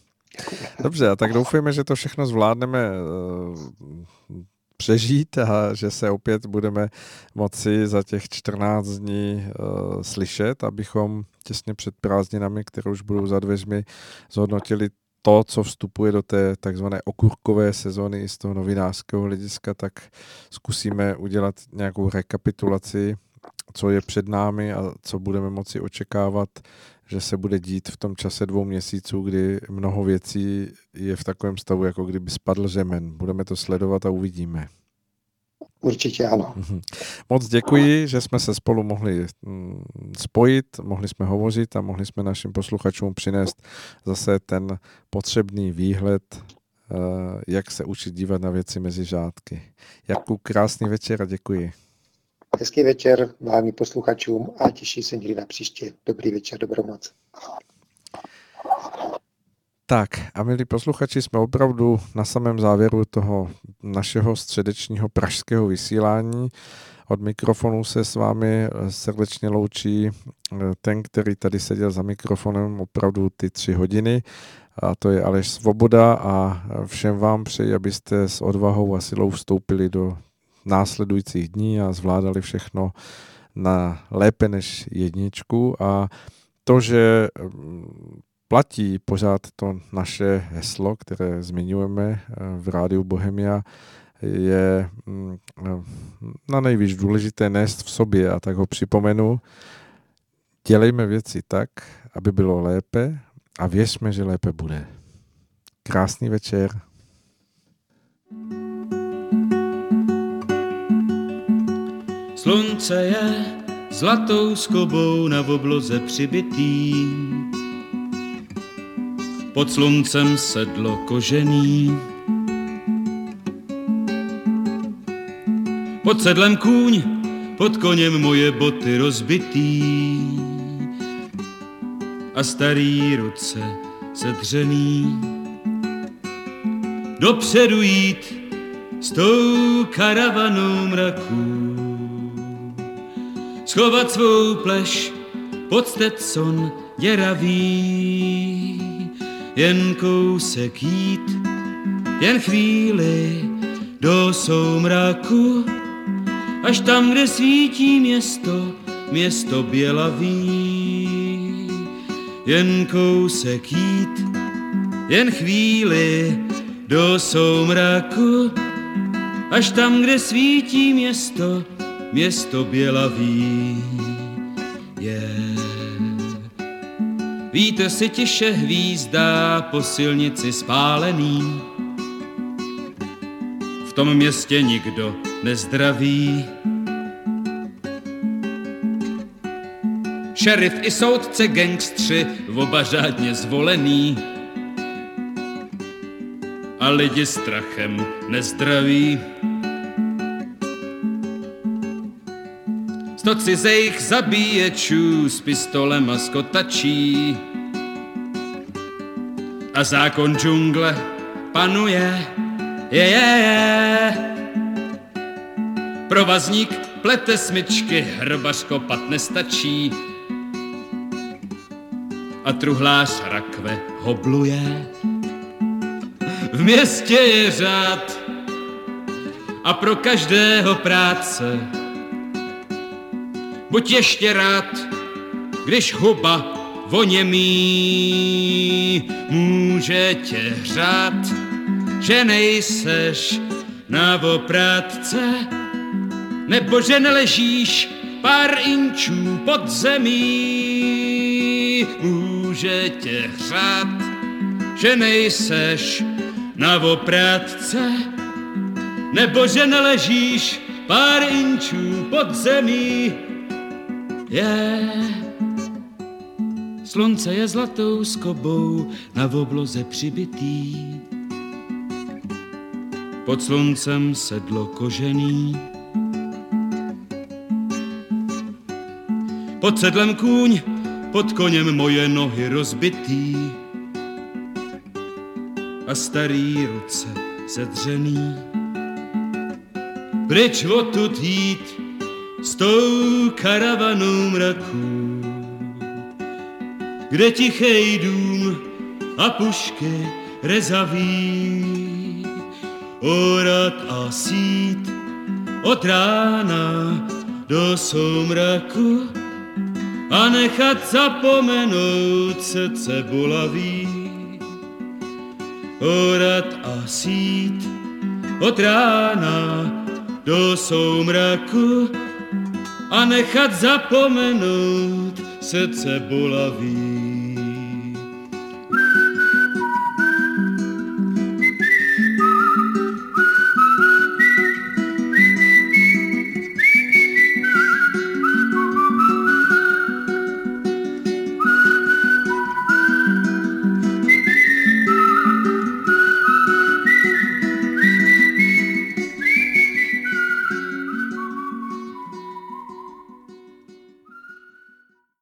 Dobře, 0.83 1.09
a 1.09 1.17
tak 1.17 1.33
doufejme, 1.33 1.73
že 1.73 1.85
to 1.85 1.95
všechno 1.95 2.27
zvládneme 2.27 2.91
eh, 2.91 4.45
přežít 4.79 5.39
a 5.39 5.75
že 5.75 5.91
se 5.91 6.11
opět 6.11 6.47
budeme 6.47 6.89
moci 7.35 7.87
za 7.87 8.03
těch 8.03 8.29
14 8.29 8.89
dní 8.89 9.47
uh, 9.59 10.03
slyšet, 10.03 10.65
abychom 10.65 11.23
těsně 11.45 11.75
před 11.75 11.95
prázdninami, 12.01 12.65
které 12.65 12.91
už 12.91 13.03
budou 13.03 13.27
za 13.27 13.41
dveřmi, 13.41 13.85
zhodnotili 14.33 14.89
to, 15.29 15.45
co 15.45 15.63
vstupuje 15.63 16.13
do 16.13 16.23
té 16.23 16.57
takzvané 16.57 17.03
okurkové 17.05 17.73
sezóny 17.73 18.21
i 18.21 18.29
z 18.29 18.39
toho 18.39 18.55
novinářského 18.55 19.23
hlediska, 19.23 19.75
tak 19.75 19.93
zkusíme 20.51 21.17
udělat 21.17 21.55
nějakou 21.73 22.11
rekapitulaci, 22.11 23.17
co 23.73 23.91
je 23.91 24.01
před 24.01 24.29
námi 24.29 24.73
a 24.73 24.93
co 25.03 25.19
budeme 25.19 25.51
moci 25.51 25.81
očekávat, 25.81 26.49
že 27.07 27.21
se 27.21 27.37
bude 27.37 27.59
dít 27.59 27.89
v 27.89 27.97
tom 27.97 28.17
čase 28.17 28.47
dvou 28.47 28.65
měsíců, 28.65 29.23
kdy 29.23 29.61
mnoho 29.71 30.05
věcí 30.05 30.73
je 30.95 31.17
v 31.17 31.25
takovém 31.25 31.57
stavu, 31.57 31.85
jako 31.85 32.05
kdyby 32.05 32.31
spadl 32.31 32.69
řemen. 32.69 33.17
Budeme 33.17 33.45
to 33.45 33.57
sledovat 33.57 34.07
a 34.07 34.11
uvidíme. 34.11 34.69
Určitě 35.81 36.29
ano. 36.29 36.53
Mhm. 36.57 36.81
Moc 37.31 37.49
děkuji, 37.49 38.09
že 38.09 38.21
jsme 38.21 38.39
se 38.39 38.55
spolu 38.55 38.83
mohli 38.83 39.27
mm, 39.43 39.83
spojit, 40.19 40.67
mohli 40.83 41.09
jsme 41.09 41.27
hovořit 41.27 41.77
a 41.77 41.81
mohli 41.81 42.07
jsme 42.07 42.23
našim 42.23 42.53
posluchačům 42.53 43.15
přinést 43.15 43.63
zase 44.05 44.39
ten 44.39 44.79
potřebný 45.11 45.73
výhled, 45.73 46.23
eh, 46.37 46.95
jak 47.49 47.71
se 47.71 47.85
učit 47.85 48.15
dívat 48.15 48.43
na 48.43 48.51
věci 48.51 48.81
mezi 48.81 49.05
žádky. 49.05 49.63
Jakub, 50.09 50.43
krásný 50.43 50.89
večer 50.89 51.23
a 51.23 51.25
děkuji. 51.25 51.73
Hezký 52.59 52.83
večer 52.83 53.35
vám 53.41 53.67
i 53.67 53.73
posluchačům 53.73 54.51
a 54.59 54.71
těší 54.71 55.03
se 55.03 55.17
někdy 55.17 55.35
na 55.35 55.47
příště. 55.47 55.93
Dobrý 56.07 56.31
večer, 56.31 56.59
dobrou 56.59 56.87
noc. 56.87 57.13
Tak 59.91 60.09
a 60.35 60.43
milí 60.43 60.65
posluchači, 60.65 61.23
jsme 61.23 61.39
opravdu 61.39 62.01
na 62.15 62.25
samém 62.25 62.59
závěru 62.59 63.05
toho 63.05 63.51
našeho 63.83 64.37
středečního 64.37 65.09
pražského 65.09 65.67
vysílání. 65.67 66.49
Od 67.09 67.21
mikrofonu 67.21 67.85
se 67.85 68.05
s 68.05 68.15
vámi 68.15 68.69
srdečně 68.89 69.49
loučí 69.49 70.07
eh, 70.09 70.57
ten, 70.81 71.03
který 71.03 71.37
tady 71.37 71.61
seděl 71.61 71.91
za 71.91 72.03
mikrofonem 72.03 72.81
opravdu 72.81 73.29
ty 73.37 73.51
tři 73.51 73.73
hodiny. 73.73 74.23
A 74.83 74.95
to 74.95 75.11
je 75.11 75.23
Aleš 75.23 75.49
Svoboda 75.49 76.15
a 76.15 76.63
všem 76.87 77.19
vám 77.19 77.45
přeji, 77.45 77.75
abyste 77.75 78.29
s 78.29 78.41
odvahou 78.41 78.95
a 78.95 79.01
silou 79.01 79.31
vstoupili 79.31 79.89
do 79.89 80.19
následujících 80.65 81.49
dní 81.49 81.81
a 81.81 81.93
zvládali 81.93 82.41
všechno 82.41 82.91
na 83.55 84.03
lépe 84.11 84.49
než 84.49 84.89
jedničku 84.93 85.83
a 85.83 86.09
to, 86.65 86.81
že 86.81 87.29
mm, 87.43 88.21
platí 88.49 88.99
pořád 88.99 89.41
to 89.57 89.81
naše 89.93 90.49
heslo, 90.51 90.97
které 90.97 91.43
zmiňujeme 91.43 92.21
eh, 92.31 92.35
v 92.57 92.69
rádiu 92.69 93.05
Bohemia, 93.05 93.63
je 94.23 94.91
mm, 95.07 95.37
eh, 95.67 95.83
na 96.49 96.61
nejvíc 96.61 96.97
důležité 96.97 97.51
nést 97.51 97.83
v 97.83 97.91
sobě 97.91 98.31
a 98.31 98.41
tak 98.41 98.57
ho 98.57 98.67
připomenu. 98.67 99.41
Dělejme 100.67 101.07
věci 101.07 101.43
tak, 101.49 101.71
aby 102.15 102.33
bylo 102.33 102.61
lépe 102.63 103.19
a 103.59 103.67
věřme, 103.67 104.13
že 104.13 104.25
lépe 104.25 104.53
bude. 104.53 104.87
Krásný 105.83 106.29
večer. 106.29 106.71
Slunce 112.37 113.05
je 113.05 113.45
zlatou 113.91 114.57
skobou 114.57 115.29
na 115.29 115.41
obloze 115.41 116.01
přibitý 116.01 116.95
pod 119.55 119.73
sluncem 119.73 120.39
sedlo 120.39 120.97
kožený. 120.97 121.99
Pod 126.03 126.23
sedlem 126.23 126.57
kůň, 126.57 127.03
pod 127.57 127.77
koněm 127.77 128.21
moje 128.21 128.53
boty 128.53 128.99
rozbitý 128.99 129.83
a 132.35 132.43
starý 132.43 133.17
ruce 133.17 133.59
sedřený. 134.15 135.21
Dopředu 137.19 137.83
jít 137.83 138.35
s 139.01 139.11
tou 139.11 139.85
karavanou 139.85 140.87
mraků, 140.87 141.77
schovat 143.65 144.11
svou 144.11 144.55
pleš 144.55 145.13
pod 145.69 145.89
Stetson 145.89 146.73
děravý 146.99 148.88
jen 149.59 149.95
kousek 149.95 150.83
jít, 150.83 151.31
jen 152.21 152.41
chvíli 152.41 153.45
do 154.01 154.33
soumraku, 154.33 155.65
až 156.63 156.81
tam, 156.81 157.11
kde 157.11 157.27
svítí 157.27 158.01
město, 158.01 158.73
město 159.13 159.63
bělavý. 159.63 161.09
Jen 162.47 162.87
kousek 162.87 163.73
jít, 163.73 164.25
jen 165.09 165.31
chvíli 165.31 166.39
do 166.87 167.19
soumraku, 167.19 168.51
až 169.51 169.71
tam, 169.71 170.03
kde 170.03 170.19
svítí 170.19 170.93
město, 170.93 171.65
město 172.13 172.65
bělavý. 172.65 173.85
Yeah. 175.01 175.38
Vítr 177.53 177.89
si 177.89 178.09
tiše 178.09 178.53
hvízdá 178.53 179.63
po 179.71 179.83
silnici 179.83 180.53
spálený. 180.53 181.61
V 183.89 183.93
tom 183.93 184.15
městě 184.15 184.63
nikdo 184.63 185.15
nezdraví. 185.43 186.45
Šerif 190.35 190.73
i 190.83 190.91
soudce 190.91 191.49
gangstři, 191.49 192.27
oba 192.57 192.83
řádně 192.83 193.35
zvolený. 193.35 194.19
A 196.81 196.89
lidi 196.89 197.27
strachem 197.27 198.07
nezdraví. 198.29 199.21
Sto 203.29 203.35
cizejch 203.35 204.01
zabíječů 204.01 205.29
s 205.29 205.41
pistolem 205.41 206.11
a 206.11 206.19
skotačí. 206.19 207.37
A 209.75 209.85
zákon 209.85 210.37
džungle 210.37 210.99
panuje, 211.53 212.27
je, 212.91 213.05
je, 213.05 213.39
je. 213.45 214.15
Provazník 216.09 216.79
plete 217.03 217.39
smyčky, 217.39 218.01
hrobař 218.01 218.65
kopat 218.65 219.11
nestačí. 219.11 219.93
A 222.45 222.53
truhlář 222.53 223.23
rakve 223.25 223.79
hobluje. 223.99 224.89
V 226.53 226.65
městě 226.65 227.15
je 227.15 227.51
řád 227.51 228.19
a 229.65 229.73
pro 229.73 229.97
každého 229.97 230.75
práce 230.75 231.61
buď 233.71 233.91
ještě 233.91 234.33
rád, 234.33 234.79
když 235.67 235.95
huba 235.95 236.55
voněmí 236.87 238.31
může 239.29 240.15
tě 240.15 240.55
hřát, 240.61 241.15
že 242.01 242.25
nejseš 242.25 243.41
na 243.89 244.23
oprátce, 244.23 245.35
nebo 246.47 246.81
že 246.81 247.01
neležíš 247.01 247.89
pár 248.23 248.55
inčů 248.65 249.41
pod 249.45 249.69
zemí. 249.69 250.27
Může 252.01 252.89
tě 252.89 253.31
hřát, 253.37 253.89
že 254.77 254.97
nejseš 254.97 256.03
na 256.57 256.83
oprátce, 256.83 257.93
nebo 259.15 259.47
že 259.47 259.67
neležíš 259.67 260.61
pár 260.87 261.23
inčů 261.31 262.07
pod 262.11 262.35
zemí 262.35 263.28
je. 264.31 264.93
Slunce 266.85 267.35
je 267.35 267.49
zlatou 267.49 268.05
skobou 268.05 268.91
na 269.15 269.31
obloze 269.33 269.85
přibitý. 269.85 270.77
Pod 273.25 273.43
sluncem 273.43 274.15
sedlo 274.15 274.67
kožený. 274.67 275.57
Pod 279.61 279.79
sedlem 279.79 280.15
kůň, 280.15 280.61
pod 281.13 281.33
koněm 281.33 281.77
moje 281.77 282.09
nohy 282.09 282.49
rozbitý. 282.49 283.37
A 285.87 285.95
starý 285.95 286.67
ruce 286.67 287.09
sedřený. 287.47 288.35
Pryč 290.29 290.65
odtud 290.65 291.23
jít, 291.23 291.78
s 292.43 292.55
tou 292.55 293.31
karavanou 293.35 294.31
mraků, 294.31 295.23
kde 297.11 297.31
tichej 297.31 297.99
dům 297.99 298.57
a 299.19 299.31
pušky 299.31 300.09
rezaví 300.43 302.27
orat 303.01 303.75
a 303.89 304.11
sít 304.11 304.93
od 305.63 305.85
rána 305.85 306.95
do 307.47 307.77
soumraku 307.77 309.09
a 310.11 310.29
nechat 310.29 310.91
zapomenout 310.91 312.43
srdce 312.43 313.05
bolavý. 313.11 313.89
Orat 315.81 316.59
a 316.65 316.87
sít 316.87 317.69
od 318.41 318.59
rána 318.59 319.71
do 320.25 320.57
soumraku 320.57 321.89
a 322.91 323.05
nechat 323.05 323.53
zapomenout 323.53 325.21
srdce 325.41 326.01
bolavý. 326.09 326.98